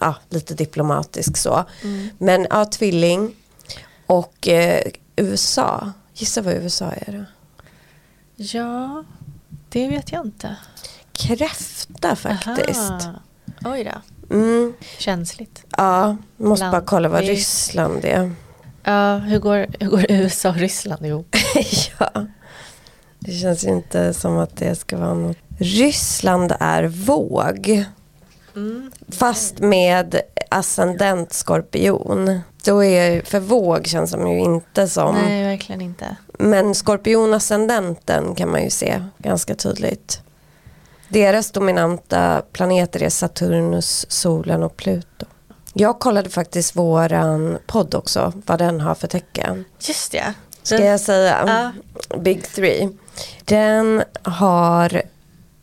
ja 0.00 0.14
lite 0.28 0.54
diplomatisk 0.54 1.36
så. 1.36 1.64
Mm. 1.82 2.08
Men 2.18 2.46
ja, 2.50 2.64
tvilling. 2.64 3.34
Och 4.06 4.48
eh, 4.48 4.80
USA, 5.16 5.92
gissa 6.14 6.42
vad 6.42 6.54
USA 6.54 6.90
är 6.90 7.12
då? 7.12 7.24
Ja, 8.36 9.04
det 9.68 9.88
vet 9.88 10.12
jag 10.12 10.26
inte. 10.26 10.56
Kräfta 11.12 12.16
faktiskt. 12.16 12.80
Aha. 12.80 13.14
Oj 13.64 13.84
då, 13.84 14.34
Mm, 14.36 14.74
känsligt. 14.98 15.64
ja, 15.76 16.16
måste 16.36 16.64
Land. 16.64 16.72
bara 16.72 16.82
kolla 16.82 17.08
vad 17.08 17.20
Ryssland 17.20 18.04
är. 18.04 18.32
Ja, 18.84 19.16
hur 19.16 19.38
går, 19.38 19.66
hur 19.80 19.88
går 19.88 20.06
USA 20.08 20.48
och 20.48 20.56
Ryssland 20.56 21.06
ihop? 21.06 21.36
ja. 21.98 22.26
Det 23.18 23.32
känns 23.32 23.64
ju 23.64 23.68
inte 23.68 24.14
som 24.14 24.38
att 24.38 24.56
det 24.56 24.74
ska 24.74 24.96
vara 24.96 25.14
något. 25.14 25.36
Ryssland 25.58 26.52
är 26.60 26.84
våg. 26.84 27.84
Mm. 28.56 28.92
Fast 29.08 29.58
med 29.58 30.20
ascendent 30.50 31.32
skorpion. 31.32 32.40
Då 32.64 32.84
är, 32.84 33.22
för 33.22 33.40
våg 33.40 33.86
känns 33.86 34.10
som 34.10 34.28
ju 34.28 34.38
inte 34.38 34.88
som. 34.88 35.14
Nej, 35.14 35.44
verkligen 35.44 35.80
inte. 35.80 36.16
Men 36.38 36.74
skorpionascendenten 36.74 38.34
kan 38.34 38.50
man 38.50 38.62
ju 38.62 38.70
se 38.70 39.02
ganska 39.18 39.54
tydligt. 39.54 40.20
Deras 41.08 41.50
dominanta 41.50 42.42
planeter 42.52 43.02
är 43.02 43.08
Saturnus, 43.08 44.06
solen 44.08 44.62
och 44.62 44.76
Pluto. 44.76 45.26
Jag 45.76 45.98
kollade 45.98 46.30
faktiskt 46.30 46.76
våran 46.76 47.58
podd 47.66 47.94
också, 47.94 48.32
vad 48.46 48.58
den 48.58 48.80
har 48.80 48.94
för 48.94 49.06
tecken. 49.08 49.64
Just 49.80 50.12
det. 50.12 50.34
Ska 50.62 50.84
jag 50.84 51.00
säga? 51.00 51.44
Ja. 52.10 52.16
Big 52.18 52.48
three. 52.48 52.88
Den 53.44 54.02
har 54.22 55.02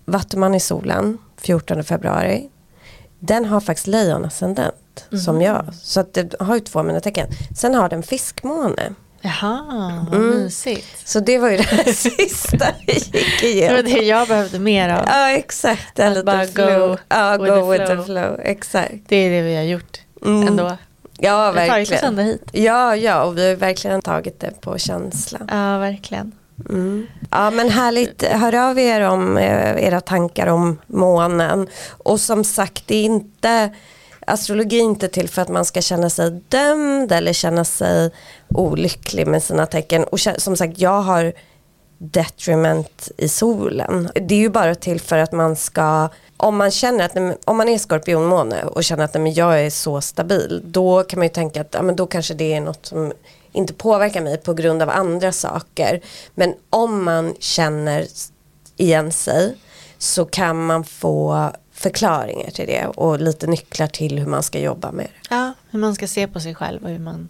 Vattuman 0.06 0.56
i 0.56 0.60
solen 0.60 1.18
14 1.38 1.84
februari. 1.84 2.50
Den 3.20 3.46
har 3.46 3.62
faktiskt 3.62 3.88
lejonascendent 3.88 4.76
som 5.26 5.36
Mhm. 5.36 5.46
jag. 5.46 5.66
Så 5.82 6.00
att 6.00 6.14
det 6.14 6.34
har 6.40 6.56
ju 6.56 6.60
två 6.62 6.80
av 6.80 6.86
mina 6.86 7.00
tecken. 7.00 7.28
Sen 7.58 7.76
har 7.76 7.90
den 7.90 8.04
fiskmåne. 8.04 8.94
Jaha, 9.22 10.06
vad 10.12 10.20
Mm. 10.22 10.30
mysigt. 10.44 11.08
Så 11.10 11.20
det 11.20 11.38
var 11.38 11.50
ju 11.50 11.58
det 11.58 11.64
här 11.64 11.84
sista 11.94 12.68
vi 12.88 12.94
gick 12.94 13.12
Det 13.14 13.18
var 13.42 13.48
igenom. 13.50 13.84
det 13.84 14.04
jag 14.06 14.28
behövde 14.28 14.60
mer 14.60 14.90
av. 14.90 15.06
Ja 15.08 15.30
exakt, 15.32 16.00
en 16.00 16.18
Att 16.18 16.26
bara 16.26 16.46
flow. 16.48 16.90
go 16.90 16.98
ja, 17.10 17.38
with 17.38 17.54
go 17.54 17.62
the 17.62 17.72
with 17.72 17.86
the 17.86 17.96
flow. 17.96 18.06
flow. 18.06 18.40
Exakt. 18.44 18.94
Det 19.08 19.16
är 19.16 19.30
det 19.30 19.42
vi 19.42 19.56
har 19.56 19.64
gjort 19.64 20.01
Mm. 20.26 20.48
ändå. 20.48 20.78
Ja 21.18 21.52
verkligen. 21.52 22.06
ända 22.06 22.22
hit. 22.22 22.44
Ja 22.52 22.96
ja 22.96 23.24
och 23.24 23.38
vi 23.38 23.50
har 23.50 23.56
verkligen 23.56 24.02
tagit 24.02 24.40
det 24.40 24.62
på 24.62 24.78
känsla. 24.78 25.40
Ja, 25.48 25.78
verkligen. 25.78 26.32
Mm. 26.70 27.08
Ja 27.32 27.52
men 27.52 27.70
härligt, 27.70 28.24
hör 28.24 28.56
av 28.70 28.80
er 28.80 29.02
om 29.02 29.38
eh, 29.38 29.84
era 29.84 30.02
tankar 30.02 30.48
om 30.48 30.82
månen. 30.88 31.68
Och 31.90 32.20
som 32.20 32.44
sagt 32.44 32.84
det 32.88 32.96
är 32.96 33.04
inte 33.04 33.70
Astrologi 34.28 34.80
är 34.80 34.84
inte 34.84 35.08
till 35.08 35.30
för 35.30 35.42
att 35.42 35.50
man 35.50 35.66
ska 35.66 35.82
känna 35.82 36.10
sig 36.10 36.32
dömd 36.32 37.12
eller 37.12 37.34
känna 37.34 37.66
sig 37.66 38.12
olycklig 38.48 39.28
med 39.28 39.44
sina 39.44 39.66
tecken. 39.66 40.04
Och 40.04 40.20
som 40.20 40.58
sagt 40.58 40.80
jag 40.80 41.02
har 41.02 41.34
detriment 41.98 43.12
i 43.18 43.28
solen. 43.28 44.10
Det 44.14 44.36
är 44.36 44.40
ju 44.40 44.50
bara 44.50 44.76
till 44.76 45.02
för 45.02 45.18
att 45.18 45.32
man 45.32 45.56
ska, 45.56 46.10
om 46.42 46.58
man 46.58 46.72
känner 46.72 47.06
att, 47.06 47.40
om 47.46 47.58
man 47.58 47.70
är 47.70 47.78
skorpionmåne 47.78 48.64
och 48.64 48.84
känner 48.84 49.04
att 49.04 49.14
men 49.14 49.34
jag 49.34 49.66
är 49.66 49.70
så 49.70 50.02
stabil, 50.02 50.62
då 50.66 51.04
kan 51.04 51.20
man 51.20 51.26
ju 51.26 51.34
tänka 51.34 51.62
att 51.62 51.74
ja, 51.74 51.82
men 51.82 51.96
då 51.96 52.08
kanske 52.08 52.34
det 52.34 52.54
är 52.54 52.62
något 52.62 52.86
som 52.86 53.14
inte 53.52 53.74
påverkar 53.74 54.22
mig 54.22 54.38
på 54.38 54.54
grund 54.54 54.82
av 54.82 54.90
andra 54.90 55.32
saker. 55.32 56.02
Men 56.36 56.54
om 56.70 57.04
man 57.04 57.36
känner 57.40 58.08
igen 58.78 59.12
sig 59.12 59.56
så 59.98 60.26
kan 60.26 60.66
man 60.66 60.84
få 60.84 61.50
förklaringar 61.74 62.50
till 62.50 62.68
det 62.68 62.86
och 62.86 63.20
lite 63.20 63.48
nycklar 63.48 63.88
till 63.88 64.20
hur 64.20 64.28
man 64.28 64.44
ska 64.44 64.60
jobba 64.60 64.92
med 64.92 65.06
det. 65.06 65.36
Ja, 65.36 65.54
hur 65.70 65.80
man 65.80 65.96
ska 65.96 66.08
se 66.08 66.28
på 66.28 66.40
sig 66.40 66.56
själv 66.56 66.84
och 66.84 66.90
hur 66.90 67.00
man, 67.00 67.30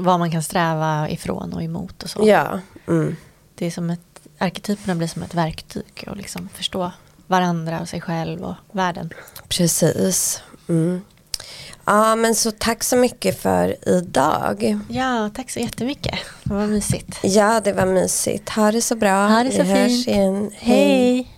vad 0.00 0.18
man 0.18 0.30
kan 0.30 0.42
sträva 0.42 1.08
ifrån 1.08 1.52
och 1.52 1.62
emot 1.62 2.02
och 2.02 2.10
så. 2.10 2.28
Ja, 2.28 2.60
mm. 2.88 3.16
Det 3.54 3.66
är 3.66 3.70
som 3.70 3.90
ett, 3.90 4.00
arketyperna 4.38 4.94
blir 4.94 5.08
som 5.08 5.22
ett 5.22 5.34
verktyg 5.34 6.04
och 6.10 6.16
liksom 6.16 6.48
förstå 6.48 6.92
varandra 7.26 7.80
och 7.80 7.88
sig 7.88 8.00
själv 8.00 8.44
och 8.44 8.54
världen. 8.72 9.10
precis. 9.48 10.42
Mm. 10.68 11.00
Ja 11.84 12.16
men 12.16 12.34
så 12.34 12.50
tack 12.50 12.84
så 12.84 12.96
mycket 12.96 13.40
för 13.42 13.88
idag. 13.88 14.78
Ja, 14.88 15.30
tack 15.34 15.50
så 15.50 15.60
jättemycket. 15.60 16.14
Det 16.44 16.54
var 16.54 16.66
mysigt. 16.66 17.18
Ja 17.22 17.60
det 17.64 17.72
var 17.72 17.86
mysigt. 17.86 18.48
Ha 18.48 18.72
det 18.72 18.82
så 18.82 18.96
bra. 18.96 19.26
Ha 19.26 19.42
det 19.44 19.50
så 19.50 19.62
Vi 19.62 19.68
hörs 19.70 19.88
fint. 20.04 20.08
igen. 20.08 20.50
Hej. 20.54 21.28